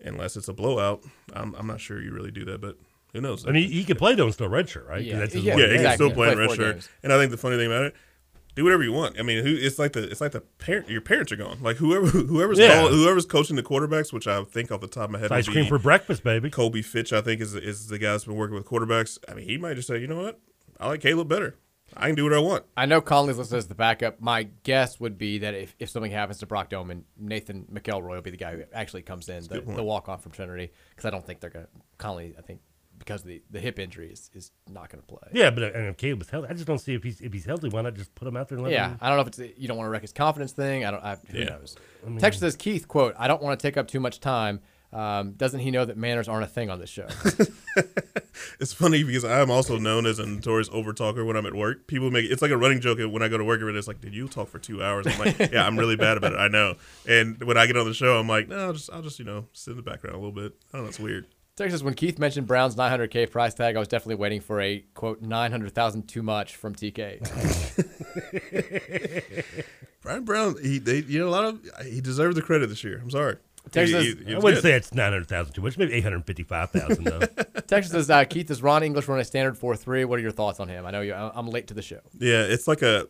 unless 0.00 0.36
it's 0.36 0.48
a 0.48 0.52
blowout. 0.52 1.04
I'm, 1.32 1.54
I'm 1.54 1.66
not 1.68 1.80
sure 1.80 2.00
you 2.00 2.12
really 2.12 2.32
do 2.32 2.44
that. 2.46 2.60
But 2.60 2.78
who 3.12 3.20
knows? 3.20 3.46
I 3.46 3.50
mean, 3.52 3.70
he 3.70 3.84
could 3.84 3.98
play 3.98 4.14
though 4.14 4.24
and 4.24 4.34
still 4.34 4.48
redshirt, 4.48 4.86
right? 4.88 4.98
'Cause 4.98 5.06
Yeah, 5.06 5.18
that's 5.18 5.32
his 5.34 5.44
yeah, 5.44 5.54
one 5.54 5.70
he 5.70 5.76
can 5.78 5.94
still 5.94 6.10
play 6.10 6.28
in 6.28 6.34
Play 6.34 6.46
red 6.46 6.56
shirt. 6.56 6.74
games. 6.76 6.88
And 7.02 7.12
I 7.12 7.18
think 7.18 7.30
the 7.30 7.36
funny 7.36 7.56
thing 7.56 7.66
about 7.66 7.84
it, 7.84 7.94
do 8.54 8.64
whatever 8.64 8.82
you 8.82 8.92
want. 8.92 9.18
I 9.18 9.22
mean, 9.22 9.44
who 9.44 9.54
it's 9.54 9.78
like 9.78 9.92
the 9.92 10.02
it's 10.10 10.20
like 10.20 10.32
the 10.32 10.40
parent. 10.40 10.88
Your 10.90 11.00
parents 11.00 11.30
are 11.32 11.36
gone. 11.36 11.58
Like 11.62 11.76
whoever 11.76 12.06
whoever's 12.08 12.58
Yeah. 12.58 12.80
call- 12.80 12.88
whoever's 12.90 13.24
coaching 13.26 13.56
the 13.56 13.62
quarterbacks, 13.62 14.12
which 14.12 14.26
I 14.26 14.42
think 14.44 14.70
off 14.72 14.80
the 14.80 14.88
top 14.88 15.04
of 15.04 15.10
my 15.12 15.18
head, 15.20 15.30
Ice 15.32 15.48
cream 15.48 15.66
for 15.66 15.78
breakfast, 15.78 16.24
baby. 16.24 16.50
Kobe 16.50 16.82
Fitch, 16.82 17.12
I 17.12 17.20
think 17.20 17.40
is 17.40 17.54
is 17.54 17.86
the 17.88 17.98
guy 17.98 18.12
that's 18.12 18.24
been 18.24 18.36
working 18.36 18.56
with 18.56 18.64
quarterbacks. 18.66 19.18
I 19.28 19.34
mean, 19.34 19.44
he 19.48 19.58
might 19.58 19.74
just 19.74 19.86
say, 19.88 19.98
you 19.98 20.06
know 20.08 20.20
what, 20.22 20.40
I 20.80 20.88
like 20.88 21.00
Caleb 21.00 21.28
better. 21.28 21.56
I 21.96 22.08
can 22.08 22.16
do 22.16 22.24
what 22.24 22.34
I 22.34 22.38
want. 22.38 22.64
I 22.76 22.84
know 22.84 23.00
Conley's 23.00 23.38
listed 23.38 23.56
as 23.56 23.66
the 23.68 23.74
backup. 23.74 24.20
My 24.20 24.42
guess 24.62 25.00
would 25.00 25.16
be 25.16 25.38
that 25.38 25.54
if, 25.54 25.74
if 25.78 25.88
something 25.88 26.12
happens 26.12 26.38
to 26.40 26.46
Brock 26.46 26.68
Domann, 26.68 27.04
Nathan 27.18 27.66
McElroy 27.72 28.10
will 28.16 28.20
be 28.20 28.30
the 28.30 28.36
guy 28.36 28.54
who 28.56 28.64
actually 28.74 29.00
comes 29.00 29.26
in, 29.30 29.42
the, 29.44 29.62
good 29.62 29.74
the 29.74 29.82
walk 29.82 30.06
on 30.06 30.18
from 30.18 30.32
Trinity, 30.32 30.70
because 30.90 31.06
I 31.06 31.10
don't 31.10 31.24
think 31.26 31.40
they're 31.40 31.48
going 31.48 31.64
to. 31.64 31.70
Conley, 31.96 32.34
I 32.38 32.42
think, 32.42 32.60
because 33.08 33.22
of 33.22 33.28
the, 33.28 33.42
the 33.50 33.58
hip 33.58 33.78
injury, 33.78 34.10
is, 34.12 34.30
is 34.34 34.50
not 34.70 34.90
going 34.90 35.00
to 35.02 35.06
play. 35.06 35.28
Yeah, 35.32 35.48
but 35.50 35.62
and 35.74 35.86
if 35.88 35.96
Caleb 35.96 36.20
is 36.20 36.28
healthy, 36.30 36.48
I 36.50 36.52
just 36.52 36.66
don't 36.66 36.78
see 36.78 36.92
if 36.94 37.02
he's 37.02 37.20
if 37.22 37.32
he's 37.32 37.46
healthy. 37.46 37.70
Why 37.70 37.80
not 37.80 37.94
just 37.94 38.14
put 38.14 38.28
him 38.28 38.36
out 38.36 38.48
there 38.48 38.56
and 38.58 38.64
let 38.64 38.72
Yeah, 38.74 38.90
him? 38.90 38.98
I 39.00 39.08
don't 39.08 39.16
know 39.16 39.22
if 39.22 39.28
it's 39.28 39.58
you 39.58 39.66
don't 39.66 39.78
want 39.78 39.86
to 39.86 39.90
wreck 39.90 40.02
his 40.02 40.12
confidence 40.12 40.52
thing. 40.52 40.84
I 40.84 40.90
don't. 40.90 41.02
I, 41.02 41.16
who 41.30 41.38
Yeah. 41.38 41.44
knows? 41.46 41.76
I 42.06 42.10
mean- 42.10 42.18
Texas 42.18 42.40
says 42.40 42.56
Keith 42.56 42.86
quote: 42.86 43.14
"I 43.18 43.26
don't 43.28 43.42
want 43.42 43.58
to 43.58 43.66
take 43.66 43.76
up 43.78 43.88
too 43.88 44.00
much 44.00 44.20
time. 44.20 44.60
Um, 44.92 45.32
doesn't 45.32 45.60
he 45.60 45.70
know 45.70 45.84
that 45.84 45.96
manners 45.98 46.28
aren't 46.28 46.44
a 46.44 46.48
thing 46.48 46.68
on 46.70 46.78
this 46.80 46.90
show?" 46.90 47.08
It's 48.60 48.72
funny 48.72 49.02
because 49.02 49.24
I 49.24 49.40
am 49.40 49.50
also 49.50 49.78
known 49.78 50.06
as 50.06 50.18
a 50.20 50.26
notorious 50.26 50.68
overtalker 50.68 51.26
when 51.26 51.36
I'm 51.36 51.46
at 51.46 51.54
work. 51.54 51.86
People 51.88 52.10
make 52.12 52.30
it's 52.30 52.40
like 52.42 52.52
a 52.52 52.56
running 52.56 52.80
joke 52.80 52.98
when 52.98 53.20
I 53.22 53.28
go 53.28 53.36
to 53.36 53.44
work. 53.44 53.60
and 53.60 53.76
It's 53.76 53.88
like, 53.88 54.00
did 54.00 54.14
you 54.14 54.28
talk 54.28 54.48
for 54.48 54.58
two 54.60 54.82
hours? 54.82 55.06
I'm 55.08 55.18
like, 55.18 55.38
yeah, 55.52 55.66
I'm 55.66 55.76
really 55.78 55.96
bad 55.96 56.16
about 56.16 56.32
it. 56.34 56.36
I 56.38 56.46
know. 56.48 56.74
And 57.08 57.42
when 57.42 57.56
I 57.56 57.66
get 57.66 57.76
on 57.76 57.86
the 57.86 57.94
show, 57.94 58.16
I'm 58.18 58.28
like, 58.28 58.48
no, 58.48 58.66
I'll 58.66 58.72
just 58.72 58.90
I'll 58.92 59.02
just 59.02 59.18
you 59.18 59.24
know 59.24 59.46
sit 59.52 59.72
in 59.72 59.76
the 59.76 59.82
background 59.82 60.14
a 60.14 60.18
little 60.18 60.32
bit. 60.34 60.54
I 60.72 60.76
don't 60.76 60.84
know. 60.84 60.88
It's 60.88 61.00
weird. 61.00 61.26
Texas, 61.58 61.82
when 61.82 61.94
Keith 61.94 62.18
mentioned 62.18 62.46
Brown's 62.46 62.76
900K 62.76 63.30
price 63.30 63.52
tag, 63.52 63.74
I 63.76 63.78
was 63.80 63.88
definitely 63.88 64.14
waiting 64.14 64.40
for 64.40 64.60
a 64.60 64.84
quote 64.94 65.20
900,000 65.20 66.06
too 66.08 66.22
much 66.22 66.54
from 66.56 66.74
TK. 66.74 67.18
Bryan 70.02 70.24
Brown, 70.24 70.56
he 70.62 70.78
they 70.78 70.98
you 71.00 71.18
know 71.18 71.28
a 71.28 71.30
lot 71.30 71.44
of 71.44 71.60
he 71.84 72.00
deserved 72.00 72.36
the 72.36 72.42
credit 72.42 72.68
this 72.68 72.84
year. 72.84 72.98
I'm 73.02 73.10
sorry. 73.10 73.36
Texas- 73.72 74.02
He- 74.02 74.14
he- 74.14 74.24
he 74.24 74.34
I 74.34 74.38
wouldn't 74.38 74.62
good. 74.62 74.62
say 74.62 74.72
it's 74.72 74.94
nine 74.94 75.12
hundred 75.12 75.28
thousand 75.28 75.52
too 75.52 75.60
much. 75.60 75.76
Maybe 75.76 75.92
eight 75.92 76.02
hundred 76.04 76.24
fifty-five 76.24 76.70
thousand 76.70 77.04
though. 77.04 77.18
Texas 77.66 77.92
says, 77.92 78.08
uh, 78.08 78.24
Keith, 78.24 78.50
is 78.50 78.62
Ron 78.62 78.82
English 78.82 79.08
running 79.08 79.20
a 79.20 79.24
standard 79.26 79.54
4-3? 79.60 80.06
What 80.06 80.18
are 80.18 80.22
your 80.22 80.30
thoughts 80.30 80.58
on 80.58 80.68
him? 80.68 80.86
I 80.86 80.90
know 80.90 81.02
you. 81.02 81.12
I'm 81.12 81.48
late 81.48 81.66
to 81.66 81.74
the 81.74 81.82
show. 81.82 82.00
Yeah, 82.18 82.44
it's 82.44 82.66
like 82.66 82.80
a 82.80 83.06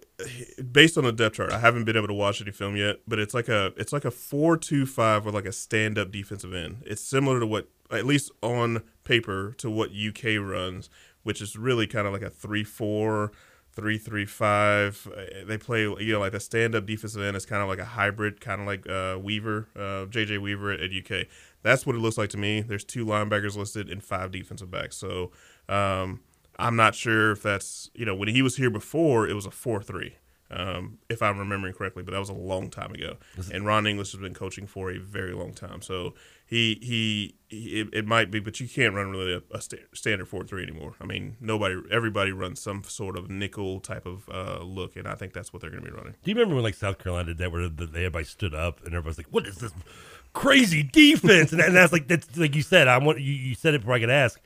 based 0.72 0.98
on 0.98 1.04
the 1.04 1.12
depth 1.12 1.36
chart. 1.36 1.52
I 1.52 1.60
haven't 1.60 1.84
been 1.84 1.96
able 1.96 2.08
to 2.08 2.14
watch 2.14 2.42
any 2.42 2.50
film 2.50 2.74
yet, 2.74 2.96
but 3.06 3.20
it's 3.20 3.34
like 3.34 3.48
a 3.48 3.72
it's 3.76 3.92
like 3.92 4.04
a 4.04 4.10
four 4.10 4.56
two 4.56 4.84
five 4.86 5.24
with 5.24 5.34
like 5.34 5.44
a 5.46 5.52
stand 5.52 5.96
up 5.96 6.10
defensive 6.10 6.52
end. 6.52 6.78
It's 6.86 7.02
similar 7.02 7.38
to 7.38 7.46
what 7.46 7.68
at 7.90 8.04
least 8.06 8.30
on 8.42 8.82
paper 9.04 9.54
to 9.58 9.70
what 9.70 9.90
UK 9.90 10.38
runs, 10.40 10.90
which 11.22 11.40
is 11.40 11.56
really 11.56 11.86
kind 11.86 12.06
of 12.06 12.12
like 12.12 12.22
a 12.22 12.30
three 12.30 12.64
four. 12.64 13.32
Three 13.70 13.96
three 13.98 14.24
five. 14.26 15.06
Uh, 15.16 15.44
They 15.46 15.56
play, 15.56 15.82
you 15.82 16.12
know, 16.12 16.18
like 16.18 16.32
the 16.32 16.40
stand 16.40 16.74
up 16.74 16.84
defensive 16.84 17.22
end 17.22 17.36
is 17.36 17.46
kind 17.46 17.62
of 17.62 17.68
like 17.68 17.78
a 17.78 17.84
hybrid, 17.84 18.40
kind 18.40 18.60
of 18.60 18.66
like 18.66 18.88
uh, 18.88 19.16
Weaver, 19.22 19.68
uh, 19.76 20.06
JJ 20.06 20.40
Weaver 20.42 20.72
at, 20.72 20.80
at 20.80 20.90
UK. 20.90 21.28
That's 21.62 21.86
what 21.86 21.94
it 21.94 22.00
looks 22.00 22.18
like 22.18 22.30
to 22.30 22.38
me. 22.38 22.60
There's 22.60 22.82
two 22.82 23.06
linebackers 23.06 23.56
listed 23.56 23.88
and 23.88 24.02
five 24.02 24.32
defensive 24.32 24.68
backs. 24.68 24.96
So 24.96 25.30
um, 25.68 26.22
I'm 26.58 26.74
not 26.74 26.96
sure 26.96 27.30
if 27.30 27.40
that's 27.40 27.88
you 27.94 28.04
know 28.04 28.16
when 28.16 28.26
he 28.26 28.42
was 28.42 28.56
here 28.56 28.70
before 28.70 29.28
it 29.28 29.34
was 29.34 29.46
a 29.46 29.52
four 29.52 29.80
three. 29.80 30.16
Um, 30.50 30.98
if 31.08 31.22
I'm 31.22 31.38
remembering 31.38 31.74
correctly, 31.74 32.02
but 32.02 32.10
that 32.12 32.18
was 32.18 32.30
a 32.30 32.34
long 32.34 32.70
time 32.70 32.92
ago. 32.92 33.16
And 33.52 33.64
Ron 33.64 33.86
English 33.86 34.10
has 34.10 34.20
been 34.20 34.34
coaching 34.34 34.66
for 34.66 34.90
a 34.90 34.98
very 34.98 35.34
long 35.34 35.52
time, 35.52 35.82
so 35.82 36.14
he 36.48 36.78
he, 36.80 37.34
he 37.48 37.80
it, 37.80 37.88
it 37.92 38.06
might 38.06 38.30
be, 38.30 38.40
but 38.40 38.58
you 38.58 38.66
can't 38.66 38.94
run 38.94 39.10
really 39.10 39.34
a, 39.34 39.42
a 39.54 39.60
sta- 39.60 39.84
standard 39.92 40.28
four 40.28 40.44
three 40.44 40.62
anymore. 40.62 40.94
I 40.98 41.04
mean, 41.04 41.36
nobody, 41.40 41.76
everybody 41.90 42.32
runs 42.32 42.58
some 42.58 42.82
sort 42.84 43.18
of 43.18 43.28
nickel 43.28 43.80
type 43.80 44.06
of 44.06 44.26
uh, 44.30 44.62
look, 44.62 44.96
and 44.96 45.06
I 45.06 45.14
think 45.14 45.34
that's 45.34 45.52
what 45.52 45.60
they're 45.60 45.70
going 45.70 45.84
to 45.84 45.90
be 45.90 45.94
running. 45.94 46.14
Do 46.24 46.30
you 46.30 46.34
remember 46.34 46.54
when 46.54 46.64
like 46.64 46.74
South 46.74 46.98
Carolina 46.98 47.26
did 47.26 47.38
that, 47.38 47.52
where 47.52 47.68
the, 47.68 47.84
everybody 47.84 48.24
stood 48.24 48.54
up 48.54 48.78
and 48.78 48.88
everybody's 48.94 49.18
like, 49.18 49.26
"What 49.30 49.46
is 49.46 49.56
this 49.56 49.72
crazy 50.32 50.82
defense?" 50.82 51.52
and, 51.52 51.60
and 51.60 51.76
that's 51.76 51.92
like 51.92 52.08
that's 52.08 52.34
like 52.38 52.56
you 52.56 52.62
said. 52.62 52.88
I 52.88 52.96
want 52.96 53.20
you, 53.20 53.32
you 53.34 53.54
said 53.54 53.74
it 53.74 53.80
before 53.80 53.94
I 53.94 54.00
could 54.00 54.10
ask. 54.10 54.40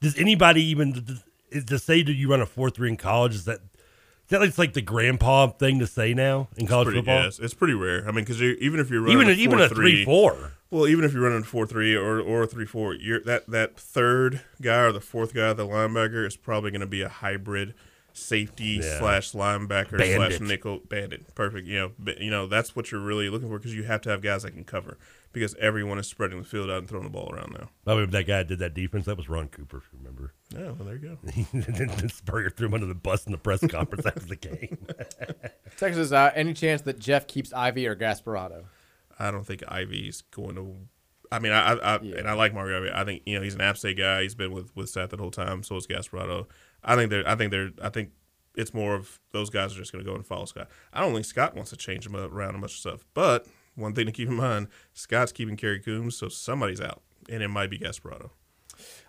Does 0.00 0.18
anybody 0.18 0.62
even 0.64 1.20
is 1.50 1.64
to 1.66 1.78
say 1.78 2.02
that 2.02 2.12
you 2.12 2.30
run 2.30 2.40
a 2.40 2.46
four 2.46 2.68
three 2.68 2.88
in 2.88 2.96
college? 2.96 3.36
Is 3.36 3.44
that 3.44 3.60
is 4.24 4.30
that 4.30 4.42
it's 4.42 4.58
like 4.58 4.72
the 4.72 4.80
grandpa 4.82 5.48
thing 5.48 5.78
to 5.80 5.86
say 5.86 6.14
now 6.14 6.48
in 6.56 6.66
college 6.66 6.86
pretty, 6.86 7.00
football? 7.00 7.20
yeah, 7.22 7.30
it's, 7.38 7.54
pretty 7.54 7.74
rare. 7.74 8.02
I 8.08 8.12
mean, 8.12 8.24
because 8.24 8.40
even 8.42 8.80
if 8.80 8.90
you're 8.90 9.02
running 9.02 9.16
Even 9.20 9.28
a 9.28 9.32
even 9.32 9.60
a 9.60 9.68
4-3, 9.68 10.06
3-4. 10.06 10.50
well, 10.70 10.86
even 10.88 11.04
if 11.04 11.12
you're 11.12 11.22
running 11.22 11.42
four 11.42 11.66
three 11.66 11.94
or 11.94 12.20
or 12.20 12.46
three 12.46 12.66
four, 12.66 12.94
you're 12.94 13.20
that 13.20 13.48
that 13.50 13.78
third 13.78 14.40
guy 14.62 14.80
or 14.80 14.92
the 14.92 15.00
fourth 15.00 15.34
guy, 15.34 15.52
the 15.52 15.66
linebacker, 15.66 16.26
is 16.26 16.36
probably 16.36 16.70
going 16.70 16.80
to 16.80 16.86
be 16.86 17.02
a 17.02 17.08
hybrid 17.08 17.74
safety 18.12 18.80
Yeah. 18.82 18.98
slash 18.98 19.32
linebacker 19.32 19.98
Bandit. 19.98 20.16
slash 20.16 20.40
nickel 20.40 20.80
bandit. 20.88 21.34
Perfect. 21.34 21.66
You 21.66 21.78
know, 21.78 21.92
but, 21.98 22.20
you 22.20 22.30
know 22.30 22.46
that's 22.46 22.74
what 22.76 22.90
you're 22.92 23.00
really 23.00 23.28
looking 23.28 23.48
for 23.48 23.58
because 23.58 23.74
you 23.74 23.82
have 23.84 24.00
to 24.02 24.10
have 24.10 24.22
guys 24.22 24.44
that 24.44 24.52
can 24.52 24.64
cover 24.64 24.96
because 25.34 25.54
everyone 25.56 25.98
is 25.98 26.06
spreading 26.06 26.38
the 26.38 26.44
field 26.44 26.70
out 26.70 26.78
and 26.78 26.88
throwing 26.88 27.04
the 27.04 27.10
ball 27.10 27.30
around 27.32 27.52
now. 27.58 27.68
I 27.86 27.96
mean, 27.96 28.10
that 28.10 28.26
guy 28.26 28.38
that 28.38 28.48
did 28.48 28.60
that 28.60 28.72
defense. 28.72 29.04
That 29.04 29.16
was 29.16 29.28
Ron 29.28 29.48
Cooper. 29.48 29.78
if 29.78 29.88
you 29.92 29.98
Remember? 29.98 30.32
Yeah, 30.50 30.70
well, 30.70 30.86
there 30.86 30.96
you 30.96 31.00
go. 31.00 31.18
then 31.98 32.08
Spurrier 32.08 32.50
threw 32.50 32.68
him 32.68 32.74
under 32.74 32.86
the 32.86 32.94
bus 32.94 33.26
in 33.26 33.32
the 33.32 33.38
press 33.38 33.66
conference 33.66 34.06
after 34.06 34.20
the 34.20 34.36
game. 34.36 34.86
Texas 35.76 36.08
says, 36.08 36.12
uh, 36.12 36.30
any 36.34 36.54
chance 36.54 36.82
that 36.82 36.98
Jeff 36.98 37.26
keeps 37.26 37.52
Ivey 37.52 37.86
or 37.86 37.96
Gasparato? 37.96 38.64
I 39.18 39.30
don't 39.30 39.44
think 39.44 39.62
Ivey's 39.68 40.22
going 40.22 40.54
to. 40.56 40.74
I 41.32 41.38
mean, 41.40 41.52
I, 41.52 41.72
I, 41.72 41.94
I 41.94 41.96
and 41.96 42.28
I 42.28 42.34
like 42.34 42.54
Mario 42.54 42.78
Ivey. 42.78 42.90
I 42.94 43.04
think 43.04 43.22
you 43.26 43.36
know 43.36 43.42
he's 43.42 43.54
an 43.54 43.60
App 43.60 43.76
State 43.76 43.98
guy. 43.98 44.22
He's 44.22 44.34
been 44.34 44.52
with 44.52 44.74
with 44.76 44.88
Seth 44.88 45.10
the 45.10 45.16
whole 45.16 45.30
time. 45.30 45.62
So 45.62 45.76
is 45.76 45.86
Gasparato. 45.86 46.46
I 46.82 46.96
think 46.96 47.10
they're. 47.10 47.28
I 47.28 47.34
think 47.34 47.50
they're. 47.50 47.70
I 47.82 47.88
think 47.88 48.10
it's 48.56 48.74
more 48.74 48.94
of 48.94 49.20
those 49.32 49.50
guys 49.50 49.74
are 49.74 49.78
just 49.78 49.92
going 49.92 50.04
to 50.04 50.08
go 50.08 50.14
and 50.14 50.26
follow 50.26 50.44
Scott. 50.44 50.68
I 50.92 51.00
don't 51.00 51.12
think 51.12 51.24
Scott 51.24 51.54
wants 51.54 51.70
to 51.70 51.76
change 51.76 52.06
him 52.06 52.16
around 52.16 52.54
a 52.54 52.58
bunch 52.58 52.72
of 52.72 52.78
stuff. 52.78 53.04
But 53.14 53.46
one 53.74 53.94
thing 53.94 54.06
to 54.06 54.12
keep 54.12 54.28
in 54.28 54.34
mind: 54.34 54.68
Scott's 54.92 55.32
keeping 55.32 55.56
Kerry 55.56 55.80
Coombs, 55.80 56.16
so 56.16 56.28
somebody's 56.28 56.80
out, 56.80 57.02
and 57.28 57.42
it 57.42 57.48
might 57.48 57.70
be 57.70 57.78
Gasparato. 57.78 58.30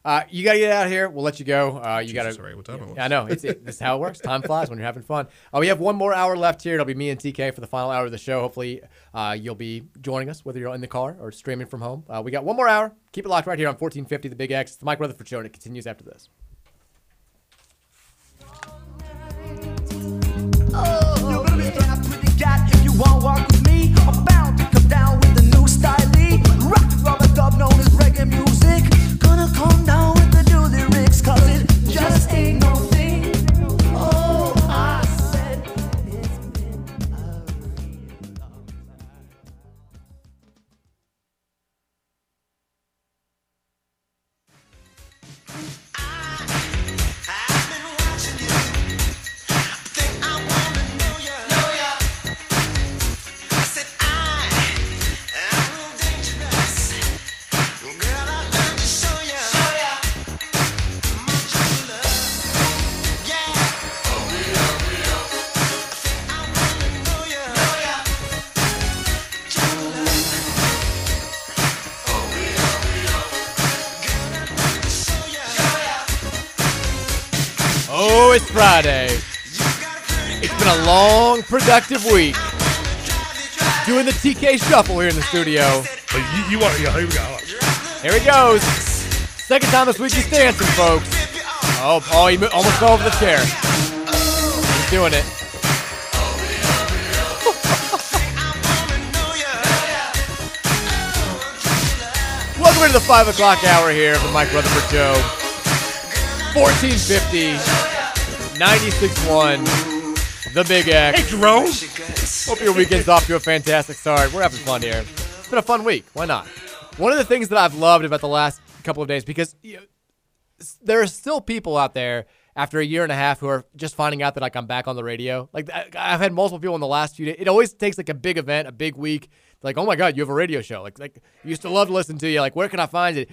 Uh, 0.03 0.21
you 0.29 0.43
gotta 0.43 0.59
get 0.59 0.71
out 0.71 0.85
of 0.85 0.91
here. 0.91 1.09
We'll 1.09 1.23
let 1.23 1.39
you 1.39 1.45
go. 1.45 1.81
Uh, 1.83 1.97
you 1.99 2.13
Jesus, 2.13 2.37
gotta. 2.37 2.47
right, 2.47 2.55
what 2.55 2.65
time 2.65 2.81
it 2.81 2.87
was. 2.89 2.97
I 2.99 3.07
know. 3.07 3.25
It's 3.25 3.43
it, 3.43 3.65
this 3.65 3.75
is 3.75 3.81
how 3.81 3.97
it 3.97 3.99
works. 3.99 4.19
Time 4.19 4.43
flies 4.43 4.69
when 4.69 4.77
you're 4.77 4.85
having 4.85 5.01
fun. 5.03 5.27
Uh, 5.53 5.57
we 5.59 5.67
have 5.67 5.79
one 5.79 5.95
more 5.95 6.13
hour 6.13 6.37
left 6.37 6.61
here. 6.61 6.75
It'll 6.75 6.85
be 6.85 6.93
me 6.93 7.09
and 7.09 7.19
TK 7.19 7.53
for 7.53 7.61
the 7.61 7.67
final 7.67 7.89
hour 7.89 8.05
of 8.05 8.11
the 8.11 8.17
show. 8.17 8.41
Hopefully, 8.41 8.81
uh, 9.13 9.35
you'll 9.39 9.55
be 9.55 9.83
joining 10.01 10.29
us 10.29 10.45
whether 10.45 10.59
you're 10.59 10.75
in 10.75 10.81
the 10.81 10.87
car 10.87 11.17
or 11.19 11.31
streaming 11.31 11.67
from 11.67 11.81
home. 11.81 12.03
Uh, 12.07 12.21
we 12.23 12.31
got 12.31 12.43
one 12.43 12.55
more 12.55 12.67
hour. 12.67 12.93
Keep 13.13 13.25
it 13.25 13.29
locked 13.29 13.47
right 13.47 13.57
here 13.57 13.67
on 13.67 13.73
1450 13.73 14.29
The 14.29 14.35
Big 14.35 14.51
X. 14.51 14.71
It's 14.71 14.77
the 14.77 14.85
Mike 14.85 14.99
Rutherford 14.99 15.27
Show, 15.27 15.37
and 15.37 15.47
it 15.47 15.53
continues 15.53 15.87
after 15.87 16.03
this. 16.03 16.29
You 22.83 24.34
style. 25.85 26.05
Rock 26.71 26.89
roll, 27.03 27.17
a 27.19 27.27
dub 27.35 27.53
known 27.59 27.77
as 27.83 27.89
reggae 27.99 28.25
music. 28.27 28.83
Gonna 29.19 29.49
come 29.53 29.85
down 29.85 30.04
Friday. 78.65 79.13
It's 80.41 80.57
been 80.57 80.67
a 80.67 80.85
long, 80.87 81.43
productive 81.43 82.03
week. 82.05 82.33
Doing 83.85 84.07
the 84.07 84.11
TK 84.11 84.57
shuffle 84.57 85.01
here 85.01 85.09
in 85.09 85.15
the 85.15 85.21
studio. 85.21 85.83
But 86.11 86.23
you, 86.33 86.41
you 86.49 86.57
want, 86.59 86.73
yeah, 86.79 86.91
here 86.97 87.05
we 87.05 87.13
go. 87.13 87.37
Here 88.01 88.19
he 88.19 88.25
goes. 88.25 88.63
Second 88.63 89.69
time 89.69 89.85
this 89.85 89.99
week 89.99 90.13
he's 90.13 90.27
dancing, 90.31 90.65
folks. 90.73 91.07
Oh, 91.77 92.01
oh, 92.11 92.25
he 92.25 92.37
mo- 92.37 92.49
almost 92.55 92.79
fell 92.79 92.93
over 92.93 93.03
the 93.03 93.11
chair. 93.21 93.37
He's 93.37 94.89
doing 94.89 95.13
it. 95.13 95.21
Welcome 102.59 102.81
into 102.81 102.93
the 102.93 103.05
5 103.05 103.27
o'clock 103.27 103.63
hour 103.63 103.91
here 103.91 104.15
for 104.15 104.31
Mike 104.31 104.51
Rutherford 104.51 104.89
Show. 104.89 105.13
1450, 106.57 107.84
96.1, 108.55 110.53
The 110.53 110.63
Big 110.63 110.87
X. 110.87 111.19
Hey, 111.19 111.29
Jerome. 111.29 111.67
Hope 112.47 112.63
your 112.63 112.73
weekend's 112.73 113.09
off 113.09 113.27
to 113.27 113.35
a 113.35 113.39
fantastic 113.39 113.97
start. 113.97 114.31
We're 114.31 114.43
having 114.43 114.59
fun 114.59 114.81
here. 114.81 114.99
It's 114.99 115.49
been 115.49 115.59
a 115.59 115.61
fun 115.61 115.83
week. 115.83 116.05
Why 116.13 116.25
not? 116.25 116.47
One 116.97 117.11
of 117.11 117.17
the 117.17 117.25
things 117.25 117.49
that 117.49 117.57
I've 117.57 117.75
loved 117.75 118.05
about 118.05 118.21
the 118.21 118.29
last 118.29 118.61
couple 118.83 119.03
of 119.03 119.09
days, 119.09 119.25
because 119.25 119.57
you 119.61 119.75
know, 119.75 119.81
there 120.81 121.01
are 121.01 121.07
still 121.07 121.41
people 121.41 121.75
out 121.75 121.93
there 121.93 122.27
after 122.55 122.79
a 122.79 122.85
year 122.85 123.03
and 123.03 123.11
a 123.11 123.15
half 123.15 123.41
who 123.41 123.47
are 123.47 123.65
just 123.75 123.93
finding 123.93 124.23
out 124.23 124.35
that 124.35 124.41
like 124.41 124.55
I'm 124.55 124.67
back 124.67 124.87
on 124.87 124.95
the 124.95 125.03
radio. 125.03 125.49
Like 125.51 125.69
I've 125.73 126.21
had 126.21 126.31
multiple 126.31 126.59
people 126.59 126.75
in 126.75 126.81
the 126.81 126.87
last 126.87 127.17
few 127.17 127.25
days. 127.25 127.35
It 127.37 127.49
always 127.49 127.73
takes 127.73 127.97
like 127.97 128.07
a 128.07 128.13
big 128.13 128.37
event, 128.37 128.69
a 128.69 128.71
big 128.71 128.95
week. 128.95 129.29
Like, 129.63 129.77
oh 129.77 129.85
my 129.85 129.97
God, 129.97 130.15
you 130.15 130.21
have 130.21 130.29
a 130.29 130.33
radio 130.33 130.61
show. 130.61 130.81
Like, 130.81 130.97
like 130.97 131.21
used 131.43 131.63
to 131.63 131.69
love 131.69 131.89
to 131.89 131.93
listen 131.93 132.17
to 132.19 132.29
you. 132.29 132.39
Like, 132.39 132.55
where 132.55 132.69
can 132.69 132.79
I 132.79 132.85
find 132.85 133.17
it? 133.17 133.29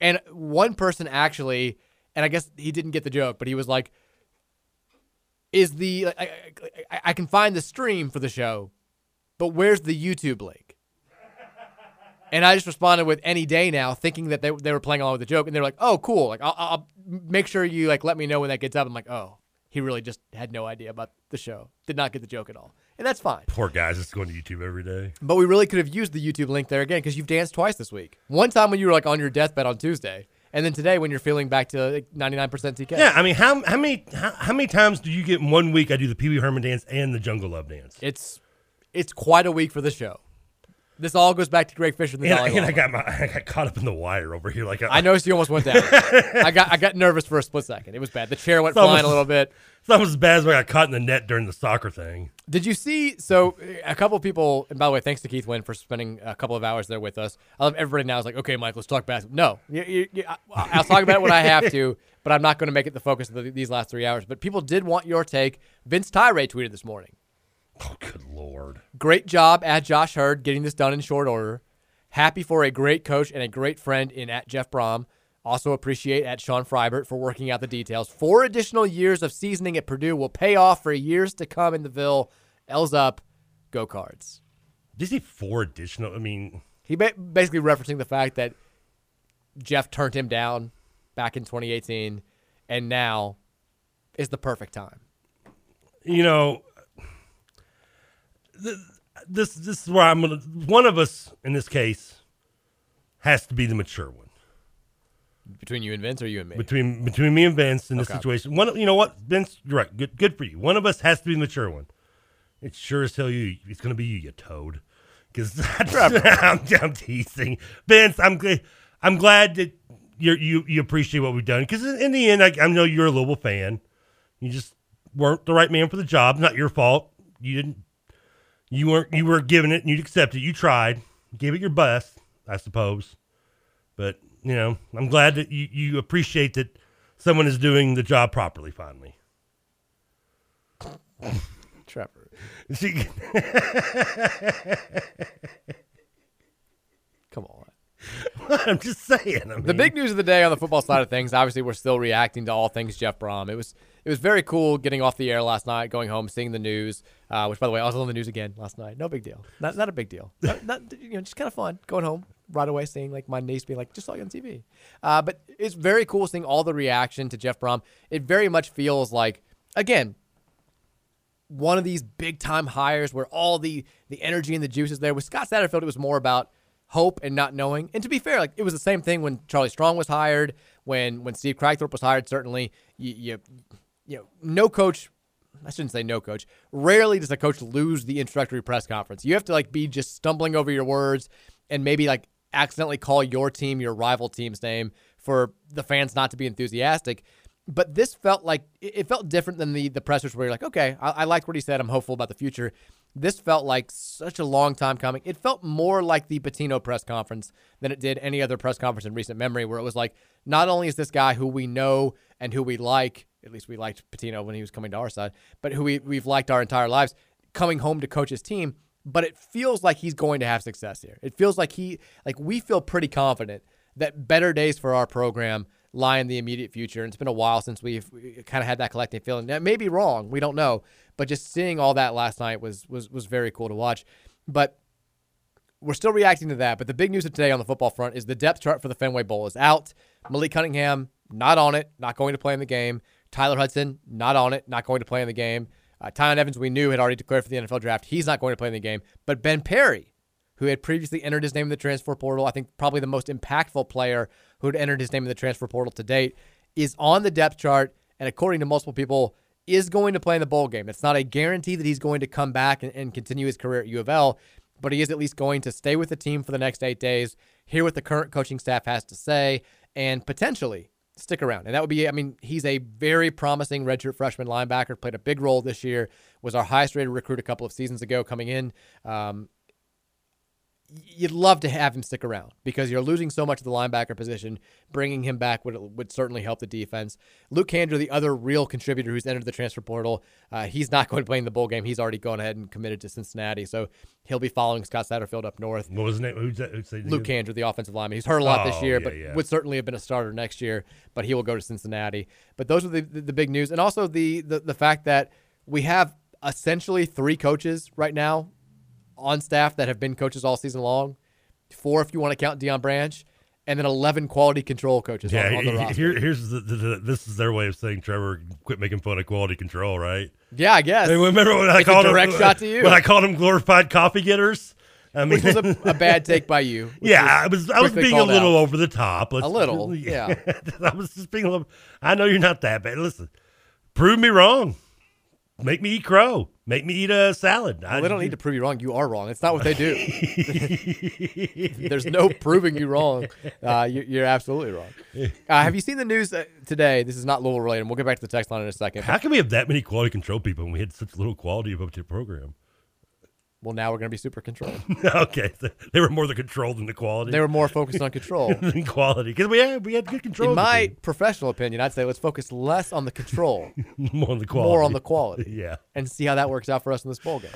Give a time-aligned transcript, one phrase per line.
[0.00, 1.78] And one person actually,
[2.16, 3.92] and I guess he didn't get the joke, but he was like,
[5.54, 6.30] is the I,
[6.90, 8.72] I, I can find the stream for the show,
[9.38, 10.76] but where's the YouTube link?
[12.32, 15.12] And I just responded with any day now, thinking that they, they were playing along
[15.12, 16.26] with the joke, and they're like, "Oh, cool!
[16.26, 18.92] Like, I'll, I'll make sure you like let me know when that gets up." I'm
[18.92, 22.26] like, "Oh, he really just had no idea about the show, did not get the
[22.26, 23.44] joke at all," and that's fine.
[23.46, 25.12] Poor guys, it's going to YouTube every day.
[25.22, 27.76] But we really could have used the YouTube link there again because you've danced twice
[27.76, 28.18] this week.
[28.26, 31.10] One time when you were like on your deathbed on Tuesday, and then today when
[31.10, 32.92] you're feeling back to like, 99% TK.
[32.92, 35.72] Yeah, I mean, how how many how, how many times do you get in one
[35.72, 35.90] week?
[35.90, 37.98] I do the Pee Wee Herman dance and the Jungle Love dance.
[38.00, 38.40] It's
[38.94, 40.20] it's quite a week for the show.
[40.98, 43.00] This all goes back to Greg Fischer and the And, Dalai and I got my
[43.04, 44.64] I got caught up in the wire over here.
[44.64, 45.76] Like I noticed you almost went down.
[45.82, 47.94] I got I got nervous for a split second.
[47.94, 48.28] It was bad.
[48.30, 49.50] The chair went flying a little bit.
[49.80, 51.90] It's almost as bad as when I got caught in the net during the soccer
[51.90, 52.30] thing.
[52.48, 53.18] Did you see?
[53.18, 56.20] So a couple of people, and by the way, thanks to Keith Wynn for spending
[56.24, 57.36] a couple of hours there with us.
[57.60, 59.36] I love everybody now is like, okay, Mike, let's talk basketball.
[59.36, 62.58] No, you, you, I- I'll talk about it when I have to, but I'm not
[62.58, 64.24] going to make it the focus of the, these last three hours.
[64.24, 65.58] But people did want your take.
[65.84, 67.16] Vince Tyree tweeted this morning.
[67.80, 68.80] Oh, good lord!
[68.98, 71.62] Great job at Josh Heird getting this done in short order.
[72.10, 75.06] Happy for a great coach and a great friend in at Jeff Brohm.
[75.44, 78.08] Also appreciate at Sean Frybert for working out the details.
[78.08, 81.82] Four additional years of seasoning at Purdue will pay off for years to come in
[81.82, 82.30] the Ville.
[82.68, 83.20] L's up,
[83.70, 84.40] go cards.
[84.96, 86.14] Did he say four additional?
[86.14, 88.54] I mean, He ba- basically referencing the fact that
[89.58, 90.70] Jeff turned him down
[91.14, 92.22] back in 2018,
[92.68, 93.36] and now
[94.16, 95.00] is the perfect time.
[96.04, 96.62] you know,
[99.28, 100.36] this this is where I'm gonna.
[100.66, 102.14] One of us in this case
[103.18, 104.28] has to be the mature one
[105.58, 106.56] Between you and Vince, or you and me?
[106.56, 108.18] between between me and Vince in this Okay.
[108.18, 108.54] situation.
[108.54, 109.96] One, you know what, Vince, you're right.
[109.96, 110.58] Good, good for you.
[110.58, 111.86] One of us has to be the mature one.
[112.60, 113.56] It sure as hell you.
[113.68, 114.80] It's gonna be you, you toad.
[115.32, 118.18] Because I'm, I'm teasing, Vince.
[118.18, 118.60] I'm glad.
[119.02, 119.72] I'm glad that
[120.18, 121.62] you you you appreciate what we've done.
[121.62, 123.80] Because in, in the end, I, I know you're a Louisville fan.
[124.40, 124.74] You just
[125.14, 126.38] weren't the right man for the job.
[126.38, 127.10] Not your fault.
[127.40, 127.76] You didn't.
[128.74, 129.12] You weren't.
[129.12, 130.38] You were given it, and you accepted.
[130.38, 130.44] It.
[130.44, 131.00] You tried.
[131.38, 132.18] Gave it your best,
[132.48, 133.14] I suppose.
[133.96, 136.76] But you know, I'm glad that you you appreciate that
[137.16, 138.72] someone is doing the job properly.
[138.72, 139.14] Finally.
[141.86, 142.28] Trevor.
[142.74, 142.92] She-
[147.30, 147.64] Come on.
[148.66, 149.52] I'm just saying.
[149.52, 151.72] I The big news of the day on the football side of things, obviously, we're
[151.74, 153.48] still reacting to all things Jeff Brohm.
[153.48, 153.74] It was
[154.04, 157.02] it was very cool getting off the air last night, going home, seeing the news.
[157.30, 158.98] Uh, which, by the way, I was on the news again last night.
[158.98, 159.44] No big deal.
[159.60, 160.32] Not not a big deal.
[160.42, 163.40] Not, not- you know, just kind of fun going home, right away seeing like my
[163.40, 164.62] niece being like, just saw you on TV.
[165.02, 167.80] Uh, but it's very cool seeing all the reaction to Jeff Brohm.
[168.10, 169.42] It very much feels like,
[169.74, 170.14] again,
[171.48, 174.98] one of these big time hires where all the the energy and the juice is
[175.00, 175.14] there.
[175.14, 176.50] With Scott Satterfield, it was more about
[176.88, 177.90] hope and not knowing.
[177.94, 180.54] And to be fair, like it was the same thing when Charlie Strong was hired,
[180.84, 182.28] when when Steve Kragthorpe was hired.
[182.28, 183.38] Certainly, you you,
[184.06, 185.10] you know, no coach.
[185.64, 186.46] I shouldn't say no coach.
[186.72, 189.24] Rarely does a coach lose the introductory press conference.
[189.24, 191.28] You have to like be just stumbling over your words
[191.70, 196.30] and maybe like accidentally call your team your rival team's name for the fans not
[196.32, 197.22] to be enthusiastic.
[197.66, 200.96] But this felt like it felt different than the the pressers where you're like, okay,
[201.00, 201.80] I, I liked what he said.
[201.80, 202.72] I'm hopeful about the future.
[203.16, 205.22] This felt like such a long time coming.
[205.24, 209.06] It felt more like the Pitino press conference than it did any other press conference
[209.06, 210.14] in recent memory, where it was like,
[210.44, 213.76] not only is this guy who we know and who we like, at least we
[213.76, 215.32] liked Pitino when he was coming to our side,
[215.62, 217.14] but who we, we've liked our entire lives,
[217.52, 218.74] coming home to coach his team.
[219.06, 221.18] But it feels like he's going to have success here.
[221.22, 223.62] It feels like he, like we feel pretty confident
[223.96, 227.04] that better days for our program lie in the immediate future.
[227.04, 228.10] And it's been a while since we've
[228.46, 229.46] kind of had that collective feeling.
[229.46, 230.82] That may be wrong, we don't know,
[231.16, 234.04] but just seeing all that last night was was was very cool to watch.
[234.46, 234.78] But
[235.80, 236.78] we're still reacting to that.
[236.78, 238.88] But the big news of today on the football front is the depth chart for
[238.88, 239.92] the Fenway Bowl is out.
[240.30, 243.02] Malik Cunningham not on it, not going to play in the game.
[243.30, 245.68] Tyler Hudson not on it, not going to play in the game.
[246.00, 248.06] Uh, Evans, we knew had already declared for the NFL draft.
[248.06, 249.00] He's not going to play in the game.
[249.26, 250.12] But Ben Perry,
[250.56, 253.28] who had previously entered his name in the transfer portal, I think probably the most
[253.28, 254.28] impactful player
[254.60, 256.36] who had entered his name in the transfer portal to date,
[256.76, 257.94] is on the depth chart.
[258.20, 259.34] And according to multiple people,
[259.66, 260.88] is going to play in the bowl game.
[260.88, 263.80] It's not a guarantee that he's going to come back and, and continue his career
[263.80, 264.38] at U of L,
[264.80, 267.00] but he is at least going to stay with the team for the next eight
[267.00, 267.36] days,
[267.66, 269.62] hear what the current coaching staff has to say,
[269.96, 271.66] and potentially stick around.
[271.66, 275.18] And that would be, I mean, he's a very promising redshirt freshman linebacker, played a
[275.18, 276.08] big role this year,
[276.42, 278.72] was our highest rated recruit a couple of seasons ago coming in.
[279.04, 279.48] Um,
[281.04, 284.16] you'd love to have him stick around because you're losing so much of the linebacker
[284.16, 284.58] position.
[284.92, 287.16] Bringing him back would would certainly help the defense.
[287.50, 290.22] Luke Kandra, the other real contributor who's entered the transfer portal,
[290.52, 291.84] uh, he's not going to play in the bowl game.
[291.84, 293.88] He's already gone ahead and committed to Cincinnati, so
[294.24, 295.90] he'll be following Scott Satterfield up north.
[295.90, 296.36] What was his name?
[296.36, 296.70] Who's that?
[296.72, 298.16] Who's that Luke Kandra, the offensive lineman.
[298.16, 299.34] He's hurt a lot this Oh, year, yeah, but yeah.
[299.34, 300.84] would certainly have been a starter next year.
[301.14, 302.28] But he will go to Cincinnati.
[302.56, 305.32] But those are the the, the big news, and also the, the the fact that
[305.66, 306.14] we have
[306.46, 308.50] essentially three coaches right now
[309.16, 311.16] on staff that have been coaches all season long.
[311.70, 313.24] Four, if you want to count Deion Branch,
[313.66, 315.94] and then eleven quality control coaches Yeah, on, on the he- roster.
[315.94, 319.18] here, here's the, the, the- this is their way of saying Trevor quit making fun
[319.18, 320.30] of quality control, right?
[320.54, 321.08] Yeah, I guess.
[321.08, 322.84] Hey, remember when I It's a called direct them, shot to you.
[322.84, 324.74] when I called them glorified coffee getters?
[325.16, 326.90] I mean, Which was a, a bad take by you.
[327.00, 328.62] yeah, I was I was being a little out.
[328.62, 329.32] over the top.
[329.32, 330.34] Let's- A little, yeah.
[330.84, 331.68] I was just being a little.
[332.02, 332.98] I know you're not that bad.
[332.98, 333.28] Listen,
[333.94, 334.74] prove me wrong.
[335.62, 336.50] Make me eat crow.
[336.66, 337.82] Make me eat a salad.
[337.82, 338.80] Well, they don't need to prove you wrong.
[338.80, 339.28] You are wrong.
[339.28, 339.94] It's not what they do.
[341.88, 343.26] There's no proving you wrong.
[343.62, 344.88] Uh, you, you're absolutely wrong.
[345.14, 347.02] Uh, have you seen the news uh, today?
[347.02, 347.86] This is not Louisville related.
[347.86, 349.02] We'll get back to the text line in a second.
[349.02, 351.74] How can we have that many quality control people when we had such little quality
[351.74, 352.54] up to the program?
[353.64, 354.80] Well, now we're going to be super controlled.
[355.04, 355.52] okay,
[355.92, 357.30] they were more the control than the quality.
[357.30, 358.54] They were more focused on control.
[358.60, 360.50] than quality because we had we had good control.
[360.50, 360.96] In my team.
[361.02, 364.68] professional opinion, I'd say let's focus less on the control, more on the quality.
[364.68, 365.50] more on the quality.
[365.50, 365.76] Yeah.
[365.94, 367.50] and see how that works out for us in this bowl game.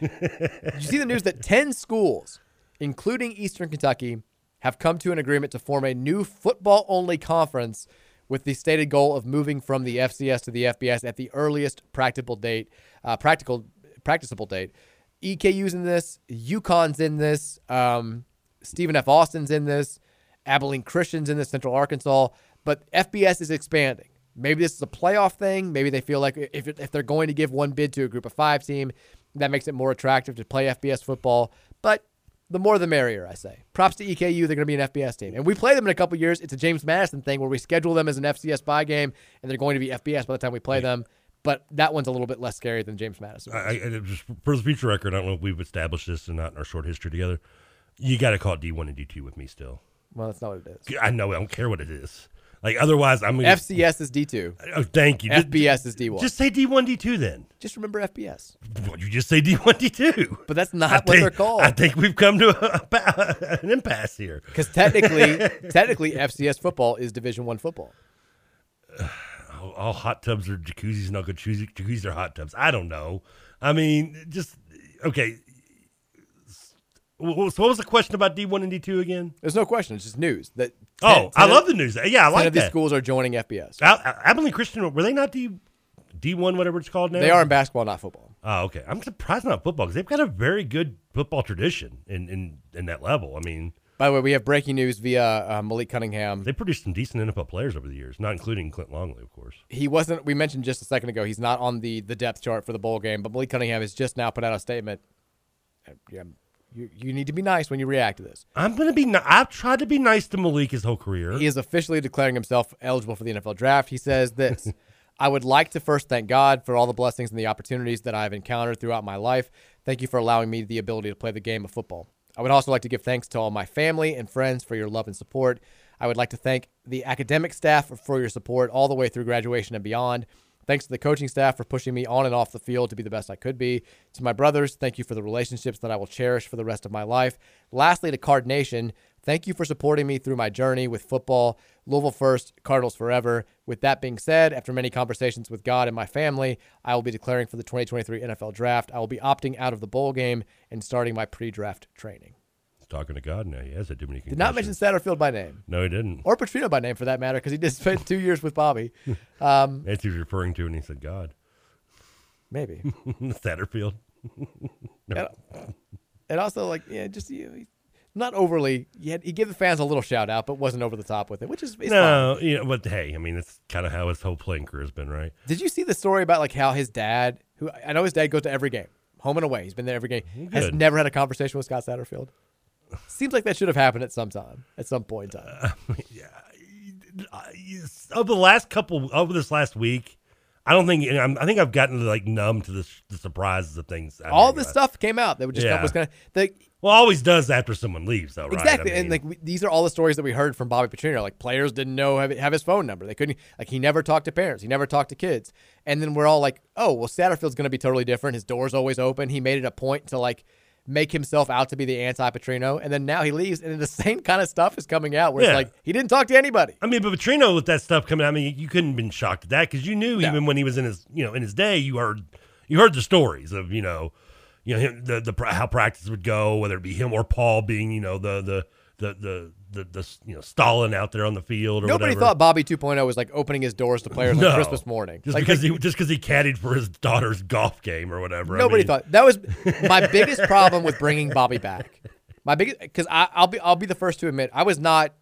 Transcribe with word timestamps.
Did 0.00 0.74
you 0.74 0.80
see 0.80 0.98
the 0.98 1.06
news 1.06 1.22
that 1.24 1.42
10 1.42 1.72
schools, 1.72 2.40
including 2.78 3.32
Eastern 3.32 3.68
Kentucky, 3.68 4.22
have 4.60 4.78
come 4.78 4.98
to 4.98 5.12
an 5.12 5.18
agreement 5.18 5.52
to 5.52 5.58
form 5.58 5.84
a 5.84 5.94
new 5.94 6.24
football 6.24 6.84
only 6.88 7.18
conference 7.18 7.86
with 8.28 8.44
the 8.44 8.54
stated 8.54 8.86
goal 8.86 9.16
of 9.16 9.26
moving 9.26 9.60
from 9.60 9.84
the 9.84 9.98
FCS 9.98 10.42
to 10.42 10.50
the 10.50 10.64
FBS 10.64 11.04
at 11.04 11.16
the 11.16 11.30
earliest 11.34 11.82
practicable 11.92 12.36
date, 12.36 12.72
uh, 13.04 13.16
practical 13.16 13.66
practicable 14.04 14.46
date. 14.46 14.70
EKU's 15.22 15.74
in 15.74 15.84
this, 15.84 16.18
UConn's 16.30 17.00
in 17.00 17.16
this, 17.16 17.58
um, 17.68 18.24
Stephen 18.62 18.96
F. 18.96 19.08
Austin's 19.08 19.50
in 19.50 19.64
this, 19.64 20.00
Abilene 20.46 20.82
Christian's 20.82 21.28
in 21.28 21.36
this, 21.36 21.50
Central 21.50 21.74
Arkansas, 21.74 22.28
but 22.64 22.90
FBS 22.92 23.40
is 23.40 23.50
expanding. 23.50 24.08
Maybe 24.36 24.62
this 24.62 24.74
is 24.74 24.82
a 24.82 24.86
playoff 24.86 25.32
thing. 25.32 25.72
Maybe 25.72 25.90
they 25.90 26.00
feel 26.00 26.20
like 26.20 26.36
if, 26.36 26.66
if 26.66 26.90
they're 26.90 27.02
going 27.02 27.28
to 27.28 27.34
give 27.34 27.50
one 27.50 27.72
bid 27.72 27.92
to 27.94 28.04
a 28.04 28.08
group 28.08 28.24
of 28.24 28.32
five 28.32 28.64
team, 28.64 28.92
that 29.34 29.50
makes 29.50 29.68
it 29.68 29.74
more 29.74 29.90
attractive 29.90 30.36
to 30.36 30.44
play 30.44 30.66
FBS 30.66 31.04
football. 31.04 31.52
But 31.82 32.04
the 32.48 32.58
more 32.58 32.78
the 32.78 32.86
merrier, 32.86 33.26
I 33.26 33.34
say. 33.34 33.62
Props 33.72 33.96
to 33.96 34.04
EKU. 34.04 34.46
They're 34.46 34.56
going 34.56 34.58
to 34.58 34.66
be 34.66 34.74
an 34.74 34.88
FBS 34.88 35.16
team. 35.16 35.34
And 35.34 35.46
we 35.46 35.54
play 35.54 35.74
them 35.74 35.86
in 35.86 35.90
a 35.90 35.94
couple 35.94 36.18
years. 36.18 36.40
It's 36.40 36.52
a 36.52 36.56
James 36.56 36.84
Madison 36.84 37.22
thing 37.22 37.40
where 37.40 37.48
we 37.48 37.58
schedule 37.58 37.94
them 37.94 38.08
as 38.08 38.18
an 38.18 38.24
FCS 38.24 38.64
bye 38.64 38.84
game, 38.84 39.12
and 39.42 39.50
they're 39.50 39.58
going 39.58 39.74
to 39.74 39.80
be 39.80 39.88
FBS 39.88 40.26
by 40.26 40.34
the 40.34 40.38
time 40.38 40.52
we 40.52 40.58
play 40.60 40.80
them. 40.80 41.04
But 41.42 41.64
that 41.70 41.94
one's 41.94 42.06
a 42.06 42.10
little 42.10 42.26
bit 42.26 42.38
less 42.40 42.56
scary 42.56 42.82
than 42.82 42.96
James 42.98 43.20
Madison. 43.20 43.54
I, 43.54 43.70
I, 43.70 44.00
just 44.04 44.24
for 44.44 44.56
the 44.56 44.62
future 44.62 44.88
record, 44.88 45.14
I 45.14 45.18
don't 45.18 45.26
know 45.26 45.32
if 45.34 45.40
we've 45.40 45.58
established 45.60 46.06
this 46.06 46.28
and 46.28 46.36
not 46.36 46.52
in 46.52 46.58
our 46.58 46.64
short 46.64 46.84
history 46.84 47.10
together. 47.10 47.40
You 47.98 48.18
got 48.18 48.30
to 48.30 48.38
call 48.38 48.54
it 48.54 48.60
D 48.60 48.72
one 48.72 48.88
and 48.88 48.96
D 48.96 49.04
two 49.06 49.24
with 49.24 49.36
me 49.36 49.46
still. 49.46 49.80
Well, 50.14 50.26
that's 50.26 50.42
not 50.42 50.50
what 50.50 50.66
it 50.66 50.80
is. 50.88 50.96
I 51.00 51.10
know. 51.10 51.30
I 51.32 51.36
don't 51.36 51.50
care 51.50 51.68
what 51.68 51.80
it 51.80 51.90
is. 51.90 52.28
Like 52.62 52.76
otherwise, 52.78 53.22
I'm 53.22 53.36
gonna, 53.36 53.48
FCS 53.48 54.02
is 54.02 54.10
D2. 54.10 54.54
Oh, 54.76 54.82
thank 54.82 55.24
you. 55.24 55.30
FBS 55.30 55.86
is 55.86 55.96
D1. 55.96 56.20
Just 56.20 56.36
say 56.36 56.50
D 56.50 56.66
one 56.66 56.84
D 56.84 56.94
two 56.98 57.16
then. 57.16 57.46
Just 57.58 57.74
remember 57.76 58.00
FBS. 58.06 58.56
Well, 58.86 58.98
you 58.98 59.08
just 59.08 59.28
say 59.28 59.40
D 59.40 59.54
one 59.54 59.76
D 59.78 59.88
two. 59.88 60.36
But 60.46 60.56
that's 60.56 60.74
not 60.74 60.90
I 60.90 60.94
what 60.96 61.06
think- 61.06 61.20
they're 61.20 61.30
called. 61.30 61.62
I 61.62 61.70
think 61.70 61.96
we've 61.96 62.14
come 62.14 62.38
to 62.38 62.48
a, 62.50 62.86
a- 62.92 63.58
an 63.62 63.70
impasse 63.70 64.18
here. 64.18 64.42
Because 64.44 64.68
technically, 64.70 65.38
technically, 65.70 66.12
FCS 66.12 66.60
football 66.60 66.96
is 66.96 67.12
Division 67.12 67.46
One 67.46 67.56
football. 67.56 67.94
All, 69.60 69.72
all 69.72 69.92
hot 69.92 70.22
tubs 70.22 70.48
are 70.48 70.56
jacuzzis 70.56 71.08
and 71.08 71.16
all 71.16 71.22
good 71.22 71.36
jacuzzis, 71.36 71.72
jacuzzis 71.72 72.04
are 72.04 72.12
hot 72.12 72.34
tubs. 72.34 72.54
I 72.56 72.70
don't 72.70 72.88
know. 72.88 73.22
I 73.60 73.72
mean, 73.72 74.16
just 74.28 74.56
okay. 75.04 75.36
So 77.22 77.26
what 77.36 77.56
was 77.56 77.76
the 77.76 77.84
question 77.84 78.14
about 78.14 78.34
D 78.34 78.46
one 78.46 78.62
and 78.62 78.70
D 78.70 78.78
two 78.78 79.00
again? 79.00 79.34
There's 79.42 79.54
no 79.54 79.66
question. 79.66 79.96
It's 79.96 80.04
just 80.04 80.18
news 80.18 80.50
that. 80.56 80.72
Oh, 81.02 81.30
I 81.36 81.44
of- 81.44 81.50
love 81.50 81.66
the 81.66 81.74
news. 81.74 81.96
Yeah, 81.96 82.22
I 82.22 82.30
10 82.30 82.32
like 82.32 82.46
of 82.46 82.52
these 82.54 82.64
schools 82.64 82.92
are 82.92 83.00
joining 83.00 83.32
FBS. 83.32 83.80
Abilene 83.82 84.52
Christian 84.52 84.92
were 84.92 85.02
they 85.02 85.12
not 85.12 85.30
D 85.32 85.50
D 86.18 86.34
one 86.34 86.56
whatever 86.56 86.78
it's 86.78 86.88
called 86.88 87.12
now? 87.12 87.20
They 87.20 87.30
are 87.30 87.42
in 87.42 87.48
basketball, 87.48 87.84
not 87.84 88.00
football. 88.00 88.36
Oh, 88.42 88.64
okay. 88.64 88.82
I'm 88.86 89.02
surprised 89.02 89.44
not 89.44 89.62
football 89.62 89.86
because 89.86 89.94
they've 89.94 90.06
got 90.06 90.20
a 90.20 90.26
very 90.26 90.64
good 90.64 90.96
football 91.12 91.42
tradition 91.42 91.98
in 92.06 92.28
in 92.28 92.58
in 92.72 92.86
that 92.86 93.02
level. 93.02 93.36
I 93.36 93.40
mean, 93.44 93.74
By 94.00 94.06
the 94.06 94.14
way, 94.14 94.20
we 94.20 94.32
have 94.32 94.46
breaking 94.46 94.76
news 94.76 94.98
via 94.98 95.22
uh, 95.46 95.60
Malik 95.62 95.90
Cunningham. 95.90 96.42
They 96.42 96.54
produced 96.54 96.84
some 96.84 96.94
decent 96.94 97.22
NFL 97.22 97.48
players 97.50 97.76
over 97.76 97.86
the 97.86 97.94
years, 97.94 98.16
not 98.18 98.32
including 98.32 98.70
Clint 98.70 98.90
Longley, 98.90 99.22
of 99.22 99.30
course. 99.30 99.56
He 99.68 99.88
wasn't. 99.88 100.24
We 100.24 100.32
mentioned 100.32 100.64
just 100.64 100.80
a 100.80 100.86
second 100.86 101.10
ago. 101.10 101.22
He's 101.22 101.38
not 101.38 101.60
on 101.60 101.80
the 101.80 102.00
the 102.00 102.16
depth 102.16 102.40
chart 102.40 102.64
for 102.64 102.72
the 102.72 102.78
bowl 102.78 102.98
game, 102.98 103.20
but 103.20 103.30
Malik 103.30 103.50
Cunningham 103.50 103.82
has 103.82 103.92
just 103.92 104.16
now 104.16 104.30
put 104.30 104.42
out 104.42 104.54
a 104.54 104.58
statement. 104.58 105.02
Uh, 105.86 105.92
Yeah, 106.10 106.22
you, 106.74 106.88
you 106.94 107.12
need 107.12 107.26
to 107.26 107.34
be 107.34 107.42
nice 107.42 107.68
when 107.68 107.78
you 107.78 107.84
react 107.84 108.16
to 108.16 108.22
this. 108.22 108.46
I'm 108.56 108.74
gonna 108.74 108.94
be. 108.94 109.04
Ni- 109.04 109.18
I've 109.22 109.50
tried 109.50 109.80
to 109.80 109.86
be 109.86 109.98
nice 109.98 110.28
to 110.28 110.38
Malik 110.38 110.70
his 110.70 110.82
whole 110.82 110.96
career. 110.96 111.38
He 111.38 111.44
is 111.44 111.58
officially 111.58 112.00
declaring 112.00 112.34
himself 112.34 112.72
eligible 112.80 113.16
for 113.16 113.24
the 113.24 113.34
NFL 113.34 113.56
draft. 113.56 113.90
He 113.90 113.98
says 113.98 114.32
this 114.32 114.72
I 115.18 115.28
would 115.28 115.44
like 115.44 115.72
to 115.72 115.80
first 115.80 116.08
thank 116.08 116.26
God 116.26 116.64
for 116.64 116.74
all 116.74 116.86
the 116.86 116.94
blessings 116.94 117.28
and 117.28 117.38
the 117.38 117.48
opportunities 117.48 118.00
that 118.02 118.14
I 118.14 118.22
have 118.22 118.32
encountered 118.32 118.80
throughout 118.80 119.04
my 119.04 119.16
life. 119.16 119.50
Thank 119.84 120.00
you 120.00 120.08
for 120.08 120.16
allowing 120.16 120.48
me 120.48 120.62
the 120.62 120.78
ability 120.78 121.10
to 121.10 121.14
play 121.16 121.32
the 121.32 121.40
game 121.40 121.66
of 121.66 121.70
football. 121.70 122.08
I 122.40 122.42
would 122.42 122.52
also 122.52 122.70
like 122.70 122.80
to 122.82 122.88
give 122.88 123.02
thanks 123.02 123.28
to 123.28 123.38
all 123.38 123.50
my 123.50 123.66
family 123.66 124.14
and 124.14 124.28
friends 124.28 124.64
for 124.64 124.74
your 124.74 124.88
love 124.88 125.06
and 125.06 125.14
support. 125.14 125.60
I 126.00 126.06
would 126.06 126.16
like 126.16 126.30
to 126.30 126.38
thank 126.38 126.70
the 126.86 127.04
academic 127.04 127.52
staff 127.52 127.88
for 128.00 128.18
your 128.18 128.30
support 128.30 128.70
all 128.70 128.88
the 128.88 128.94
way 128.94 129.10
through 129.10 129.24
graduation 129.24 129.74
and 129.74 129.84
beyond. 129.84 130.24
Thanks 130.66 130.86
to 130.86 130.90
the 130.90 130.96
coaching 130.96 131.28
staff 131.28 131.58
for 131.58 131.64
pushing 131.64 131.92
me 131.92 132.06
on 132.06 132.24
and 132.24 132.34
off 132.34 132.50
the 132.50 132.58
field 132.58 132.88
to 132.88 132.96
be 132.96 133.02
the 133.02 133.10
best 133.10 133.30
I 133.30 133.36
could 133.36 133.58
be. 133.58 133.82
To 134.14 134.22
my 134.22 134.32
brothers, 134.32 134.74
thank 134.74 134.96
you 134.96 135.04
for 135.04 135.14
the 135.14 135.22
relationships 135.22 135.80
that 135.80 135.90
I 135.90 135.96
will 135.96 136.06
cherish 136.06 136.48
for 136.48 136.56
the 136.56 136.64
rest 136.64 136.86
of 136.86 136.92
my 136.92 137.02
life. 137.02 137.38
Lastly, 137.72 138.10
to 138.10 138.16
Card 138.16 138.46
Nation, 138.46 138.94
thank 139.22 139.46
you 139.46 139.54
for 139.54 139.64
supporting 139.64 140.06
me 140.06 140.18
through 140.18 140.36
my 140.36 140.50
journey 140.50 140.88
with 140.88 141.02
football. 141.02 141.58
Louisville 141.86 142.10
first, 142.10 142.52
Cardinals 142.62 142.94
forever. 142.94 143.44
With 143.66 143.80
that 143.80 144.00
being 144.00 144.18
said, 144.18 144.52
after 144.52 144.72
many 144.72 144.90
conversations 144.90 145.50
with 145.50 145.64
God 145.64 145.88
and 145.88 145.94
my 145.94 146.06
family, 146.06 146.58
I 146.84 146.94
will 146.94 147.02
be 147.02 147.10
declaring 147.10 147.46
for 147.46 147.56
the 147.56 147.62
2023 147.62 148.20
NFL 148.20 148.52
Draft. 148.54 148.90
I 148.94 148.98
will 148.98 149.06
be 149.06 149.18
opting 149.18 149.58
out 149.58 149.72
of 149.72 149.80
the 149.80 149.86
bowl 149.86 150.12
game 150.12 150.44
and 150.70 150.82
starting 150.84 151.14
my 151.14 151.24
pre-draft 151.26 151.88
training. 151.94 152.34
He's 152.78 152.86
talking 152.86 153.14
to 153.14 153.20
God 153.20 153.46
now. 153.46 153.60
He 153.62 153.72
has 153.72 153.90
a 153.90 153.96
Dominican. 153.96 154.30
Did 154.30 154.38
not 154.38 154.54
mention 154.54 154.72
Satterfield 154.72 155.18
by 155.18 155.30
name. 155.30 155.64
No, 155.66 155.82
he 155.82 155.88
didn't. 155.88 156.22
Or 156.24 156.36
Petrino 156.36 156.68
by 156.70 156.80
name, 156.80 156.96
for 156.96 157.04
that 157.06 157.18
matter, 157.20 157.38
because 157.38 157.52
he 157.52 157.58
did 157.58 157.72
spend 157.72 158.06
two 158.06 158.18
years 158.20 158.42
with 158.42 158.54
Bobby. 158.54 158.92
Um, 159.40 159.84
That's 159.86 160.02
who 160.02 160.10
he 160.10 160.18
was 160.18 160.18
referring 160.18 160.52
to, 160.54 160.66
and 160.66 160.74
he 160.74 160.82
said 160.82 161.00
God. 161.00 161.32
Maybe 162.50 162.82
Satterfield. 163.20 163.94
and, 165.08 165.28
and 166.28 166.38
also, 166.40 166.68
like, 166.68 166.82
yeah, 166.90 167.06
just 167.06 167.30
you 167.30 167.48
know, 167.48 167.54
he- 167.54 167.66
not 168.14 168.34
overly. 168.34 168.86
He, 168.98 169.10
had, 169.10 169.22
he 169.22 169.32
gave 169.32 169.48
the 169.48 169.54
fans 169.54 169.80
a 169.80 169.84
little 169.84 170.02
shout 170.02 170.28
out, 170.30 170.46
but 170.46 170.54
wasn't 170.54 170.82
over 170.82 170.96
the 170.96 171.02
top 171.04 171.30
with 171.30 171.42
it, 171.42 171.48
which 171.48 171.62
is 171.62 171.78
no, 171.78 172.36
fine. 172.36 172.46
you 172.46 172.56
know, 172.58 172.64
but 172.64 172.84
hey, 172.84 173.12
I 173.14 173.18
mean, 173.18 173.36
it's 173.36 173.60
kind 173.68 173.86
of 173.86 173.92
how 173.92 174.08
his 174.08 174.20
whole 174.22 174.36
playing 174.36 174.66
career 174.66 174.82
has 174.82 174.90
been, 174.90 175.08
right? 175.08 175.32
Did 175.46 175.60
you 175.60 175.68
see 175.68 175.84
the 175.84 175.94
story 175.94 176.22
about 176.22 176.40
like 176.40 176.52
how 176.52 176.72
his 176.72 176.88
dad, 176.88 177.40
who 177.56 177.70
I 177.86 177.92
know 177.92 178.04
his 178.04 178.12
dad 178.12 178.28
goes 178.28 178.42
to 178.42 178.50
every 178.50 178.70
game, 178.70 178.88
home 179.20 179.36
and 179.36 179.44
away, 179.44 179.64
he's 179.64 179.74
been 179.74 179.86
there 179.86 179.96
every 179.96 180.08
game, 180.08 180.22
has 180.52 180.72
never 180.72 180.96
had 180.96 181.06
a 181.06 181.10
conversation 181.10 181.58
with 181.58 181.66
Scott 181.66 181.84
Satterfield? 181.86 182.28
Seems 183.06 183.32
like 183.32 183.44
that 183.44 183.56
should 183.56 183.68
have 183.68 183.76
happened 183.76 184.02
at 184.02 184.12
some 184.12 184.30
time, 184.30 184.64
at 184.76 184.86
some 184.86 185.04
point 185.04 185.34
in 185.34 185.40
time. 185.40 185.72
Uh, 187.32 187.42
over 188.16 188.28
the 188.28 188.36
last 188.36 188.68
couple, 188.68 189.08
over 189.12 189.32
this 189.32 189.50
last 189.50 189.76
week, 189.76 190.18
I 190.66 190.72
don't 190.72 190.86
think 190.86 191.10
I'm, 191.10 191.38
I 191.38 191.46
think 191.46 191.58
I've 191.58 191.72
gotten 191.72 192.06
like 192.06 192.26
numb 192.26 192.62
to 192.62 192.72
the, 192.72 192.88
the 193.08 193.16
surprises 193.18 193.76
of 193.76 193.86
things. 193.86 194.20
I'm 194.24 194.32
All 194.32 194.52
this 194.52 194.68
stuff 194.68 194.98
came 194.98 195.18
out 195.18 195.38
that 195.38 195.46
would 195.46 195.54
just 195.54 195.66
Yeah. 195.66 195.80
was 195.82 195.92
gonna 195.92 196.08
the 196.32 196.52
Well, 196.82 196.94
always 196.94 197.20
does 197.20 197.50
after 197.50 197.74
someone 197.74 198.06
leaves, 198.06 198.34
though, 198.36 198.44
right? 198.48 198.54
Exactly, 198.54 198.92
I 198.92 198.96
and 198.96 199.10
like 199.10 199.22
we, 199.22 199.38
these 199.42 199.62
are 199.62 199.68
all 199.68 199.84
the 199.84 199.90
stories 199.90 200.16
that 200.16 200.22
we 200.22 200.32
heard 200.32 200.56
from 200.56 200.68
Bobby 200.68 200.96
Petrino. 200.96 201.20
Like 201.22 201.38
players 201.38 201.72
didn't 201.72 201.94
know 201.94 202.18
have, 202.18 202.30
have 202.30 202.52
his 202.52 202.62
phone 202.62 202.86
number. 202.86 203.06
They 203.06 203.14
couldn't 203.14 203.38
like 203.58 203.68
he 203.68 203.78
never 203.78 204.02
talked 204.02 204.24
to 204.24 204.32
parents. 204.32 204.62
He 204.62 204.68
never 204.68 204.86
talked 204.86 205.10
to 205.10 205.14
kids. 205.14 205.52
And 205.84 206.00
then 206.00 206.14
we're 206.14 206.26
all 206.26 206.40
like, 206.40 206.60
oh 206.76 206.92
well, 206.94 207.08
Satterfield's 207.08 207.54
going 207.54 207.64
to 207.64 207.70
be 207.70 207.78
totally 207.78 208.04
different. 208.04 208.34
His 208.34 208.44
door's 208.44 208.72
always 208.72 208.98
open. 208.98 209.28
He 209.28 209.40
made 209.40 209.58
it 209.58 209.64
a 209.66 209.70
point 209.70 210.06
to 210.08 210.18
like 210.18 210.44
make 210.86 211.12
himself 211.12 211.50
out 211.50 211.68
to 211.68 211.76
be 211.76 211.84
the 211.84 212.00
anti 212.00 212.30
Petrino, 212.30 212.80
and 212.82 212.90
then 212.90 213.04
now 213.04 213.22
he 213.22 213.30
leaves, 213.30 213.60
and 213.60 213.78
the 213.78 213.86
same 214.04 214.20
kind 214.20 214.40
of 214.40 214.48
stuff 214.48 214.78
is 214.78 214.86
coming 214.86 215.14
out 215.14 215.34
where 215.34 215.44
Yeah. 215.44 215.50
it's 215.50 215.56
like 215.56 215.72
he 215.82 215.92
didn't 215.92 216.08
talk 216.08 216.28
to 216.28 216.36
anybody. 216.36 216.74
I 216.80 216.86
mean, 216.86 217.02
but 217.02 217.12
Petrino 217.12 217.54
with 217.54 217.66
that 217.66 217.82
stuff 217.82 218.06
coming 218.06 218.24
out, 218.24 218.30
I 218.30 218.32
mean, 218.32 218.58
you 218.58 218.68
couldn't 218.68 218.90
have 218.90 218.96
been 218.96 219.10
shocked 219.10 219.44
at 219.44 219.50
that 219.50 219.70
because 219.70 219.86
you 219.86 219.94
knew 219.94 220.20
even 220.20 220.46
when 220.46 220.56
he 220.56 220.64
was 220.64 220.78
in 220.78 220.86
his, 220.86 221.04
you 221.12 221.24
know, 221.24 221.34
in 221.34 221.42
his 221.42 221.52
day, 221.52 221.76
you 221.76 221.98
heard, 221.98 222.22
you 222.68 222.78
heard 222.80 222.94
the 222.94 223.02
stories 223.02 223.52
of, 223.52 223.70
you 223.70 223.82
know, 223.82 224.12
you 224.64 224.74
know, 224.74 224.80
him, 224.80 225.04
the 225.04 225.20
the 225.20 225.44
how 225.46 225.66
practice 225.66 226.08
would 226.08 226.22
go, 226.24 226.56
whether 226.56 226.76
it 226.76 226.82
be 226.82 226.94
him 226.94 227.12
or 227.12 227.24
Paul 227.24 227.62
being, 227.62 227.90
you 227.90 228.00
know, 228.00 228.18
the 228.18 228.42
the 228.42 228.66
the 228.98 229.14
the 229.14 229.52
the, 229.72 229.84
the 229.84 230.08
you 230.26 230.34
know 230.34 230.40
Stalin 230.40 230.94
out 230.94 231.12
there 231.12 231.24
on 231.24 231.34
the 231.34 231.42
field 231.42 231.84
or 231.84 231.86
Nobody 231.86 232.10
whatever. 232.10 232.20
thought 232.20 232.38
Bobby 232.38 232.64
2.0 232.64 233.04
was 233.06 233.16
like 233.16 233.30
opening 233.32 233.62
his 233.62 233.72
doors 233.72 234.02
to 234.02 234.10
players 234.10 234.36
on 234.42 234.54
Christmas 234.54 234.84
morning. 234.84 235.20
just 235.24 235.34
Like, 235.34 235.42
because 235.46 235.62
like, 235.62 235.72
he 235.72 235.78
just 235.78 235.96
because 235.96 236.08
he 236.08 236.18
caddied 236.18 236.58
for 236.58 236.74
his 236.74 236.88
daughter's 236.88 237.42
golf 237.42 237.80
game 237.82 238.12
or 238.12 238.20
whatever. 238.20 238.56
I 238.56 238.58
Nobody 238.58 238.80
mean, 238.80 238.86
thought 238.88 239.10
that 239.12 239.24
was 239.24 239.38
my 239.88 240.06
biggest 240.12 240.42
problem 240.42 240.82
with 240.84 240.98
bringing 240.98 241.30
Bobby 241.30 241.58
back. 241.58 241.90
My 242.44 242.54
biggest 242.54 242.80
because 242.80 243.06
I'll 243.10 243.46
be 243.46 243.60
I'll 243.60 243.76
be 243.76 243.86
the 243.86 243.94
first 243.94 244.20
to 244.20 244.28
admit 244.28 244.50
I 244.52 244.62
was 244.64 244.78
not. 244.78 245.14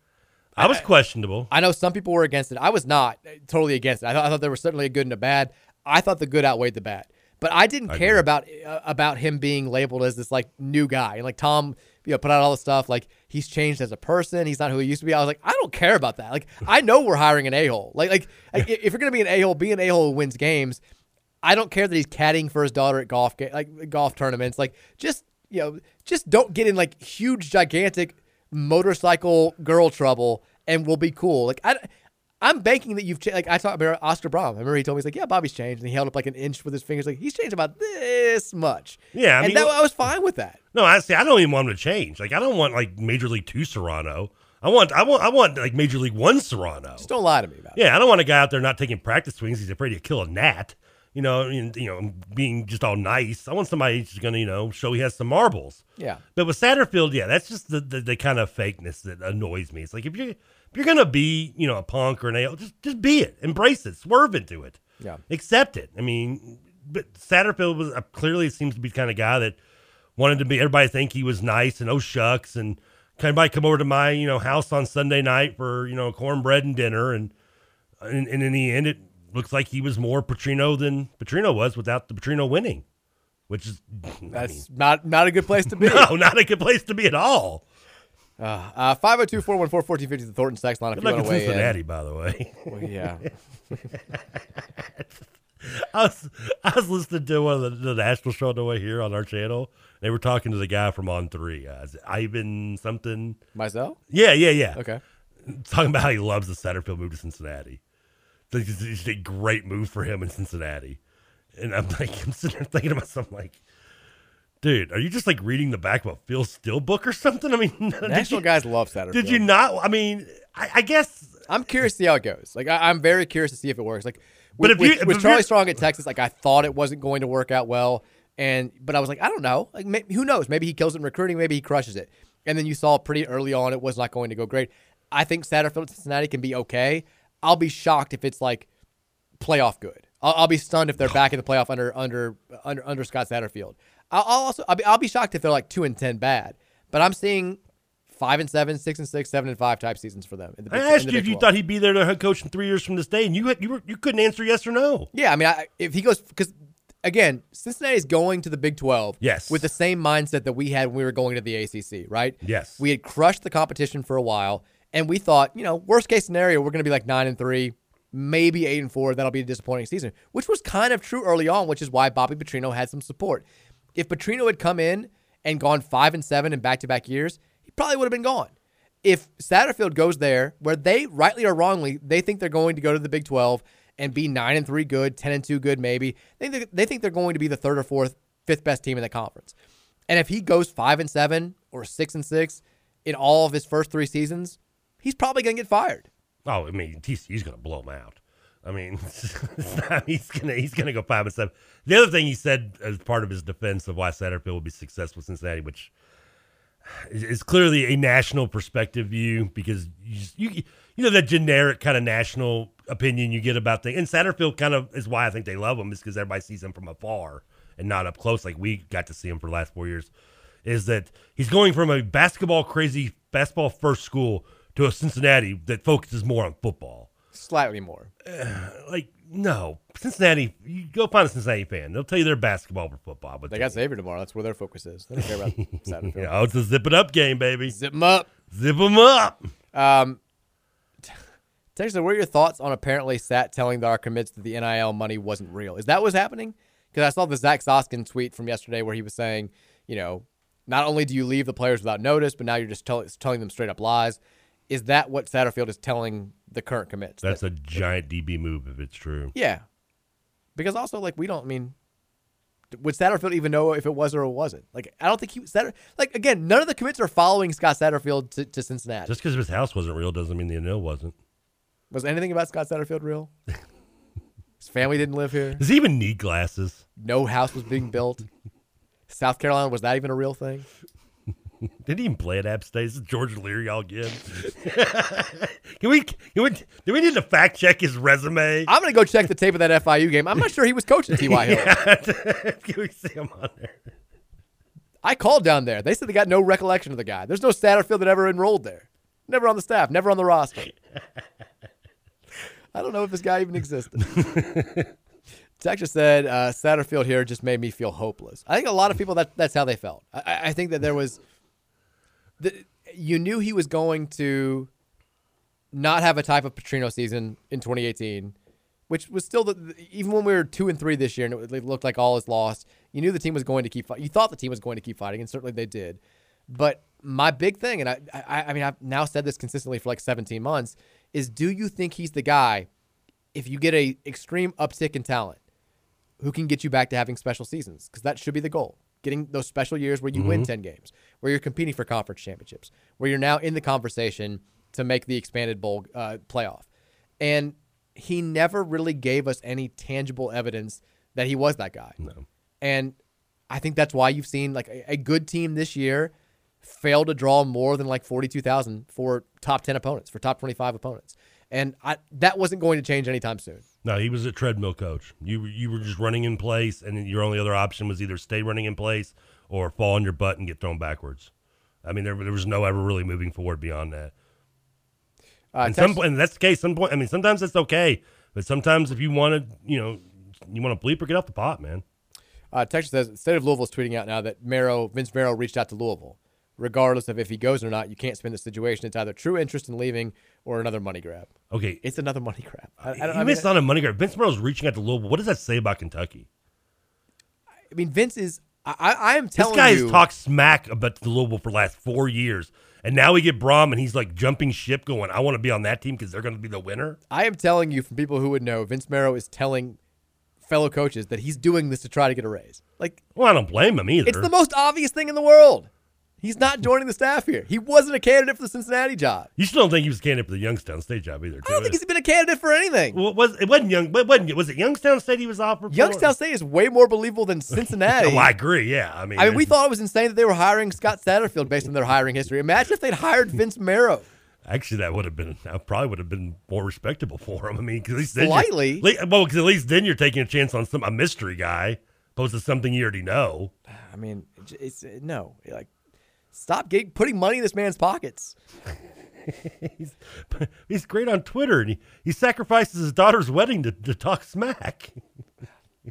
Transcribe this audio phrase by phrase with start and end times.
[0.57, 1.47] I was questionable.
[1.53, 2.59] I know some people were against it.
[2.59, 4.07] I was not totally against it.
[4.07, 5.53] I thought, I thought there was certainly a good and a bad.
[5.87, 7.07] I thought the good outweighed the bad,
[7.41, 8.21] but I didn't I care agree.
[8.21, 11.77] about uh, about him being labeled as this like new guy and like Tom.
[12.05, 14.47] You know, put out all this stuff like he's changed as a person.
[14.47, 15.13] He's not who he used to be.
[15.13, 16.33] I was like, I don't care about that.
[16.33, 17.93] Like, I know we're hiring an a hole.
[17.95, 20.17] Like, like like, if you're gonna be an a hole, be an a hole who
[20.17, 20.81] wins games.
[21.43, 24.59] I don't care that he's caddying for his daughter at golf ga- like golf tournaments.
[24.59, 28.17] Like just you know, just don't get in like huge, gigantic
[28.51, 31.47] motorcycle girl trouble, and we'll be cool.
[31.47, 31.77] Like I,
[32.41, 33.35] I'm banking that you've changed.
[33.35, 34.55] Like I talked about Oscar Braun.
[34.55, 36.27] I remember he told me he's like, yeah, Bobby's changed, and he held up like
[36.27, 37.07] an inch with his fingers.
[37.07, 38.99] Like he's changed about this much.
[39.13, 40.61] Yeah, I and that, I was fine with that.
[40.75, 41.15] No, I see.
[41.15, 42.21] I don't even want him to change.
[42.21, 44.31] Like, I don't want like Major League Two Cerrano.
[44.63, 46.97] I want, I want, I want like Major League One Cerrano.
[46.97, 48.79] Just don't lie to me about Yeah, I don't want a guy out there not
[48.79, 49.61] taking practice swings.
[49.61, 50.75] He's afraid to kill a gnat.
[51.15, 53.49] You know, and, you know, being just all nice.
[53.49, 55.83] I want somebody who's going to, you know, show he has some marbles.
[55.97, 56.19] Yeah.
[56.37, 59.83] But with Satterfield, yeah, that's just the, the, the kind of fakeness that annoys me.
[59.83, 60.37] It's like if you
[60.71, 63.39] if you're gonna be, you know, a punk or an ale, just just be it,
[63.43, 65.17] embrace it, swerve into it, Yeah.
[65.31, 65.91] accept it.
[65.97, 66.59] I mean,
[66.91, 69.57] but Satterfield was uh, clearly seems to be the kind of guy that
[70.17, 72.81] wanted to be everybody think he was nice and oh shucks and
[73.19, 76.13] can everybody come over to my you know house on Sunday night for you know
[76.13, 77.33] cornbread and dinner and
[78.01, 78.99] and, and in the end it
[79.35, 82.85] looks like he was more Petrino than Petrino was without the Petrino winning,
[83.49, 83.81] which is
[84.23, 85.87] That's not not a good place to be.
[85.95, 87.65] no, not a good place to be at all.
[88.39, 91.51] Uh, 502 414 1450 the Thornton sex line if Good you want to weigh in.
[91.51, 92.55] Cincinnati, by the way.
[92.67, 93.17] Well, yeah.
[95.93, 96.31] I was
[96.63, 99.13] I was listening to one of the, the national show on the way here on
[99.13, 99.71] our channel.
[100.01, 103.35] They were talking to the guy from On Three, uh, Ivan something.
[103.55, 103.99] Myself?
[104.09, 104.75] Yeah, yeah, yeah.
[104.79, 105.01] Okay.
[105.65, 107.81] Talking about how he loves the Satterfield move to Cincinnati.
[108.53, 110.99] It's, a great move for him in Cincinnati.
[111.61, 113.61] And I'm like, I'm sitting there thinking to myself, like,
[114.61, 117.53] dude, are you just like reading the back of a Phil Steele book or something?
[117.55, 117.73] I mean,
[118.03, 119.13] National you- guys love Satterfield.
[119.13, 119.85] Did you not?
[119.85, 122.53] I mean, I, I guess I'm curious to see how it goes.
[122.55, 124.05] Like I, I'm very curious to see if it works.
[124.05, 124.21] Like
[124.59, 126.75] But with, if you- with, if with Charlie Strong at Texas, like I thought it
[126.75, 128.05] wasn't going to work out well,
[128.37, 129.69] and but I was like, I don't know.
[129.73, 130.49] Like may, who knows?
[130.49, 131.39] Maybe he kills it in recruiting.
[131.39, 132.11] Maybe he crushes it.
[132.47, 134.71] And then you saw pretty early on it was not going to go great.
[135.13, 137.05] I think Satterfield at Cincinnati can be okay.
[137.43, 138.69] I'll be shocked if it's like
[139.41, 140.07] playoff good.
[140.23, 143.29] I'll, I'll be stunned if they're back in the playoff under under under under Scott
[143.29, 143.75] Satterfield.
[144.11, 146.55] I'll, also I'll be, I'll be shocked if they're like two and ten bad.
[146.91, 147.59] But I'm seeing
[148.19, 150.55] five and seven, six and six, seven and five type seasons for them.
[150.59, 151.41] in the I Big- in asked you if you 12.
[151.41, 153.47] thought he'd be there to head coach in three years from this day, and you
[153.49, 155.09] had, you were, you couldn't answer yes or no.
[155.13, 156.53] Yeah, I mean, I, if he goes because
[157.05, 159.17] again, Cincinnati's going to the Big Twelve.
[159.21, 159.51] Yes.
[159.51, 162.37] with the same mindset that we had when we were going to the ACC, right?
[162.41, 162.79] Yes.
[162.81, 166.25] we had crushed the competition for a while, and we thought, you know, worst case
[166.27, 167.75] scenario, we're going to be like nine and three,
[168.13, 169.15] maybe eight and four.
[169.15, 172.11] That'll be a disappointing season, which was kind of true early on, which is why
[172.11, 173.45] Bobby Petrino had some support.
[173.99, 175.09] If Petrino had come in
[175.45, 178.23] and gone five and seven in back to back years, he probably would have been
[178.23, 178.51] gone.
[179.03, 182.93] If Satterfield goes there, where they rightly or wrongly, they think they're going to go
[182.93, 183.61] to the Big 12
[183.99, 186.15] and be nine and three good, ten and two good, maybe.
[186.39, 188.15] They think they think they're going to be the third or fourth,
[188.47, 189.53] fifth best team in the conference.
[190.09, 192.63] And if he goes five and seven or six and six
[193.05, 194.61] in all of his first three seasons,
[195.01, 196.09] he's probably going to get fired.
[196.47, 198.21] Oh, I mean, TCU's going to blow him out.
[198.69, 198.99] I mean,
[200.07, 201.53] he's gonna he's gonna go five and seven.
[201.87, 204.71] The other thing he said as part of his defense of why Satterfield will be
[204.71, 205.91] successful Cincinnati, which
[207.11, 210.63] is, is clearly a national perspective view, because you just- you
[210.97, 213.97] you know that generic kind of national opinion you get about things.
[213.97, 216.63] And Satterfield kind of is why I think they love him is because everybody sees
[216.63, 217.45] him from afar
[217.79, 220.11] and not up close, like we got to see him for the last four years.
[220.65, 225.85] Is that he's going from a basketball crazy basketball first school to a Cincinnati that
[225.85, 227.08] focuses more on football
[227.39, 228.11] Slightly more.
[228.91, 230.55] like no Cincinnati.
[230.65, 233.39] You go find a Cincinnati fan; they'll tell you they're basketball over football.
[233.39, 234.19] But They got Xavier tomorrow.
[234.19, 235.07] That's where their focus is.
[235.07, 235.51] They don't care about
[235.85, 236.17] Satterfield.
[236.17, 237.71] you know, it's a zip it up game, baby.
[237.71, 238.29] Zip them up.
[238.55, 239.43] Zip them up.
[239.75, 240.21] Um,
[241.75, 245.19] Texas, what are your thoughts on apparently Sat telling our commits that the NIL money
[245.19, 245.77] wasn't real?
[245.77, 246.55] Is that what's happening?
[246.91, 249.51] Because I saw the Zach Soskin tweet from yesterday where he was saying,
[249.87, 250.25] you know,
[250.67, 253.41] not only do you leave the players without notice, but now you're just tell- telling
[253.41, 254.19] them straight up lies.
[254.69, 257.23] Is that what Satterfield is telling the current commits?
[257.23, 259.33] That's That- a giant DB move if it's true.
[259.35, 259.61] yeah.
[260.57, 261.75] Because also, like, we don't I mean.
[262.83, 264.67] Would Satterfield even know if it was or it wasn't?
[264.75, 265.73] Like, I don't think he was Satter.
[265.97, 269.07] Like, again, none of the commits are following Scott Satterfield to, to Cincinnati.
[269.07, 271.15] Just because his house wasn't real doesn't mean the NIL wasn't.
[271.91, 273.31] Was anything about Scott Satterfield real?
[274.59, 275.55] His family didn't live here.
[275.55, 276.85] Does he even need glasses?
[277.03, 278.23] No house was being built.
[279.07, 280.65] South Carolina was that even a real thing?
[281.85, 282.85] Did he even play at App State?
[282.85, 284.11] Is George Leary all again.
[285.81, 286.03] can we?
[286.03, 286.51] Can we?
[286.85, 288.65] Do we need to fact check his resume?
[288.69, 290.29] I'm gonna go check the tape of that FIU game.
[290.29, 291.47] I'm not sure he was coaching T.Y.
[291.47, 291.59] Hill.
[291.87, 292.51] Yeah.
[292.63, 293.77] can we see him on there?
[295.03, 295.81] I called down there.
[295.83, 297.27] They said they got no recollection of the guy.
[297.27, 298.89] There's no Satterfield that ever enrolled there.
[299.29, 299.91] Never on the staff.
[299.91, 300.65] Never on the roster.
[302.75, 304.03] I don't know if this guy even existed.
[305.61, 308.45] Texas said uh, Satterfield here just made me feel hopeless.
[308.47, 310.05] I think a lot of people that that's how they felt.
[310.13, 311.21] I, I think that there was,
[312.41, 314.69] the, you knew he was going to
[315.73, 318.35] not have a type of Petrino season in 2018,
[318.89, 321.65] which was still the even when we were two and three this year and it,
[321.65, 322.67] looked like all is lost.
[322.93, 323.87] You knew the team was going to keep.
[323.87, 325.99] fight- You thought the team was going to keep fighting, and certainly they did.
[326.49, 329.91] But my big thing, and I, I, I mean, I've now said this consistently for
[329.91, 330.75] like 17 months,
[331.13, 332.69] is do you think he's the guy
[333.35, 335.39] if you get a extreme uptick in talent
[336.23, 337.89] who can get you back to having special seasons?
[337.91, 338.79] Because that should be the goal.
[339.03, 340.47] Getting those special years where you win Mhm.
[340.47, 344.41] 10 games, where you're competing for conference championships, where you're now in the conversation
[344.73, 346.63] to make the expanded bowl uh, playoff.
[347.21, 347.55] And
[347.95, 350.81] he never really gave us any tangible evidence
[351.15, 351.93] that he was that guy.
[351.99, 352.27] No.
[352.61, 352.95] And
[353.51, 356.13] I think that's why you've seen like a, a good team this year
[356.61, 361.17] fail to draw more than like 42,000 for top 10 opponents, for top 25 opponents.
[361.51, 363.63] And I, that wasn't going to change anytime soon.
[363.85, 365.15] No, he was a treadmill coach.
[365.23, 368.43] You you were just running in place, and your only other option was either stay
[368.43, 369.15] running in place
[369.49, 371.31] or fall on your butt and get thrown backwards.
[371.85, 374.13] I mean, there, there was no ever really moving forward beyond that.
[375.55, 376.61] Uh, and some and that's the case.
[376.61, 378.03] Some point, I mean, sometimes it's okay,
[378.35, 380.01] but sometimes if you want to, you know,
[380.53, 381.83] you want to bleep or get off the pot, man.
[382.53, 385.57] Uh, Texas says state of Louisville is tweeting out now that Marrow, Vince Marrow reached
[385.57, 386.19] out to Louisville.
[386.57, 388.85] Regardless of if he goes or not, you can't spin the situation.
[388.85, 390.13] It's either true interest in leaving
[390.45, 391.29] or another money grab.
[391.53, 392.69] Okay, It's another money grab.
[392.77, 393.97] I, I, don't, he I, mean, missed on a money grab.
[393.97, 395.09] Vince Marrow's reaching out to Louisville.
[395.09, 396.27] What does that say about Kentucky?
[397.71, 398.41] I mean, Vince is.
[398.79, 399.83] I, I am This guy you.
[399.85, 402.51] has talked smack about the Louisville for the last four years,
[402.85, 405.51] and now we get Brohm, and he's like jumping ship, going, "I want to be
[405.51, 407.97] on that team because they're going to be the winner." I am telling you from
[407.97, 409.79] people who would know, Vince Marrow is telling
[410.49, 412.63] fellow coaches that he's doing this to try to get a raise.
[412.79, 414.09] Like, Well, I don't blame him either.
[414.09, 415.69] it's the most obvious thing in the world.
[416.21, 417.45] He's not joining the staff here.
[417.49, 419.29] He wasn't a candidate for the Cincinnati job.
[419.37, 421.41] You still don't think he was a candidate for the Youngstown State job either?
[421.47, 422.95] I don't think he's been a candidate for anything.
[422.97, 423.93] Well, it was it wasn't young?
[423.93, 425.75] But wasn't was it Youngstown State he was offered?
[425.77, 428.09] Youngstown State is way more believable than Cincinnati.
[428.09, 428.71] well, I agree.
[428.71, 431.01] Yeah, I mean, I mean, we thought it was insane that they were hiring Scott
[431.01, 432.39] Satterfield based on their hiring history.
[432.41, 434.03] Imagine if they'd hired Vince Marrow.
[434.45, 437.59] Actually, that would have been that probably would have been more respectable for him.
[437.59, 438.81] I mean, 'cause at least Slightly.
[439.09, 441.79] well, because at least then you're taking a chance on some a mystery guy
[442.17, 443.53] opposed to something you already know.
[443.93, 444.25] I mean,
[444.59, 445.69] it's no like
[446.31, 448.35] Stop getting, putting money in this man's pockets.
[449.79, 449.97] he's,
[450.69, 454.93] he's great on Twitter, and he, he sacrifices his daughter's wedding to, to talk smack.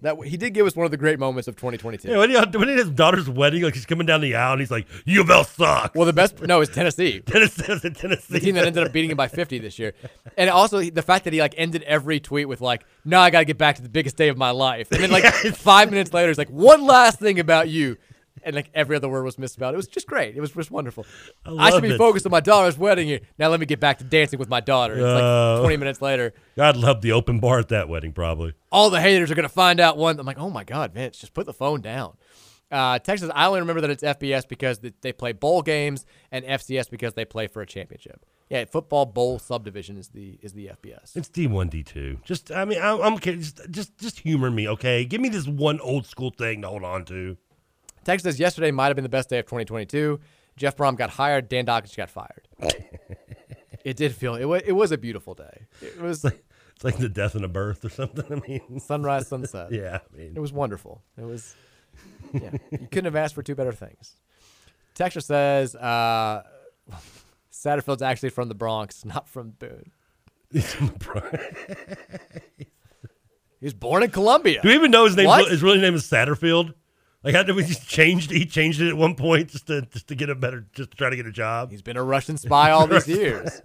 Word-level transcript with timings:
That 0.01 0.15
he 0.25 0.37
did 0.37 0.53
give 0.53 0.67
us 0.67 0.75
one 0.75 0.85
of 0.85 0.91
the 0.91 0.97
great 0.97 1.17
moments 1.17 1.47
of 1.47 1.55
2022. 1.55 2.07
Yeah, 2.07 2.19
when, 2.19 2.29
he, 2.29 2.35
uh, 2.35 2.45
when 2.51 2.67
he 2.67 2.75
had 2.75 2.85
his 2.85 2.91
daughter's 2.91 3.27
wedding, 3.27 3.63
like 3.63 3.73
he's 3.73 3.87
coming 3.87 4.05
down 4.05 4.21
the 4.21 4.35
aisle, 4.35 4.51
and 4.51 4.61
he's 4.61 4.69
like, 4.69 4.85
"U 5.05 5.21
of 5.21 5.29
L 5.31 5.43
sucks." 5.43 5.95
Well, 5.95 6.05
the 6.05 6.13
best 6.13 6.39
no 6.41 6.61
is 6.61 6.69
Tennessee. 6.69 7.21
Tennessee, 7.21 7.63
Tennessee, 7.65 8.33
the 8.33 8.39
team 8.39 8.53
that 8.55 8.65
ended 8.65 8.85
up 8.85 8.93
beating 8.93 9.09
him 9.09 9.17
by 9.17 9.27
50 9.27 9.57
this 9.57 9.79
year, 9.79 9.93
and 10.37 10.51
also 10.51 10.81
the 10.81 11.01
fact 11.01 11.23
that 11.23 11.33
he 11.33 11.39
like 11.39 11.55
ended 11.57 11.81
every 11.83 12.19
tweet 12.19 12.47
with 12.47 12.61
like, 12.61 12.85
"No, 13.05 13.19
I 13.19 13.31
got 13.31 13.39
to 13.39 13.45
get 13.45 13.57
back 13.57 13.77
to 13.77 13.81
the 13.81 13.89
biggest 13.89 14.17
day 14.17 14.27
of 14.29 14.37
my 14.37 14.51
life," 14.51 14.91
and 14.91 15.01
then 15.01 15.09
like 15.09 15.25
five 15.55 15.89
minutes 15.89 16.13
later, 16.13 16.27
he's 16.27 16.37
like, 16.37 16.49
"One 16.49 16.85
last 16.85 17.19
thing 17.19 17.39
about 17.39 17.69
you." 17.69 17.97
And 18.43 18.55
like 18.55 18.69
every 18.73 18.95
other 18.95 19.09
word 19.09 19.23
was 19.23 19.37
misspelled. 19.37 19.73
It 19.73 19.77
was 19.77 19.87
just 19.87 20.07
great. 20.07 20.35
It 20.35 20.41
was 20.41 20.51
just 20.51 20.71
wonderful. 20.71 21.05
I 21.45 21.51
I, 21.55 21.69
should 21.71 21.83
be 21.83 21.89
it. 21.89 21.97
focused 21.97 22.25
on 22.25 22.31
my 22.31 22.39
daughter's 22.39 22.77
wedding 22.77 23.07
here. 23.07 23.19
Now 23.37 23.49
let 23.49 23.59
me 23.59 23.65
get 23.65 23.79
back 23.79 23.97
to 23.99 24.03
dancing 24.03 24.39
with 24.39 24.49
my 24.49 24.59
daughter. 24.59 24.93
It's 24.95 25.03
Oh. 25.03 25.53
like 25.55 25.61
20 25.61 25.77
minutes 25.77 26.01
later. 26.01 26.33
God 26.55 26.77
love 26.77 27.01
the 27.01 27.11
open 27.11 27.39
bar 27.39 27.59
at 27.59 27.69
that 27.69 27.89
wedding, 27.89 28.13
probably. 28.13 28.53
all 28.71 28.89
the 28.89 29.01
haters 29.01 29.31
are 29.31 29.35
going 29.35 29.43
to 29.47 29.49
find 29.49 29.79
out 29.79 29.97
one. 29.97 30.19
I'm 30.19 30.25
like, 30.25 30.39
oh 30.39 30.49
my 30.49 30.63
God, 30.63 30.93
Vince, 30.93 31.17
just 31.19 31.33
put 31.33 31.45
the 31.45 31.53
phone 31.53 31.81
down. 31.81 32.15
Uh, 32.69 32.99
Texas, 32.99 33.31
I 33.33 33.45
only 33.47 33.61
remember 33.61 33.79
that 33.81 33.89
it's 33.89 34.03
FBS 34.03 34.45
because 34.47 34.79
they 34.79 35.13
play 35.13 35.31
bowl 35.31 35.61
games 35.61 36.05
and 36.33 36.43
FCS 36.43 36.89
because 36.89 37.13
they 37.13 37.23
play 37.23 37.47
for 37.47 37.61
a 37.61 37.65
championship. 37.65 38.25
Yeah, 38.49 38.65
football 38.65 39.05
bowl 39.05 39.39
subdivision 39.39 39.97
is 39.97 40.09
the 40.09 40.37
is 40.41 40.51
the 40.53 40.67
FBS. 40.67 41.15
It's 41.15 41.29
D 41.29 41.47
one, 41.47 41.69
D 41.69 41.83
two. 41.83 42.17
Just, 42.25 42.51
I 42.51 42.65
mean, 42.65 42.79
I, 42.79 42.91
I'm 42.97 43.13
okay. 43.15 43.35
Just, 43.37 43.59
just, 43.71 43.97
just 43.97 44.19
humor 44.19 44.51
me, 44.51 44.67
okay? 44.69 45.05
Give 45.05 45.19
me 45.21 45.29
this 45.29 45.47
one 45.47 45.79
old 45.81 46.05
school 46.05 46.31
thing 46.37 46.61
to 46.61 46.67
hold 46.69 46.83
on 46.83 47.05
to. 47.05 47.37
Texas 48.07 48.23
says 48.23 48.39
yesterday 48.39 48.71
might 48.71 48.87
have 48.87 48.95
been 48.95 49.03
the 49.03 49.09
best 49.09 49.27
day 49.27 49.37
of 49.37 49.45
2022. 49.47 50.21
Jeff 50.55 50.77
Brohm 50.77 50.95
got 50.95 51.09
hired. 51.09 51.49
Dan 51.49 51.65
Dawkins 51.65 51.93
got 51.93 52.09
fired. 52.09 52.47
it 53.83 53.97
did 53.97 54.15
feel 54.15 54.35
it 54.35 54.45
was 54.45 54.61
it 54.65 54.71
was 54.71 54.93
a 54.93 54.97
beautiful 54.97 55.33
day. 55.33 55.65
It 55.81 55.99
was 55.99 56.23
It's 56.23 56.85
like 56.85 56.97
the 56.97 57.09
death 57.09 57.35
and 57.35 57.43
a 57.43 57.49
birth 57.49 57.83
or 57.83 57.89
something. 57.89 58.23
I 58.45 58.47
mean, 58.47 58.79
sunrise, 58.79 59.27
sunset. 59.27 59.73
Yeah, 59.73 59.99
I 60.13 60.17
mean, 60.17 60.31
It 60.37 60.39
was 60.39 60.53
wonderful. 60.53 61.01
It 61.17 61.25
was, 61.25 61.53
yeah, 62.31 62.51
you 62.71 62.87
couldn't 62.89 63.05
have 63.05 63.17
asked 63.17 63.35
for 63.35 63.43
two 63.43 63.55
better 63.55 63.73
things. 63.73 64.15
Texture 64.93 65.19
says, 65.19 65.75
uh, 65.75 66.43
Satterfield's 67.51 68.01
actually 68.01 68.29
from 68.29 68.47
the 68.47 68.55
Bronx, 68.55 69.03
not 69.03 69.27
from 69.27 69.49
Boone. 69.49 69.91
He's 70.49 70.73
from 70.73 70.87
the 70.87 70.93
Bronx. 70.93 71.29
he 73.59 73.65
was 73.65 73.73
born 73.73 74.01
in 74.01 74.11
Columbia. 74.11 74.61
Do 74.61 74.69
we 74.69 74.75
even 74.75 74.91
know 74.91 75.03
his 75.03 75.17
name? 75.17 75.27
His 75.49 75.61
real 75.61 75.75
name 75.75 75.95
is 75.95 76.09
Satterfield. 76.09 76.73
Like, 77.27 77.35
how 77.35 77.43
did 77.43 77.57
we 77.57 77.65
just 77.65 77.85
changed? 77.85 78.31
He 78.31 78.45
changed 78.45 78.79
it 78.79 78.87
at 78.87 78.95
one 78.95 79.13
point 79.13 79.49
just 79.49 79.67
to 79.67 79.81
just 79.81 80.07
to 80.07 80.15
get 80.15 80.29
a 80.29 80.35
better, 80.35 80.65
just 80.71 80.91
to 80.91 80.97
try 80.97 81.09
to 81.09 81.15
get 81.17 81.25
a 81.25 81.31
job. 81.31 81.71
He's 81.71 81.81
been 81.81 81.97
a 81.97 82.03
Russian 82.03 82.37
spy 82.37 82.71
all 82.71 82.87
these 82.87 83.05
years. 83.09 83.61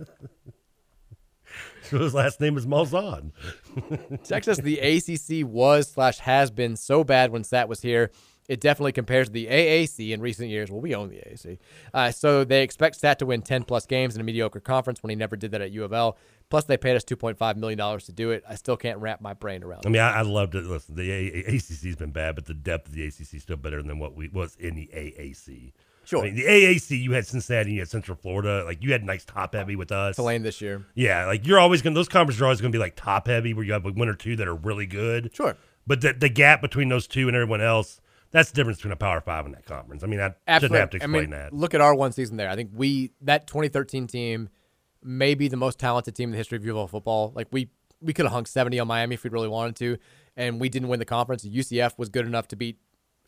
so 1.84 1.98
his 1.98 2.12
last 2.12 2.40
name 2.40 2.56
is 2.56 2.66
Malzahn. 2.66 3.30
Texas, 4.24 4.58
the 4.58 4.80
ACC 4.80 5.46
was 5.46 5.88
slash 5.88 6.18
has 6.18 6.50
been 6.50 6.74
so 6.74 7.04
bad 7.04 7.30
when 7.30 7.44
Sat 7.44 7.68
was 7.68 7.80
here. 7.82 8.10
It 8.48 8.60
definitely 8.60 8.90
compares 8.90 9.28
to 9.28 9.32
the 9.32 9.46
AAC 9.46 10.10
in 10.10 10.20
recent 10.20 10.48
years. 10.48 10.68
Well, 10.68 10.80
we 10.80 10.96
own 10.96 11.08
the 11.08 11.18
AAC. 11.18 11.58
Uh, 11.94 12.10
so 12.10 12.42
they 12.42 12.64
expect 12.64 12.96
Sat 12.96 13.20
to 13.20 13.26
win 13.26 13.42
10 13.42 13.62
plus 13.62 13.86
games 13.86 14.16
in 14.16 14.20
a 14.20 14.24
mediocre 14.24 14.58
conference 14.58 15.04
when 15.04 15.10
he 15.10 15.16
never 15.16 15.36
did 15.36 15.52
that 15.52 15.60
at 15.60 15.70
U 15.70 15.84
of 15.84 15.92
L. 15.92 16.18
Plus, 16.52 16.64
they 16.64 16.76
paid 16.76 16.96
us 16.96 17.04
$2.5 17.04 17.56
million 17.56 17.98
to 17.98 18.12
do 18.12 18.30
it. 18.30 18.44
I 18.46 18.56
still 18.56 18.76
can't 18.76 18.98
wrap 18.98 19.22
my 19.22 19.32
brain 19.32 19.62
around 19.62 19.78
it. 19.78 19.86
I 19.86 19.88
mean, 19.88 20.02
I, 20.02 20.18
I 20.18 20.20
loved 20.20 20.54
it. 20.54 20.66
Listen, 20.66 20.96
the 20.96 21.10
A- 21.10 21.44
ACC's 21.44 21.96
been 21.96 22.10
bad, 22.10 22.34
but 22.34 22.44
the 22.44 22.52
depth 22.52 22.88
of 22.88 22.94
the 22.94 23.06
ACC 23.06 23.32
is 23.32 23.42
still 23.42 23.56
better 23.56 23.82
than 23.82 23.98
what 23.98 24.14
we 24.14 24.28
was 24.28 24.54
in 24.56 24.74
the 24.76 24.90
AAC. 24.94 25.72
Sure. 26.04 26.20
I 26.20 26.24
mean, 26.24 26.34
the 26.34 26.44
AAC, 26.44 27.00
you 27.00 27.12
had 27.12 27.26
Cincinnati, 27.26 27.72
you 27.72 27.78
had 27.78 27.88
Central 27.88 28.18
Florida. 28.18 28.64
Like, 28.66 28.82
you 28.82 28.92
had 28.92 29.02
nice 29.02 29.24
top 29.24 29.54
heavy 29.54 29.76
with 29.76 29.90
us. 29.90 30.16
Tulane 30.16 30.42
this 30.42 30.60
year. 30.60 30.84
Yeah, 30.94 31.24
like 31.24 31.46
you're 31.46 31.58
always 31.58 31.80
going 31.80 31.94
to, 31.94 31.98
those 31.98 32.10
conferences 32.10 32.42
are 32.42 32.44
always 32.44 32.60
going 32.60 32.70
to 32.70 32.76
be 32.76 32.80
like 32.80 32.96
top 32.96 33.28
heavy 33.28 33.54
where 33.54 33.64
you 33.64 33.72
have 33.72 33.86
like 33.86 33.96
one 33.96 34.10
or 34.10 34.14
two 34.14 34.36
that 34.36 34.46
are 34.46 34.54
really 34.54 34.84
good. 34.84 35.30
Sure. 35.32 35.56
But 35.86 36.02
the, 36.02 36.12
the 36.12 36.28
gap 36.28 36.60
between 36.60 36.90
those 36.90 37.06
two 37.06 37.28
and 37.28 37.34
everyone 37.34 37.62
else, 37.62 38.02
that's 38.30 38.50
the 38.50 38.56
difference 38.56 38.76
between 38.76 38.92
a 38.92 38.96
power 38.96 39.22
five 39.22 39.46
and 39.46 39.54
that 39.54 39.64
conference. 39.64 40.04
I 40.04 40.06
mean, 40.06 40.20
I 40.20 40.34
Absolutely. 40.46 40.76
shouldn't 40.76 40.80
have 40.80 40.90
to 40.90 40.96
explain 40.98 41.14
I 41.14 41.20
mean, 41.20 41.30
that. 41.30 41.54
Look 41.54 41.72
at 41.72 41.80
our 41.80 41.94
one 41.94 42.12
season 42.12 42.36
there. 42.36 42.50
I 42.50 42.56
think 42.56 42.72
we 42.74 43.12
that 43.22 43.46
2013 43.46 44.06
team 44.06 44.50
may 45.04 45.34
be 45.34 45.48
the 45.48 45.56
most 45.56 45.78
talented 45.78 46.14
team 46.14 46.28
in 46.28 46.32
the 46.32 46.38
history 46.38 46.56
of 46.56 46.64
UofL 46.64 46.90
football. 46.90 47.32
Like 47.34 47.48
we 47.50 47.70
we 48.00 48.12
could 48.12 48.24
have 48.24 48.32
hung 48.32 48.46
70 48.46 48.78
on 48.80 48.88
Miami 48.88 49.14
if 49.14 49.24
we 49.24 49.30
really 49.30 49.48
wanted 49.48 49.76
to, 49.76 49.96
and 50.36 50.60
we 50.60 50.68
didn't 50.68 50.88
win 50.88 50.98
the 50.98 51.04
conference. 51.04 51.44
UCF 51.44 51.96
was 51.98 52.08
good 52.08 52.26
enough 52.26 52.48
to 52.48 52.56
beat. 52.56 52.78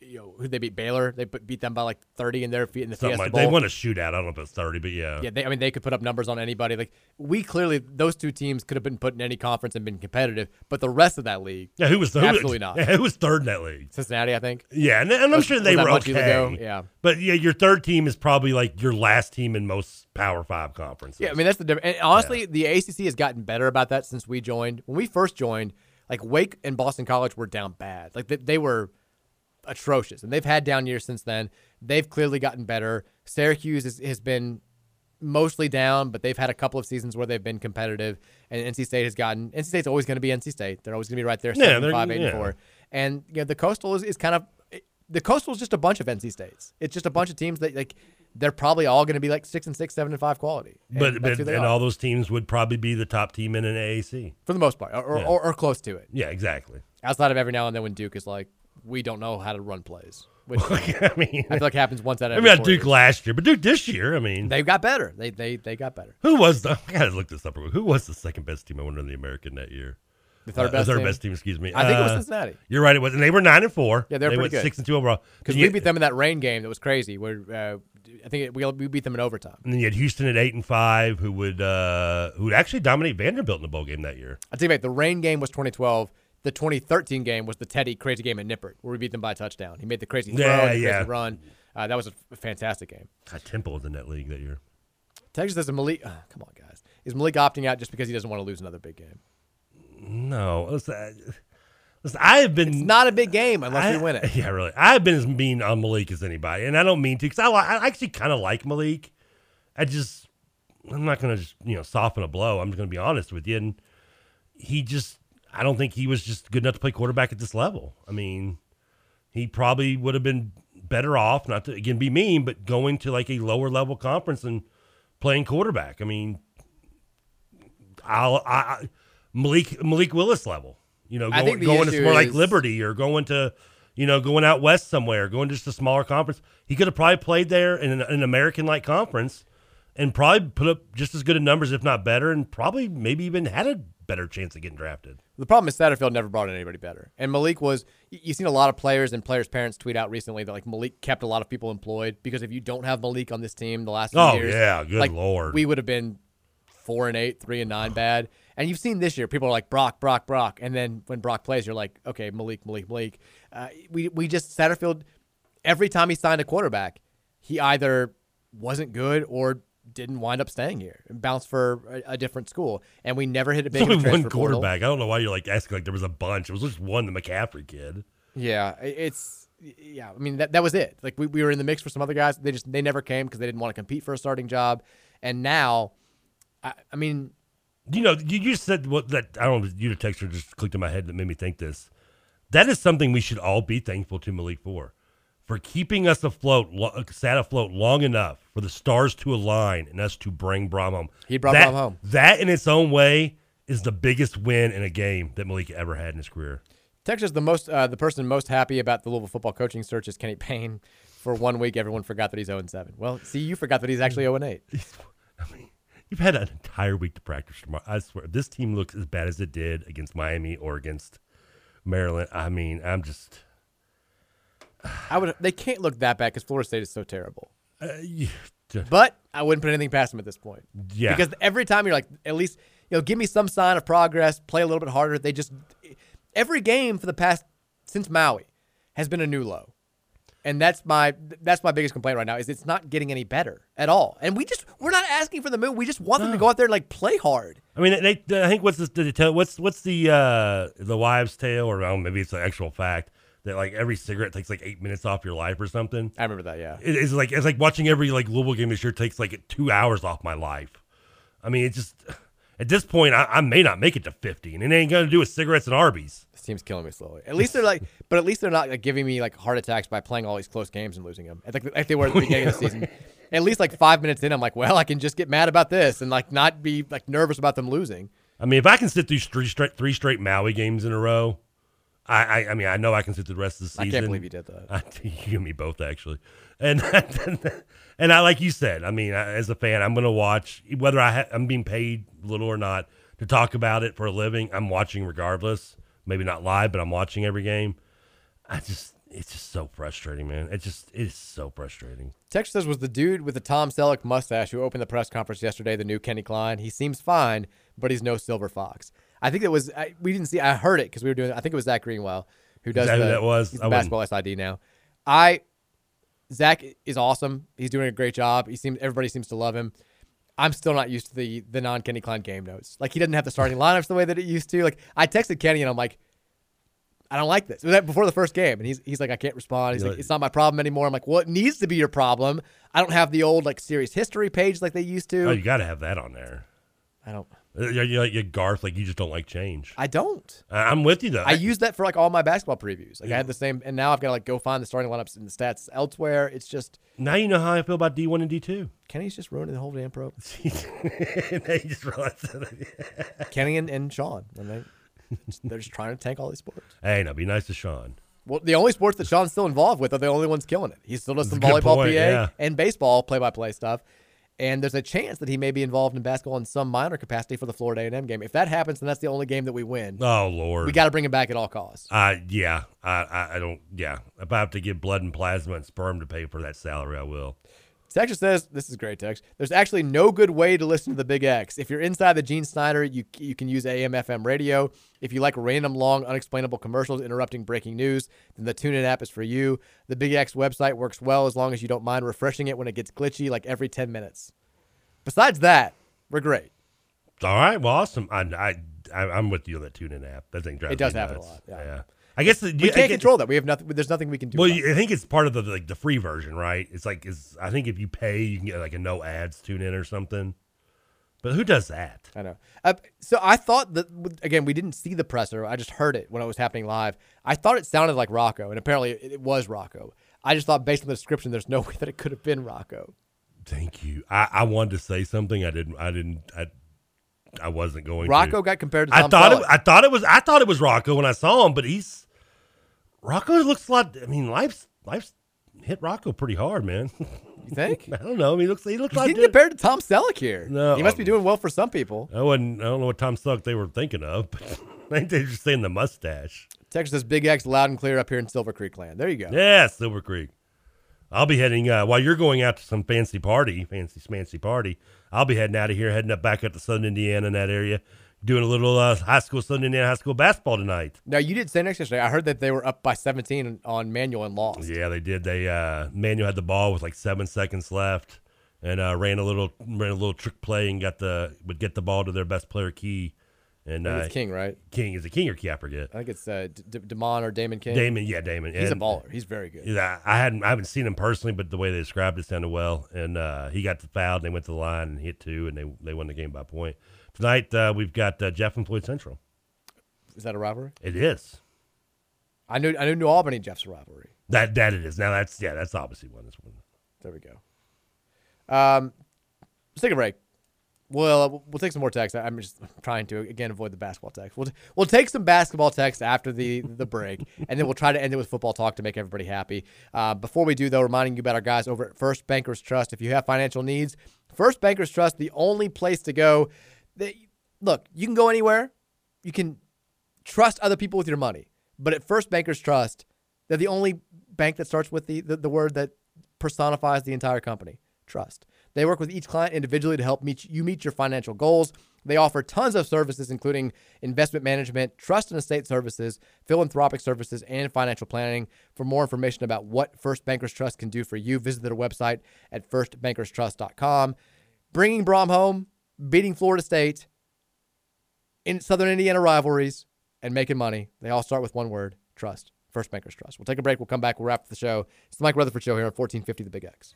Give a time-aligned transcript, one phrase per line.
[0.07, 1.13] You know, who they beat Baylor.
[1.13, 3.41] They beat them by like 30 in their feet in the Something Fiesta like, Bowl.
[3.41, 4.09] they won a shootout.
[4.09, 5.21] I don't know if it's 30, but yeah.
[5.23, 6.77] Yeah, they, I mean, they could put up numbers on anybody.
[6.77, 9.99] Like we clearly, those two teams could have been put in any conference and been
[9.99, 10.49] competitive.
[10.69, 12.25] But the rest of that league, Yeah, who was third?
[12.25, 12.77] Absolutely not.
[12.77, 13.93] Yeah, who was third in that league?
[13.93, 14.65] Cincinnati, I think.
[14.71, 16.57] Yeah, and, and I'm Was- sure they were okay.
[16.61, 16.83] Yeah.
[17.03, 20.75] but yeah, your third team is probably like your last team in most Power Five
[20.75, 21.21] conferences.
[21.21, 21.97] Yeah, I mean that's the difference.
[21.97, 24.83] And honestly, the ACC has gotten better about that since we joined.
[24.87, 25.73] When we first joined,
[26.09, 28.15] like Wake and Boston College were down bad.
[28.15, 28.91] Like they, they were
[29.67, 31.51] atrocious, and they've had down years since then.
[31.83, 33.05] They've clearly gotten better.
[33.25, 34.61] Syracuse is, has been
[35.21, 38.19] mostly down, but they've had a couple of seasons where they've been competitive.
[38.51, 39.51] And NC State has gotten.
[39.51, 40.83] NC State's always going to be NC State.
[40.85, 42.29] They're always going to be right there, Yeah, seven, five, eight, yeah.
[42.29, 42.57] and four.
[42.93, 44.45] And you know the Coastal is, is kind of
[45.11, 46.73] the Coastal is just a bunch of NC States.
[46.81, 47.95] It's just a bunch of teams that like
[48.37, 50.81] they're probably all going to be like six and six, seven and five quality.
[50.91, 51.67] And but but and are.
[51.67, 54.79] all those teams would probably be the top team in an AAC for the most
[54.79, 55.27] part, or, or, Yeah.
[55.27, 56.09] or, or close to it.
[56.13, 56.81] Yeah, exactly.
[57.03, 58.49] Outside of every now and then when Duke is like,
[58.83, 60.27] we don't know how to run plays.
[60.47, 62.87] Which I mean, I feel like happens once out of I every Duke years.
[62.87, 64.15] last year, but Duke this year.
[64.15, 65.15] I mean, They got better.
[65.17, 66.17] They they they got better.
[66.21, 66.79] who was the?
[66.89, 67.57] I gotta look this up.
[67.57, 67.75] real quick.
[67.75, 68.79] Who was the second best team?
[68.79, 69.97] I wonder in the American that year.
[70.45, 71.07] The third Uh, best the third team?
[71.07, 71.33] best team.
[71.33, 71.73] Excuse me.
[71.75, 72.57] I think it was Uh, Cincinnati.
[72.69, 72.95] You're right.
[72.95, 74.07] It was, and they were nine and four.
[74.11, 74.63] Yeah, they were they pretty good.
[74.63, 75.23] six and two overall.
[75.39, 77.17] Because we beat them in that rain game that was crazy.
[77.17, 77.77] Where uh,
[78.23, 79.57] I think it, we we beat them in overtime.
[79.65, 82.81] And then you had Houston at eight and five, who would uh, who would actually
[82.81, 84.39] dominate Vanderbilt in the bowl game that year.
[84.53, 86.11] I tell you, what, the rain game was 2012.
[86.45, 89.33] The 2013 game was the Teddy crazy game at Nippert, where we beat them by
[89.33, 89.79] a touchdown.
[89.81, 90.97] He made the crazy throw, Yeah, the yeah.
[90.99, 91.39] crazy run.
[91.75, 93.09] Uh, that was a f- fantastic game.
[93.31, 94.59] God, Temple in that league that year.
[95.33, 96.05] Texas says Malik.
[96.07, 96.85] Uh, come on, guys.
[97.05, 99.19] Is Malik opting out just because he doesn't want to lose another big game?
[100.01, 101.33] No, listen, I-
[102.03, 104.37] listen, I have been It's not a big game unless I- we win it.
[104.37, 104.73] Yeah, really.
[104.77, 107.49] I've been as mean on Malik as anybody, and I don't mean to because I,
[107.49, 109.13] li- I actually kind of like Malik.
[109.77, 110.29] I just
[110.93, 112.61] I'm not gonna just you know soften a blow.
[112.61, 113.81] I'm just gonna be honest with you, and
[114.57, 115.19] he just
[115.55, 117.95] I don't think he was just good enough to play quarterback at this level.
[118.09, 118.59] I mean,
[119.31, 123.11] he probably would have been better off not to again be mean, but going to
[123.11, 124.63] like a lower level conference and
[125.21, 126.01] playing quarterback.
[126.01, 126.39] I mean,
[128.05, 128.89] I'll I,
[129.33, 130.79] Malik Malik Willis level.
[131.09, 133.53] You know, I going, think the going to more like Liberty or going to,
[133.95, 136.41] you know, going out west somewhere, going to just a smaller conference.
[136.67, 139.45] He could have probably played there in an, an American like conference
[139.97, 143.25] and probably put up just as good of numbers, if not better, and probably maybe
[143.25, 145.21] even had a better chance of getting drafted.
[145.39, 147.11] The problem is Satterfield never brought in anybody better.
[147.19, 150.45] And Malik was, you've seen a lot of players and players' parents tweet out recently
[150.45, 153.33] that like Malik kept a lot of people employed because if you don't have Malik
[153.33, 155.55] on this team the last few Oh, years, yeah, good like, lord.
[155.55, 156.19] we would have been
[156.67, 158.29] four and eight, three and nine bad.
[158.57, 161.43] And you've seen this year, people are like Brock, Brock, Brock, and then when Brock
[161.45, 163.19] plays, you're like, okay, Malik, Malik, Malik.
[163.53, 165.03] Uh, we we just Satterfield.
[165.65, 167.01] Every time he signed a quarterback,
[167.41, 168.15] he either
[168.53, 169.63] wasn't good or
[169.93, 172.83] didn't wind up staying here and bounced for a, a different school.
[173.05, 174.61] And we never hit a big There's in the only one transfer portal.
[174.61, 174.79] quarterback.
[174.83, 176.49] I don't know why you're like asking like there was a bunch.
[176.49, 178.05] It was just one, the McCaffrey kid.
[178.35, 180.11] Yeah, it's yeah.
[180.11, 180.99] I mean that that was it.
[181.03, 182.37] Like we, we were in the mix for some other guys.
[182.39, 184.83] They just they never came because they didn't want to compete for a starting job.
[185.23, 185.93] And now,
[186.63, 187.31] I, I mean,
[187.91, 189.71] You know, you you just said what that I don't know.
[189.77, 191.91] You the texture just clicked in my head that made me think this.
[192.51, 194.95] That is something we should all be thankful to Malik for,
[195.47, 200.01] for keeping us afloat, lo- sat afloat long enough for the stars to align and
[200.01, 201.09] us to bring Brohm home.
[201.29, 201.99] He brought that, Brohm home.
[202.05, 205.95] That in its own way is the biggest win in a game that Malik ever
[205.95, 206.63] had in his career.
[207.05, 210.17] Texas the most uh, the person most happy about the Louisville football coaching search is
[210.17, 210.81] Kenny Payne.
[211.05, 212.95] For one week, everyone forgot that he's zero and seven.
[212.99, 214.63] Well, see, you forgot that he's actually zero and eight.
[216.11, 217.83] You've had an entire week to practice tomorrow.
[217.87, 221.19] I swear, this team looks as bad as it did against Miami or against
[221.85, 222.29] Maryland.
[222.33, 223.41] I mean, I'm just.
[225.11, 225.35] I would.
[225.41, 227.51] They can't look that bad because Florida State is so terrible.
[227.81, 228.29] Uh, yeah,
[228.89, 230.63] But I wouldn't put anything past them at this point.
[230.95, 231.15] Yeah.
[231.15, 232.59] Because every time you're like, at least
[232.91, 234.41] you know, give me some sign of progress.
[234.47, 235.19] Play a little bit harder.
[235.19, 235.53] They just
[236.35, 237.45] every game for the past
[237.85, 238.45] since Maui
[238.95, 239.73] has been a new low,
[240.45, 243.63] and that's my that's my biggest complaint right now is it's not getting any better
[243.77, 244.19] at all.
[244.21, 245.77] And we just we're not asking for the moon.
[245.77, 247.61] We just want them to go out there and like play hard.
[247.77, 251.67] I mean, they, I think what's the, the what's what's the uh, the wives' tale,
[251.67, 253.11] or oh, maybe it's an actual fact
[253.45, 256.13] that like every cigarette takes like eight minutes off your life or something.
[256.19, 256.59] I remember that.
[256.59, 256.79] Yeah.
[256.83, 259.71] It- it's like it's like watching every like Louisville game this year takes like two
[259.71, 260.71] hours off my life.
[261.43, 261.95] I mean, it just
[262.59, 265.07] at this point I, I may not make it to fifty, and it ain't gonna
[265.07, 266.27] do with cigarettes and Arby's.
[266.33, 267.23] This team's killing me slowly.
[267.27, 269.87] At least they're like, but at least they're not like giving me like heart attacks
[269.87, 271.43] by playing all these close games and losing them.
[271.53, 272.89] Like, like they were at the beginning of the season.
[273.33, 275.69] At least like five minutes in, I'm like, well, I can just get mad about
[275.69, 278.11] this and like not be like nervous about them losing.
[278.39, 280.99] I mean, if I can sit through three straight three straight Maui games in a
[280.99, 281.39] row,
[282.07, 283.89] I I, I mean I know I can sit through the rest of the season.
[283.89, 284.67] I can't believe you did that.
[284.71, 286.19] I, you and me both actually,
[286.61, 286.83] and
[287.99, 288.85] and I like you said.
[288.85, 291.65] I mean, I, as a fan, I'm going to watch whether I ha- I'm being
[291.65, 294.51] paid little or not to talk about it for a living.
[294.53, 295.77] I'm watching regardless.
[296.07, 297.77] Maybe not live, but I'm watching every game.
[298.49, 300.49] I just it's just so frustrating, man.
[300.51, 302.13] It just it is so frustrating.
[302.31, 305.43] Texas says was the dude with the Tom Selleck mustache who opened the press conference
[305.43, 305.77] yesterday.
[305.77, 306.59] The new Kenny Klein.
[306.59, 307.47] He seems fine,
[307.79, 308.93] but he's no silver fox.
[309.25, 309.71] I think it was.
[309.77, 310.39] I, we didn't see.
[310.41, 311.33] I heard it because we were doing.
[311.33, 312.29] I think it was Zach Greenwell
[312.65, 313.51] who does that who that was?
[313.51, 314.59] he's I the wouldn't- basketball SID now.
[315.07, 315.41] I
[316.33, 317.47] Zach is awesome.
[317.57, 318.49] He's doing a great job.
[318.49, 319.73] He seems everybody seems to love him.
[320.37, 322.77] I'm still not used to the the non Kenny Klein game notes.
[322.81, 324.65] Like he doesn't have the starting lineups the way that it used to.
[324.65, 325.99] Like I texted Kenny and I'm like,
[327.11, 327.63] I don't like this.
[327.63, 329.75] Was that before the first game, and he's he's like, I can't respond.
[329.75, 330.87] He's You're like, it's not my problem anymore.
[330.87, 332.41] I'm like, well, it needs to be your problem.
[332.73, 335.29] I don't have the old like serious history page like they used to.
[335.29, 336.47] Oh, you got to have that on there.
[337.07, 337.29] I don't.
[337.57, 339.75] You're, like you're Garth, like you just don't like change.
[339.79, 340.43] I don't.
[340.51, 341.23] I- I'm with you though.
[341.23, 343.01] I use that for like all my basketball previews.
[343.01, 344.91] Like I had the same, and now I've got to like go find the starting
[344.91, 346.27] lineups and the stats elsewhere.
[346.27, 348.69] It's just now you know how I feel about D1 and D2.
[348.89, 350.13] Kenny's just ruining the whole damn pro.
[350.43, 350.67] just
[351.85, 353.29] realized that.
[353.31, 354.65] Kenny and, and Sean, and they
[355.45, 356.75] they're just trying to tank all these sports.
[356.83, 357.97] Hey, now be nice to Sean.
[358.27, 360.79] Well, the only sports that Sean's still involved with are the only ones killing it.
[360.83, 362.29] He still does some volleyball point, PA yeah.
[362.39, 363.83] and baseball play-by-play stuff.
[364.39, 367.37] And there's a chance that he may be involved in basketball in some minor capacity
[367.37, 368.21] for the Florida A&M game.
[368.23, 369.99] If that happens, then that's the only game that we win.
[370.01, 371.87] Oh Lord, We got to bring him back at all costs.
[371.91, 373.61] Uh, yeah, I, I, I don't.
[373.75, 376.57] Yeah, if I have to give blood and plasma and sperm to pay for that
[376.57, 377.37] salary, I will.
[377.95, 379.23] Texas says, this is great text.
[379.39, 381.59] There's actually no good way to listen to the Big X.
[381.59, 384.73] If you're inside the Gene Snyder, you you can use AM FM radio.
[385.01, 389.11] If you like random, long, unexplainable commercials interrupting breaking news, then the TuneIn app is
[389.11, 389.61] for you.
[389.87, 392.67] The Big X website works well as long as you don't mind refreshing it when
[392.67, 394.33] it gets glitchy, like every 10 minutes.
[395.05, 395.75] Besides that,
[396.11, 396.51] we're great.
[397.23, 398.09] All right, well, awesome.
[398.11, 398.55] I, I,
[398.93, 400.25] I I'm with you on that TuneIn app.
[400.33, 401.83] That thing drives It does happen a lot, yeah.
[402.17, 403.29] I guess the, We can't guess- control that.
[403.29, 403.67] We have nothing.
[403.69, 404.39] There's nothing we can do.
[404.39, 406.69] Well, I think it's part of the like the free version, right?
[406.71, 409.41] It's like is I think if you pay, you can get like a no ads
[409.41, 410.35] tune in or something.
[411.23, 412.11] But who does that?
[412.15, 412.37] I know.
[412.63, 413.87] Uh, so I thought that
[414.23, 415.45] again, we didn't see the presser.
[415.47, 416.97] I just heard it when it was happening live.
[417.25, 419.93] I thought it sounded like Rocco, and apparently it, it was Rocco.
[420.23, 422.45] I just thought, based on the description, there's no way that it could have been
[422.45, 422.95] Rocco.
[423.47, 424.05] Thank you.
[424.11, 425.45] I, I wanted to say something.
[425.45, 425.77] I didn't.
[425.79, 426.21] I didn't.
[426.37, 426.47] I,
[427.43, 428.07] I wasn't going.
[428.07, 428.43] To Rocco to.
[428.43, 429.33] got compared to I Tom thought.
[429.33, 430.05] It, I thought it was.
[430.05, 432.07] I thought it was Rocco when I saw him, but he's
[433.03, 433.97] Rocco looks a lot.
[434.03, 435.13] I mean, life's life's
[435.63, 436.91] hit Rocco pretty hard, man.
[436.99, 437.89] You think?
[437.93, 438.33] I don't know.
[438.33, 440.47] I mean, he looks he looks He's like getting compared to Tom Selleck here.
[440.51, 440.77] No.
[440.77, 442.09] he must be doing well for some people.
[442.15, 442.61] I wouldn't.
[442.61, 444.43] I don't know what Tom Selleck they were thinking of, but
[444.91, 446.49] I think they're just saying the mustache.
[446.71, 448.99] Texas says Big X loud and clear up here in Silver Creek land.
[448.99, 449.29] There you go.
[449.31, 450.31] Yeah, Silver Creek.
[451.13, 454.79] I'll be heading uh, while you're going out to some fancy party, fancy smancy party.
[455.15, 457.49] I'll be heading out of here, heading up back up to Southern Indiana in that
[457.49, 457.81] area,
[458.25, 461.01] doing a little uh, high school Southern Indiana high school basketball tonight.
[461.07, 462.01] Now you did say next yesterday.
[462.01, 464.69] I heard that they were up by 17 on Manual and lost.
[464.69, 465.23] Yeah, they did.
[465.23, 468.19] They uh, Manual had the ball with like seven seconds left,
[468.61, 471.77] and uh, ran a little ran a little trick play and got the would get
[471.77, 473.15] the ball to their best player Key.
[473.67, 474.59] And uh, King, right?
[474.71, 475.51] King is it King or Key?
[475.51, 475.89] I forget.
[475.95, 477.75] I think it's uh, D- Damon or Damon King.
[477.75, 478.53] Damon, yeah, Damon.
[478.55, 479.11] He's And- a baller.
[479.11, 479.65] He's very good.
[479.65, 482.51] Yeah, I hadn't I haven't seen him personally, but the way they described it sounded
[482.51, 482.87] well.
[482.93, 485.49] And uh, he got the foul, and they went to the line and hit two,
[485.49, 486.77] and they they won the game by a point.
[487.15, 489.19] Tonight uh, we've got uh, Jeff and Floyd Central.
[490.15, 490.73] Is that a rivalry?
[490.83, 491.41] It is
[492.49, 494.11] I knew I knew New Albany Jeff's a rivalry.
[494.29, 494.99] that that it is.
[494.99, 496.25] Now that's yeah, that's obviously one.
[496.25, 496.53] That's one.
[497.03, 497.31] There we go.
[498.55, 498.93] Um,
[499.75, 500.17] let's take a break.
[500.95, 502.15] Well, we'll take some more text.
[502.15, 504.37] I'm just trying to again avoid the basketball text.
[504.37, 508.01] We'll we'll take some basketball text after the the break, and then we'll try to
[508.01, 509.65] end it with football talk to make everybody happy.
[509.93, 512.93] Uh, before we do, though, reminding you about our guys over at First Bankers Trust.
[512.93, 513.97] If you have financial needs,
[514.33, 516.49] First Bankers Trust, the only place to go.
[517.61, 518.73] Look, you can go anywhere.
[519.23, 519.57] You can
[520.25, 521.49] trust other people with your money,
[521.79, 523.05] but at First Bankers Trust,
[523.49, 524.01] they're the only
[524.31, 525.91] bank that starts with the, the, the word that
[526.39, 528.47] personifies the entire company trust.
[528.75, 531.73] They work with each client individually to help meet you meet your financial goals.
[532.05, 533.73] They offer tons of services, including
[534.03, 538.47] investment management, trust and estate services, philanthropic services, and financial planning.
[538.75, 542.21] For more information about what First Bankers Trust can do for you, visit their website
[542.53, 544.17] at firstbankerstrust.com.
[544.73, 545.69] Bringing Brohm home,
[546.09, 547.07] beating Florida State
[548.45, 549.87] in Southern Indiana rivalries,
[550.23, 550.89] and making money.
[551.03, 552.51] They all start with one word trust.
[552.73, 553.39] First Bankers Trust.
[553.39, 553.79] We'll take a break.
[553.79, 554.19] We'll come back.
[554.19, 554.87] We'll wrap the show.
[555.07, 556.95] It's the Mike Rutherford Show here on 1450 The Big X.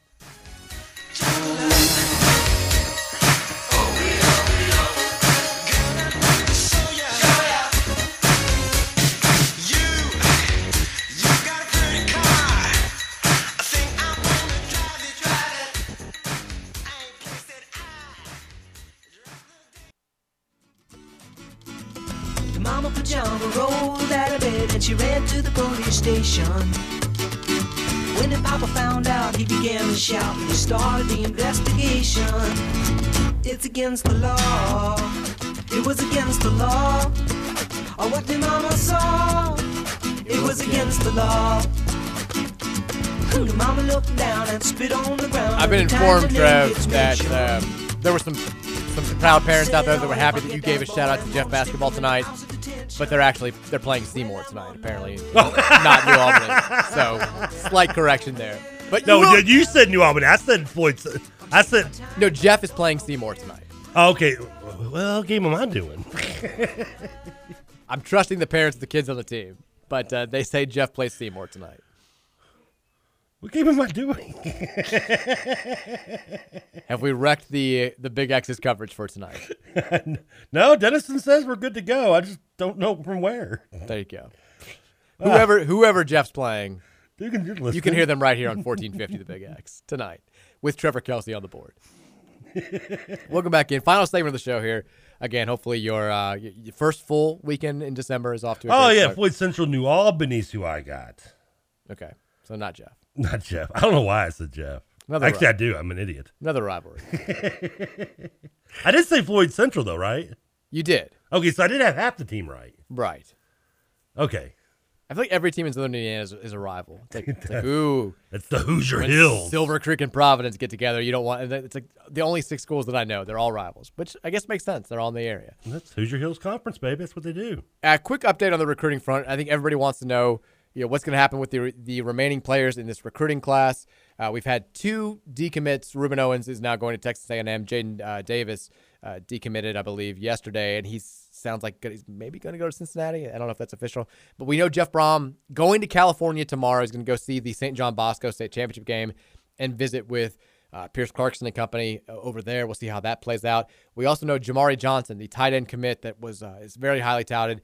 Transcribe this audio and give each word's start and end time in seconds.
The 22.53 22.61
mama 22.61 22.91
pajama 22.91 23.47
rolled 23.57 24.13
out 24.13 24.33
of 24.33 24.41
bed 24.41 24.75
and 24.75 24.83
she 24.83 24.95
ran 24.95 25.27
to 25.29 25.43
the 25.43 25.51
police 25.53 25.97
station. 25.97 26.98
When 28.19 28.31
the 28.31 28.41
papa 28.43 28.67
found 28.69 29.07
out, 29.07 29.37
he 29.37 29.45
began 29.45 29.87
to 29.87 29.95
shout 29.95 30.37
he 30.37 30.53
started 30.53 31.09
the 31.09 31.25
investigation. 31.25 32.25
It's 33.45 33.65
against 33.65 34.05
the 34.05 34.15
law. 34.15 34.97
It 35.71 35.87
was 35.87 36.01
against 36.01 36.41
the 36.43 36.51
law. 36.51 37.05
Or 37.99 38.09
what 38.11 38.27
the 38.27 38.39
mama 38.39 38.73
saw. 38.73 39.55
It 40.27 40.43
was 40.43 40.61
against 40.61 41.01
the 41.03 41.13
law. 41.13 41.63
The 43.31 43.55
mama 43.55 43.83
looked 43.83 44.15
down 44.17 44.49
and 44.49 44.63
spit 44.63 44.91
on 44.91 45.17
the 45.17 45.29
ground. 45.29 45.55
I've 45.55 45.71
been 45.71 45.83
informed, 45.83 46.31
the 46.31 46.41
name 46.41 46.69
gets 46.69 46.87
Trev, 46.87 47.29
that 47.29 47.63
um, 47.63 47.89
there 48.01 48.13
were 48.13 48.19
some 48.19 48.35
some 48.35 49.19
proud 49.21 49.45
parents 49.45 49.73
out 49.73 49.85
there 49.85 49.97
that 49.97 50.09
were 50.09 50.15
happy 50.15 50.41
that 50.41 50.53
you 50.53 50.61
gave 50.61 50.83
a 50.83 50.87
shout 50.87 51.09
out 51.09 51.25
to 51.25 51.33
Jeff 51.33 51.49
basketball 51.51 51.93
tonight, 51.93 52.25
but 52.97 53.11
they're 53.11 53.21
actually 53.21 53.51
they're 53.71 53.79
playing 53.79 54.05
Seymour 54.05 54.45
tonight 54.45 54.75
apparently, 54.77 55.17
not 55.35 56.07
New 56.07 56.13
Albany. 56.15 56.83
So 56.95 57.49
slight 57.69 57.91
correction 57.91 58.35
there. 58.37 58.59
But 58.91 59.07
No, 59.07 59.21
you, 59.21 59.29
will- 59.31 59.41
you 59.45 59.65
said 59.65 59.91
New 59.91 60.03
Albany. 60.03 60.27
I 60.27 60.37
said 60.37 60.69
Floyd. 60.69 61.01
I 61.53 61.63
said 61.63 61.89
no. 62.17 62.31
Jeff 62.31 62.65
is 62.65 62.71
playing 62.71 62.99
Seymour 63.01 63.35
tonight. 63.35 63.65
oh, 63.97 64.11
okay. 64.11 64.37
Well, 64.63 65.17
what 65.19 65.27
game 65.27 65.45
am 65.47 65.55
I 65.55 65.67
doing? 65.67 66.05
I'm 67.89 68.01
trusting 68.01 68.39
the 68.39 68.47
parents 68.47 68.77
of 68.77 68.81
the 68.81 68.87
kids 68.87 69.09
on 69.09 69.17
the 69.17 69.25
team, 69.25 69.59
but 69.89 70.13
uh, 70.13 70.27
they 70.27 70.43
say 70.43 70.67
Jeff 70.67 70.93
plays 70.93 71.15
Seymour 71.15 71.47
tonight. 71.47 71.81
What 73.41 73.53
game 73.53 73.69
am 73.69 73.81
I 73.81 73.87
doing? 73.87 74.35
Have 76.89 77.03
we 77.03 77.13
wrecked 77.13 77.51
the 77.51 77.95
the 77.99 78.11
Big 78.11 78.33
X's 78.33 78.59
coverage 78.59 78.93
for 78.93 79.07
tonight? 79.07 79.49
no, 80.53 80.75
Dennison 80.75 81.21
says 81.21 81.45
we're 81.45 81.55
good 81.55 81.75
to 81.75 81.81
go. 81.81 82.15
I 82.15 82.23
just 82.23 82.41
don't 82.57 82.79
know 82.79 83.01
from 83.01 83.21
where. 83.21 83.63
There 83.73 83.99
you 83.99 84.05
go. 84.05 84.31
Whoever 85.23 85.65
whoever 85.65 86.03
Jeff's 86.05 86.31
playing, 86.33 86.81
you 87.19 87.31
can, 87.31 87.73
you 87.73 87.81
can 87.81 87.95
hear 87.95 88.07
them 88.07 88.23
right 88.23 88.37
here 88.37 88.51
on 88.51 88.63
1450 88.63 89.17
The 89.19 89.25
Big 89.25 89.43
X 89.43 89.83
tonight 89.87 90.21
with 90.63 90.77
Trevor 90.77 91.01
Kelsey 91.01 91.35
on 91.35 91.43
the 91.43 91.49
board. 91.49 91.75
Welcome 93.29 93.51
back 93.51 93.73
in. 93.73 93.81
Final 93.81 94.07
segment 94.07 94.29
of 94.29 94.33
the 94.35 94.39
show 94.39 94.63
here. 94.63 94.87
Again, 95.21 95.49
hopefully 95.49 95.79
your, 95.79 96.11
uh, 96.11 96.35
your 96.35 96.73
first 96.73 97.07
full 97.07 97.41
weekend 97.43 97.83
in 97.83 97.95
December 97.95 98.35
is 98.35 98.45
off 98.45 98.61
to 98.61 98.69
a 98.69 98.71
Oh 98.73 98.89
yeah, 98.91 99.03
start. 99.03 99.15
Floyd 99.17 99.35
Central 99.35 99.67
New 99.67 99.87
Albany's 99.87 100.53
who 100.53 100.65
I 100.65 100.81
got. 100.81 101.21
Okay, 101.91 102.13
so 102.45 102.55
not 102.55 102.75
Jeff. 102.75 102.97
Not 103.19 103.43
Jeff. 103.43 103.71
I 103.75 103.81
don't 103.81 103.93
know 103.93 104.03
why 104.03 104.27
I 104.27 104.29
said 104.31 104.53
Jeff. 104.53 104.83
Another 105.09 105.27
Actually, 105.27 105.47
ri- 105.47 105.53
I 105.53 105.57
do. 105.57 105.77
I'm 105.77 105.91
an 105.91 105.99
idiot. 105.99 106.31
Another 106.41 106.63
rivalry. 106.63 107.01
I 108.85 108.91
did 108.91 109.07
say 109.07 109.23
Floyd 109.23 109.53
Central 109.53 109.85
though, 109.85 109.97
right? 109.97 110.31
You 110.71 110.83
did. 110.83 111.11
Okay, 111.33 111.51
so 111.51 111.65
I 111.65 111.69
did 111.69 111.81
have 111.81 111.95
half 111.97 112.17
the 112.17 112.25
team 112.25 112.49
right. 112.49 112.75
Right. 112.91 113.35
Okay. 114.17 114.55
I 115.11 115.15
feel 115.15 115.23
like 115.23 115.31
every 115.33 115.51
team 115.51 115.65
in 115.67 115.73
Southern 115.73 115.95
Indiana 115.95 116.23
is, 116.23 116.35
is 116.35 116.53
a 116.53 116.59
rival. 116.59 117.01
It's 117.07 117.15
like, 117.15 117.29
it's 117.29 117.49
like 117.49 117.65
ooh, 117.65 118.15
It's 118.31 118.47
the 118.49 118.59
Hoosier 118.59 119.01
Hills. 119.01 119.51
Silver 119.51 119.79
Creek 119.79 120.03
and 120.03 120.13
Providence 120.13 120.59
get 120.59 120.69
together. 120.69 121.01
You 121.01 121.13
don't 121.13 121.25
want. 121.25 121.51
It's 121.51 121.75
like 121.75 121.87
the 122.11 122.21
only 122.21 122.43
six 122.43 122.63
schools 122.63 122.85
that 122.87 122.95
I 122.95 123.05
know. 123.05 123.25
They're 123.25 123.39
all 123.39 123.51
rivals, 123.51 123.91
which 123.97 124.15
I 124.23 124.29
guess 124.29 124.47
makes 124.49 124.65
sense. 124.65 124.89
They're 124.89 125.01
all 125.01 125.09
in 125.09 125.15
the 125.15 125.23
area. 125.23 125.55
That's 125.65 125.95
Hoosier 125.95 126.19
Hills 126.19 126.39
Conference, 126.39 126.77
baby. 126.77 126.97
That's 126.97 127.17
what 127.17 127.23
they 127.23 127.33
do. 127.33 127.63
A 127.83 127.99
quick 127.99 128.21
update 128.21 128.53
on 128.53 128.59
the 128.59 128.67
recruiting 128.67 129.01
front. 129.01 129.27
I 129.27 129.37
think 129.37 129.49
everybody 129.49 129.77
wants 129.77 129.99
to 130.01 130.05
know, 130.07 130.43
you 130.79 130.85
know, 130.85 130.89
what's 130.89 131.03
going 131.03 131.13
to 131.13 131.19
happen 131.19 131.41
with 131.41 131.51
the 131.51 131.75
the 131.77 132.03
remaining 132.03 132.41
players 132.41 132.79
in 132.79 132.87
this 132.87 133.05
recruiting 133.05 133.41
class. 133.41 133.85
Uh, 134.17 134.31
we've 134.33 134.45
had 134.45 134.73
two 134.75 135.21
decommits. 135.33 135.97
Rueben 135.97 136.19
Owens 136.19 136.47
is 136.47 136.61
now 136.61 136.77
going 136.77 136.95
to 136.95 136.99
Texas 136.99 137.29
A&M. 137.29 137.65
Jaden 137.65 138.01
uh, 138.01 138.23
Davis 138.23 138.71
uh, 139.03 139.19
decommitted, 139.27 139.77
I 139.77 139.83
believe, 139.83 140.19
yesterday, 140.19 140.79
and 140.79 140.87
he 140.87 141.01
sounds 141.01 141.65
like 141.65 141.83
he's 141.83 142.05
maybe 142.07 142.39
going 142.39 142.53
to 142.53 142.61
go 142.61 142.67
to 142.67 142.73
Cincinnati. 142.73 143.27
I 143.27 143.39
don't 143.39 143.49
know 143.49 143.51
if 143.51 143.59
that's 143.59 143.73
official, 143.73 144.09
but 144.39 144.45
we 144.45 144.57
know 144.57 144.69
Jeff 144.69 144.93
Brohm 144.93 145.35
going 145.53 145.81
to 145.81 145.89
California 145.89 146.45
tomorrow. 146.45 146.85
is 146.85 146.93
going 146.93 147.05
to 147.05 147.11
go 147.11 147.17
see 147.17 147.41
the 147.41 147.53
St. 147.55 147.77
John 147.77 147.97
Bosco 147.97 148.31
State 148.31 148.53
Championship 148.53 148.85
game 148.85 149.15
and 149.59 149.77
visit 149.77 150.07
with 150.07 150.39
uh, 150.73 150.87
Pierce 150.87 151.11
Clarkson 151.11 151.47
and 151.49 151.57
company 151.57 152.03
uh, 152.09 152.13
over 152.13 152.41
there. 152.41 152.67
We'll 152.67 152.75
see 152.75 152.87
how 152.87 153.01
that 153.01 153.21
plays 153.21 153.45
out. 153.45 153.69
We 153.97 154.07
also 154.07 154.27
know 154.27 154.39
Jamari 154.39 154.79
Johnson, 154.79 155.19
the 155.19 155.27
tight 155.27 155.55
end 155.55 155.67
commit 155.67 156.03
that 156.03 156.21
was 156.21 156.41
uh, 156.41 156.59
is 156.61 156.77
very 156.77 157.01
highly 157.01 157.25
touted. 157.25 157.63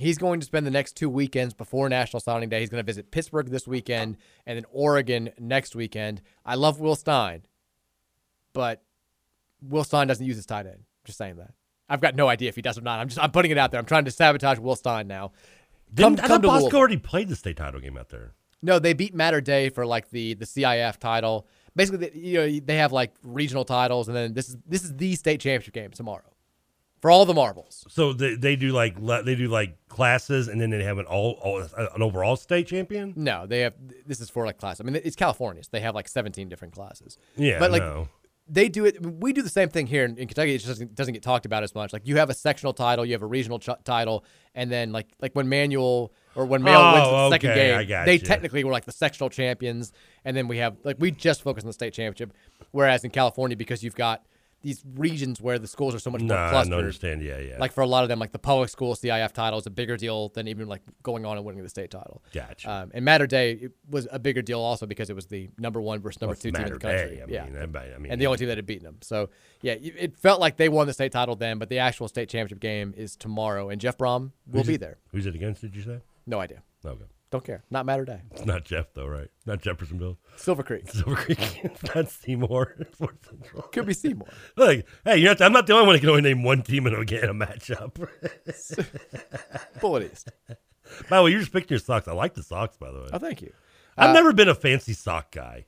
He's 0.00 0.18
going 0.18 0.40
to 0.40 0.46
spend 0.46 0.66
the 0.66 0.70
next 0.70 0.96
two 0.96 1.08
weekends 1.08 1.54
before 1.54 1.88
National 1.88 2.20
Signing 2.20 2.48
Day. 2.48 2.60
He's 2.60 2.70
going 2.70 2.82
to 2.82 2.86
visit 2.86 3.10
Pittsburgh 3.10 3.48
this 3.48 3.66
weekend 3.66 4.16
and 4.46 4.56
then 4.56 4.64
Oregon 4.70 5.30
next 5.38 5.74
weekend. 5.74 6.22
I 6.44 6.54
love 6.54 6.80
Will 6.80 6.96
Stein, 6.96 7.42
but 8.52 8.82
Will 9.62 9.84
Stein 9.84 10.06
doesn't 10.06 10.24
use 10.24 10.36
his 10.36 10.46
tight 10.46 10.66
end. 10.66 10.84
Just 11.04 11.18
saying 11.18 11.36
that. 11.36 11.52
I've 11.88 12.00
got 12.00 12.14
no 12.14 12.28
idea 12.28 12.48
if 12.48 12.56
he 12.56 12.62
does 12.62 12.76
or 12.76 12.82
not. 12.82 13.00
I'm 13.00 13.08
just 13.08 13.18
I'm 13.18 13.30
putting 13.30 13.50
it 13.50 13.58
out 13.58 13.70
there. 13.70 13.80
I'm 13.80 13.86
trying 13.86 14.04
to 14.04 14.10
sabotage 14.10 14.58
Will 14.58 14.76
Stein 14.76 15.08
now. 15.08 15.32
Didn't, 15.92 16.20
I 16.20 16.28
thought 16.28 16.42
Bosco 16.42 16.60
Louisville. 16.60 16.78
already 16.78 16.96
played 16.98 17.28
the 17.28 17.36
state 17.36 17.56
title 17.56 17.80
game 17.80 17.96
out 17.96 18.10
there. 18.10 18.34
No, 18.60 18.78
they 18.78 18.92
beat 18.92 19.14
Mater 19.14 19.40
Dei 19.40 19.70
for 19.70 19.86
like 19.86 20.10
the 20.10 20.34
the 20.34 20.44
CIF 20.44 20.98
title, 20.98 21.48
basically, 21.74 22.08
they, 22.08 22.18
you 22.18 22.34
know, 22.34 22.60
they 22.60 22.76
have 22.76 22.92
like 22.92 23.14
regional 23.22 23.64
titles, 23.64 24.08
and 24.08 24.16
then 24.16 24.34
this 24.34 24.50
is 24.50 24.58
this 24.66 24.84
is 24.84 24.94
the 24.96 25.14
state 25.14 25.40
championship 25.40 25.72
game 25.72 25.90
tomorrow 25.92 26.30
for 27.00 27.10
all 27.10 27.24
the 27.26 27.34
marbles. 27.34 27.84
So 27.88 28.12
they, 28.12 28.34
they 28.34 28.56
do 28.56 28.70
like 28.72 28.96
they 29.24 29.34
do 29.34 29.48
like 29.48 29.76
classes, 29.88 30.48
and 30.48 30.60
then 30.60 30.70
they 30.70 30.82
have 30.84 30.98
an 30.98 31.06
all, 31.06 31.38
all 31.42 31.62
an 31.94 32.02
overall 32.02 32.36
state 32.36 32.66
champion. 32.66 33.12
No, 33.16 33.46
they 33.46 33.60
have. 33.60 33.74
This 34.06 34.20
is 34.20 34.30
for 34.30 34.46
like 34.46 34.58
class. 34.58 34.80
I 34.80 34.84
mean, 34.84 34.96
it's 34.96 35.16
California, 35.16 35.62
so 35.62 35.68
they 35.72 35.80
have 35.80 35.94
like 35.94 36.08
17 36.08 36.48
different 36.48 36.74
classes. 36.74 37.18
Yeah, 37.36 37.58
but 37.58 37.70
like 37.70 37.82
no. 37.82 38.08
they 38.48 38.68
do 38.68 38.84
it. 38.84 39.00
We 39.04 39.32
do 39.32 39.42
the 39.42 39.48
same 39.48 39.68
thing 39.68 39.86
here 39.86 40.04
in, 40.04 40.16
in 40.18 40.26
Kentucky. 40.28 40.54
It 40.54 40.58
just 40.58 40.68
doesn't, 40.68 40.94
doesn't 40.94 41.14
get 41.14 41.22
talked 41.22 41.46
about 41.46 41.62
as 41.62 41.74
much. 41.74 41.92
Like 41.92 42.06
you 42.06 42.16
have 42.16 42.30
a 42.30 42.34
sectional 42.34 42.72
title, 42.72 43.04
you 43.04 43.12
have 43.12 43.22
a 43.22 43.26
regional 43.26 43.58
ch- 43.58 43.70
title, 43.84 44.24
and 44.54 44.70
then 44.70 44.92
like 44.92 45.06
like 45.20 45.32
when 45.34 45.48
Manual 45.48 46.12
or 46.34 46.46
when 46.46 46.62
Mail 46.62 46.80
Oh, 46.80 46.92
wins 46.94 47.08
the 47.08 47.14
oh, 47.16 47.30
second 47.30 47.54
game, 47.54 48.04
they 48.06 48.12
you. 48.14 48.18
technically 48.18 48.64
were 48.64 48.72
like 48.72 48.84
the 48.84 48.92
sectional 48.92 49.30
champions, 49.30 49.92
and 50.24 50.36
then 50.36 50.48
we 50.48 50.58
have 50.58 50.76
like 50.84 50.96
we 50.98 51.10
just 51.10 51.42
focus 51.42 51.64
on 51.64 51.68
the 51.68 51.72
state 51.72 51.92
championship. 51.94 52.32
Whereas 52.70 53.04
in 53.04 53.10
California, 53.10 53.56
because 53.56 53.82
you've 53.82 53.94
got 53.96 54.24
these 54.62 54.82
regions 54.96 55.40
where 55.40 55.58
the 55.58 55.68
schools 55.68 55.94
are 55.94 56.00
so 56.00 56.10
much 56.10 56.20
more 56.20 56.30
Nah, 56.36 56.46
I 56.46 56.50
clustered. 56.50 56.70
don't 56.72 56.78
understand. 56.80 57.22
Yeah, 57.22 57.38
yeah. 57.38 57.58
Like 57.58 57.72
for 57.72 57.80
a 57.82 57.86
lot 57.86 58.02
of 58.02 58.08
them, 58.08 58.18
like 58.18 58.32
the 58.32 58.38
public 58.40 58.68
school 58.70 58.94
CIF 58.94 59.32
title 59.32 59.58
is 59.58 59.66
a 59.66 59.70
bigger 59.70 59.96
deal 59.96 60.30
than 60.30 60.48
even 60.48 60.66
like 60.66 60.82
going 61.04 61.24
on 61.24 61.36
and 61.36 61.46
winning 61.46 61.62
the 61.62 61.68
state 61.68 61.90
title. 61.92 62.22
Gotcha. 62.32 62.68
Um, 62.70 62.90
and 62.92 63.04
Mater 63.04 63.26
Dei 63.28 63.52
it 63.52 63.72
was 63.88 64.08
a 64.10 64.18
bigger 64.18 64.42
deal 64.42 64.58
also 64.60 64.84
because 64.86 65.10
it 65.10 65.14
was 65.16 65.26
the 65.26 65.48
number 65.58 65.80
one 65.80 66.00
versus 66.00 66.20
number 66.20 66.34
two 66.34 66.50
team 66.50 66.56
in 66.56 66.72
the 66.72 66.78
country. 66.78 67.16
Day, 67.16 67.22
I 67.22 67.30
yeah, 67.30 67.44
mean, 67.44 67.54
everybody- 67.54 67.94
I 67.94 67.98
mean, 67.98 68.10
and 68.10 68.20
the 68.20 68.26
only 68.26 68.38
team 68.38 68.48
that 68.48 68.58
had 68.58 68.66
beaten 68.66 68.84
them. 68.84 68.96
So 69.00 69.30
yeah, 69.62 69.74
it 69.74 69.94
it 69.96 70.16
felt 70.18 70.40
like 70.40 70.56
they 70.56 70.68
won 70.68 70.86
the 70.88 70.92
state 70.92 71.12
title 71.12 71.36
then, 71.36 71.58
but 71.58 71.68
the 71.68 71.78
actual 71.78 72.08
state 72.08 72.28
championship 72.28 72.58
game 72.60 72.94
is 72.96 73.14
tomorrow, 73.16 73.68
and 73.70 73.80
Jeff 73.80 73.96
Brohm 73.96 74.32
will 74.46 74.60
Who's 74.60 74.66
be 74.66 74.74
it- 74.74 74.80
there. 74.80 74.98
Who's 75.12 75.26
it 75.26 75.34
against? 75.36 75.60
Did 75.60 75.76
you 75.76 75.82
say? 75.82 76.00
No 76.26 76.40
idea. 76.40 76.62
Okay. 76.84 77.04
Don't 77.30 77.44
care. 77.44 77.62
Not 77.70 77.84
Mater 77.84 78.06
Dei. 78.06 78.20
It's 78.30 78.46
not 78.46 78.64
Jeff 78.64 78.94
though, 78.94 79.06
right? 79.06 79.28
Not 79.44 79.60
Jeffersonville. 79.60 80.16
Silver 80.36 80.62
Creek. 80.62 80.88
Silver 80.90 81.14
Creek. 81.16 81.38
It's 81.62 81.82
not 81.94 82.08
Seymour. 82.10 82.74
Central. 82.98 83.62
Could 83.70 83.84
be 83.86 83.92
Seymour. 83.92 84.28
Look, 84.56 84.86
hey, 85.04 85.18
you're 85.18 85.30
not, 85.32 85.42
I'm 85.42 85.52
not 85.52 85.66
the 85.66 85.74
only 85.74 85.86
one 85.86 85.94
that 85.94 86.00
can 86.00 86.08
only 86.08 86.22
name 86.22 86.42
one 86.42 86.62
team 86.62 86.86
in 86.86 86.94
a, 86.94 87.00
in 87.00 87.24
a 87.30 87.34
matchup. 87.34 87.94
Bullitt 89.80 90.10
East. 90.12 90.30
By 91.10 91.18
the 91.18 91.22
way, 91.24 91.30
you're 91.32 91.40
just 91.40 91.52
picking 91.52 91.68
your 91.70 91.78
socks. 91.80 92.08
I 92.08 92.12
like 92.12 92.34
the 92.34 92.42
socks, 92.42 92.76
by 92.78 92.90
the 92.90 92.98
way. 93.00 93.08
Oh, 93.12 93.18
thank 93.18 93.42
you. 93.42 93.52
I've 93.96 94.10
Uh, 94.10 94.12
never 94.14 94.32
been 94.32 94.48
a 94.48 94.54
fancy 94.54 94.94
sock 94.94 95.30
guy. 95.32 95.66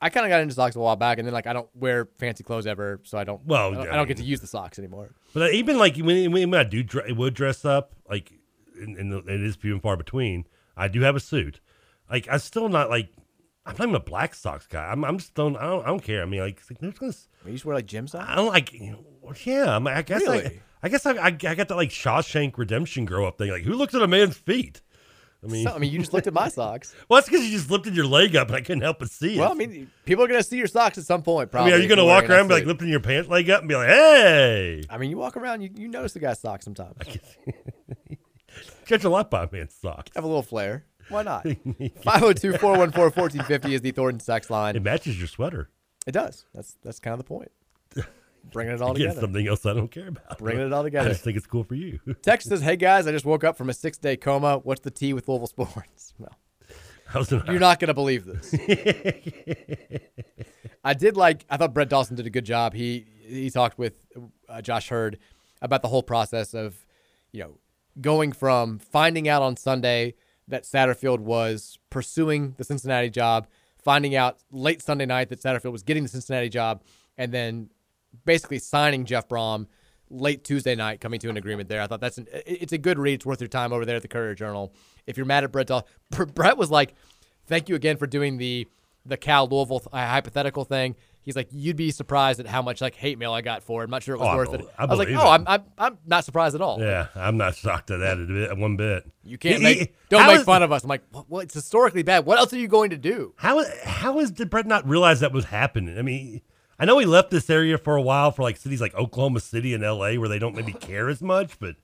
I 0.00 0.10
kind 0.10 0.26
of 0.26 0.30
got 0.30 0.40
into 0.40 0.54
socks 0.54 0.74
a 0.76 0.80
while 0.80 0.96
back, 0.96 1.18
and 1.18 1.26
then 1.26 1.32
like 1.32 1.46
I 1.46 1.52
don't 1.52 1.68
wear 1.74 2.08
fancy 2.18 2.42
clothes 2.44 2.66
ever, 2.66 3.00
so 3.04 3.18
I 3.18 3.24
don't. 3.24 3.44
Well, 3.46 3.72
I 3.72 3.74
don't, 3.74 3.88
I 3.88 3.92
I 3.92 3.96
don't 3.96 4.08
get 4.08 4.16
to 4.18 4.24
use 4.24 4.40
the 4.40 4.46
socks 4.48 4.78
anymore. 4.78 5.14
But 5.32 5.42
uh, 5.44 5.48
even 5.50 5.78
like 5.78 5.96
when, 5.96 6.30
when 6.32 6.54
I 6.54 6.64
do 6.64 6.82
dre- 6.82 7.10
would 7.12 7.34
dress 7.34 7.64
up, 7.64 7.94
like, 8.08 8.32
and, 8.80 8.96
and 8.96 9.28
it 9.28 9.42
is 9.42 9.54
few 9.56 9.72
and 9.72 9.82
far 9.82 9.96
between. 9.96 10.44
I 10.76 10.88
do 10.88 11.00
have 11.02 11.16
a 11.16 11.20
suit. 11.20 11.60
Like, 12.10 12.28
I'm 12.30 12.38
still 12.38 12.68
not 12.68 12.90
like, 12.90 13.10
I'm 13.64 13.72
not 13.78 13.82
even 13.84 13.94
a 13.94 14.00
black 14.00 14.34
socks 14.34 14.66
guy. 14.66 14.84
I'm, 14.84 15.04
I'm 15.04 15.18
just 15.18 15.34
don't, 15.34 15.56
I 15.56 15.62
don't, 15.64 15.82
I 15.84 15.88
don't 15.88 16.02
care. 16.02 16.22
I 16.22 16.26
mean, 16.26 16.40
like, 16.40 16.60
who's 16.66 16.76
gonna, 16.78 17.12
You 17.46 17.52
just 17.52 17.64
wear 17.64 17.76
like 17.76 17.86
gym 17.86 18.06
socks. 18.08 18.26
I 18.28 18.34
don't 18.34 18.48
like, 18.48 18.72
you 18.72 18.90
know, 18.92 19.32
yeah. 19.44 19.76
I'm, 19.76 19.86
I 19.86 20.02
guess, 20.02 20.26
I, 20.26 20.36
Really? 20.38 20.60
I 20.82 20.88
guess 20.88 21.06
I, 21.06 21.12
I, 21.12 21.26
I 21.26 21.30
got 21.30 21.68
that 21.68 21.76
like 21.76 21.90
Shawshank 21.90 22.58
Redemption 22.58 23.04
grow 23.04 23.26
up 23.26 23.38
thing. 23.38 23.50
Like, 23.50 23.62
who 23.62 23.74
looks 23.74 23.94
at 23.94 24.02
a 24.02 24.08
man's 24.08 24.36
feet? 24.36 24.82
I 25.44 25.48
mean, 25.48 25.66
So, 25.66 25.74
I 25.74 25.78
mean, 25.78 25.92
you 25.92 25.98
just 25.98 26.12
looked 26.12 26.26
at 26.26 26.34
my 26.34 26.48
socks. 26.48 26.94
well, 27.08 27.18
that's 27.18 27.28
because 27.28 27.44
you 27.44 27.50
just 27.56 27.70
lifted 27.70 27.96
your 27.96 28.06
leg 28.06 28.36
up 28.36 28.48
and 28.48 28.56
I 28.56 28.60
couldn't 28.60 28.82
help 28.82 28.98
but 29.00 29.10
see 29.10 29.36
it. 29.36 29.40
Well, 29.40 29.50
I 29.50 29.54
mean, 29.54 29.90
people 30.04 30.24
are 30.24 30.28
gonna 30.28 30.42
see 30.42 30.56
your 30.56 30.66
socks 30.68 30.98
at 30.98 31.04
some 31.04 31.22
point. 31.22 31.48
I 31.48 31.50
Probably. 31.50 31.72
mean, 31.72 31.80
are 31.80 31.82
you 31.82 31.88
going 31.88 31.98
to 31.98 32.04
walk 32.04 32.28
around 32.28 32.40
and 32.40 32.48
be 32.48 32.54
like 32.56 32.66
lifting 32.66 32.88
your 32.88 33.00
pants 33.00 33.28
leg 33.28 33.48
up 33.50 33.60
and 33.60 33.68
be 33.68 33.74
like, 33.74 33.88
hey? 33.88 34.84
I 34.90 34.98
mean, 34.98 35.10
you 35.10 35.16
walk 35.16 35.36
around, 35.36 35.62
you, 35.62 35.70
you 35.74 35.88
notice 35.88 36.12
the 36.12 36.20
guy's 36.20 36.38
socks 36.40 36.64
sometimes. 36.64 36.96
Catch 38.86 39.04
a 39.04 39.08
lot 39.08 39.30
by 39.30 39.44
a 39.44 39.48
man's 39.50 39.74
socks. 39.74 40.10
Have 40.14 40.24
a 40.24 40.26
little 40.26 40.42
flair. 40.42 40.84
Why 41.08 41.22
not? 41.22 41.42
502 42.04 42.58
414 42.58 43.02
1450 43.02 43.74
is 43.74 43.80
the 43.80 43.90
Thornton 43.90 44.20
sex 44.20 44.50
line. 44.50 44.76
It 44.76 44.82
matches 44.82 45.18
your 45.18 45.28
sweater. 45.28 45.68
It 46.06 46.12
does. 46.12 46.46
That's 46.54 46.76
that's 46.82 46.98
kind 46.98 47.12
of 47.12 47.18
the 47.18 47.24
point. 47.24 47.50
Bringing 48.52 48.74
it 48.74 48.82
all 48.82 48.90
Again, 48.96 49.08
together. 49.08 49.20
something 49.20 49.46
else 49.46 49.64
I 49.66 49.72
don't 49.72 49.90
care 49.90 50.08
about. 50.08 50.38
Bringing 50.38 50.66
it 50.66 50.72
all 50.72 50.82
together. 50.82 51.08
I 51.10 51.12
just 51.12 51.22
think 51.24 51.36
it's 51.36 51.46
cool 51.46 51.62
for 51.64 51.74
you. 51.76 52.00
Text 52.22 52.48
says, 52.48 52.60
"Hey 52.60 52.76
guys, 52.76 53.06
I 53.06 53.12
just 53.12 53.24
woke 53.24 53.44
up 53.44 53.56
from 53.56 53.68
a 53.70 53.74
six 53.74 53.98
day 53.98 54.16
coma. 54.16 54.58
What's 54.58 54.80
the 54.80 54.90
tea 54.90 55.12
with 55.12 55.28
Louisville 55.28 55.46
sports?" 55.46 56.14
Well, 56.18 57.24
you're 57.46 57.58
not 57.60 57.78
gonna 57.78 57.94
believe 57.94 58.24
this. 58.24 58.54
I 60.84 60.94
did 60.94 61.16
like. 61.16 61.44
I 61.50 61.56
thought 61.56 61.74
Brett 61.74 61.88
Dawson 61.88 62.16
did 62.16 62.26
a 62.26 62.30
good 62.30 62.44
job. 62.46 62.74
He 62.74 63.06
he 63.24 63.50
talked 63.50 63.78
with 63.78 63.94
uh, 64.48 64.60
Josh 64.62 64.90
Heird 64.90 65.18
about 65.60 65.82
the 65.82 65.88
whole 65.88 66.02
process 66.02 66.54
of, 66.54 66.74
you 67.30 67.40
know, 67.40 67.58
going 68.00 68.32
from 68.32 68.78
finding 68.78 69.28
out 69.28 69.42
on 69.42 69.56
Sunday 69.56 70.14
that 70.48 70.64
Satterfield 70.64 71.20
was 71.20 71.78
pursuing 71.90 72.54
the 72.58 72.64
Cincinnati 72.64 73.10
job, 73.10 73.46
finding 73.82 74.14
out 74.14 74.38
late 74.50 74.82
Sunday 74.82 75.06
night 75.06 75.28
that 75.28 75.40
Satterfield 75.40 75.72
was 75.72 75.82
getting 75.82 76.02
the 76.02 76.08
Cincinnati 76.08 76.48
job, 76.48 76.82
and 77.16 77.32
then 77.32 77.70
basically 78.24 78.58
signing 78.58 79.04
Jeff 79.04 79.28
Brohm 79.28 79.66
late 80.10 80.44
Tuesday 80.44 80.74
night, 80.74 81.00
coming 81.00 81.18
to 81.20 81.30
an 81.30 81.36
agreement 81.36 81.68
there. 81.68 81.80
I 81.80 81.86
thought 81.86 82.00
that's 82.00 82.18
an, 82.18 82.26
it's 82.32 82.72
a 82.72 82.78
good 82.78 82.98
read. 82.98 83.14
It's 83.14 83.26
worth 83.26 83.40
your 83.40 83.48
time 83.48 83.72
over 83.72 83.84
there 83.84 83.96
at 83.96 84.02
the 84.02 84.08
Courier 84.08 84.34
Journal. 84.34 84.74
If 85.06 85.16
you're 85.16 85.26
mad 85.26 85.44
at 85.44 85.52
Brett, 85.52 85.70
Brett 86.34 86.58
was 86.58 86.70
like, 86.70 86.94
"Thank 87.46 87.68
you 87.68 87.74
again 87.74 87.96
for 87.96 88.06
doing 88.06 88.38
the 88.38 88.68
the 89.04 89.16
Cal 89.16 89.48
Louisville 89.48 89.82
uh, 89.92 90.06
hypothetical 90.06 90.64
thing." 90.64 90.96
He's 91.24 91.36
like, 91.36 91.48
"You'd 91.52 91.76
be 91.76 91.90
surprised 91.92 92.40
at 92.40 92.46
how 92.46 92.62
much 92.62 92.80
like 92.80 92.94
hate 92.96 93.16
mail 93.18 93.32
I 93.32 93.42
got 93.42 93.62
for 93.62 93.82
it. 93.82 93.84
I'm 93.84 93.90
not 93.90 94.02
sure 94.02 94.14
it 94.16 94.18
was 94.18 94.28
Oh, 94.32 94.36
worth 94.36 94.50
bel- 94.50 94.60
it." 94.60 94.74
I 94.78 94.82
I, 94.82 94.86
was 94.86 94.98
like, 94.98 95.08
"Oh, 95.08 95.12
it. 95.12 95.16
I'm, 95.18 95.44
I'm 95.46 95.62
I'm 95.78 95.98
not 96.06 96.24
surprised 96.24 96.54
at 96.56 96.60
all. 96.60 96.80
Yeah, 96.80 97.06
I'm 97.14 97.36
not 97.36 97.54
shocked 97.54 97.90
at 97.92 97.98
that 97.98 98.16
bit, 98.26 98.56
one 98.58 98.76
bit. 98.76 99.08
You 99.22 99.38
can't 99.38 99.58
He- 99.58 99.62
make 99.62 99.78
he- 99.78 99.90
don't 100.08 100.26
make 100.26 100.38
is- 100.40 100.44
fun 100.44 100.62
of 100.62 100.72
us." 100.72 100.82
I'm 100.82 100.88
like, 100.88 101.02
well, 101.28 101.40
it's 101.40 101.54
historically 101.54 102.02
bad. 102.02 102.26
What 102.26 102.38
else 102.38 102.52
are 102.52 102.58
you 102.58 102.66
going 102.68 102.90
to 102.90 102.98
do?" 102.98 103.34
How 103.36 103.64
how 103.84 104.18
is 104.18 104.30
did 104.32 104.50
Brett 104.50 104.66
not 104.66 104.86
realize 104.88 105.20
that 105.20 105.32
was 105.32 105.44
happening? 105.46 105.96
I 105.96 106.02
mean, 106.02 106.40
I 106.78 106.84
know 106.86 106.98
he 106.98 107.06
left 107.06 107.30
this 107.30 107.48
area 107.48 107.78
for 107.78 107.94
a 107.96 108.02
while 108.02 108.32
for 108.32 108.42
like 108.42 108.56
cities 108.56 108.80
like 108.80 108.94
Oklahoma 108.96 109.40
City 109.40 109.74
and 109.74 109.84
L.A. 109.84 110.18
where 110.18 110.28
they 110.28 110.40
don't 110.40 110.56
maybe 110.56 110.72
care 110.80 111.08
as 111.08 111.22
much, 111.22 111.58
but 111.60 111.76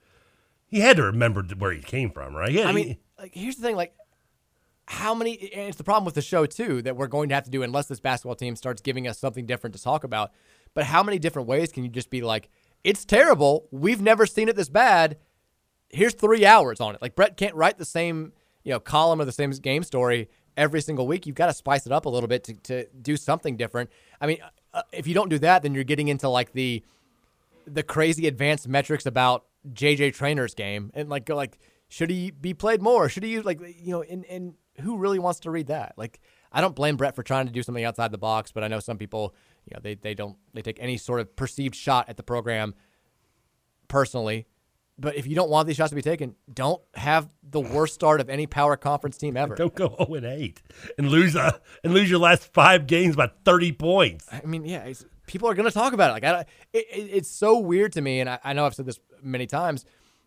he 0.67 0.81
had 0.81 0.97
to 0.97 1.03
remember 1.03 1.43
where 1.57 1.71
he 1.71 1.79
came 1.81 2.11
from, 2.11 2.35
right? 2.35 2.51
Yeah, 2.51 2.67
I 2.67 2.73
mean, 2.73 2.97
like 3.17 3.33
here's 3.33 3.55
the 3.55 3.63
thing, 3.63 3.75
like 3.77 3.93
how 4.89 5.13
many 5.13 5.33
it's 5.33 5.77
the 5.77 5.83
problem 5.83 6.03
with 6.03 6.15
the 6.15 6.21
show 6.21 6.47
too 6.47 6.81
that 6.81 6.97
we're 6.97 7.05
going 7.05 7.29
to 7.29 7.35
have 7.35 7.43
to 7.43 7.51
do 7.51 7.61
unless 7.61 7.85
this 7.85 7.99
basketball 7.99 8.33
team 8.33 8.55
starts 8.55 8.81
giving 8.81 9.07
us 9.07 9.19
something 9.19 9.45
different 9.45 9.75
to 9.75 9.81
talk 9.81 10.03
about. 10.03 10.31
But 10.73 10.85
how 10.85 11.03
many 11.03 11.19
different 11.19 11.47
ways 11.47 11.71
can 11.71 11.83
you 11.83 11.91
just 11.91 12.09
be 12.09 12.21
like, 12.23 12.49
it's 12.83 13.05
terrible. 13.05 13.67
We've 13.69 14.01
never 14.01 14.25
seen 14.25 14.49
it 14.49 14.55
this 14.55 14.67
bad. 14.67 15.17
Here's 15.89 16.15
three 16.15 16.43
hours 16.43 16.81
on 16.81 16.95
it. 16.95 17.03
Like 17.03 17.15
Brett 17.15 17.37
can't 17.37 17.53
write 17.53 17.77
the 17.77 17.85
same, 17.85 18.33
you 18.63 18.71
know, 18.71 18.79
column 18.79 19.21
or 19.21 19.25
the 19.25 19.31
same 19.31 19.51
game 19.51 19.83
story 19.83 20.27
every 20.57 20.81
single 20.81 21.05
week. 21.05 21.27
You've 21.27 21.35
got 21.35 21.47
to 21.47 21.53
spice 21.53 21.85
it 21.85 21.91
up 21.91 22.07
a 22.07 22.09
little 22.09 22.27
bit 22.27 22.43
to, 22.45 22.53
to 22.55 22.87
do 22.99 23.15
something 23.15 23.57
different. 23.57 23.91
I 24.19 24.25
mean, 24.25 24.39
uh, 24.73 24.81
if 24.91 25.05
you 25.05 25.13
don't 25.13 25.29
do 25.29 25.37
that, 25.37 25.61
then 25.61 25.75
you're 25.75 25.83
getting 25.83 26.07
into 26.07 26.27
like 26.29 26.53
the 26.53 26.83
the 27.67 27.83
crazy 27.83 28.25
advanced 28.25 28.67
metrics 28.67 29.05
about 29.05 29.45
JJ 29.71 30.17
Traynor's 30.17 30.55
game 30.55 30.89
and 30.95 31.09
like 31.09 31.29
like 31.29 31.59
should 31.89 32.09
he 32.09 32.31
be 32.31 32.55
played 32.55 32.81
more? 32.81 33.07
Should 33.07 33.21
he 33.21 33.29
use 33.29 33.45
like 33.45 33.59
you 33.61 33.91
know 33.91 34.01
and 34.01 34.25
and 34.25 34.55
who 34.79 34.97
really 34.97 35.19
wants 35.19 35.41
to 35.41 35.51
read 35.51 35.67
that? 35.67 35.93
Like 35.97 36.19
I 36.51 36.61
don't 36.61 36.75
blame 36.75 36.97
Brett 36.97 37.15
for 37.15 37.23
trying 37.23 37.47
to 37.47 37.51
do 37.51 37.63
something 37.63 37.83
outside 37.83 38.11
the 38.11 38.17
box, 38.17 38.51
but 38.51 38.63
I 38.63 38.67
know 38.67 38.79
some 38.79 38.97
people 38.97 39.35
you 39.65 39.75
know 39.75 39.79
they 39.81 39.95
they 39.95 40.13
don't 40.13 40.37
they 40.53 40.61
take 40.61 40.79
any 40.79 40.97
sort 40.97 41.19
of 41.19 41.35
perceived 41.35 41.75
shot 41.75 42.09
at 42.09 42.17
the 42.17 42.23
program 42.23 42.73
personally. 43.87 44.47
But 44.97 45.15
if 45.15 45.27
you 45.27 45.35
don't 45.35 45.49
want 45.49 45.65
these 45.65 45.77
shots 45.77 45.91
to 45.91 45.95
be 45.95 46.01
taken, 46.01 46.35
don't 46.53 46.81
have 46.93 47.33
the 47.41 47.61
worst 47.61 47.93
start 47.93 48.19
of 48.19 48.29
any 48.29 48.47
power 48.47 48.75
conference 48.75 49.17
team 49.17 49.37
ever. 49.37 49.55
don't 49.55 49.73
go 49.73 49.95
0 49.97 50.13
and 50.15 50.25
8 50.25 50.61
and 50.97 51.09
lose 51.09 51.35
uh, 51.37 51.57
and 51.83 51.93
lose 51.93 52.09
your 52.09 52.19
last 52.19 52.53
five 52.53 52.85
games 52.85 53.15
by 53.15 53.31
30 53.45 53.71
points. 53.73 54.27
I 54.31 54.45
mean, 54.45 54.65
yeah, 54.65 54.83
it's, 54.83 55.05
people 55.25 55.49
are 55.49 55.53
going 55.53 55.67
to 55.67 55.73
talk 55.73 55.93
about 55.93 56.09
it. 56.09 56.13
Like, 56.21 56.23
I, 56.25 56.39
it, 56.73 56.85
it's 56.91 57.31
so 57.31 57.59
weird 57.59 57.93
to 57.93 58.01
me, 58.01 58.19
and 58.19 58.29
I, 58.29 58.39
I 58.43 58.53
know 58.53 58.65
I've 58.65 58.75
said 58.75 58.85
this 58.85 58.99
many 59.23 59.47
times, 59.47 59.85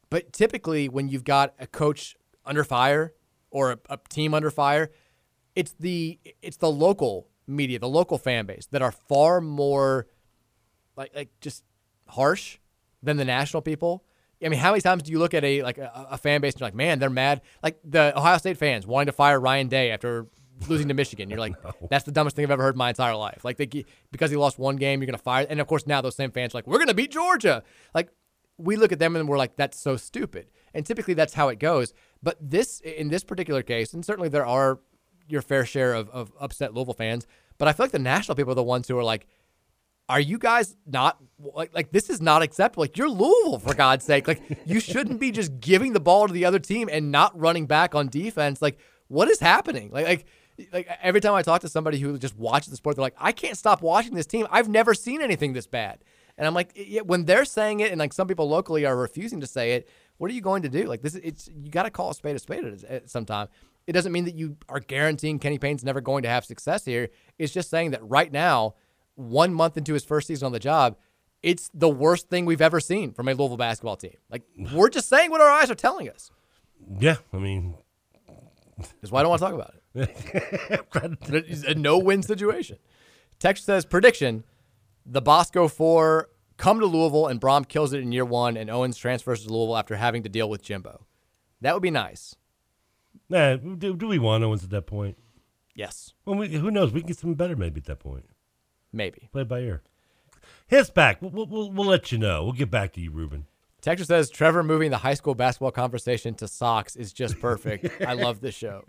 but 0.08 0.32
typically 0.32 0.88
when 0.88 1.08
you've 1.08 1.24
got 1.24 1.54
a 1.58 1.66
coach 1.66 2.16
under 2.46 2.64
fire 2.64 3.12
or 3.52 3.72
a, 3.72 3.78
a 3.90 3.98
team 4.08 4.34
under 4.34 4.50
fire, 4.50 4.90
it's 5.54 5.74
the 5.78 6.18
it's 6.40 6.56
the 6.56 6.70
local 6.70 7.28
media, 7.46 7.78
the 7.78 7.88
local 7.88 8.18
fan 8.18 8.46
base 8.46 8.66
that 8.72 8.82
are 8.82 8.92
far 8.92 9.40
more 9.40 10.06
like 10.96 11.14
like 11.14 11.28
just 11.40 11.64
harsh 12.08 12.58
than 13.02 13.16
the 13.16 13.24
national 13.24 13.62
people. 13.62 14.04
I 14.44 14.48
mean, 14.48 14.58
how 14.58 14.72
many 14.72 14.80
times 14.80 15.04
do 15.04 15.12
you 15.12 15.20
look 15.20 15.34
at 15.34 15.44
a 15.44 15.62
like 15.62 15.78
a, 15.78 16.08
a 16.10 16.18
fan 16.18 16.40
base 16.40 16.54
and 16.54 16.60
you're 16.60 16.66
like, 16.66 16.74
man, 16.74 16.98
they're 16.98 17.10
mad? 17.10 17.42
Like 17.62 17.78
the 17.84 18.16
Ohio 18.18 18.38
State 18.38 18.58
fans 18.58 18.86
wanting 18.86 19.06
to 19.06 19.12
fire 19.12 19.38
Ryan 19.38 19.68
Day 19.68 19.92
after 19.92 20.26
losing 20.68 20.88
to 20.88 20.94
Michigan. 20.94 21.30
You're 21.30 21.38
like, 21.38 21.54
that's 21.90 22.04
the 22.04 22.12
dumbest 22.12 22.36
thing 22.36 22.44
I've 22.44 22.50
ever 22.50 22.62
heard 22.62 22.74
in 22.74 22.78
my 22.78 22.88
entire 22.88 23.14
life. 23.14 23.44
Like 23.44 23.56
they 23.56 23.84
because 24.10 24.30
he 24.30 24.36
lost 24.36 24.58
one 24.58 24.76
game, 24.76 25.00
you're 25.00 25.06
gonna 25.06 25.18
fire. 25.18 25.46
And 25.48 25.60
of 25.60 25.66
course 25.66 25.86
now 25.86 26.00
those 26.00 26.16
same 26.16 26.32
fans 26.32 26.54
are 26.54 26.58
like, 26.58 26.66
we're 26.66 26.78
gonna 26.78 26.94
beat 26.94 27.12
Georgia. 27.12 27.62
Like 27.94 28.08
we 28.58 28.76
look 28.76 28.92
at 28.92 28.98
them 28.98 29.16
and 29.16 29.28
we're 29.28 29.38
like, 29.38 29.56
that's 29.56 29.78
so 29.78 29.96
stupid. 29.96 30.48
And 30.74 30.84
typically 30.86 31.14
that's 31.14 31.34
how 31.34 31.48
it 31.48 31.58
goes. 31.58 31.92
But 32.22 32.38
this 32.40 32.80
in 32.80 33.08
this 33.08 33.24
particular 33.24 33.62
case, 33.62 33.92
and 33.92 34.04
certainly 34.04 34.28
there 34.28 34.46
are 34.46 34.80
your 35.28 35.42
fair 35.42 35.64
share 35.64 35.94
of, 35.94 36.08
of 36.10 36.32
upset 36.40 36.74
Louisville 36.74 36.94
fans, 36.94 37.26
but 37.58 37.68
I 37.68 37.72
feel 37.72 37.84
like 37.84 37.92
the 37.92 37.98
national 37.98 38.36
people 38.36 38.52
are 38.52 38.56
the 38.56 38.62
ones 38.62 38.88
who 38.88 38.98
are 38.98 39.04
like, 39.04 39.26
are 40.08 40.20
you 40.20 40.38
guys 40.38 40.76
not 40.86 41.18
like 41.38 41.74
like 41.74 41.92
this 41.92 42.10
is 42.10 42.20
not 42.20 42.42
acceptable? 42.42 42.82
Like 42.82 42.96
you're 42.96 43.08
Louisville 43.08 43.58
for 43.58 43.74
God's 43.74 44.04
sake. 44.04 44.28
Like 44.28 44.42
you 44.66 44.80
shouldn't 44.80 45.20
be 45.20 45.30
just 45.30 45.58
giving 45.60 45.92
the 45.92 46.00
ball 46.00 46.26
to 46.26 46.32
the 46.32 46.44
other 46.44 46.58
team 46.58 46.88
and 46.90 47.10
not 47.10 47.38
running 47.38 47.66
back 47.66 47.94
on 47.94 48.08
defense. 48.08 48.60
Like 48.60 48.78
what 49.08 49.28
is 49.28 49.40
happening? 49.40 49.90
Like 49.90 50.06
like 50.06 50.26
like 50.72 50.88
every 51.02 51.20
time 51.20 51.34
I 51.34 51.42
talk 51.42 51.62
to 51.62 51.68
somebody 51.68 51.98
who 51.98 52.18
just 52.18 52.36
watches 52.36 52.70
the 52.70 52.76
sport, 52.76 52.96
they're 52.96 53.02
like, 53.02 53.16
I 53.18 53.32
can't 53.32 53.56
stop 53.56 53.82
watching 53.82 54.14
this 54.14 54.26
team. 54.26 54.46
I've 54.50 54.68
never 54.68 54.94
seen 54.94 55.22
anything 55.22 55.52
this 55.52 55.66
bad. 55.66 56.04
And 56.36 56.46
I'm 56.46 56.54
like, 56.54 56.76
when 57.04 57.24
they're 57.24 57.44
saying 57.44 57.80
it, 57.80 57.90
and 57.90 57.98
like 57.98 58.12
some 58.12 58.26
people 58.26 58.48
locally 58.48 58.86
are 58.86 58.96
refusing 58.96 59.40
to 59.40 59.46
say 59.46 59.72
it, 59.72 59.88
what 60.22 60.30
are 60.30 60.34
you 60.34 60.40
going 60.40 60.62
to 60.62 60.68
do? 60.68 60.84
Like 60.84 61.02
this, 61.02 61.16
it's 61.16 61.48
you 61.48 61.68
got 61.68 61.82
to 61.82 61.90
call 61.90 62.10
a 62.10 62.14
spade 62.14 62.36
a 62.36 62.38
spade 62.38 62.64
at, 62.64 62.84
at 62.84 63.10
some 63.10 63.24
time. 63.24 63.48
It 63.88 63.92
doesn't 63.92 64.12
mean 64.12 64.24
that 64.26 64.36
you 64.36 64.56
are 64.68 64.78
guaranteeing 64.78 65.40
Kenny 65.40 65.58
Payne's 65.58 65.82
never 65.82 66.00
going 66.00 66.22
to 66.22 66.28
have 66.28 66.44
success 66.44 66.84
here. 66.84 67.08
It's 67.40 67.52
just 67.52 67.68
saying 67.68 67.90
that 67.90 68.08
right 68.08 68.30
now, 68.30 68.76
one 69.16 69.52
month 69.52 69.76
into 69.76 69.94
his 69.94 70.04
first 70.04 70.28
season 70.28 70.46
on 70.46 70.52
the 70.52 70.60
job, 70.60 70.96
it's 71.42 71.72
the 71.74 71.88
worst 71.88 72.28
thing 72.28 72.46
we've 72.46 72.62
ever 72.62 72.78
seen 72.78 73.12
from 73.12 73.26
a 73.26 73.34
Louisville 73.34 73.56
basketball 73.56 73.96
team. 73.96 74.14
Like 74.30 74.44
we're 74.72 74.90
just 74.90 75.08
saying 75.08 75.32
what 75.32 75.40
our 75.40 75.50
eyes 75.50 75.72
are 75.72 75.74
telling 75.74 76.08
us. 76.08 76.30
Yeah, 77.00 77.16
I 77.32 77.38
mean, 77.38 77.74
That's 79.00 79.10
why 79.10 79.18
I 79.18 79.22
don't 79.24 79.30
want 79.30 79.40
to 79.40 79.46
talk 79.46 79.54
about 79.54 79.74
it. 79.96 81.44
it's 81.50 81.64
a 81.64 81.74
no-win 81.74 82.22
situation. 82.22 82.78
Text 83.40 83.64
says 83.64 83.84
prediction: 83.84 84.44
the 85.04 85.20
Bosco 85.20 85.66
Four 85.66 86.28
come 86.62 86.78
to 86.78 86.86
Louisville 86.86 87.26
and 87.26 87.40
Brohm 87.40 87.66
kills 87.66 87.92
it 87.92 88.00
in 88.00 88.12
year 88.12 88.24
one, 88.24 88.56
and 88.56 88.70
Owens 88.70 88.96
transfers 88.96 89.44
to 89.44 89.52
Louisville 89.52 89.76
after 89.76 89.96
having 89.96 90.22
to 90.22 90.28
deal 90.28 90.48
with 90.48 90.62
Jimbo. 90.62 91.06
That 91.60 91.74
would 91.74 91.82
be 91.82 91.90
nice. 91.90 92.36
nah, 93.28 93.56
do, 93.56 93.96
do 93.96 94.06
we 94.06 94.20
want 94.20 94.44
Owens 94.44 94.62
at 94.62 94.70
that 94.70 94.86
point? 94.86 95.18
Yes, 95.74 96.12
Well, 96.24 96.36
we, 96.36 96.48
who 96.48 96.70
knows? 96.70 96.92
We 96.92 97.00
can 97.00 97.08
get 97.08 97.18
something 97.18 97.34
better 97.34 97.56
maybe 97.56 97.80
at 97.80 97.86
that 97.86 97.98
point. 97.98 98.26
maybe. 98.92 99.28
Play 99.32 99.42
by 99.42 99.60
ear. 99.60 99.82
His 100.68 100.88
back. 100.90 101.20
We'll, 101.20 101.30
we'll, 101.32 101.46
we'll, 101.46 101.72
we'll 101.72 101.86
let 101.88 102.12
you 102.12 102.18
know. 102.18 102.44
We'll 102.44 102.52
get 102.52 102.70
back 102.70 102.92
to 102.92 103.00
you, 103.00 103.10
Rueben. 103.10 103.44
Texture 103.80 104.04
says 104.04 104.30
Trevor 104.30 104.62
moving 104.62 104.92
the 104.92 104.98
high 104.98 105.14
school 105.14 105.34
basketball 105.34 105.72
conversation 105.72 106.34
to 106.34 106.46
socks 106.46 106.94
is 106.94 107.12
just 107.12 107.40
perfect. 107.40 108.00
I 108.06 108.12
love 108.12 108.40
this 108.40 108.54
show. 108.54 108.84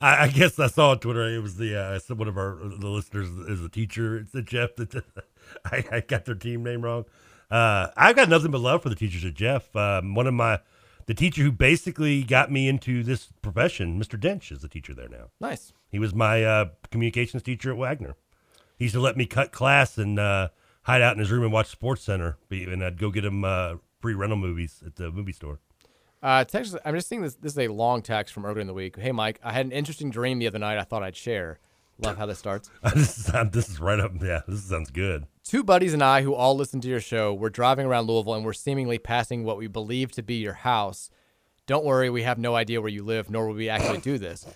I, 0.00 0.24
I 0.24 0.28
guess 0.28 0.58
I 0.58 0.66
saw 0.66 0.90
on 0.90 0.98
Twitter 0.98 1.24
it 1.28 1.42
was 1.42 1.56
the 1.56 1.78
uh, 1.78 2.14
one 2.14 2.28
of 2.28 2.36
our 2.36 2.56
the 2.56 2.88
listeners 2.88 3.28
is 3.30 3.62
a 3.62 3.68
teacher. 3.68 4.18
It's 4.18 4.32
the 4.32 4.42
Jeff 4.42 4.76
that 4.76 4.94
I, 5.64 5.84
I 5.90 6.00
got 6.00 6.24
their 6.24 6.34
team 6.34 6.62
name 6.62 6.82
wrong. 6.82 7.04
Uh, 7.50 7.88
I've 7.96 8.16
got 8.16 8.28
nothing 8.28 8.50
but 8.50 8.60
love 8.60 8.82
for 8.82 8.88
the 8.88 8.94
teachers 8.94 9.24
at 9.24 9.34
Jeff. 9.34 9.74
Um, 9.76 10.14
one 10.14 10.26
of 10.26 10.34
my 10.34 10.60
the 11.06 11.14
teacher 11.14 11.42
who 11.42 11.52
basically 11.52 12.22
got 12.22 12.50
me 12.50 12.68
into 12.68 13.02
this 13.02 13.28
profession, 13.42 14.00
Mr. 14.00 14.18
Dench, 14.18 14.50
is 14.50 14.60
the 14.60 14.68
teacher 14.68 14.94
there 14.94 15.08
now. 15.08 15.28
Nice. 15.40 15.72
He 15.90 15.98
was 15.98 16.14
my 16.14 16.42
uh, 16.42 16.66
communications 16.90 17.42
teacher 17.42 17.70
at 17.70 17.76
Wagner. 17.76 18.16
He 18.78 18.86
used 18.86 18.94
to 18.94 19.00
let 19.00 19.16
me 19.16 19.26
cut 19.26 19.52
class 19.52 19.98
and 19.98 20.18
uh, 20.18 20.48
hide 20.82 21.02
out 21.02 21.12
in 21.12 21.18
his 21.18 21.30
room 21.30 21.44
and 21.44 21.52
watch 21.52 21.68
Sports 21.68 22.02
Center, 22.02 22.38
and 22.50 22.82
I'd 22.82 22.98
go 22.98 23.10
get 23.10 23.24
him 23.24 23.44
uh, 23.44 23.74
free 24.00 24.14
rental 24.14 24.38
movies 24.38 24.82
at 24.84 24.96
the 24.96 25.10
movie 25.10 25.32
store. 25.32 25.60
Uh, 26.24 26.42
text, 26.42 26.74
I'm 26.86 26.94
just 26.94 27.06
seeing 27.06 27.20
this. 27.20 27.34
This 27.34 27.52
is 27.52 27.58
a 27.58 27.68
long 27.68 28.00
text 28.00 28.32
from 28.32 28.46
earlier 28.46 28.62
in 28.62 28.66
the 28.66 28.72
week. 28.72 28.98
Hey, 28.98 29.12
Mike, 29.12 29.38
I 29.44 29.52
had 29.52 29.66
an 29.66 29.72
interesting 29.72 30.08
dream 30.08 30.38
the 30.38 30.46
other 30.46 30.58
night. 30.58 30.78
I 30.78 30.82
thought 30.82 31.02
I'd 31.02 31.14
share. 31.14 31.58
Love 31.98 32.16
how 32.16 32.24
this 32.24 32.38
starts. 32.38 32.70
this, 32.94 33.18
is, 33.18 33.32
this 33.52 33.68
is 33.68 33.78
right 33.78 34.00
up. 34.00 34.12
Yeah, 34.22 34.40
this 34.48 34.64
sounds 34.64 34.90
good. 34.90 35.26
Two 35.44 35.62
buddies 35.62 35.92
and 35.92 36.02
I, 36.02 36.22
who 36.22 36.34
all 36.34 36.56
listen 36.56 36.80
to 36.80 36.88
your 36.88 37.00
show, 37.00 37.34
were 37.34 37.50
driving 37.50 37.84
around 37.84 38.06
Louisville 38.06 38.32
and 38.32 38.44
were 38.44 38.54
seemingly 38.54 38.98
passing 38.98 39.44
what 39.44 39.58
we 39.58 39.66
believe 39.66 40.12
to 40.12 40.22
be 40.22 40.36
your 40.36 40.54
house. 40.54 41.10
Don't 41.66 41.84
worry, 41.84 42.08
we 42.08 42.22
have 42.22 42.38
no 42.38 42.56
idea 42.56 42.80
where 42.80 42.90
you 42.90 43.04
live, 43.04 43.28
nor 43.28 43.46
will 43.46 43.54
we 43.54 43.68
actually 43.68 44.00
do 44.00 44.16
this. 44.16 44.46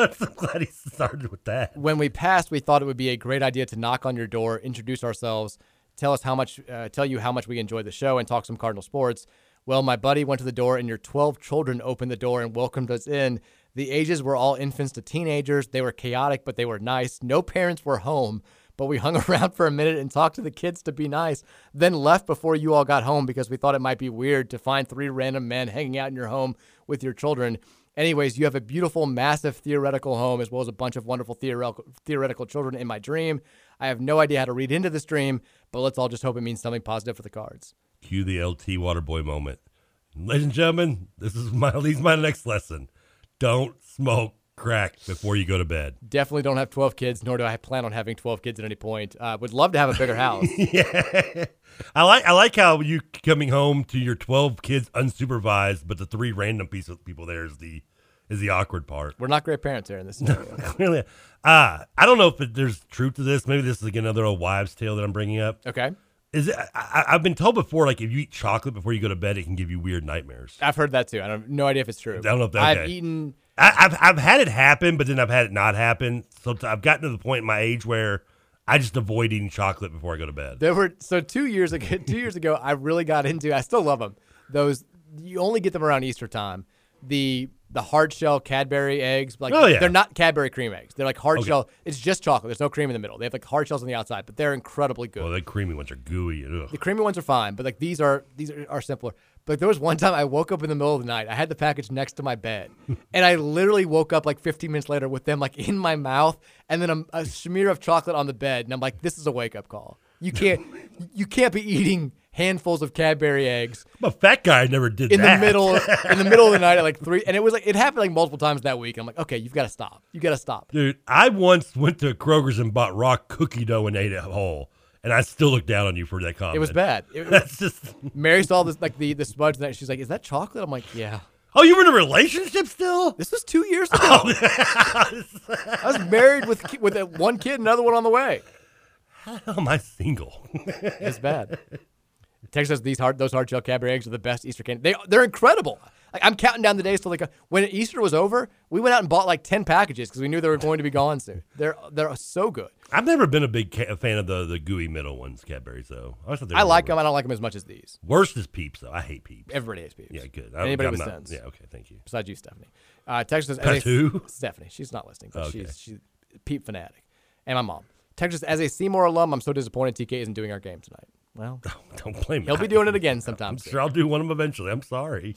I'm 0.00 0.12
so 0.18 0.26
glad 0.34 0.62
he 0.62 0.66
started 0.66 1.30
with 1.30 1.44
that. 1.44 1.76
When 1.76 1.98
we 1.98 2.08
passed, 2.08 2.50
we 2.50 2.58
thought 2.58 2.80
it 2.80 2.86
would 2.86 2.96
be 2.96 3.10
a 3.10 3.18
great 3.18 3.42
idea 3.42 3.66
to 3.66 3.76
knock 3.76 4.06
on 4.06 4.16
your 4.16 4.26
door, 4.26 4.58
introduce 4.58 5.04
ourselves, 5.04 5.58
tell 5.96 6.14
us 6.14 6.22
how 6.22 6.34
much, 6.34 6.58
uh, 6.70 6.88
tell 6.88 7.04
you 7.04 7.18
how 7.18 7.32
much 7.32 7.46
we 7.46 7.58
enjoy 7.58 7.82
the 7.82 7.92
show, 7.92 8.16
and 8.16 8.26
talk 8.26 8.46
some 8.46 8.56
Cardinal 8.56 8.82
sports. 8.82 9.26
Well, 9.66 9.82
my 9.82 9.96
buddy 9.96 10.24
went 10.24 10.38
to 10.38 10.44
the 10.44 10.52
door, 10.52 10.76
and 10.76 10.88
your 10.88 10.98
12 10.98 11.40
children 11.40 11.80
opened 11.84 12.10
the 12.10 12.16
door 12.16 12.42
and 12.42 12.56
welcomed 12.56 12.90
us 12.90 13.06
in. 13.06 13.40
The 13.74 13.90
ages 13.90 14.22
were 14.22 14.34
all 14.34 14.54
infants 14.54 14.92
to 14.92 15.02
teenagers. 15.02 15.68
They 15.68 15.82
were 15.82 15.92
chaotic, 15.92 16.44
but 16.44 16.56
they 16.56 16.64
were 16.64 16.78
nice. 16.78 17.22
No 17.22 17.40
parents 17.42 17.84
were 17.84 17.98
home, 17.98 18.42
but 18.76 18.86
we 18.86 18.96
hung 18.98 19.16
around 19.16 19.52
for 19.52 19.66
a 19.66 19.70
minute 19.70 19.96
and 19.96 20.10
talked 20.10 20.36
to 20.36 20.42
the 20.42 20.50
kids 20.50 20.82
to 20.84 20.92
be 20.92 21.08
nice, 21.08 21.42
then 21.74 21.92
left 21.92 22.26
before 22.26 22.56
you 22.56 22.74
all 22.74 22.84
got 22.84 23.04
home 23.04 23.26
because 23.26 23.50
we 23.50 23.56
thought 23.56 23.74
it 23.74 23.80
might 23.80 23.98
be 23.98 24.08
weird 24.08 24.50
to 24.50 24.58
find 24.58 24.88
three 24.88 25.08
random 25.08 25.46
men 25.46 25.68
hanging 25.68 25.98
out 25.98 26.08
in 26.08 26.16
your 26.16 26.28
home 26.28 26.56
with 26.86 27.02
your 27.02 27.12
children. 27.12 27.58
Anyways, 27.96 28.38
you 28.38 28.44
have 28.44 28.54
a 28.54 28.60
beautiful, 28.60 29.04
massive 29.04 29.56
theoretical 29.56 30.16
home 30.16 30.40
as 30.40 30.50
well 30.50 30.62
as 30.62 30.68
a 30.68 30.72
bunch 30.72 30.96
of 30.96 31.06
wonderful 31.06 31.34
theoretical, 31.34 31.84
theoretical 32.04 32.46
children 32.46 32.74
in 32.74 32.86
my 32.86 32.98
dream. 32.98 33.40
I 33.78 33.88
have 33.88 34.00
no 34.00 34.20
idea 34.20 34.38
how 34.38 34.44
to 34.46 34.52
read 34.52 34.72
into 34.72 34.90
this 34.90 35.04
dream, 35.04 35.42
but 35.70 35.80
let's 35.80 35.98
all 35.98 36.08
just 36.08 36.22
hope 36.22 36.36
it 36.36 36.40
means 36.40 36.60
something 36.60 36.82
positive 36.82 37.16
for 37.16 37.22
the 37.22 37.30
cards. 37.30 37.74
Cue 38.02 38.24
the 38.24 38.42
LT 38.42 38.66
Waterboy 38.78 39.24
moment. 39.24 39.58
Ladies 40.16 40.44
and 40.44 40.52
gentlemen, 40.52 41.08
this 41.18 41.36
is 41.36 41.52
my 41.52 41.72
leads 41.76 42.00
my 42.00 42.16
next 42.16 42.46
lesson. 42.46 42.90
Don't 43.38 43.82
smoke 43.82 44.34
crack 44.56 44.96
before 45.06 45.36
you 45.36 45.44
go 45.46 45.56
to 45.56 45.64
bed. 45.64 45.96
Definitely 46.06 46.42
don't 46.42 46.56
have 46.58 46.68
12 46.70 46.96
kids, 46.96 47.24
nor 47.24 47.38
do 47.38 47.44
I 47.44 47.56
plan 47.56 47.84
on 47.84 47.92
having 47.92 48.16
12 48.16 48.42
kids 48.42 48.58
at 48.58 48.64
any 48.66 48.74
point. 48.74 49.16
Uh, 49.18 49.38
would 49.40 49.52
love 49.54 49.72
to 49.72 49.78
have 49.78 49.88
a 49.88 49.98
bigger 49.98 50.14
house. 50.26 50.46
yeah. 50.58 51.44
I 51.94 52.02
like 52.02 52.24
I 52.26 52.32
like 52.32 52.56
how 52.56 52.80
you 52.80 53.00
coming 53.22 53.48
home 53.48 53.84
to 53.84 53.98
your 53.98 54.14
12 54.16 54.60
kids 54.62 54.90
unsupervised, 54.90 55.84
but 55.86 55.98
the 55.98 56.06
three 56.06 56.32
random 56.32 56.66
piece 56.66 56.88
of 56.88 57.04
people 57.04 57.26
there 57.26 57.44
is 57.44 57.58
the 57.58 57.82
is 58.28 58.40
the 58.40 58.50
awkward 58.50 58.86
part. 58.86 59.14
We're 59.18 59.28
not 59.28 59.44
great 59.44 59.62
parents 59.62 59.88
here 59.88 59.98
in 59.98 60.06
this 60.06 60.16
scenario. 60.18 60.56
Clearly, 60.56 61.00
uh, 61.44 61.84
I 61.96 62.06
don't 62.06 62.18
know 62.18 62.28
if 62.28 62.52
there's 62.52 62.84
truth 62.90 63.14
to 63.14 63.22
this. 63.22 63.46
Maybe 63.46 63.62
this 63.62 63.78
is 63.78 63.84
like 63.84 63.96
another 63.96 64.24
old 64.24 64.40
wives' 64.40 64.74
tale 64.74 64.96
that 64.96 65.02
I'm 65.04 65.12
bringing 65.12 65.40
up. 65.40 65.60
Okay. 65.66 65.92
Is 66.32 66.48
it? 66.48 66.54
I, 66.74 67.04
I've 67.08 67.22
been 67.22 67.34
told 67.34 67.56
before, 67.56 67.86
like 67.86 68.00
if 68.00 68.10
you 68.10 68.20
eat 68.20 68.30
chocolate 68.30 68.74
before 68.74 68.92
you 68.92 69.00
go 69.00 69.08
to 69.08 69.16
bed, 69.16 69.36
it 69.36 69.44
can 69.44 69.56
give 69.56 69.70
you 69.70 69.80
weird 69.80 70.04
nightmares. 70.04 70.56
I've 70.60 70.76
heard 70.76 70.92
that 70.92 71.08
too. 71.08 71.20
I 71.20 71.28
have 71.28 71.48
no 71.48 71.66
idea 71.66 71.80
if 71.80 71.88
it's 71.88 72.00
true. 72.00 72.18
I 72.18 72.20
don't 72.20 72.38
know 72.38 72.44
if 72.44 72.52
that. 72.52 72.78
I've 72.78 72.88
eaten. 72.88 73.34
I, 73.58 73.72
I've 73.78 73.96
I've 74.00 74.18
had 74.18 74.40
it 74.40 74.48
happen, 74.48 74.96
but 74.96 75.08
then 75.08 75.18
I've 75.18 75.30
had 75.30 75.46
it 75.46 75.52
not 75.52 75.74
happen. 75.74 76.24
So 76.42 76.56
I've 76.62 76.82
gotten 76.82 77.02
to 77.02 77.08
the 77.08 77.18
point 77.18 77.40
in 77.40 77.46
my 77.46 77.58
age 77.60 77.84
where 77.84 78.22
I 78.68 78.78
just 78.78 78.96
avoid 78.96 79.32
eating 79.32 79.50
chocolate 79.50 79.92
before 79.92 80.14
I 80.14 80.18
go 80.18 80.26
to 80.26 80.32
bed. 80.32 80.60
There 80.60 80.74
were 80.74 80.94
so 81.00 81.20
two 81.20 81.46
years 81.46 81.72
ago. 81.72 81.86
Two 82.06 82.18
years 82.18 82.36
ago, 82.36 82.54
I 82.54 82.72
really 82.72 83.04
got 83.04 83.26
into. 83.26 83.52
I 83.54 83.60
still 83.62 83.82
love 83.82 83.98
them. 83.98 84.14
Those 84.48 84.84
you 85.18 85.40
only 85.40 85.58
get 85.58 85.72
them 85.72 85.82
around 85.82 86.04
Easter 86.04 86.28
time. 86.28 86.64
The 87.02 87.48
the 87.72 87.82
hard 87.82 88.12
shell 88.12 88.40
Cadbury 88.40 89.00
eggs, 89.00 89.36
like 89.38 89.52
Oh, 89.54 89.66
yeah. 89.66 89.78
they're 89.78 89.88
not 89.88 90.14
Cadbury 90.14 90.50
cream 90.50 90.72
eggs. 90.72 90.94
They're 90.94 91.06
like 91.06 91.18
hard 91.18 91.38
Okay. 91.38 91.48
shell. 91.48 91.68
It's 91.84 91.98
just 92.00 92.22
chocolate. 92.22 92.48
There's 92.48 92.60
no 92.60 92.68
cream 92.68 92.90
in 92.90 92.94
the 92.94 92.98
middle. 92.98 93.16
They 93.18 93.26
have 93.26 93.32
like 93.32 93.44
hard 93.44 93.68
shells 93.68 93.82
on 93.82 93.86
the 93.86 93.94
outside, 93.94 94.26
but 94.26 94.36
they're 94.36 94.54
incredibly 94.54 95.06
good. 95.08 95.22
Well, 95.22 95.32
the 95.32 95.40
creamy 95.40 95.74
ones 95.74 95.90
are 95.90 95.96
gooey. 95.96 96.44
Ugh. 96.44 96.68
The 96.70 96.78
creamy 96.78 97.00
ones 97.02 97.16
are 97.16 97.22
fine, 97.22 97.54
but 97.54 97.64
like 97.64 97.78
these 97.78 98.00
are 98.00 98.24
these 98.36 98.50
are, 98.50 98.66
are 98.68 98.80
simpler. 98.80 99.12
But 99.46 99.58
there 99.58 99.68
was 99.68 99.78
one 99.80 99.96
time 99.96 100.12
I 100.14 100.24
woke 100.24 100.52
up 100.52 100.62
in 100.62 100.68
the 100.68 100.74
middle 100.74 100.94
of 100.94 101.00
the 101.00 101.06
night. 101.06 101.26
I 101.26 101.34
had 101.34 101.48
the 101.48 101.54
package 101.54 101.90
next 101.90 102.14
to 102.14 102.22
my 102.22 102.34
bed, 102.36 102.70
and 103.14 103.24
I 103.24 103.36
literally 103.36 103.86
woke 103.86 104.12
up 104.12 104.26
like 104.26 104.38
15 104.38 104.70
minutes 104.70 104.88
later 104.88 105.08
with 105.08 105.24
them 105.24 105.40
like 105.40 105.56
in 105.56 105.78
my 105.78 105.96
mouth, 105.96 106.38
and 106.68 106.82
then 106.82 106.90
a, 106.90 107.20
a 107.20 107.24
smear 107.24 107.68
of 107.70 107.80
chocolate 107.80 108.16
on 108.16 108.26
the 108.26 108.34
bed, 108.34 108.66
and 108.66 108.74
I'm 108.74 108.80
like, 108.80 109.00
this 109.00 109.16
is 109.18 109.26
a 109.26 109.32
wake 109.32 109.56
up 109.56 109.68
call. 109.68 109.98
You 110.20 110.32
can't 110.32 110.60
you 111.14 111.26
can't 111.26 111.52
be 111.54 111.62
eating 111.62 112.12
handfuls 112.32 112.80
of 112.82 112.94
Cadbury 112.94 113.48
eggs 113.48 113.84
I'm 114.02 114.08
a 114.08 114.10
fat 114.12 114.44
guy. 114.44 114.66
Never 114.66 114.88
did 114.88 115.12
in 115.12 115.20
that. 115.20 115.40
the 115.40 115.46
middle 115.46 115.74
in 116.10 116.18
the 116.18 116.24
middle 116.24 116.46
of 116.46 116.52
the 116.52 116.58
night 116.58 116.78
at 116.78 116.84
like 116.84 117.00
three, 117.02 117.22
and 117.26 117.36
it 117.36 117.42
was 117.42 117.52
like 117.52 117.66
it 117.66 117.76
happened 117.76 118.00
like 118.00 118.12
multiple 118.12 118.38
times 118.38 118.62
that 118.62 118.78
week. 118.78 118.96
I'm 118.98 119.06
like, 119.06 119.18
okay, 119.18 119.36
you've 119.36 119.52
got 119.52 119.64
to 119.64 119.68
stop. 119.68 120.02
You 120.12 120.20
got 120.20 120.30
to 120.30 120.36
stop. 120.36 120.70
Dude, 120.72 120.98
I 121.06 121.28
once 121.28 121.74
went 121.76 121.98
to 122.00 122.14
Kroger's 122.14 122.58
and 122.58 122.72
bought 122.72 122.94
raw 122.94 123.16
cookie 123.16 123.64
dough 123.64 123.86
and 123.86 123.96
ate 123.96 124.12
it 124.12 124.20
whole, 124.20 124.70
and 125.02 125.12
I 125.12 125.20
still 125.22 125.50
look 125.50 125.66
down 125.66 125.86
on 125.86 125.96
you 125.96 126.06
for 126.06 126.20
that 126.22 126.36
comment. 126.36 126.56
It 126.56 126.60
was 126.60 126.72
bad. 126.72 127.04
It, 127.14 127.24
That's 127.30 127.58
just. 127.58 127.94
Mary 128.14 128.42
saw 128.44 128.62
this 128.62 128.80
like 128.80 128.96
the 128.98 129.12
the 129.12 129.24
smudge 129.24 129.60
and 129.60 129.74
she's 129.76 129.88
like, 129.88 129.98
"Is 129.98 130.08
that 130.08 130.22
chocolate?" 130.22 130.62
I'm 130.64 130.70
like, 130.70 130.94
"Yeah." 130.94 131.20
Oh, 131.52 131.64
you 131.64 131.74
were 131.74 131.82
in 131.82 131.88
a 131.88 131.92
relationship 131.92 132.68
still? 132.68 133.10
This 133.12 133.32
was 133.32 133.42
two 133.42 133.66
years 133.66 133.88
ago. 133.92 133.98
Oh, 134.02 134.32
I 135.48 135.80
was 135.84 135.98
married 136.10 136.46
with 136.46 136.80
with 136.80 136.96
one 137.18 137.38
kid, 137.38 137.58
another 137.58 137.82
one 137.82 137.94
on 137.94 138.04
the 138.04 138.08
way. 138.10 138.42
How 139.24 139.40
am 139.48 139.68
I 139.68 139.76
single? 139.78 140.46
It's 140.54 141.18
bad. 141.18 141.58
Texas 142.50 142.68
says 142.78 142.82
these 142.82 142.98
hard 142.98 143.18
those 143.18 143.32
hard 143.32 143.48
shell 143.50 143.60
Cadbury 143.60 143.92
eggs 143.92 144.06
are 144.06 144.10
the 144.10 144.18
best 144.18 144.44
Easter 144.44 144.62
candy. 144.62 144.82
They 144.82 144.94
they're 145.08 145.24
incredible. 145.24 145.78
Like, 146.12 146.24
I'm 146.24 146.34
counting 146.34 146.62
down 146.62 146.76
the 146.76 146.82
days 146.82 147.00
till 147.00 147.10
like 147.12 147.20
a, 147.20 147.28
when 147.50 147.62
Easter 147.68 148.00
was 148.00 148.12
over, 148.12 148.48
we 148.68 148.80
went 148.80 148.92
out 148.94 148.98
and 149.00 149.08
bought 149.08 149.26
like 149.26 149.44
ten 149.44 149.64
packages 149.64 150.08
because 150.08 150.20
we 150.20 150.26
knew 150.26 150.40
they 150.40 150.48
were 150.48 150.56
going 150.56 150.78
to 150.78 150.82
be 150.82 150.90
gone 150.90 151.20
soon. 151.20 151.42
They're 151.56 151.76
they're 151.92 152.14
so 152.16 152.50
good. 152.50 152.68
I've 152.90 153.04
never 153.04 153.28
been 153.28 153.44
a 153.44 153.48
big 153.48 153.70
ca- 153.70 153.94
fan 153.94 154.18
of 154.18 154.26
the, 154.26 154.44
the 154.46 154.58
gooey 154.58 154.88
middle 154.88 155.16
ones, 155.18 155.44
Cadbury's 155.44 155.86
though. 155.86 156.16
I, 156.26 156.36
I 156.56 156.62
like 156.64 156.86
them. 156.86 156.98
I 156.98 157.04
don't 157.04 157.12
like 157.12 157.24
them 157.24 157.30
as 157.30 157.40
much 157.40 157.54
as 157.54 157.62
these. 157.64 158.00
Worst 158.04 158.36
is 158.36 158.48
Peeps 158.48 158.80
though. 158.80 158.90
I 158.90 159.02
hate 159.02 159.22
Peeps. 159.22 159.54
Everybody 159.54 159.82
hates 159.82 159.94
Peeps. 159.94 160.10
Yeah, 160.10 160.26
good. 160.26 160.52
I- 160.56 160.62
Anybody 160.66 160.88
I'm 160.88 160.92
with 160.92 161.00
not- 161.00 161.08
sense. 161.08 161.32
Yeah, 161.32 161.46
okay, 161.46 161.66
thank 161.70 161.90
you. 161.92 162.00
Besides 162.04 162.28
you, 162.28 162.34
Stephanie. 162.34 162.66
Uh, 163.06 163.22
Texas 163.22 163.56
says 163.56 163.58
as 163.64 163.86
a-? 163.86 164.20
Stephanie. 164.26 164.66
She's 164.70 164.92
not 164.92 165.06
listening, 165.06 165.30
but 165.32 165.48
Okay. 165.48 165.60
she's 165.66 165.78
she's 165.78 165.98
Peep 166.44 166.66
fanatic, 166.66 167.04
and 167.46 167.54
my 167.56 167.62
mom. 167.62 167.84
Texas 168.16 168.42
as 168.42 168.60
a 168.60 168.68
Seymour 168.68 169.04
alum, 169.04 169.32
I'm 169.32 169.40
so 169.40 169.52
disappointed 169.52 169.94
TK 170.08 170.22
isn't 170.22 170.34
doing 170.34 170.50
our 170.50 170.58
game 170.60 170.80
tonight. 170.80 171.08
Well, 171.34 171.60
Don't 171.96 172.26
blame 172.26 172.42
me. 172.42 172.46
he'll 172.46 172.56
be 172.56 172.68
doing 172.68 172.88
it 172.88 172.94
again 172.94 173.20
sometimes. 173.20 173.62
I'm 173.62 173.64
soon. 173.64 173.70
sure 173.70 173.80
I'll 173.80 173.88
do 173.88 174.06
one 174.06 174.20
of 174.20 174.28
them 174.28 174.32
eventually. 174.38 174.70
I'm 174.70 174.82
sorry. 174.82 175.36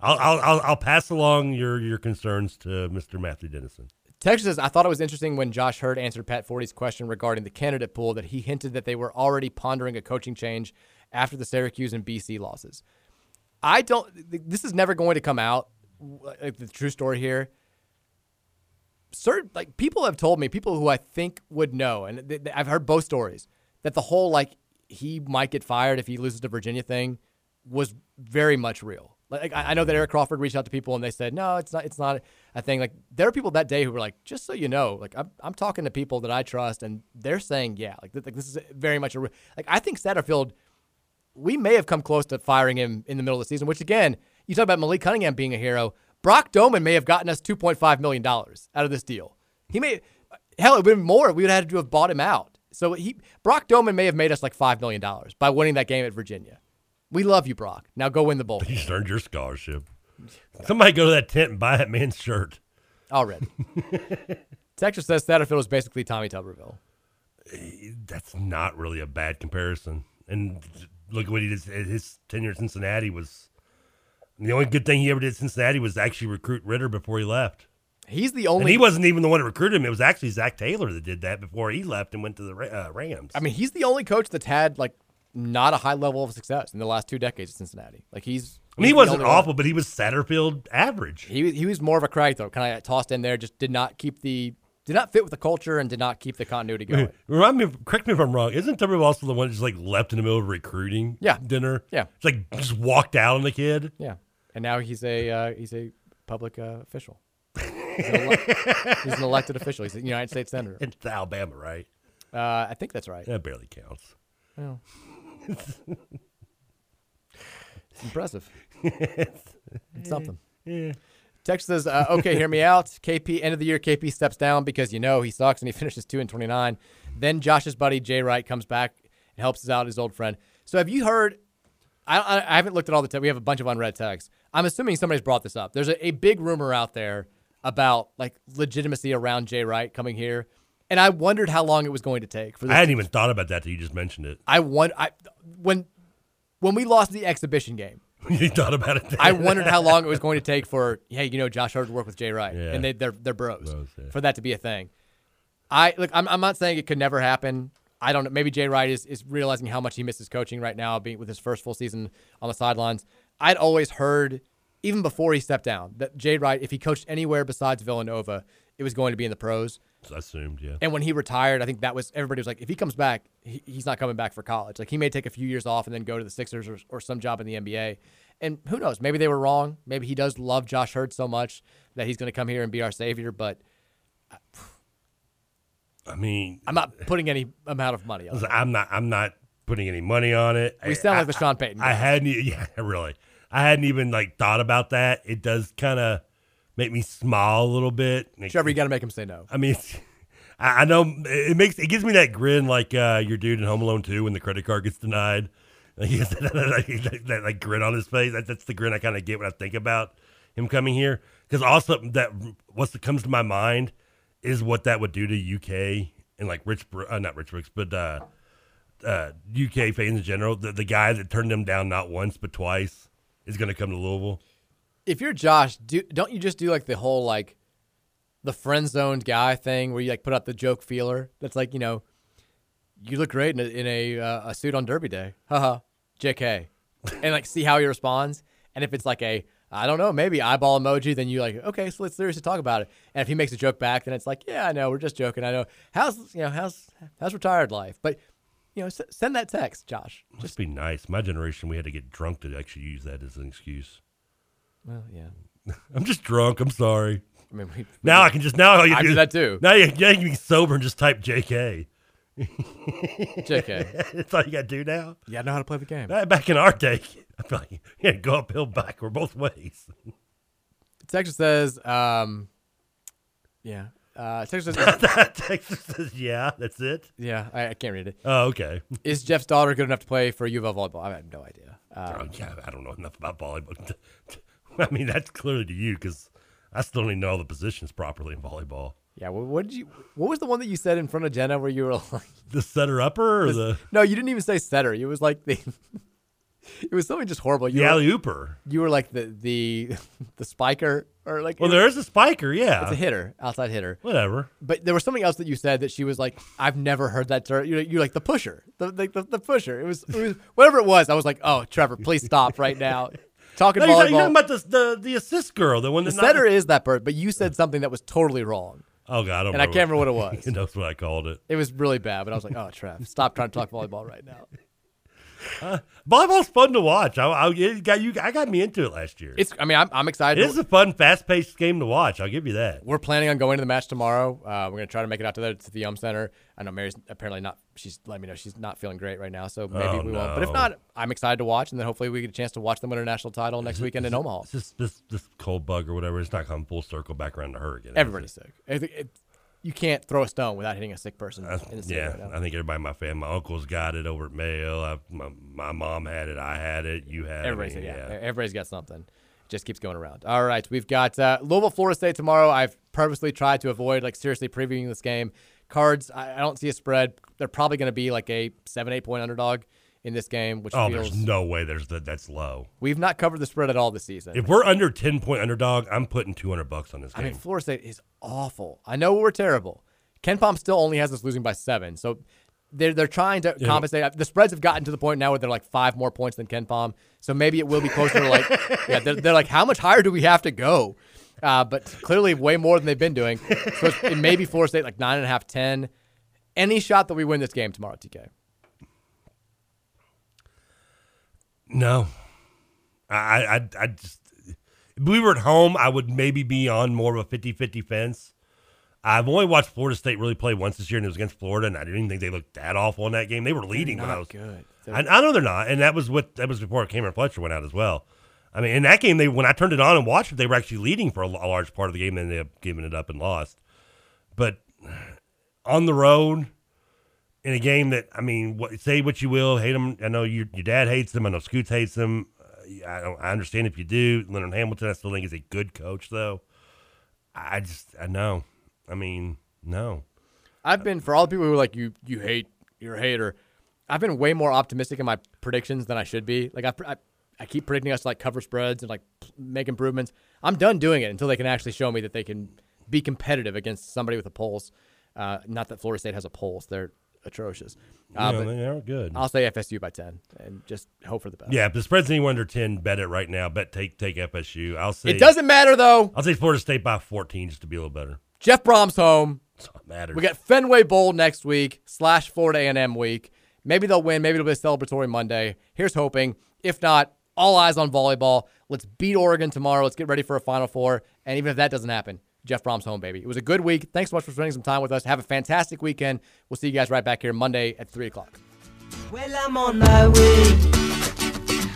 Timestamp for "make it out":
335.08-335.34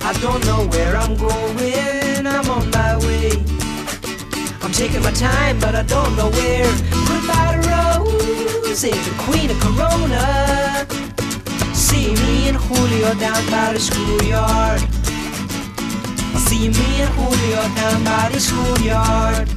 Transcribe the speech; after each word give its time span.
I 0.05 0.12
don't 0.20 0.44
know 0.47 0.66
where 0.68 0.97
I'm 0.97 1.16
going. 1.16 2.26
I'm 2.26 2.50
on 2.50 2.70
my 2.70 2.97
way. 2.99 3.32
I'm 4.62 4.73
taking 4.73 5.02
my 5.02 5.12
time, 5.12 5.58
but 5.60 5.74
I 5.74 5.82
don't 5.82 6.16
know 6.16 6.31
where. 6.31 6.70
Goodbye 7.07 7.60
to 7.60 7.68
Rose, 7.68 8.82
the 8.82 9.15
queen 9.18 9.50
of 9.50 9.60
Corona. 9.60 10.86
See 11.74 12.15
me 12.15 12.49
and 12.49 12.57
Julio 12.57 13.15
down 13.15 13.44
by 13.50 13.73
the 13.74 13.81
schoolyard. 13.81 14.81
See 16.49 16.68
me 16.68 17.02
and 17.02 17.12
Julio 17.15 17.62
down 17.74 18.05
by 18.05 18.31
the 18.32 18.41
schoolyard. 18.41 19.49